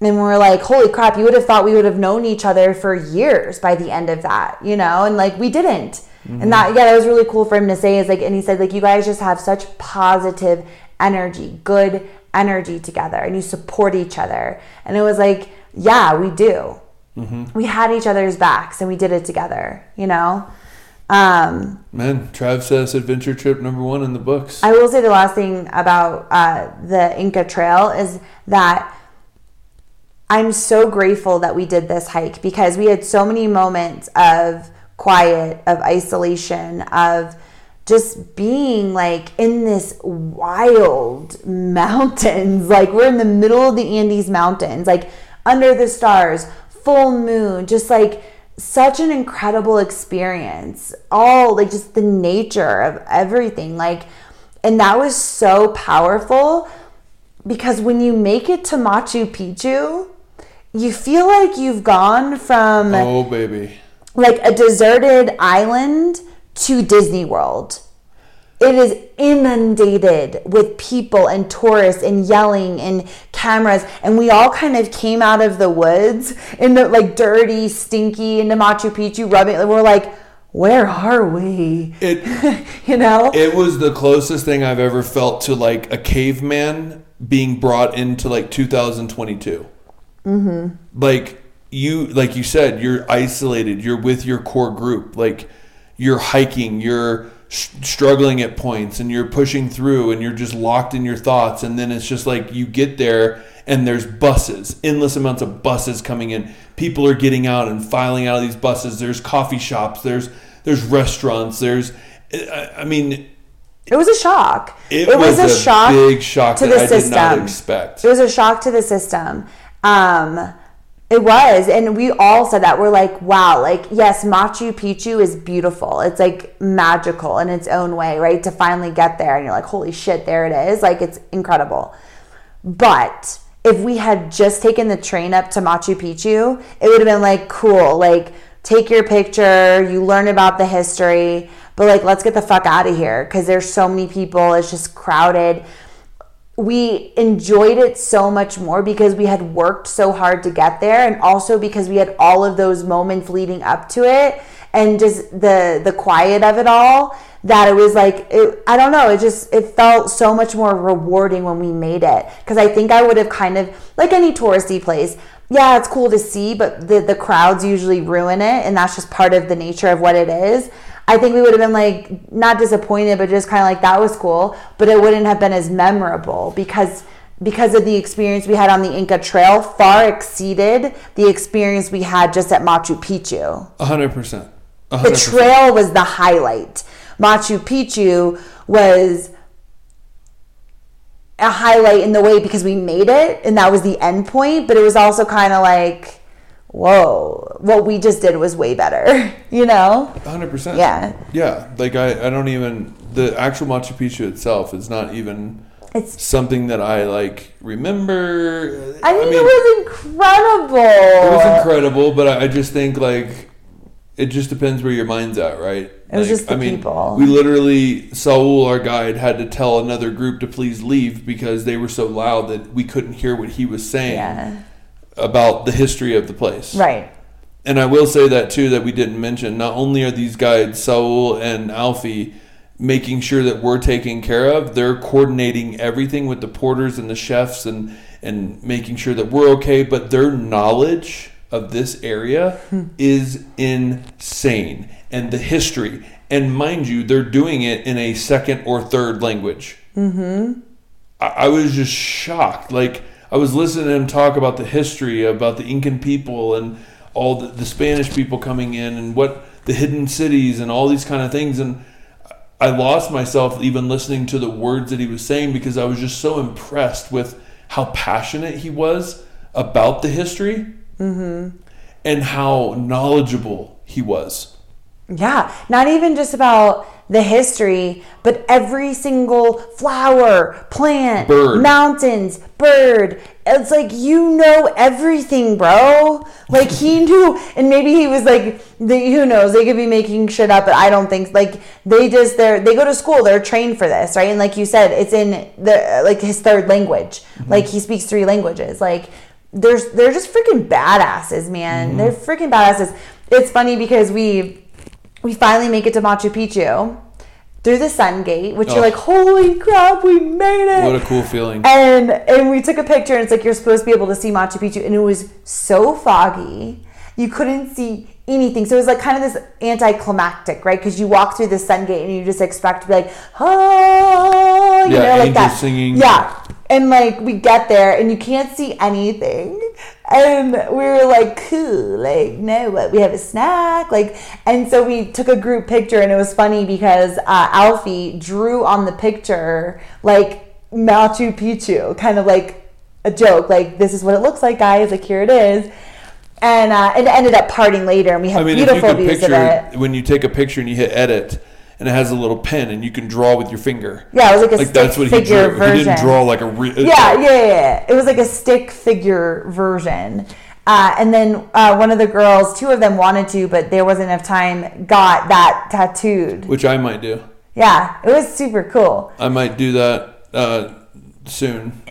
and 0.00 0.16
we're 0.16 0.36
like, 0.36 0.60
holy 0.60 0.88
crap, 0.90 1.16
you 1.16 1.24
would 1.24 1.34
have 1.34 1.46
thought 1.46 1.64
we 1.64 1.72
would 1.72 1.84
have 1.84 1.98
known 1.98 2.24
each 2.24 2.44
other 2.44 2.74
for 2.74 2.94
years 2.94 3.58
by 3.58 3.74
the 3.74 3.90
end 3.90 4.10
of 4.10 4.22
that, 4.22 4.58
you 4.62 4.76
know? 4.76 5.04
And 5.04 5.16
like 5.16 5.38
we 5.38 5.50
didn't. 5.50 6.02
And 6.42 6.52
that 6.52 6.74
yeah, 6.74 6.84
that 6.84 6.96
was 6.96 7.06
really 7.06 7.24
cool 7.24 7.44
for 7.44 7.56
him 7.56 7.68
to 7.68 7.76
say 7.76 7.98
is 7.98 8.08
like 8.08 8.20
and 8.20 8.34
he 8.34 8.42
said 8.42 8.58
like 8.58 8.72
you 8.72 8.80
guys 8.80 9.04
just 9.04 9.20
have 9.20 9.38
such 9.38 9.76
positive 9.78 10.66
energy, 10.98 11.60
good 11.64 12.08
energy 12.32 12.80
together 12.80 13.18
and 13.18 13.36
you 13.36 13.42
support 13.42 13.94
each 13.94 14.18
other. 14.18 14.60
And 14.84 14.96
it 14.96 15.02
was 15.02 15.18
like, 15.18 15.50
yeah, 15.74 16.14
we 16.14 16.30
do. 16.30 16.80
We 17.16 17.64
had 17.66 17.92
each 17.92 18.06
other's 18.06 18.36
backs 18.36 18.80
and 18.80 18.88
we 18.88 18.96
did 18.96 19.12
it 19.12 19.24
together, 19.24 19.84
you 19.96 20.06
know? 20.06 20.46
Um 21.08 21.84
man, 21.92 22.28
Trav 22.28 22.62
says 22.62 22.94
adventure 22.94 23.34
trip 23.34 23.60
number 23.60 23.82
one 23.82 24.02
in 24.02 24.14
the 24.14 24.18
books. 24.18 24.62
I 24.62 24.72
will 24.72 24.88
say 24.88 25.00
the 25.00 25.10
last 25.10 25.34
thing 25.34 25.68
about 25.72 26.26
uh, 26.30 26.70
the 26.82 27.18
Inca 27.20 27.44
Trail 27.44 27.90
is 27.90 28.20
that 28.46 28.96
I'm 30.30 30.52
so 30.52 30.90
grateful 30.90 31.38
that 31.40 31.54
we 31.54 31.66
did 31.66 31.88
this 31.88 32.08
hike 32.08 32.40
because 32.40 32.78
we 32.78 32.86
had 32.86 33.04
so 33.04 33.26
many 33.26 33.46
moments 33.46 34.08
of 34.16 34.70
quiet, 34.96 35.62
of 35.66 35.78
isolation, 35.80 36.80
of 36.82 37.36
just 37.86 38.34
being 38.34 38.94
like 38.94 39.28
in 39.38 39.64
this 39.64 40.00
wild 40.02 41.44
mountains. 41.46 42.68
Like 42.74 42.92
we're 42.92 43.08
in 43.08 43.18
the 43.18 43.24
middle 43.24 43.60
of 43.68 43.76
the 43.76 43.98
Andes 43.98 44.30
Mountains, 44.30 44.86
like 44.86 45.10
under 45.44 45.74
the 45.74 45.86
stars, 45.86 46.46
full 46.84 47.10
moon, 47.10 47.66
just 47.66 47.90
like 47.90 48.22
such 48.56 49.00
an 49.00 49.10
incredible 49.10 49.78
experience. 49.78 50.94
All 51.10 51.56
like 51.56 51.70
just 51.70 51.94
the 51.94 52.02
nature 52.02 52.82
of 52.82 53.02
everything. 53.08 53.76
Like, 53.76 54.04
and 54.62 54.78
that 54.80 54.98
was 54.98 55.16
so 55.16 55.68
powerful 55.68 56.68
because 57.46 57.80
when 57.80 58.00
you 58.00 58.12
make 58.12 58.48
it 58.48 58.64
to 58.66 58.76
Machu 58.76 59.26
Picchu, 59.26 60.08
you 60.72 60.92
feel 60.92 61.26
like 61.26 61.56
you've 61.56 61.84
gone 61.84 62.36
from 62.36 62.94
oh, 62.94 63.22
baby. 63.22 63.78
like 64.14 64.40
a 64.42 64.52
deserted 64.52 65.36
island 65.38 66.20
to 66.54 66.82
Disney 66.82 67.24
World. 67.24 67.80
It 68.64 68.74
is 68.74 68.96
inundated 69.18 70.40
with 70.46 70.78
people 70.78 71.28
and 71.28 71.50
tourists 71.50 72.02
and 72.02 72.24
yelling 72.26 72.80
and 72.80 73.08
cameras. 73.32 73.84
And 74.02 74.16
we 74.16 74.30
all 74.30 74.50
kind 74.50 74.76
of 74.76 74.90
came 74.90 75.22
out 75.22 75.42
of 75.42 75.58
the 75.58 75.68
woods 75.68 76.34
in 76.58 76.74
the 76.74 76.88
like 76.88 77.16
dirty, 77.16 77.68
stinky 77.68 78.40
into 78.40 78.54
Machu 78.54 78.90
Picchu 78.90 79.30
rubbing. 79.30 79.56
We're 79.68 79.82
like, 79.82 80.14
where 80.52 80.86
are 80.86 81.28
we? 81.28 81.94
It 82.00 82.24
You 82.86 82.96
know? 82.96 83.32
it 83.34 83.54
was 83.54 83.78
the 83.78 83.92
closest 83.92 84.44
thing 84.44 84.62
I've 84.62 84.78
ever 84.78 85.02
felt 85.02 85.42
to 85.42 85.54
like 85.54 85.92
a 85.92 85.98
caveman 85.98 87.04
being 87.26 87.58
brought 87.58 87.98
into 87.98 88.28
like 88.28 88.50
2022. 88.50 89.66
Mm-hmm. 90.24 91.00
Like 91.00 91.42
you, 91.70 92.06
like 92.06 92.36
you 92.36 92.42
said, 92.42 92.80
you're 92.80 93.10
isolated. 93.10 93.82
You're 93.82 94.00
with 94.00 94.24
your 94.24 94.38
core 94.38 94.70
group. 94.70 95.16
Like 95.16 95.50
you're 95.96 96.18
hiking. 96.18 96.80
You're 96.80 97.30
struggling 97.48 98.40
at 98.40 98.56
points, 98.56 99.00
and 99.00 99.10
you're 99.10 99.26
pushing 99.26 99.68
through, 99.68 100.10
and 100.12 100.22
you're 100.22 100.32
just 100.32 100.54
locked 100.54 100.94
in 100.94 101.04
your 101.04 101.16
thoughts. 101.16 101.62
And 101.62 101.78
then 101.78 101.92
it's 101.92 102.06
just 102.06 102.26
like 102.26 102.52
you 102.52 102.66
get 102.66 102.98
there, 102.98 103.44
and 103.66 103.86
there's 103.86 104.06
buses, 104.06 104.78
endless 104.82 105.16
amounts 105.16 105.42
of 105.42 105.62
buses 105.62 106.02
coming 106.02 106.30
in. 106.30 106.52
People 106.76 107.06
are 107.06 107.14
getting 107.14 107.46
out 107.46 107.68
and 107.68 107.84
filing 107.84 108.26
out 108.26 108.36
of 108.36 108.42
these 108.42 108.56
buses. 108.56 108.98
There's 108.98 109.20
coffee 109.20 109.58
shops. 109.58 110.02
There's 110.02 110.28
there's 110.64 110.82
restaurants. 110.84 111.58
There's, 111.60 111.92
I 112.32 112.70
I 112.78 112.84
mean, 112.84 113.28
It 113.86 113.96
was 113.96 114.08
a 114.08 114.16
shock. 114.16 114.78
it, 114.90 115.06
was, 115.06 115.38
was, 115.38 115.38
a, 115.38 115.62
shock 115.62 115.92
big 115.92 116.22
shock 116.22 116.56
to 116.56 116.66
that 116.66 116.74
the 116.74 116.82
I 116.82 116.86
system. 116.86 117.10
did 117.10 117.16
not 117.16 117.38
expect. 117.38 118.04
It 118.04 118.08
was 118.08 118.18
a 118.18 118.30
shock 118.30 118.60
to 118.62 118.70
the 118.70 118.82
system. 118.82 119.46
Um, 119.82 120.54
it 121.14 121.22
was, 121.24 121.68
and 121.68 121.96
we 121.96 122.10
all 122.10 122.44
said 122.44 122.62
that. 122.62 122.78
We're 122.78 122.90
like, 122.90 123.22
wow, 123.22 123.60
like, 123.62 123.86
yes, 123.90 124.24
Machu 124.24 124.72
Picchu 124.72 125.20
is 125.20 125.36
beautiful. 125.36 126.00
It's 126.00 126.20
like 126.20 126.60
magical 126.60 127.38
in 127.38 127.48
its 127.48 127.68
own 127.68 127.96
way, 127.96 128.18
right? 128.18 128.42
To 128.42 128.50
finally 128.50 128.90
get 128.90 129.16
there, 129.16 129.36
and 129.36 129.44
you're 129.44 129.54
like, 129.54 129.64
holy 129.64 129.92
shit, 129.92 130.26
there 130.26 130.46
it 130.46 130.52
is. 130.70 130.82
Like, 130.82 131.00
it's 131.00 131.20
incredible. 131.32 131.94
But 132.62 133.40
if 133.64 133.80
we 133.80 133.96
had 133.96 134.30
just 134.30 134.60
taken 134.62 134.88
the 134.88 134.96
train 134.96 135.32
up 135.32 135.50
to 135.52 135.60
Machu 135.60 135.94
Picchu, 135.94 136.62
it 136.80 136.88
would 136.88 137.00
have 137.00 137.08
been 137.08 137.22
like, 137.22 137.48
cool, 137.48 137.96
like, 137.96 138.32
take 138.64 138.90
your 138.90 139.04
picture, 139.04 139.88
you 139.88 140.04
learn 140.04 140.28
about 140.28 140.58
the 140.58 140.66
history. 140.66 141.48
but 141.76 141.86
like 141.86 142.04
let's 142.04 142.22
get 142.22 142.34
the 142.34 142.42
fuck 142.42 142.66
out 142.66 142.86
of 142.86 142.96
here 142.96 143.24
because 143.24 143.46
there's 143.46 143.70
so 143.70 143.88
many 143.88 144.06
people. 144.06 144.54
It's 144.54 144.70
just 144.70 144.94
crowded. 144.94 145.64
We 146.56 147.12
enjoyed 147.16 147.78
it 147.78 147.98
so 147.98 148.30
much 148.30 148.58
more 148.58 148.82
because 148.82 149.14
we 149.14 149.26
had 149.26 149.54
worked 149.54 149.88
so 149.88 150.12
hard 150.12 150.42
to 150.44 150.50
get 150.50 150.80
there, 150.80 151.06
and 151.06 151.20
also 151.20 151.58
because 151.58 151.88
we 151.88 151.96
had 151.96 152.14
all 152.18 152.44
of 152.44 152.56
those 152.56 152.84
moments 152.84 153.28
leading 153.28 153.62
up 153.62 153.88
to 153.90 154.04
it, 154.04 154.40
and 154.72 154.98
just 154.98 155.30
the 155.32 155.80
the 155.82 155.92
quiet 155.92 156.42
of 156.42 156.58
it 156.58 156.66
all. 156.66 157.18
That 157.42 157.68
it 157.68 157.74
was 157.74 157.94
like 157.94 158.26
it, 158.30 158.62
I 158.66 158.76
don't 158.76 158.92
know. 158.92 159.10
It 159.10 159.20
just 159.20 159.52
it 159.52 159.76
felt 159.76 160.10
so 160.10 160.34
much 160.34 160.54
more 160.54 160.74
rewarding 160.74 161.44
when 161.44 161.58
we 161.58 161.72
made 161.72 162.02
it 162.02 162.26
because 162.40 162.56
I 162.56 162.68
think 162.68 162.90
I 162.90 163.02
would 163.02 163.18
have 163.18 163.28
kind 163.28 163.58
of 163.58 163.92
like 163.96 164.12
any 164.12 164.32
touristy 164.32 164.80
place 164.80 165.18
yeah, 165.50 165.76
it's 165.78 165.88
cool 165.88 166.10
to 166.10 166.18
see, 166.18 166.54
but 166.54 166.88
the, 166.88 167.00
the 167.00 167.14
crowds 167.14 167.64
usually 167.64 168.00
ruin 168.00 168.40
it, 168.40 168.64
and 168.64 168.76
that's 168.76 168.94
just 168.94 169.10
part 169.10 169.34
of 169.34 169.48
the 169.48 169.56
nature 169.56 169.88
of 169.88 170.00
what 170.00 170.16
it 170.16 170.28
is. 170.28 170.70
I 171.06 171.18
think 171.18 171.34
we 171.34 171.42
would 171.42 171.52
have 171.52 171.60
been 171.60 171.72
like 171.72 172.32
not 172.32 172.58
disappointed, 172.58 173.18
but 173.18 173.28
just 173.28 173.48
kind 173.48 173.62
of 173.62 173.66
like 173.66 173.82
that 173.82 174.00
was 174.00 174.16
cool, 174.16 174.56
but 174.78 174.88
it 174.88 175.00
wouldn't 175.00 175.26
have 175.26 175.38
been 175.38 175.52
as 175.52 175.70
memorable 175.70 176.52
because 176.56 177.04
because 177.42 177.74
of 177.74 177.84
the 177.84 177.96
experience 177.96 178.46
we 178.46 178.54
had 178.54 178.70
on 178.70 178.80
the 178.80 178.96
Inca 178.96 179.18
Trail 179.18 179.60
far 179.60 180.08
exceeded 180.08 180.94
the 181.14 181.28
experience 181.28 181.90
we 181.90 182.02
had 182.02 182.32
just 182.32 182.52
at 182.52 182.62
Machu 182.62 182.96
Picchu. 182.96 183.70
A 183.78 183.84
hundred 183.84 184.12
percent. 184.12 184.50
The 184.90 185.10
trail 185.10 185.74
was 185.74 185.92
the 185.92 186.04
highlight. 186.04 186.84
Machu 187.18 187.58
Picchu 187.58 188.40
was 188.66 189.30
a 191.38 191.50
highlight 191.50 192.00
in 192.00 192.12
the 192.12 192.22
way 192.22 192.40
because 192.40 192.62
we 192.62 192.76
made 192.76 193.08
it 193.08 193.40
and 193.44 193.56
that 193.58 193.70
was 193.72 193.82
the 193.82 193.98
end 194.00 194.26
point, 194.28 194.68
but 194.68 194.76
it 194.76 194.82
was 194.82 194.94
also 194.96 195.24
kind 195.24 195.52
of 195.52 195.62
like, 195.62 196.20
whoa, 196.74 197.56
what 197.60 197.86
we 197.86 197.98
just 197.98 198.20
did 198.20 198.36
was 198.36 198.56
way 198.56 198.74
better, 198.74 199.32
you 199.50 199.64
know? 199.64 200.06
Hundred 200.24 200.50
percent. 200.50 200.76
Yeah. 200.76 201.12
Yeah. 201.32 201.70
Like 201.78 201.94
I, 201.94 202.26
I 202.26 202.30
don't 202.30 202.48
even 202.48 202.92
the 203.12 203.38
actual 203.38 203.68
Machu 203.68 203.92
Picchu 203.94 204.26
itself 204.28 204.74
is 204.74 204.90
not 204.90 205.14
even 205.14 205.64
It's 205.94 206.20
something 206.22 206.66
that 206.66 206.80
I 206.80 207.04
like 207.04 207.52
remember. 207.60 208.98
I 209.02 209.12
mean, 209.12 209.28
it 209.32 209.42
was 209.42 209.86
incredible. 209.86 210.76
it 210.76 211.30
was 211.36 211.58
incredible, 211.58 212.12
but 212.12 212.26
I, 212.28 212.44
I 212.44 212.48
just 212.48 212.72
think 212.72 212.98
like 212.98 213.50
it 214.16 214.26
just 214.26 214.50
depends 214.50 214.82
where 214.82 214.92
your 214.92 215.04
mind's 215.06 215.38
at, 215.38 215.58
right? 215.60 215.90
It 216.10 216.18
was 216.18 216.28
Like, 216.28 216.36
just 216.36 216.48
the 216.48 216.54
I 216.54 216.56
mean, 216.56 216.76
people. 216.76 217.16
We 217.18 217.26
literally 217.26 218.12
Saul, 218.14 218.66
our 218.66 218.78
guide, 218.80 219.16
had 219.16 219.38
to 219.38 219.46
tell 219.46 219.78
another 219.80 220.10
group 220.10 220.40
to 220.40 220.46
please 220.46 220.82
leave 220.82 221.24
because 221.26 221.64
they 221.64 221.76
were 221.76 221.88
so 221.88 222.06
loud 222.06 222.48
that 222.48 222.72
we 222.74 222.84
couldn't 222.84 223.14
hear 223.14 223.34
what 223.36 223.50
he 223.50 223.64
was 223.66 223.88
saying 223.88 224.14
Yeah. 224.14 224.62
About 225.16 225.66
the 225.66 225.72
history 225.72 226.16
of 226.16 226.26
the 226.26 226.34
place. 226.34 226.74
Right. 226.74 227.10
And 227.64 227.80
I 227.80 227.86
will 227.86 228.06
say 228.06 228.28
that 228.28 228.50
too 228.50 228.68
that 228.70 228.84
we 228.84 228.92
didn't 228.92 229.20
mention. 229.20 229.56
Not 229.56 229.74
only 229.74 230.04
are 230.04 230.10
these 230.10 230.36
guides 230.36 230.82
Saul 230.82 231.36
and 231.38 231.70
Alfie 231.70 232.34
making 232.78 233.20
sure 233.20 233.42
that 233.42 233.62
we're 233.62 233.78
taken 233.78 234.20
care 234.20 234.52
of, 234.52 234.74
they're 234.74 235.00
coordinating 235.00 235.80
everything 235.80 236.26
with 236.26 236.40
the 236.40 236.48
porters 236.48 236.98
and 236.98 237.08
the 237.08 237.14
chefs 237.14 237.66
and 237.66 237.96
and 238.22 238.62
making 238.62 238.96
sure 238.96 239.14
that 239.14 239.30
we're 239.30 239.48
okay. 239.50 239.82
But 239.82 240.10
their 240.10 240.30
knowledge 240.30 241.30
of 241.50 241.70
this 241.70 242.02
area 242.02 242.52
hmm. 242.70 242.88
is 242.98 243.44
insane, 243.56 244.88
and 245.10 245.30
the 245.30 245.38
history. 245.38 246.04
And 246.30 246.54
mind 246.54 246.88
you, 246.88 247.04
they're 247.04 247.22
doing 247.22 247.62
it 247.62 247.86
in 247.86 247.96
a 247.96 248.14
second 248.14 248.64
or 248.66 248.82
third 248.82 249.22
language. 249.22 249.76
Mm-hmm. 249.94 250.60
I, 251.20 251.26
I 251.26 251.48
was 251.48 251.72
just 251.72 251.92
shocked. 251.92 252.72
Like 252.72 253.02
I 253.34 253.36
was 253.36 253.52
listening 253.52 253.86
to 253.86 253.90
him 253.90 254.06
talk 254.06 254.36
about 254.36 254.58
the 254.58 254.64
history, 254.64 255.24
about 255.24 255.56
the 255.56 255.64
Incan 255.64 255.98
people, 255.98 256.54
and 256.54 256.78
all 257.14 257.40
the, 257.40 257.48
the 257.48 257.64
Spanish 257.64 258.14
people 258.14 258.38
coming 258.38 258.74
in, 258.74 258.94
and 258.94 259.16
what 259.16 259.44
the 259.64 259.72
hidden 259.72 260.06
cities, 260.06 260.60
and 260.60 260.70
all 260.70 260.86
these 260.86 261.04
kind 261.04 261.20
of 261.20 261.32
things. 261.32 261.58
And 261.58 261.84
I 262.60 262.70
lost 262.70 263.10
myself 263.10 263.60
even 263.60 263.88
listening 263.88 264.26
to 264.26 264.38
the 264.38 264.48
words 264.48 264.90
that 264.92 265.00
he 265.00 265.08
was 265.08 265.26
saying 265.26 265.52
because 265.52 265.76
I 265.76 265.82
was 265.82 265.98
just 265.98 266.20
so 266.20 266.38
impressed 266.38 267.10
with 267.10 267.42
how 267.66 267.86
passionate 267.86 268.58
he 268.58 268.70
was 268.70 269.26
about 269.52 270.02
the 270.02 270.10
history, 270.10 270.66
mm-hmm. 271.00 271.56
and 272.04 272.22
how 272.22 272.74
knowledgeable 272.78 273.80
he 273.84 274.00
was. 274.00 274.56
Yeah, 275.08 275.52
not 275.68 275.88
even 275.88 276.14
just 276.14 276.34
about 276.34 276.86
the 277.08 277.22
history, 277.22 278.02
but 278.22 278.44
every 278.48 278.94
single 278.94 279.54
flower, 279.58 280.66
plant, 280.70 281.28
Bird. 281.28 281.62
mountains, 281.62 282.38
bird. 282.56 283.20
It's 283.46 283.70
like 283.70 283.92
you 283.92 284.30
know 284.30 284.72
everything, 284.74 285.58
bro. 285.58 286.26
Like 286.48 286.70
he 286.70 287.00
knew, 287.04 287.38
and 287.56 287.68
maybe 287.68 287.92
he 287.92 288.06
was 288.06 288.24
like, 288.24 288.62
the, 288.78 288.98
who 289.12 289.26
knows? 289.26 289.52
They 289.52 289.66
could 289.66 289.76
be 289.76 289.86
making 289.86 290.28
shit 290.28 290.50
up, 290.50 290.64
but 290.64 290.74
I 290.74 290.88
don't 290.88 291.08
think 291.10 291.34
like 291.34 291.60
they 291.84 292.08
just 292.08 292.38
they're 292.38 292.60
they 292.60 292.74
go 292.74 292.84
to 292.84 292.94
school, 292.94 293.22
they're 293.22 293.42
trained 293.42 293.76
for 293.76 293.86
this, 293.86 294.16
right? 294.16 294.30
And 294.30 294.38
like 294.38 294.56
you 294.56 294.64
said, 294.64 294.90
it's 294.90 295.12
in 295.12 295.30
the 295.62 296.02
like 296.04 296.20
his 296.20 296.40
third 296.40 296.68
language. 296.68 297.20
Mm-hmm. 297.20 297.50
Like 297.50 297.66
he 297.66 297.80
speaks 297.80 298.06
three 298.06 298.24
languages. 298.24 298.80
Like 298.80 299.10
there's 299.52 299.90
they're 299.90 300.12
just 300.12 300.32
freaking 300.32 300.66
badasses, 300.66 301.50
man. 301.50 301.88
Mm-hmm. 301.90 301.98
They're 301.98 302.12
freaking 302.12 302.50
badasses. 302.50 302.96
It's 303.30 303.50
funny 303.50 303.76
because 303.76 304.10
we 304.10 304.63
we 305.24 305.34
finally 305.34 305.68
make 305.68 305.86
it 305.86 305.92
to 305.94 306.00
Machu 306.02 306.30
Picchu 306.30 306.96
through 307.64 307.78
the 307.78 307.88
Sun 307.88 308.22
Gate, 308.24 308.54
which 308.54 308.68
Oh. 308.70 308.74
you're 308.74 308.82
like, 308.84 308.94
holy 308.94 309.54
crap, 309.54 310.04
we 310.04 310.20
made 310.20 310.68
it. 310.78 310.84
What 310.84 310.94
a 310.94 311.00
cool 311.00 311.22
feeling! 311.22 311.62
and 311.64 312.10
and 312.10 312.50
we 312.50 312.60
took 312.62 312.78
a 312.78 312.84
picture 312.84 313.14
and 313.14 313.22
it's 313.22 313.32
like 313.32 313.42
you're 313.42 313.54
supposed 313.54 313.80
to 313.82 313.86
be 313.86 313.92
able 313.92 314.06
to 314.08 314.14
see 314.14 314.30
Machu 314.30 314.58
Picchu 314.58 314.84
and 314.86 314.94
it 314.94 314.98
was 315.00 315.30
so 315.44 315.94
foggy. 315.96 316.80
You 317.16 317.28
couldn't 317.28 317.74
see 317.74 318.08
anything. 318.28 318.66
So 318.66 318.74
it 318.74 318.78
was 318.78 318.86
like 318.86 318.98
kind 318.98 319.16
of 319.22 319.22
this 319.32 319.42
anticlimactic, 319.62 320.64
right? 320.64 320.78
Because 320.78 320.98
you 321.00 321.06
walk 321.06 321.36
through 321.36 321.46
the 321.48 321.58
Sun 321.58 321.86
Gate 321.86 322.04
and 322.04 322.12
you 322.14 322.24
just 322.24 322.40
expect 322.40 322.82
to 322.82 322.88
be 322.88 322.94
like, 322.94 323.10
oh, 323.40 324.84
you 324.88 324.94
Yeah, 324.96 325.16
know, 325.16 325.24
like 325.24 325.34
that. 325.34 325.56
singing. 325.56 325.96
Yeah. 325.96 326.34
And 326.70 326.90
like 326.90 327.20
we 327.20 327.34
get 327.34 327.68
there 327.68 327.96
and 327.98 328.10
you 328.10 328.16
can't 328.16 328.54
see 328.56 328.76
anything. 328.80 329.60
And 330.14 330.52
we 330.52 330.84
were 330.84 331.06
like, 331.06 331.48
cool, 331.48 331.98
like, 331.98 332.34
no, 332.34 332.70
what? 332.70 332.92
We 332.92 333.00
have 333.00 333.12
a 333.12 333.18
snack. 333.18 333.90
Like, 333.90 334.16
and 334.46 334.68
so 334.68 334.86
we 334.86 335.10
took 335.10 335.26
a 335.26 335.34
group 335.34 335.66
picture 335.66 336.00
and 336.00 336.12
it 336.12 336.14
was 336.14 336.32
funny 336.32 336.64
because 336.64 337.18
uh, 337.18 337.48
Alfie 337.50 338.16
drew 338.20 338.64
on 338.64 338.84
the 338.84 338.92
picture 338.92 339.80
like 340.04 340.70
Machu 340.70 341.36
Picchu, 341.36 341.98
kind 341.98 342.20
of 342.20 342.26
like 342.26 342.70
a 343.04 343.10
joke, 343.10 343.48
like, 343.48 343.76
this 343.76 343.92
is 343.92 344.04
what 344.04 344.14
it 344.14 344.20
looks 344.20 344.40
like, 344.40 344.60
guys. 344.60 344.92
Like, 344.92 345.02
here 345.02 345.22
it 345.22 345.30
is. 345.30 345.68
And, 346.40 346.72
uh, 346.72 346.92
it 346.96 347.06
ended 347.08 347.34
up 347.34 347.48
parting 347.48 347.84
later 347.84 348.12
and 348.12 348.22
we 348.22 348.30
had 348.30 348.42
I 348.42 348.44
mean, 348.44 348.56
beautiful 348.56 348.94
views 348.94 349.14
of 349.14 349.30
picture 349.30 349.70
it. 349.72 349.76
when 349.76 349.94
you 349.94 350.02
take 350.02 350.22
a 350.22 350.28
picture 350.28 350.60
and 350.60 350.70
you 350.70 350.76
hit 350.76 350.92
edit, 350.92 351.44
and 351.78 351.88
it 351.88 351.92
has 351.92 352.10
a 352.10 352.14
little 352.14 352.38
pen, 352.38 352.70
and 352.70 352.84
you 352.84 352.90
can 352.90 353.08
draw 353.08 353.36
with 353.36 353.50
your 353.50 353.58
finger. 353.58 354.06
Yeah, 354.12 354.30
it 354.30 354.34
was 354.34 354.42
like 354.42 354.52
a 354.52 354.56
like 354.56 354.66
stick 354.66 354.74
that's 354.74 354.96
what 354.96 355.08
he 355.08 355.10
figure 355.10 355.48
drew. 355.48 355.58
version. 355.58 355.78
He 355.78 355.84
didn't 355.84 356.00
draw 356.00 356.22
like 356.22 356.40
a 356.40 356.46
real. 356.46 356.78
yeah, 356.78 357.14
yeah, 357.14 357.20
yeah, 357.20 357.46
yeah. 357.46 357.86
It 357.88 357.94
was 357.94 358.06
like 358.06 358.18
a 358.18 358.24
stick 358.24 358.70
figure 358.70 359.44
version. 359.48 360.26
Uh, 360.66 360.94
and 360.98 361.12
then 361.12 361.46
uh, 361.52 361.76
one 361.76 361.90
of 361.90 361.98
the 361.98 362.06
girls, 362.06 362.58
two 362.58 362.70
of 362.70 362.80
them 362.80 362.96
wanted 362.96 363.28
to, 363.28 363.46
but 363.48 363.70
there 363.70 363.84
wasn't 363.84 364.04
enough 364.04 364.22
time, 364.22 364.86
got 364.86 365.28
that 365.28 365.68
tattooed. 365.70 366.46
Which 366.46 366.64
I 366.64 366.78
might 366.78 367.02
do. 367.02 367.22
Yeah, 367.54 367.98
it 368.02 368.10
was 368.10 368.32
super 368.32 368.64
cool. 368.64 369.12
I 369.18 369.28
might 369.28 369.58
do 369.58 369.72
that 369.72 370.26
uh, 370.32 370.74
soon. 371.26 371.82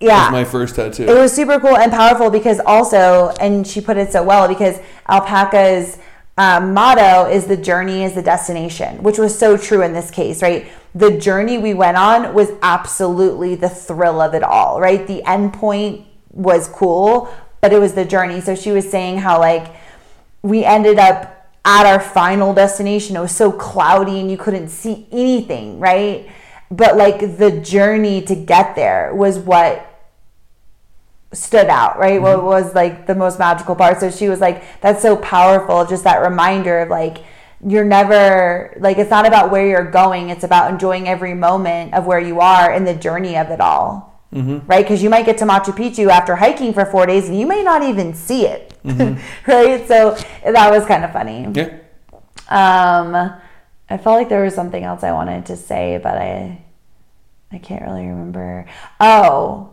Yeah. 0.00 0.28
My 0.30 0.44
first 0.44 0.76
tattoo. 0.76 1.04
It 1.04 1.14
was 1.14 1.32
super 1.32 1.58
cool 1.58 1.76
and 1.76 1.90
powerful 1.90 2.30
because 2.30 2.60
also, 2.60 3.32
and 3.40 3.66
she 3.66 3.80
put 3.80 3.96
it 3.96 4.12
so 4.12 4.22
well, 4.22 4.46
because 4.46 4.78
Alpaca's 5.08 5.98
um, 6.38 6.72
motto 6.72 7.28
is 7.28 7.46
the 7.46 7.56
journey 7.56 8.04
is 8.04 8.14
the 8.14 8.22
destination, 8.22 9.02
which 9.02 9.18
was 9.18 9.36
so 9.36 9.56
true 9.56 9.82
in 9.82 9.92
this 9.92 10.10
case, 10.10 10.40
right? 10.40 10.68
The 10.94 11.18
journey 11.18 11.58
we 11.58 11.74
went 11.74 11.96
on 11.96 12.32
was 12.32 12.52
absolutely 12.62 13.56
the 13.56 13.68
thrill 13.68 14.20
of 14.20 14.34
it 14.34 14.44
all, 14.44 14.80
right? 14.80 15.04
The 15.06 15.22
end 15.24 15.52
point 15.52 16.06
was 16.30 16.68
cool, 16.68 17.28
but 17.60 17.72
it 17.72 17.80
was 17.80 17.94
the 17.94 18.04
journey. 18.04 18.40
So 18.40 18.54
she 18.54 18.70
was 18.70 18.88
saying 18.88 19.18
how, 19.18 19.40
like, 19.40 19.74
we 20.42 20.64
ended 20.64 20.98
up 20.98 21.50
at 21.64 21.86
our 21.86 22.00
final 22.00 22.54
destination. 22.54 23.16
It 23.16 23.20
was 23.20 23.34
so 23.34 23.50
cloudy 23.50 24.20
and 24.20 24.30
you 24.30 24.38
couldn't 24.38 24.68
see 24.68 25.08
anything, 25.10 25.80
right? 25.80 26.30
But 26.70 26.96
like 26.96 27.36
the 27.38 27.60
journey 27.60 28.22
to 28.22 28.34
get 28.34 28.76
there 28.76 29.14
was 29.14 29.38
what 29.38 29.87
stood 31.32 31.66
out, 31.66 31.98
right? 31.98 32.20
What 32.20 32.38
mm-hmm. 32.38 32.46
was 32.46 32.74
like 32.74 33.06
the 33.06 33.14
most 33.14 33.38
magical 33.38 33.74
part. 33.74 34.00
So 34.00 34.10
she 34.10 34.28
was 34.28 34.40
like, 34.40 34.80
that's 34.80 35.02
so 35.02 35.16
powerful, 35.16 35.84
just 35.86 36.04
that 36.04 36.18
reminder 36.18 36.80
of 36.80 36.88
like, 36.88 37.18
you're 37.66 37.84
never 37.84 38.76
like 38.78 38.98
it's 38.98 39.10
not 39.10 39.26
about 39.26 39.50
where 39.50 39.66
you're 39.66 39.90
going 39.90 40.30
it's 40.30 40.44
about 40.44 40.70
enjoying 40.70 41.08
every 41.08 41.34
moment 41.34 41.92
of 41.92 42.06
where 42.06 42.20
you 42.20 42.38
are 42.38 42.70
and 42.70 42.86
the 42.86 42.94
journey 42.94 43.36
of 43.36 43.50
it 43.50 43.60
all 43.60 44.22
mm-hmm. 44.32 44.64
right 44.68 44.84
because 44.84 45.02
you 45.02 45.10
might 45.10 45.26
get 45.26 45.36
to 45.36 45.44
machu 45.44 45.72
picchu 45.72 46.08
after 46.08 46.36
hiking 46.36 46.72
for 46.72 46.86
four 46.86 47.04
days 47.04 47.28
and 47.28 47.36
you 47.36 47.48
may 47.48 47.64
not 47.64 47.82
even 47.82 48.14
see 48.14 48.46
it 48.46 48.78
mm-hmm. 48.84 49.20
right 49.50 49.88
so 49.88 50.16
that 50.44 50.70
was 50.70 50.86
kind 50.86 51.04
of 51.04 51.12
funny 51.12 51.48
yeah. 51.52 51.80
um, 52.48 53.40
I 53.90 53.96
felt 53.96 54.18
like 54.18 54.28
there 54.28 54.44
was 54.44 54.54
something 54.54 54.84
else 54.84 55.02
I 55.02 55.12
wanted 55.12 55.46
to 55.46 55.56
say, 55.56 55.98
but 56.02 56.18
I 56.18 56.62
I 57.50 57.58
can't 57.58 57.82
really 57.82 58.06
remember. 58.06 58.66
Oh, 59.00 59.70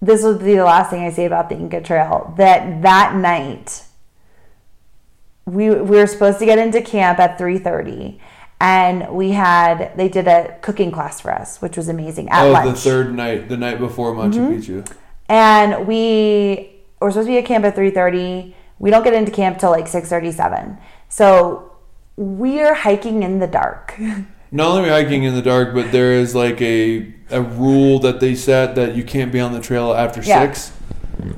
this 0.00 0.22
would 0.22 0.38
be 0.40 0.54
the 0.54 0.64
last 0.64 0.90
thing 0.90 1.02
I 1.04 1.10
say 1.10 1.24
about 1.24 1.48
the 1.48 1.56
Inca 1.56 1.80
Trail. 1.80 2.34
That 2.36 2.82
that 2.82 3.14
night, 3.16 3.82
we 5.46 5.70
we 5.70 5.96
were 5.98 6.06
supposed 6.06 6.38
to 6.40 6.44
get 6.46 6.58
into 6.58 6.82
camp 6.82 7.18
at 7.18 7.38
3:30 7.38 8.18
and 8.60 9.08
we 9.10 9.30
had 9.32 9.92
they 9.96 10.08
did 10.08 10.26
a 10.26 10.58
cooking 10.62 10.90
class 10.90 11.20
for 11.20 11.32
us, 11.32 11.60
which 11.60 11.76
was 11.76 11.88
amazing 11.88 12.28
at 12.30 12.46
oh, 12.46 12.50
lunch. 12.52 12.74
the 12.74 12.80
third 12.80 13.14
night, 13.14 13.48
the 13.48 13.56
night 13.56 13.78
before 13.78 14.12
Machu 14.14 14.34
Mm-hmm. 14.34 14.52
Picchu. 14.54 14.92
and 15.28 15.86
we 15.86 16.70
were 17.00 17.10
supposed 17.10 17.26
to 17.26 17.32
be 17.32 17.38
at 17.38 17.44
camp 17.44 17.64
at 17.64 17.76
3.30 17.76 18.54
we 18.78 18.90
don't 18.90 19.04
get 19.04 19.12
into 19.14 19.30
camp 19.30 19.58
till 19.58 19.70
like 19.70 19.84
6.37 19.86 20.78
so 21.08 21.72
we're 22.16 22.74
hiking 22.74 23.22
in 23.22 23.38
the 23.38 23.46
dark 23.46 23.94
Not 24.52 24.68
only 24.68 24.80
are 24.80 24.84
we 24.84 24.88
hiking 24.90 25.24
in 25.24 25.34
the 25.34 25.42
dark, 25.42 25.74
but 25.74 25.90
there 25.92 26.12
is 26.12 26.34
like 26.34 26.62
a 26.62 27.12
a 27.30 27.42
rule 27.42 27.98
that 28.00 28.20
they 28.20 28.34
set 28.34 28.74
that 28.76 28.94
you 28.94 29.02
can't 29.04 29.32
be 29.32 29.40
on 29.40 29.52
the 29.52 29.60
trail 29.60 29.92
after 29.92 30.20
Yeah. 30.22 30.40
six. 30.42 30.72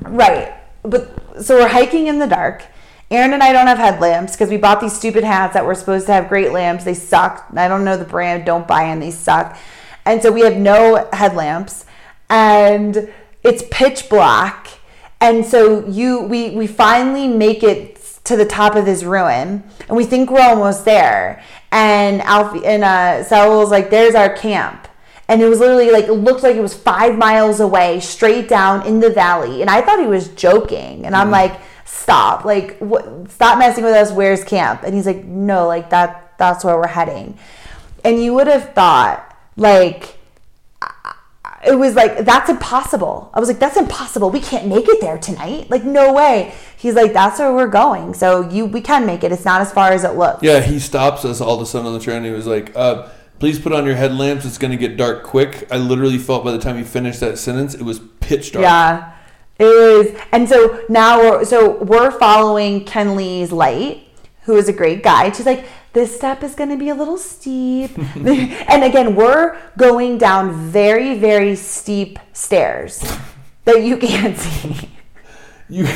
right. 0.01 0.53
But 0.83 1.11
so 1.41 1.55
we're 1.57 1.67
hiking 1.67 2.07
in 2.07 2.19
the 2.19 2.27
dark. 2.27 2.63
Aaron 3.11 3.33
and 3.33 3.41
i 3.41 3.51
don't 3.51 3.65
have 3.65 3.79
headlamps 3.79 4.33
because 4.33 4.49
we 4.49 4.57
bought 4.57 4.79
these 4.81 4.93
stupid 4.95 5.23
hats 5.23 5.55
that 5.55 5.65
were 5.65 5.73
supposed 5.73 6.05
to 6.05 6.13
have 6.13 6.29
great 6.29 6.51
lamps. 6.51 6.83
They 6.83 6.93
suck. 6.93 7.47
I 7.55 7.67
don't 7.67 7.83
know 7.83 7.97
the 7.97 8.05
brand. 8.05 8.45
Don't 8.45 8.67
buy 8.67 8.83
them 8.83 8.99
they 8.99 9.09
suck. 9.11 9.57
And 10.05 10.21
so 10.21 10.31
we 10.31 10.41
have 10.41 10.55
no 10.57 11.07
headlamps. 11.11 11.85
And 12.29 13.11
it's 13.43 13.63
pitch 13.71 14.09
black. 14.09 14.67
And 15.21 15.45
so 15.45 15.87
you 15.87 16.21
we 16.21 16.51
we 16.51 16.67
finally 16.67 17.27
make 17.27 17.63
it 17.63 17.95
to 18.25 18.37
the 18.37 18.45
top 18.45 18.75
of 18.75 18.85
this 18.85 19.03
ruin 19.03 19.63
and 19.87 19.97
we 19.97 20.05
think 20.05 20.29
we're 20.29 20.41
almost 20.41 20.85
there. 20.85 21.41
And 21.71 22.21
alfie 22.21 22.63
and 22.65 22.83
uh 22.83 23.23
Saul's 23.23 23.71
like 23.71 23.89
there's 23.89 24.13
our 24.13 24.29
camp 24.29 24.87
and 25.29 25.43
it 25.43 25.47
was 25.47 25.59
literally 25.59 25.91
like 25.91 26.05
it 26.05 26.13
looked 26.13 26.43
like 26.43 26.55
it 26.55 26.61
was 26.61 26.73
five 26.73 27.15
miles 27.15 27.59
away 27.59 27.99
straight 27.99 28.49
down 28.49 28.85
in 28.85 28.99
the 28.99 29.11
valley. 29.11 29.61
And 29.61 29.69
i 29.69 29.79
thought 29.79 29.99
he 29.99 30.07
was 30.07 30.27
joking. 30.29 31.05
And 31.05 31.15
i'm 31.15 31.31
like 31.31 31.57
stop. 31.85 32.43
Like 32.43 32.77
what 32.79 33.29
stop 33.31 33.59
messing 33.59 33.83
with 33.83 33.93
us. 33.93 34.11
Where's 34.11 34.43
camp? 34.43 34.83
And 34.83 34.93
he's 34.93 35.05
like 35.05 35.23
no 35.23 35.67
like 35.67 35.91
that 35.91 36.33
that's 36.37 36.65
where 36.65 36.75
we're 36.75 36.87
heading. 36.87 37.37
And 38.03 38.21
you 38.21 38.33
would 38.33 38.47
have 38.47 38.73
thought 38.73 39.37
like 39.55 40.17
it 41.67 41.77
was 41.77 41.93
like 41.93 42.25
that's 42.25 42.49
impossible. 42.49 43.29
I 43.33 43.39
was 43.39 43.49
like 43.49 43.59
that's 43.59 43.77
impossible. 43.77 44.31
We 44.31 44.39
can't 44.39 44.65
make 44.65 44.87
it 44.89 44.99
there 44.99 45.19
tonight. 45.19 45.69
Like 45.69 45.83
no 45.83 46.11
way. 46.11 46.55
He's 46.77 46.95
like 46.95 47.13
that's 47.13 47.37
where 47.37 47.53
we're 47.53 47.67
going. 47.67 48.15
So 48.15 48.49
you 48.49 48.65
we 48.65 48.81
can 48.81 49.05
make 49.05 49.23
it. 49.23 49.31
It's 49.31 49.45
not 49.45 49.61
as 49.61 49.71
far 49.71 49.91
as 49.91 50.03
it 50.03 50.15
looks. 50.15 50.41
Yeah, 50.41 50.61
he 50.61 50.79
stops 50.79 51.23
us 51.23 51.39
all 51.39 51.55
of 51.55 51.61
a 51.61 51.65
sudden 51.67 51.85
on 51.85 51.93
the 51.93 51.99
train. 51.99 52.17
And 52.17 52.25
he 52.25 52.31
was 52.31 52.47
like, 52.47 52.75
uh, 52.75 53.09
please 53.39 53.59
put 53.59 53.71
on 53.71 53.85
your 53.85 53.95
headlamps. 53.95 54.45
It's 54.45 54.57
going 54.57 54.71
to 54.71 54.77
get 54.77 54.97
dark 54.97 55.23
quick. 55.23 55.67
I 55.71 55.77
literally 55.77 56.17
felt 56.17 56.43
by 56.43 56.51
the 56.51 56.59
time 56.59 56.77
he 56.77 56.83
finished 56.83 57.19
that 57.21 57.37
sentence, 57.37 57.73
it 57.73 57.83
was 57.83 57.99
pitch 58.19 58.51
dark. 58.51 58.63
Yeah, 58.63 59.13
it 59.57 59.63
is. 59.65 60.21
And 60.31 60.47
so 60.47 60.83
now 60.89 61.19
we're 61.19 61.45
so 61.45 61.81
we're 61.83 62.11
following 62.11 62.85
Kinley's 62.85 63.51
light, 63.51 64.07
who 64.43 64.55
is 64.57 64.67
a 64.69 64.73
great 64.73 65.03
guy. 65.03 65.31
She's 65.31 65.45
like, 65.45 65.65
this 65.93 66.15
step 66.15 66.43
is 66.43 66.53
going 66.53 66.69
to 66.69 66.77
be 66.77 66.89
a 66.89 66.95
little 66.95 67.17
steep, 67.17 67.97
and 68.15 68.83
again, 68.83 69.15
we're 69.15 69.57
going 69.77 70.17
down 70.17 70.53
very 70.69 71.17
very 71.17 71.55
steep 71.55 72.19
stairs 72.33 73.03
that 73.65 73.83
you 73.83 73.97
can't 73.97 74.37
see. 74.47 74.89
You 75.69 75.87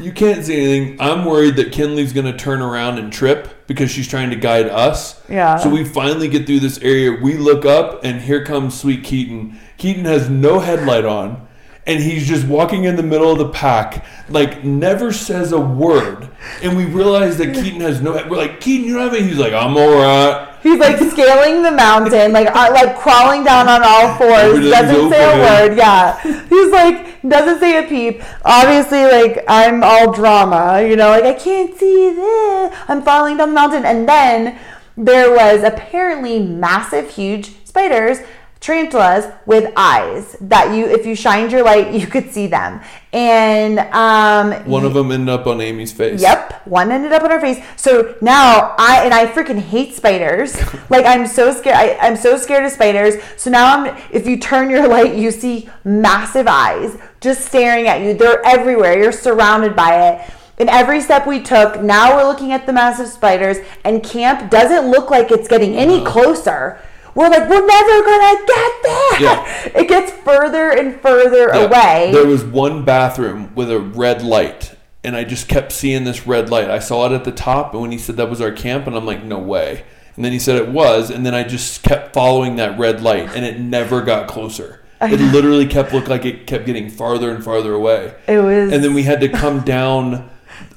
you 0.00 0.12
can't 0.12 0.44
see 0.44 0.56
anything. 0.56 1.00
I'm 1.00 1.24
worried 1.24 1.56
that 1.56 1.72
Kinley's 1.72 2.12
going 2.12 2.30
to 2.30 2.36
turn 2.36 2.60
around 2.60 2.98
and 2.98 3.12
trip 3.12 3.48
because 3.66 3.90
she's 3.90 4.08
trying 4.08 4.30
to 4.30 4.36
guide 4.36 4.66
us. 4.66 5.20
Yeah. 5.28 5.56
So 5.56 5.68
we 5.68 5.84
finally 5.84 6.28
get 6.28 6.46
through 6.46 6.60
this 6.60 6.78
area. 6.78 7.12
We 7.12 7.36
look 7.36 7.64
up 7.64 8.04
and 8.04 8.20
here 8.20 8.44
comes 8.44 8.78
Sweet 8.78 9.04
Keaton. 9.04 9.58
Keaton 9.76 10.04
has 10.04 10.28
no 10.28 10.60
headlight 10.60 11.04
on 11.04 11.46
and 11.86 12.02
he's 12.02 12.26
just 12.26 12.46
walking 12.46 12.84
in 12.84 12.96
the 12.96 13.02
middle 13.02 13.30
of 13.30 13.38
the 13.38 13.48
pack, 13.48 14.04
like 14.28 14.64
never 14.64 15.12
says 15.12 15.52
a 15.52 15.60
word. 15.60 16.28
And 16.62 16.76
we 16.76 16.84
realize 16.84 17.38
that 17.38 17.54
Keaton 17.54 17.80
has 17.80 18.00
no. 18.00 18.12
We're 18.28 18.36
like 18.36 18.60
Keaton, 18.60 18.86
you 18.86 18.94
don't 18.94 19.04
have 19.04 19.14
any. 19.14 19.28
He's 19.28 19.38
like, 19.38 19.52
I'm 19.52 19.76
all 19.76 19.94
right. 19.94 20.52
He's 20.62 20.80
like 20.80 20.98
scaling 20.98 21.62
the 21.62 21.70
mountain, 21.70 22.32
like 22.32 22.48
uh, 22.48 22.70
like 22.72 22.98
crawling 22.98 23.44
down 23.44 23.68
on 23.68 23.82
all 23.84 24.16
fours. 24.16 24.68
Doesn't 24.68 25.10
say 25.10 25.22
a 25.22 25.68
word. 25.68 25.76
Yeah, 25.76 26.20
he's 26.48 26.72
like 26.72 27.22
doesn't 27.22 27.60
say 27.60 27.84
a 27.84 27.88
peep. 27.88 28.22
Obviously, 28.44 29.04
like 29.04 29.44
I'm 29.48 29.84
all 29.84 30.12
drama. 30.12 30.82
You 30.82 30.96
know, 30.96 31.10
like 31.10 31.24
I 31.24 31.34
can't 31.34 31.76
see 31.78 32.12
this. 32.12 32.76
I'm 32.88 33.02
falling 33.02 33.36
down 33.36 33.50
the 33.50 33.54
mountain, 33.54 33.84
and 33.84 34.08
then 34.08 34.58
there 34.96 35.30
was 35.30 35.62
apparently 35.62 36.40
massive, 36.40 37.10
huge 37.10 37.64
spiders. 37.64 38.18
Tarantulas 38.66 39.32
with 39.46 39.72
eyes 39.76 40.36
that 40.40 40.74
you, 40.74 40.86
if 40.86 41.06
you 41.06 41.14
shined 41.14 41.52
your 41.52 41.62
light, 41.62 41.92
you 42.00 42.04
could 42.04 42.32
see 42.32 42.48
them. 42.48 42.80
And 43.12 43.78
um, 43.78 44.52
One 44.68 44.84
of 44.84 44.92
them 44.92 45.12
ended 45.12 45.28
up 45.28 45.46
on 45.46 45.60
Amy's 45.60 45.92
face. 45.92 46.20
Yep, 46.20 46.66
one 46.66 46.90
ended 46.90 47.12
up 47.12 47.22
on 47.22 47.30
her 47.30 47.38
face. 47.38 47.64
So 47.76 48.16
now 48.20 48.74
I 48.76 49.04
and 49.04 49.14
I 49.14 49.26
freaking 49.26 49.60
hate 49.60 49.94
spiders. 49.94 50.56
like 50.90 51.06
I'm 51.06 51.28
so 51.28 51.52
scared. 51.52 51.76
I, 51.76 51.96
I'm 52.00 52.16
so 52.16 52.36
scared 52.36 52.64
of 52.64 52.72
spiders. 52.72 53.14
So 53.36 53.50
now 53.50 53.72
I'm. 53.72 54.02
If 54.10 54.26
you 54.26 54.36
turn 54.36 54.68
your 54.68 54.88
light, 54.96 55.14
you 55.14 55.30
see 55.30 55.70
massive 55.84 56.48
eyes 56.48 56.98
just 57.20 57.46
staring 57.46 57.86
at 57.86 58.02
you. 58.02 58.14
They're 58.14 58.44
everywhere. 58.44 58.98
You're 58.98 59.12
surrounded 59.12 59.76
by 59.76 60.08
it. 60.08 60.30
And 60.58 60.68
every 60.70 61.00
step 61.00 61.26
we 61.26 61.40
took, 61.40 61.82
now 61.82 62.16
we're 62.16 62.26
looking 62.26 62.50
at 62.50 62.66
the 62.66 62.72
massive 62.72 63.08
spiders, 63.08 63.58
and 63.84 64.02
camp 64.02 64.50
doesn't 64.50 64.90
look 64.90 65.10
like 65.10 65.30
it's 65.30 65.46
getting 65.46 65.76
any 65.76 66.02
closer. 66.04 66.80
We're 67.16 67.28
like, 67.30 67.48
we're 67.48 67.66
never 67.66 68.02
gonna 68.04 68.46
get 68.46 68.72
there. 68.82 69.20
Yeah. 69.20 69.62
It 69.80 69.88
gets 69.88 70.12
further 70.12 70.70
and 70.70 71.00
further 71.00 71.48
Yeah. 71.52 71.64
away. 71.64 72.10
There 72.12 72.26
was 72.26 72.44
one 72.44 72.84
bathroom 72.84 73.52
with 73.54 73.70
a 73.70 73.80
red 73.80 74.22
light, 74.22 74.76
and 75.02 75.16
I 75.16 75.24
just 75.24 75.48
kept 75.48 75.72
seeing 75.72 76.04
this 76.04 76.26
red 76.26 76.50
light. 76.50 76.70
I 76.70 76.78
saw 76.78 77.06
it 77.06 77.12
at 77.12 77.24
the 77.24 77.32
top, 77.32 77.72
and 77.72 77.80
when 77.82 77.90
he 77.92 77.98
said 77.98 78.16
that 78.18 78.30
was 78.30 78.40
our 78.40 78.52
camp, 78.52 78.86
and 78.86 78.94
I'm 78.96 79.06
like, 79.06 79.24
no 79.24 79.38
way. 79.38 79.84
And 80.14 80.24
then 80.24 80.32
he 80.32 80.38
said 80.38 80.56
it 80.56 80.68
was, 80.68 81.10
and 81.10 81.24
then 81.26 81.34
I 81.34 81.42
just 81.42 81.82
kept 81.82 82.14
following 82.14 82.56
that 82.56 82.78
red 82.78 83.02
light, 83.02 83.30
and 83.34 83.44
it 83.44 83.58
never 83.60 84.02
got 84.02 84.28
closer. 84.28 84.80
It 85.00 85.20
literally 85.20 85.66
kept 85.66 85.92
looked 85.92 86.08
like 86.08 86.24
it 86.24 86.46
kept 86.46 86.64
getting 86.66 86.88
farther 86.90 87.30
and 87.30 87.42
farther 87.44 87.72
away. 87.74 88.14
It 88.28 88.38
was- 88.38 88.72
and 88.72 88.82
then 88.84 88.94
we 88.94 89.02
had 89.04 89.20
to 89.22 89.28
come 89.28 89.60
down 89.60 90.28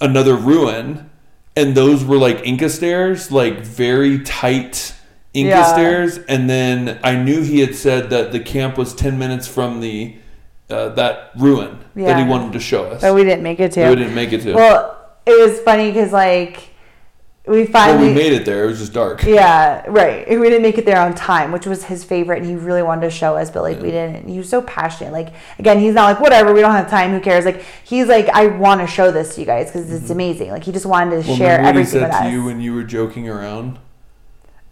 another 0.02 0.36
ruin, 0.36 1.10
and 1.56 1.76
those 1.76 2.04
were 2.04 2.18
like 2.18 2.46
Inca 2.46 2.70
stairs, 2.70 3.32
like 3.32 3.60
very 3.62 4.20
tight 4.20 4.94
Inca 5.34 5.50
Yeah. 5.50 5.64
stairs. 5.64 6.18
And 6.28 6.50
then 6.50 7.00
I 7.04 7.16
knew 7.16 7.42
he 7.44 7.60
had 7.60 7.76
said 7.76 8.10
that 8.10 8.32
the 8.32 8.40
camp 8.40 8.78
was 8.78 8.94
ten 8.94 9.18
minutes 9.20 9.48
from 9.48 9.80
the 9.82 10.16
uh, 10.70 10.90
that 10.90 11.32
ruin 11.38 11.80
that 11.96 12.18
he 12.18 12.24
wanted 12.24 12.54
to 12.54 12.60
show 12.60 12.86
us. 12.86 13.02
but 13.02 13.14
we 13.16 13.24
didn't 13.24 13.44
make 13.44 13.60
it 13.60 13.72
to. 13.74 13.90
We 13.90 13.96
didn't 13.96 14.16
make 14.16 14.32
it 14.34 14.42
to. 14.42 14.54
Well, 14.54 14.98
it 15.26 15.40
was 15.40 15.60
funny 15.62 15.90
because 15.92 16.12
like 16.12 16.70
we 17.48 17.64
Well, 17.64 17.72
finally 17.72 18.10
we 18.10 18.14
made 18.14 18.34
it 18.34 18.46
there. 18.46 18.66
It 18.66 18.68
was 18.68 18.78
just 18.80 18.94
dark. 18.94 19.24
Yeah, 19.24 19.84
right. 19.88 20.28
We 20.30 20.36
didn't 20.50 20.62
make 20.62 20.78
it 20.78 20.86
there 20.86 21.00
on 21.02 21.16
time, 21.16 21.52
which 21.52 21.66
was 21.66 21.84
his 21.86 22.04
favorite, 22.04 22.44
and 22.44 22.48
he 22.48 22.56
really 22.56 22.84
wanted 22.84 23.02
to 23.02 23.10
show 23.10 23.36
us, 23.36 23.50
but 23.50 23.64
like 23.64 23.82
we 23.82 23.90
didn't. 23.90 24.28
He 24.28 24.38
was 24.38 24.48
so 24.50 24.62
passionate. 24.62 25.12
Like 25.14 25.30
again, 25.58 25.80
he's 25.80 25.96
not 25.96 26.06
like 26.06 26.20
whatever. 26.20 26.54
We 26.54 26.62
don't 26.62 26.72
have 26.74 26.90
time. 26.90 27.10
Who 27.12 27.20
cares? 27.20 27.46
Like 27.46 27.64
he's 27.84 28.08
like, 28.08 28.30
I 28.30 28.46
want 28.48 28.82
to 28.82 28.88
show 28.88 29.12
this 29.12 29.34
to 29.36 29.42
you 29.42 29.48
guys 29.48 29.68
because 29.68 29.92
it's 29.92 30.12
amazing. 30.12 30.52
Like 30.52 30.64
he 30.64 30.72
just 30.72 30.86
wanted 30.86 31.12
to 31.12 31.18
Mm-hmm. 31.18 31.28
Well, 31.30 31.38
share 31.38 31.58
remember 31.58 31.64
what 31.64 31.76
he 31.76 31.80
everything 31.82 32.00
said 32.02 32.08
with 32.10 32.12
to 32.20 32.26
us 32.28 32.32
you 32.34 32.44
when 32.46 32.62
you 32.62 32.74
were 32.76 32.84
joking 32.84 33.28
around? 33.28 33.80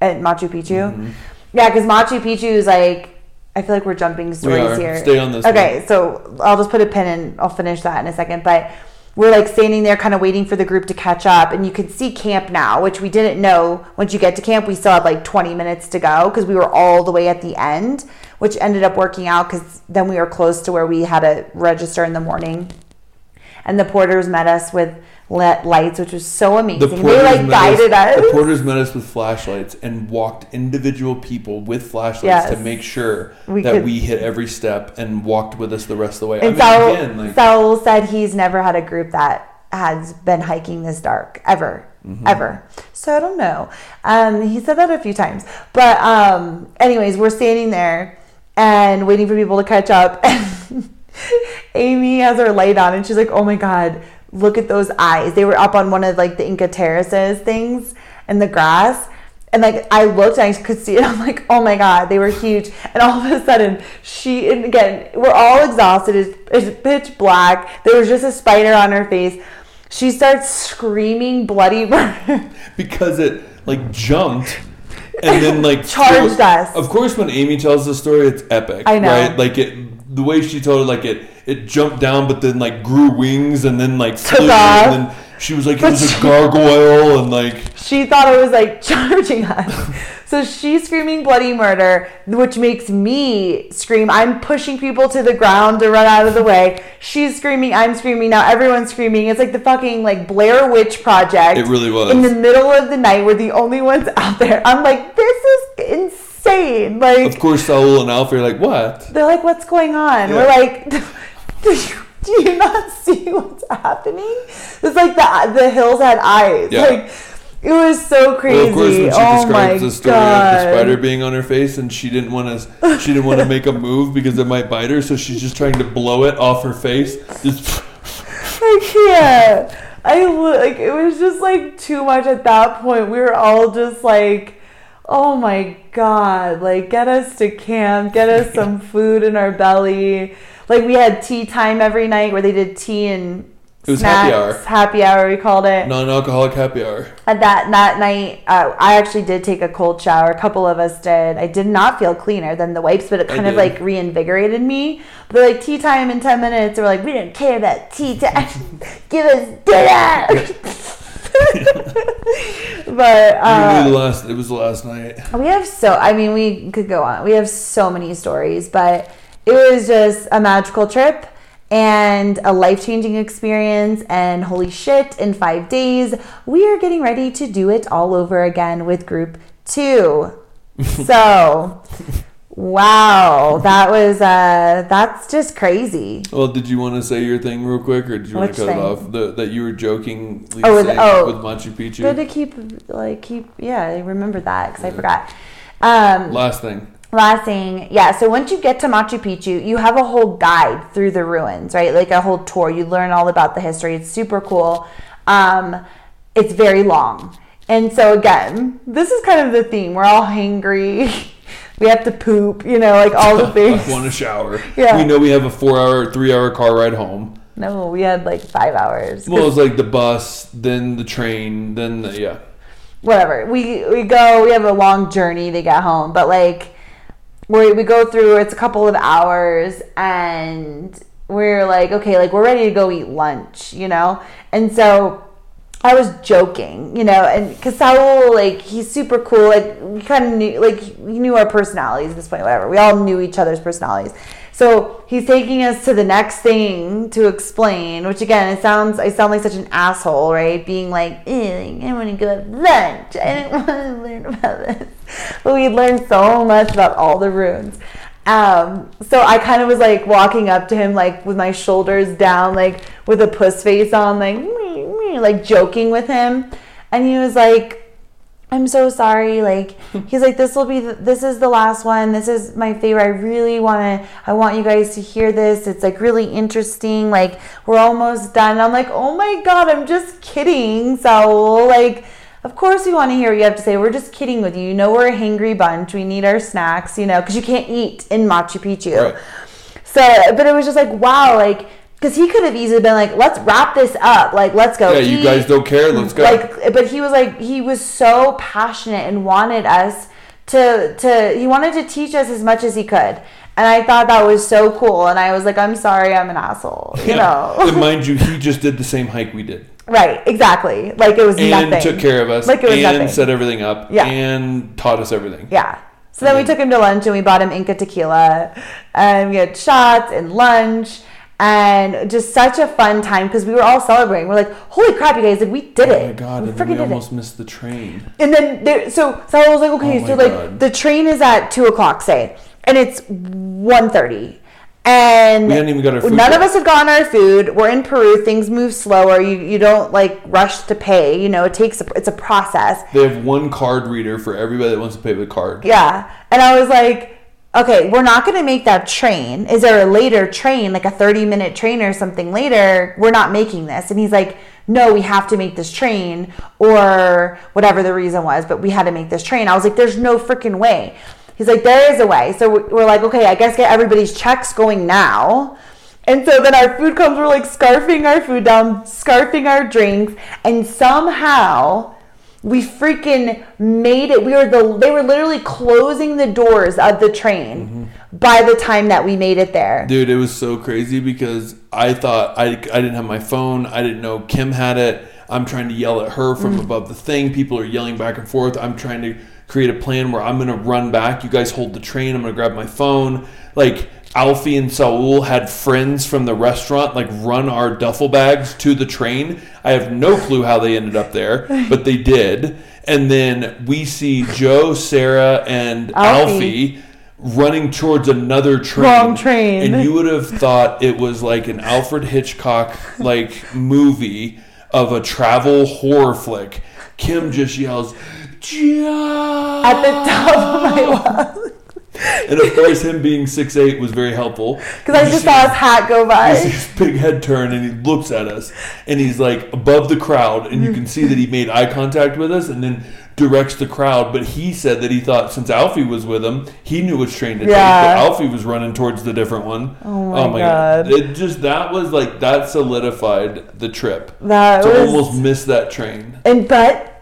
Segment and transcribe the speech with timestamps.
[0.01, 0.91] At Machu Picchu.
[0.91, 1.11] Mm-hmm.
[1.53, 3.13] Yeah, because Machu Picchu is like.
[3.55, 4.79] I feel like we're jumping stories are.
[4.79, 4.99] here.
[4.99, 8.05] Stay on this Okay, so I'll just put a pin and I'll finish that in
[8.05, 8.43] a second.
[8.43, 8.71] But
[9.17, 11.71] we're like standing there, kind of waiting for the group to catch up, and you
[11.71, 13.83] can see camp now, which we didn't know.
[13.97, 16.53] Once you get to camp, we still had like 20 minutes to go because we
[16.53, 18.05] were all the way at the end,
[18.37, 21.47] which ended up working out because then we were close to where we had to
[21.55, 22.71] register in the morning.
[23.65, 24.95] And the porters met us with
[25.29, 27.01] lights, which was so amazing.
[27.03, 28.15] They like guided us.
[28.15, 32.49] The porters met us with flashlights and walked individual people with flashlights Yes.
[32.51, 35.97] to make sure We that could- we hit every step and walked with us the
[35.97, 36.39] rest of the way.
[36.41, 40.13] And I Saul, mean, again, like, Saul said he's never had a group that has
[40.13, 42.25] been hiking this dark ever, Mm-hmm.
[42.25, 42.63] ever.
[42.93, 43.69] So I don't know.
[44.05, 45.43] Um, he said that a few times,
[45.73, 48.17] but um, anyways, we're standing there
[48.55, 50.23] and waiting for people to catch up.
[50.69, 50.89] And
[51.73, 55.33] Amy has her light on, and she's like, "Oh my god, look at those eyes!
[55.33, 57.93] They were up on one of like the Inca terraces things
[58.27, 59.07] in the grass."
[59.53, 61.03] And like I looked and I could see it.
[61.05, 62.69] I'm like, oh my god, they were huge.
[62.93, 66.15] And all of a sudden, she and again, we're all exhausted.
[66.15, 67.83] It's, it's pitch black.
[67.83, 69.41] There was just a spider on her face.
[69.89, 72.49] She starts screaming bloody murder.
[72.75, 74.59] because it like jumped
[75.23, 76.75] and then like Charged us.
[76.75, 78.83] Of course, when Amy tells the story, it's epic.
[78.85, 79.09] I know.
[79.09, 79.37] right?
[79.37, 82.83] Like it, the way she told it, like it, it jumped down, but then like
[82.83, 87.19] grew wings and then like flew, and then she was like, it was a gargoyle,
[87.19, 89.95] and like she thought it was like charging us.
[90.25, 94.09] So she's screaming bloody murder, which makes me scream.
[94.09, 96.83] I'm pushing people to the ground to run out of the way.
[96.99, 98.31] She's screaming, I'm screaming.
[98.31, 99.27] Now everyone's screaming.
[99.27, 101.57] It's like the fucking like Blair Witch Project.
[101.57, 102.11] It really was.
[102.11, 104.61] In the middle of the night, we're the only ones out there.
[104.65, 106.26] I'm like, this is insane.
[106.47, 109.07] Like of course Saul and Alfie are like, what?
[109.13, 110.29] they're like, what's going on?
[110.29, 110.35] Yeah.
[110.35, 110.89] We're like,
[111.61, 114.35] do you, do you not see what's happening?
[114.47, 116.71] It's like the the hills had eyes.
[116.71, 116.81] Yeah.
[116.81, 117.11] Like
[117.63, 118.57] it was so crazy.
[118.57, 120.45] Well, of course, when she oh describes the story god!
[120.45, 123.39] of the spider being on her face, and she didn't want to, she didn't want
[123.39, 126.25] to make a move because it might bite her, so she's just trying to blow
[126.25, 127.17] it off her face.
[127.41, 127.83] Just
[128.61, 129.87] I can't.
[130.05, 133.09] I like it was just like too much at that point.
[133.09, 134.56] We were all just like,
[135.09, 136.61] oh my god!
[136.61, 140.35] Like get us to camp, get us some food in our belly.
[140.69, 143.45] Like we had tea time every night where they did tea and
[143.87, 144.25] It was snacks.
[144.27, 144.53] happy hour.
[144.65, 145.87] Happy hour, we called it.
[145.87, 147.07] non-alcoholic happy hour.
[147.25, 150.29] At that that night, uh, I actually did take a cold shower.
[150.29, 151.37] A couple of us did.
[151.37, 155.01] I did not feel cleaner than the wipes, but it kind of like reinvigorated me.
[155.29, 158.49] But like tea time in ten minutes, we're like, we don't care about tea time.
[159.09, 160.47] Give us dinner.
[162.85, 165.33] but uh, the last, it was the last night.
[165.33, 165.93] we have so.
[165.93, 167.23] I mean, we could go on.
[167.23, 169.13] We have so many stories, but
[169.45, 171.27] it was just a magical trip.
[171.69, 176.15] And a life changing experience, and holy shit, in five days,
[176.45, 180.31] we are getting ready to do it all over again with group two.
[181.05, 181.83] so,
[182.57, 186.23] wow, that was, uh, that's just crazy.
[186.31, 188.57] Well, did you want to say your thing real quick, or did you want Which
[188.57, 188.79] to cut thing?
[188.79, 189.11] it off?
[189.11, 191.25] The, that you were joking Oh, with- oh.
[191.27, 191.97] with Machu Picchu.
[192.01, 192.55] Good to keep,
[192.89, 195.31] like, keep, yeah, I remembered that because I forgot.
[195.81, 196.87] Um, Last thing.
[197.11, 198.11] Last thing, yeah.
[198.11, 201.73] So once you get to Machu Picchu, you have a whole guide through the ruins,
[201.75, 201.93] right?
[201.93, 202.69] Like a whole tour.
[202.69, 203.95] You learn all about the history.
[203.95, 204.85] It's super cool.
[205.25, 205.85] Um,
[206.35, 207.37] it's very long,
[207.69, 209.93] and so again, this is kind of the theme.
[209.93, 211.29] We're all hangry.
[211.79, 212.65] we have to poop.
[212.65, 213.87] You know, like all the things.
[213.87, 214.61] I want a shower.
[214.77, 214.97] Yeah.
[214.97, 217.39] We know we have a four-hour, three-hour car ride home.
[217.55, 219.27] no, we had like five hours.
[219.27, 222.39] Well, it's like the bus, then the train, then the, yeah.
[223.01, 223.45] whatever.
[223.45, 224.43] We we go.
[224.43, 226.75] We have a long journey to get home, but like
[227.47, 228.37] we we go through.
[228.37, 233.07] It's a couple of hours, and we're like, okay, like we're ready to go eat
[233.07, 234.21] lunch, you know.
[234.51, 235.23] And so
[235.83, 239.49] I was joking, you know, and because Saul, like, he's super cool.
[239.49, 242.67] Like, we kind of knew, like, we knew our personalities at this point, whatever.
[242.67, 244.13] We all knew each other's personalities.
[244.57, 249.09] So he's taking us to the next thing to explain, which again, it sounds, I
[249.09, 250.65] sound like such an asshole, right?
[250.65, 253.15] Being like, I want to go have lunch.
[253.15, 254.87] I didn't want to learn about this.
[255.43, 257.77] But we learned so much about all the runes.
[258.25, 262.17] Um, so I kind of was like walking up to him, like with my shoulders
[262.17, 264.37] down, like with a puss face on, like,
[265.07, 266.51] "Meh, meh," like joking with him.
[266.91, 267.87] And he was like,
[268.49, 269.41] I'm so sorry.
[269.41, 269.77] Like,
[270.07, 272.11] he's like, this will be, the, this is the last one.
[272.11, 273.03] This is my favorite.
[273.03, 275.67] I really want to, I want you guys to hear this.
[275.67, 277.09] It's like really interesting.
[277.09, 278.59] Like, we're almost done.
[278.59, 281.67] I'm like, oh my God, I'm just kidding, Saul.
[281.67, 282.05] Like,
[282.43, 283.75] of course we want to hear what you have to say.
[283.75, 284.69] We're just kidding with you.
[284.69, 285.93] You know, we're a hangry bunch.
[285.93, 289.13] We need our snacks, you know, because you can't eat in Machu Picchu.
[289.13, 289.23] Right.
[289.83, 290.01] So,
[290.35, 291.67] but it was just like, wow, like,
[291.99, 294.31] because he could have easily been like, let's wrap this up.
[294.33, 294.91] Like, let's go.
[294.93, 295.91] Yeah, you guys don't care.
[295.91, 296.23] Let's go.
[296.23, 300.07] Like, but he was like, he was so passionate and wanted us
[300.47, 303.19] to, to, he wanted to teach us as much as he could.
[303.57, 305.07] And I thought that was so cool.
[305.07, 307.55] And I was like, I'm sorry, I'm an asshole, you know?
[307.59, 309.65] and mind you, he just did the same hike we did.
[309.87, 310.91] right, exactly.
[310.93, 311.81] Like it was And nothing.
[311.81, 312.45] took care of us.
[312.47, 313.07] Like it was and nothing.
[313.07, 313.91] set everything up.
[313.91, 314.05] Yeah.
[314.05, 315.47] And taught us everything.
[315.49, 315.81] Yeah.
[316.11, 318.53] So then we took him to lunch and we bought him Inca tequila
[318.93, 321.01] and we had shots and lunch
[321.39, 324.27] and just such a fun time because we were all celebrating.
[324.27, 326.01] We're like, holy crap, you guys, like we did oh it.
[326.03, 326.81] Oh my god, we freaking we did it.
[326.81, 328.03] almost missed the train.
[328.19, 330.59] And then there, so Sal was like, okay, Oh so like God.
[330.59, 334.37] the train is at two o'clock, say, and it's 1.30.
[334.85, 336.39] And We hadn't even got our food none yet.
[336.39, 337.53] of us have gotten our food.
[337.53, 338.23] We're in Peru.
[338.23, 339.19] Things move slower.
[339.19, 341.21] You you don't like rush to pay.
[341.21, 342.83] You know, it takes a, it's a process.
[342.93, 345.65] They have one card reader for everybody that wants to pay with a card.
[345.65, 346.09] Yeah.
[346.31, 347.16] And I was like,
[347.57, 349.47] okay, we're not going to make that train.
[349.47, 352.95] Is there a later train, like a 30 minute train or something later?
[352.97, 353.89] We're not making this.
[353.89, 358.45] And he's like, no, we have to make this train or whatever the reason was,
[358.45, 359.47] but we had to make this train.
[359.47, 360.97] I was like, there's no freaking way.
[361.37, 362.33] He's like, there is a way.
[362.37, 365.57] So we're like, okay, I guess get everybody's checks going now.
[366.03, 370.13] And so then our food comes, we're like scarfing our food down, scarfing our drinks,
[370.43, 371.95] and somehow
[372.47, 374.23] we freaking made it.
[374.23, 378.17] We were the they were literally closing the doors of the train mm-hmm.
[378.17, 379.85] by the time that we made it there.
[379.85, 383.65] Dude, it was so crazy because I thought I, I didn't have my phone.
[383.65, 385.05] I didn't know Kim had it.
[385.29, 386.63] I'm trying to yell at her from mm.
[386.63, 387.33] above the thing.
[387.33, 388.57] People are yelling back and forth.
[388.57, 389.17] I'm trying to
[389.49, 391.25] create a plan where I'm going to run back.
[391.25, 392.15] You guys hold the train.
[392.15, 393.27] I'm going to grab my phone.
[393.55, 398.73] Like, Alfie and Saul had friends from the restaurant like run our duffel bags to
[398.73, 399.39] the train.
[399.63, 402.57] I have no clue how they ended up there, but they did.
[402.85, 406.77] And then we see Joe, Sarah, and Alfie.
[406.77, 406.83] Alfie
[407.19, 408.89] running towards another train.
[408.89, 409.71] Wrong train.
[409.73, 414.39] And you would have thought it was like an Alfred Hitchcock like movie
[414.71, 416.63] of a travel horror flick.
[416.97, 417.93] Kim just yells,
[418.39, 419.61] Joe!
[419.63, 421.46] At the top of my lungs.
[422.27, 424.55] And of course, him being 6'8 was very helpful.
[424.55, 426.35] Because I just saw his hat go You see by.
[426.35, 428.51] his big head turn and he looks at us
[428.85, 430.87] and he's like above the crowd and you can mm.
[430.87, 432.83] see that he made eye contact with us and then
[433.15, 434.13] directs the crowd.
[434.13, 437.39] But he said that he thought since Alfie was with him, he knew which train
[437.39, 437.51] to take.
[437.51, 437.95] Yeah.
[437.95, 439.75] But Alfie was running towards the different one.
[439.83, 440.91] Oh, oh my God.
[440.91, 444.17] It just that was like that solidified the trip.
[444.21, 446.19] That to was- almost miss that train.
[446.25, 446.93] And but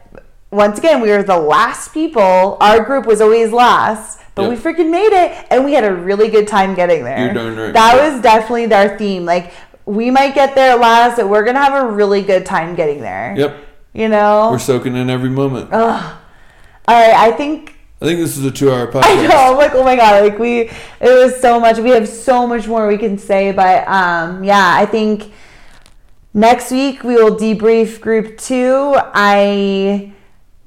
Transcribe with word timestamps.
once 0.52 0.80
again, 0.80 1.02
we 1.02 1.10
were 1.10 1.22
the 1.22 1.38
last 1.38 1.94
people. 1.94 2.58
Our 2.62 2.84
group 2.84 3.06
was 3.06 3.20
always 3.20 3.52
last, 3.52 4.22
but 4.36 4.44
Yep. 4.44 4.52
we 4.52 4.56
freaking 4.58 4.90
made 4.92 5.14
it, 5.14 5.48
and 5.50 5.66
we 5.66 5.74
had 5.74 5.84
a 5.84 5.94
really 5.94 6.30
good 6.30 6.48
time 6.48 6.76
getting 6.76 7.04
there. 7.04 7.18
You're 7.26 7.34
darn 7.34 7.56
right. 7.58 7.74
That 7.74 7.96
Yeah. 7.96 8.12
was 8.14 8.22
definitely 8.22 8.74
our 8.74 8.98
theme. 8.98 9.26
Like 9.26 9.52
we 9.86 10.12
might 10.12 10.36
get 10.36 10.56
there 10.56 10.72
at 10.72 10.80
last, 10.80 11.16
but 11.18 11.28
we're 11.30 11.44
gonna 11.44 11.64
have 11.64 11.74
a 11.84 11.88
really 11.88 12.22
good 12.22 12.46
time 12.46 12.76
getting 12.76 13.02
there. 13.02 13.34
Yep. 13.38 13.56
You 13.94 14.10
know. 14.10 14.50
We're 14.52 14.60
soaking 14.60 14.96
in 14.96 15.10
every 15.10 15.30
moment. 15.30 15.70
Ugh. 15.72 16.14
All 16.88 16.96
right. 17.02 17.16
I 17.16 17.32
think 17.32 17.72
I 18.02 18.06
think 18.06 18.20
this 18.20 18.38
is 18.38 18.44
a 18.46 18.52
two 18.52 18.72
hour 18.72 18.88
podcast. 18.88 19.04
I 19.06 19.26
know. 19.28 19.52
I'm 19.52 19.58
like, 19.58 19.74
oh 19.74 19.84
my 19.84 19.96
god, 19.96 20.22
like 20.24 20.38
we, 20.38 20.62
it 20.70 20.74
was 21.02 21.40
so 21.40 21.60
much. 21.62 21.78
We 21.78 21.92
have 21.92 22.08
so 22.10 22.46
much 22.46 22.68
more 22.68 22.88
we 22.88 22.98
can 22.98 23.18
say, 23.18 23.52
but 23.54 23.88
um, 23.88 24.44
yeah, 24.44 24.76
I 24.78 24.86
think 24.86 25.32
next 26.34 26.72
week 26.72 27.04
we 27.04 27.16
will 27.16 27.36
debrief 27.38 28.02
group 28.02 28.38
two. 28.38 28.94
I, 29.14 30.12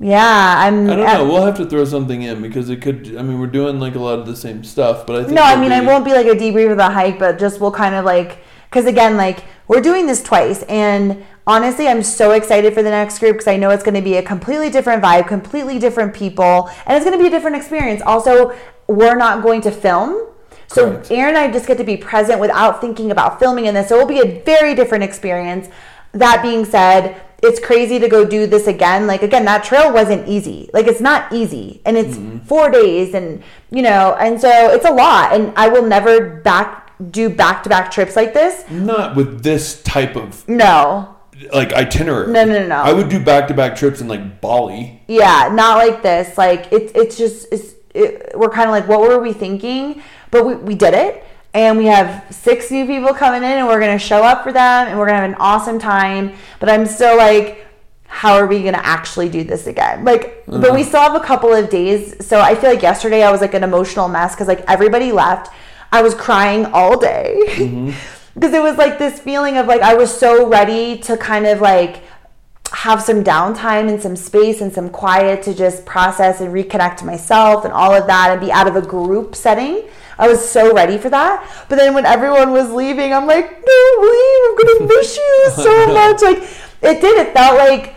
yeah, 0.01 0.55
I'm. 0.59 0.89
I 0.89 0.97
don't 0.97 1.07
know. 1.07 1.25
We'll 1.25 1.45
have 1.45 1.57
to 1.57 1.66
throw 1.66 1.85
something 1.85 2.23
in 2.23 2.41
because 2.41 2.70
it 2.70 2.81
could. 2.81 3.16
I 3.16 3.23
mean, 3.23 3.41
we're 3.41 3.49
doing 3.49 3.81
like 3.81 3.97
a 3.97 3.99
lot 3.99 4.19
of 4.19 4.27
the 4.27 4.37
same 4.37 4.62
stuff, 4.62 5.07
but 5.07 5.16
I 5.16 5.25
think 5.25 5.35
No, 5.35 5.43
I 5.43 5.61
mean, 5.61 5.73
it 5.73 5.81
be- 5.81 5.87
won't 5.87 6.05
be 6.05 6.12
like 6.12 6.27
a 6.27 6.37
debrief 6.37 6.70
of 6.70 6.77
the 6.77 6.91
hike, 6.91 7.19
but 7.19 7.39
just 7.39 7.61
we'll 7.61 7.73
kind 7.73 7.95
of 7.97 8.05
like, 8.05 8.39
because 8.70 8.87
again, 8.87 9.16
like 9.16 9.45
we're 9.66 9.81
doing 9.81 10.07
this 10.07 10.23
twice, 10.23 10.62
and 10.65 11.25
honestly, 11.49 11.89
I'm 11.89 12.05
so 12.05 12.31
excited 12.31 12.75
for 12.75 12.83
the 12.83 12.91
next 12.91 13.19
group 13.19 13.35
because 13.35 13.49
I 13.49 13.57
know 13.57 13.70
it's 13.70 13.83
going 13.83 13.97
to 13.97 14.03
be 14.03 14.16
a 14.16 14.23
completely 14.23 14.70
different 14.70 15.03
vibe, 15.03 15.27
completely 15.27 15.81
different 15.81 16.15
people, 16.15 16.70
and 16.87 16.97
it's 16.97 17.05
going 17.05 17.19
to 17.19 17.23
be 17.23 17.27
a 17.27 17.31
different 17.31 17.57
experience. 17.57 18.01
Also, 18.03 18.57
we're 18.87 19.16
not 19.16 19.43
going 19.43 19.62
to 19.62 19.73
film. 19.73 20.27
So 20.69 20.93
Correct. 20.93 21.11
Aaron 21.11 21.35
and 21.35 21.39
I 21.39 21.51
just 21.51 21.66
get 21.66 21.79
to 21.79 21.85
be 21.85 21.97
present 21.97 22.39
without 22.39 22.81
thinking 22.81 23.11
about 23.11 23.41
filming 23.41 23.66
in 23.66 23.75
this. 23.75 23.89
So 23.89 23.97
it 23.97 23.99
will 23.99 24.07
be 24.07 24.20
a 24.20 24.43
very 24.45 24.75
different 24.75 25.03
experience. 25.03 25.69
That 26.12 26.43
being 26.43 26.65
said, 26.65 27.20
it's 27.43 27.60
crazy 27.60 27.98
to 28.01 28.09
go 28.09 28.24
do 28.24 28.47
this 28.47 28.66
again. 28.66 29.06
Like 29.06 29.23
again, 29.23 29.44
that 29.44 29.65
trail 29.65 29.93
wasn't 29.93 30.28
easy. 30.28 30.69
Like 30.73 30.86
it's 30.86 31.01
not 31.01 31.32
easy, 31.32 31.81
and 31.85 31.97
it's 31.97 32.16
mm-hmm. 32.16 32.39
four 32.39 32.70
days, 32.70 33.15
and 33.15 33.43
you 33.70 33.82
know, 33.82 34.16
and 34.19 34.40
so 34.40 34.48
it's 34.70 34.85
a 34.85 34.93
lot. 34.93 35.32
And 35.32 35.52
I 35.56 35.69
will 35.69 35.85
never 35.85 36.40
back 36.40 36.93
do 37.10 37.28
back 37.28 37.62
to 37.62 37.69
back 37.69 37.90
trips 37.90 38.16
like 38.16 38.35
this. 38.35 38.69
not 38.70 39.15
with 39.15 39.43
this 39.43 39.82
type 39.82 40.16
of 40.16 40.48
No, 40.48 41.16
like 41.52 41.73
itinerary. 41.73 42.32
No, 42.32 42.44
no, 42.44 42.59
no, 42.59 42.66
no. 42.66 42.77
I 42.77 42.93
would 42.93 43.09
do 43.09 43.23
back 43.23 43.48
to 43.48 43.55
back 43.55 43.77
trips 43.77 44.01
in 44.01 44.09
like 44.09 44.40
Bali. 44.40 45.02
yeah, 45.06 45.48
not 45.52 45.77
like 45.78 46.02
this. 46.02 46.36
Like 46.36 46.73
it's 46.73 46.93
it's 46.94 47.16
just 47.16 47.47
it's 47.52 47.74
it, 47.94 48.32
we're 48.36 48.51
kind 48.51 48.69
of 48.69 48.73
like 48.73 48.89
what 48.89 49.01
were 49.01 49.20
we 49.20 49.32
thinking? 49.32 50.02
But 50.31 50.44
we 50.44 50.56
we 50.56 50.74
did 50.74 50.94
it. 50.94 51.24
And 51.59 51.76
we 51.76 51.86
have 51.86 52.24
six 52.30 52.70
new 52.70 52.86
people 52.86 53.12
coming 53.12 53.43
in, 53.43 53.59
and 53.59 53.66
we're 53.66 53.80
gonna 53.80 53.98
show 53.98 54.22
up 54.22 54.44
for 54.44 54.52
them, 54.52 54.86
and 54.86 54.97
we're 54.97 55.06
gonna 55.06 55.22
have 55.22 55.30
an 55.30 55.36
awesome 55.40 55.80
time. 55.80 56.35
But 56.60 56.68
I'm 56.68 56.86
still 56.86 57.16
like, 57.16 57.66
how 58.06 58.35
are 58.35 58.47
we 58.47 58.62
gonna 58.62 58.80
actually 58.80 59.28
do 59.28 59.43
this 59.43 59.66
again? 59.66 60.05
Like, 60.05 60.44
but 60.47 60.60
we 60.60 60.68
mm-hmm. 60.68 60.89
still 60.89 61.01
have 61.01 61.16
a 61.16 61.20
couple 61.20 61.52
of 61.52 61.68
days. 61.68 62.24
So 62.24 62.40
I 62.40 62.55
feel 62.55 62.70
like 62.70 62.80
yesterday 62.80 63.24
I 63.24 63.32
was 63.32 63.40
like 63.40 63.55
an 63.55 63.64
emotional 63.64 64.06
mess 64.06 64.36
because 64.36 64.47
like 64.47 64.60
everybody 64.68 65.10
left. 65.10 65.52
I 65.90 66.01
was 66.01 66.14
crying 66.14 66.66
all 66.66 66.97
day 66.97 67.36
mm-hmm. 67.48 67.86
because 68.35 68.55
it 68.55 68.62
was 68.62 68.78
like 68.78 69.01
this 69.01 69.18
feeling 69.18 69.56
of 69.56 69.66
like 69.66 69.80
I 69.80 69.94
was 69.94 70.16
so 70.16 70.47
ready 70.47 70.98
to 70.98 71.16
kind 71.16 71.44
of 71.44 71.60
like 71.60 72.05
have 72.70 73.02
some 73.02 73.24
downtime 73.24 73.89
and 73.89 74.01
some 74.01 74.14
space 74.14 74.60
and 74.60 74.72
some 74.72 74.90
quiet 74.90 75.43
to 75.43 75.55
just 75.55 75.85
process 75.85 76.40
and 76.40 76.55
reconnect 76.55 76.98
to 76.98 77.05
myself 77.05 77.64
and 77.64 77.72
all 77.72 77.93
of 77.93 78.06
that 78.06 78.30
and 78.30 78.40
be 78.40 78.52
out 78.52 78.68
of 78.68 78.76
a 78.76 78.82
group 78.82 79.35
setting. 79.35 79.89
I 80.19 80.28
was 80.28 80.47
so 80.49 80.74
ready 80.74 80.99
for 80.99 81.11
that. 81.11 81.49
But 81.69 81.77
then 81.77 81.95
when 81.95 82.05
everyone 82.07 82.51
was 82.53 82.70
leaving, 82.70 83.12
I'm 83.15 83.27
like, 83.27 83.45
no, 83.51 83.81
leave. 84.03 84.43
I'm 84.49 84.57
going 84.57 84.78
to 84.78 84.86
miss 84.97 85.16
you 85.16 85.51
so 85.55 85.86
much. 85.95 86.23
Like, 86.23 86.39
it 86.82 87.01
did. 87.01 87.27
It 87.27 87.32
felt 87.32 87.57
like, 87.59 87.95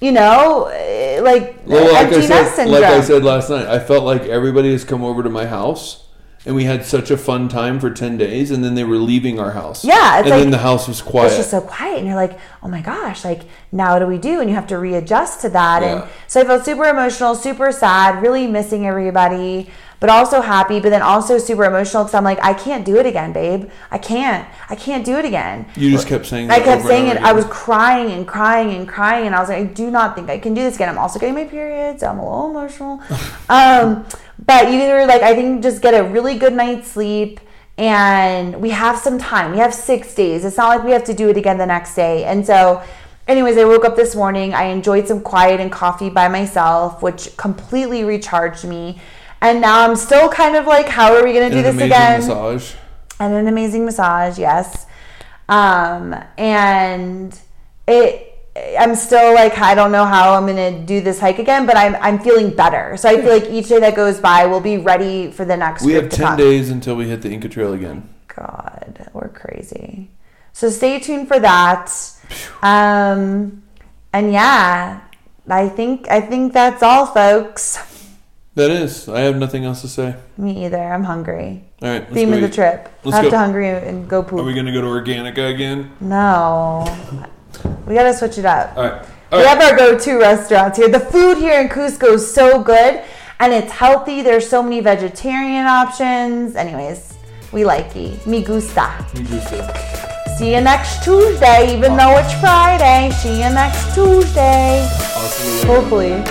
you 0.00 0.12
know, 0.12 0.66
eh, 0.66 1.20
like 1.22 1.56
Well, 1.66 1.92
like 1.92 2.12
I 2.12 2.20
said, 2.20 2.68
like 2.68 2.84
I 2.84 3.00
said 3.00 3.24
last 3.24 3.50
night, 3.50 3.66
I 3.66 3.78
felt 3.78 4.04
like 4.04 4.22
everybody 4.22 4.72
has 4.72 4.84
come 4.84 5.02
over 5.04 5.22
to 5.22 5.30
my 5.30 5.46
house, 5.46 6.08
and 6.44 6.56
we 6.56 6.64
had 6.64 6.84
such 6.84 7.10
a 7.12 7.16
fun 7.16 7.48
time 7.48 7.78
for 7.78 7.88
ten 7.88 8.16
days, 8.18 8.50
and 8.50 8.64
then 8.64 8.74
they 8.74 8.82
were 8.82 8.96
leaving 8.96 9.38
our 9.38 9.52
house. 9.52 9.84
Yeah, 9.84 10.18
it's 10.18 10.22
and 10.26 10.30
like- 10.30 10.40
then 10.42 10.50
the 10.50 10.58
house 10.58 10.88
was 10.88 11.00
quiet. 11.00 11.26
it's 11.28 11.36
just 11.36 11.50
so 11.52 11.60
quiet 11.60 11.98
and 11.98 12.06
you're 12.06 12.16
like 12.16 12.36
oh 12.64 12.68
my 12.68 12.80
gosh 12.80 13.24
like 13.24 13.42
now 13.70 13.92
what 13.92 13.98
do 14.00 14.06
we 14.06 14.18
do 14.18 14.40
and 14.40 14.48
you 14.50 14.56
have 14.56 14.66
to 14.68 14.78
readjust 14.78 15.40
to 15.42 15.48
that 15.50 15.82
Yeah. 15.82 16.02
and 16.02 16.10
so 16.26 16.40
i 16.40 16.44
felt 16.44 16.64
super 16.64 16.84
emotional 16.84 17.34
super 17.34 17.70
sad 17.70 18.22
really 18.22 18.46
missing 18.46 18.86
everybody 18.86 19.70
but 20.02 20.10
also 20.10 20.42
happy 20.42 20.80
but 20.80 20.90
then 20.90 21.02
also 21.02 21.38
super 21.38 21.64
emotional 21.64 22.02
because 22.04 22.14
i'm 22.14 22.24
like 22.24 22.40
i 22.42 22.52
can't 22.52 22.84
do 22.84 22.96
it 22.96 23.06
again 23.06 23.32
babe 23.32 23.70
i 23.90 23.96
can't 23.96 24.46
i 24.68 24.76
can't 24.76 25.06
do 25.06 25.16
it 25.16 25.24
again 25.24 25.64
you 25.76 25.90
just 25.90 26.06
kept 26.06 26.26
saying. 26.26 26.48
That. 26.48 26.60
I 26.60 26.64
kept 26.64 26.82
saying 26.82 27.08
it. 27.08 27.16
I 27.18 27.32
was 27.32 27.44
crying 27.46 28.10
and 28.10 28.26
crying 28.26 28.74
and 28.74 28.88
crying, 28.88 29.26
and 29.26 29.34
I 29.34 29.40
was 29.40 29.48
like, 29.48 29.58
I 29.58 29.64
do 29.64 29.90
not 29.90 30.14
think 30.14 30.28
I 30.28 30.38
can 30.38 30.54
do 30.54 30.62
this 30.62 30.76
again. 30.76 30.88
I'm 30.88 30.98
also 30.98 31.18
getting 31.18 31.34
my 31.34 31.44
period, 31.44 32.00
so 32.00 32.08
I'm 32.08 32.18
a 32.18 32.24
little 32.24 32.50
emotional. 32.50 33.02
um, 33.48 34.06
but 34.44 34.72
you 34.72 34.80
either 34.80 35.06
like, 35.06 35.22
I 35.22 35.34
think 35.34 35.62
just 35.62 35.82
get 35.82 35.94
a 35.94 36.04
really 36.04 36.36
good 36.36 36.52
night's 36.52 36.90
sleep, 36.90 37.40
and 37.78 38.60
we 38.60 38.70
have 38.70 38.98
some 38.98 39.18
time. 39.18 39.52
We 39.52 39.58
have 39.58 39.74
six 39.74 40.14
days. 40.14 40.44
It's 40.44 40.56
not 40.56 40.68
like 40.68 40.84
we 40.84 40.92
have 40.92 41.04
to 41.04 41.14
do 41.14 41.28
it 41.28 41.36
again 41.36 41.58
the 41.58 41.66
next 41.66 41.94
day. 41.94 42.24
And 42.24 42.46
so, 42.46 42.82
anyways, 43.28 43.56
I 43.56 43.64
woke 43.64 43.84
up 43.84 43.96
this 43.96 44.14
morning. 44.14 44.54
I 44.54 44.64
enjoyed 44.64 45.08
some 45.08 45.20
quiet 45.20 45.60
and 45.60 45.70
coffee 45.72 46.10
by 46.10 46.28
myself, 46.28 47.02
which 47.02 47.36
completely 47.36 48.04
recharged 48.04 48.64
me. 48.64 49.00
And 49.42 49.60
now 49.60 49.84
I'm 49.86 49.96
still 49.96 50.28
kind 50.28 50.54
of 50.56 50.66
like, 50.66 50.86
how 50.88 51.14
are 51.14 51.22
we 51.24 51.32
gonna 51.34 51.46
And 51.46 51.52
do 51.52 51.58
an 51.58 51.64
this 51.64 51.74
amazing 51.74 51.90
again? 51.92 52.20
massage. 52.20 52.74
and 53.20 53.34
an 53.34 53.46
amazing 53.48 53.84
massage 53.84 54.38
yes 54.38 54.86
um 55.48 56.14
and 56.38 57.38
it 57.86 58.28
i'm 58.80 58.94
still 58.94 59.34
like 59.34 59.58
i 59.58 59.74
don't 59.74 59.92
know 59.92 60.04
how 60.04 60.34
i'm 60.34 60.46
gonna 60.46 60.84
do 60.86 61.00
this 61.00 61.18
hike 61.20 61.38
again 61.38 61.66
but 61.66 61.76
i'm 61.76 61.94
i'm 61.96 62.18
feeling 62.18 62.48
better 62.54 62.96
so 62.96 63.08
i 63.08 63.14
feel 63.20 63.30
like 63.38 63.48
each 63.50 63.68
day 63.68 63.78
that 63.80 63.94
goes 63.94 64.18
by 64.20 64.46
we'll 64.46 64.60
be 64.60 64.78
ready 64.78 65.30
for 65.30 65.44
the 65.44 65.56
next 65.56 65.84
We 65.84 65.92
have 65.94 66.08
ten 66.08 66.26
come. 66.28 66.36
days 66.36 66.70
until 66.70 66.94
we 66.96 67.08
hit 67.08 67.22
the 67.22 67.30
Inca 67.30 67.48
Trail 67.48 67.72
again. 67.74 68.08
god 68.34 69.08
we're 69.12 69.28
crazy 69.28 70.10
so 70.52 70.70
stay 70.70 70.98
tuned 71.00 71.26
for 71.28 71.38
that 71.40 71.90
um 72.62 73.62
and 74.12 74.32
yeah 74.32 75.00
i 75.48 75.68
think 75.68 76.08
i 76.08 76.20
think 76.20 76.52
that's 76.52 76.82
all 76.82 77.06
folks 77.06 77.78
That 78.54 78.70
is. 78.70 79.08
I 79.08 79.20
have 79.20 79.36
nothing 79.36 79.64
else 79.64 79.80
to 79.82 79.88
say. 79.88 80.14
me 80.36 80.64
either 80.66 80.76
i'm 80.78 81.04
hungry 81.04 81.64
All 81.82 81.88
right. 81.88 82.06
Theme 82.12 82.32
of 82.34 82.40
the 82.42 82.48
trip 82.50 82.88
Let's 83.04 83.16
have 83.16 83.24
go. 83.24 83.30
to 83.30 83.38
hungry 83.38 83.68
and 83.70 84.08
go 84.08 84.22
poop 84.22 84.40
Are 84.40 84.44
we 84.44 84.52
gonna 84.54 84.72
go 84.72 84.80
to 84.82 84.86
Organica 84.88 85.52
again? 85.54 85.90
no 86.00 86.84
we 87.86 87.94
gotta 87.94 88.12
switch 88.14 88.36
it 88.38 88.44
up 88.44 88.76
All 88.76 88.84
right. 88.84 89.06
All 89.32 89.38
We 89.38 89.44
right. 89.44 89.56
have 89.58 89.62
our 89.70 89.76
go-to 89.78 90.18
restaurants 90.18 90.76
here. 90.76 90.88
The 90.90 91.00
food 91.00 91.38
here 91.38 91.58
in 91.62 91.68
Cusco 91.70 92.14
is 92.14 92.34
so 92.34 92.62
good 92.62 93.02
and 93.40 93.50
it's 93.54 93.72
healthy. 93.72 94.20
There's 94.20 94.46
so 94.46 94.62
many 94.62 94.80
vegetarian 94.80 95.64
options. 95.66 96.54
Anyways, 96.54 97.14
We 97.50 97.64
like 97.64 97.96
you. 97.96 98.18
Me 98.26 98.44
gusta. 98.44 98.86
Me 99.16 99.22
gusta. 99.24 99.58
See 100.36 100.54
you 100.54 100.60
next 100.60 101.02
Tuesday, 101.02 101.74
even 101.74 101.96
though 101.96 102.18
it's 102.18 102.34
Friday. 102.44 103.10
See 103.22 103.36
you 103.42 103.48
next 103.62 103.94
Tuesday. 103.94 104.86
See. 105.32 105.66
Hopefully. 105.66 106.22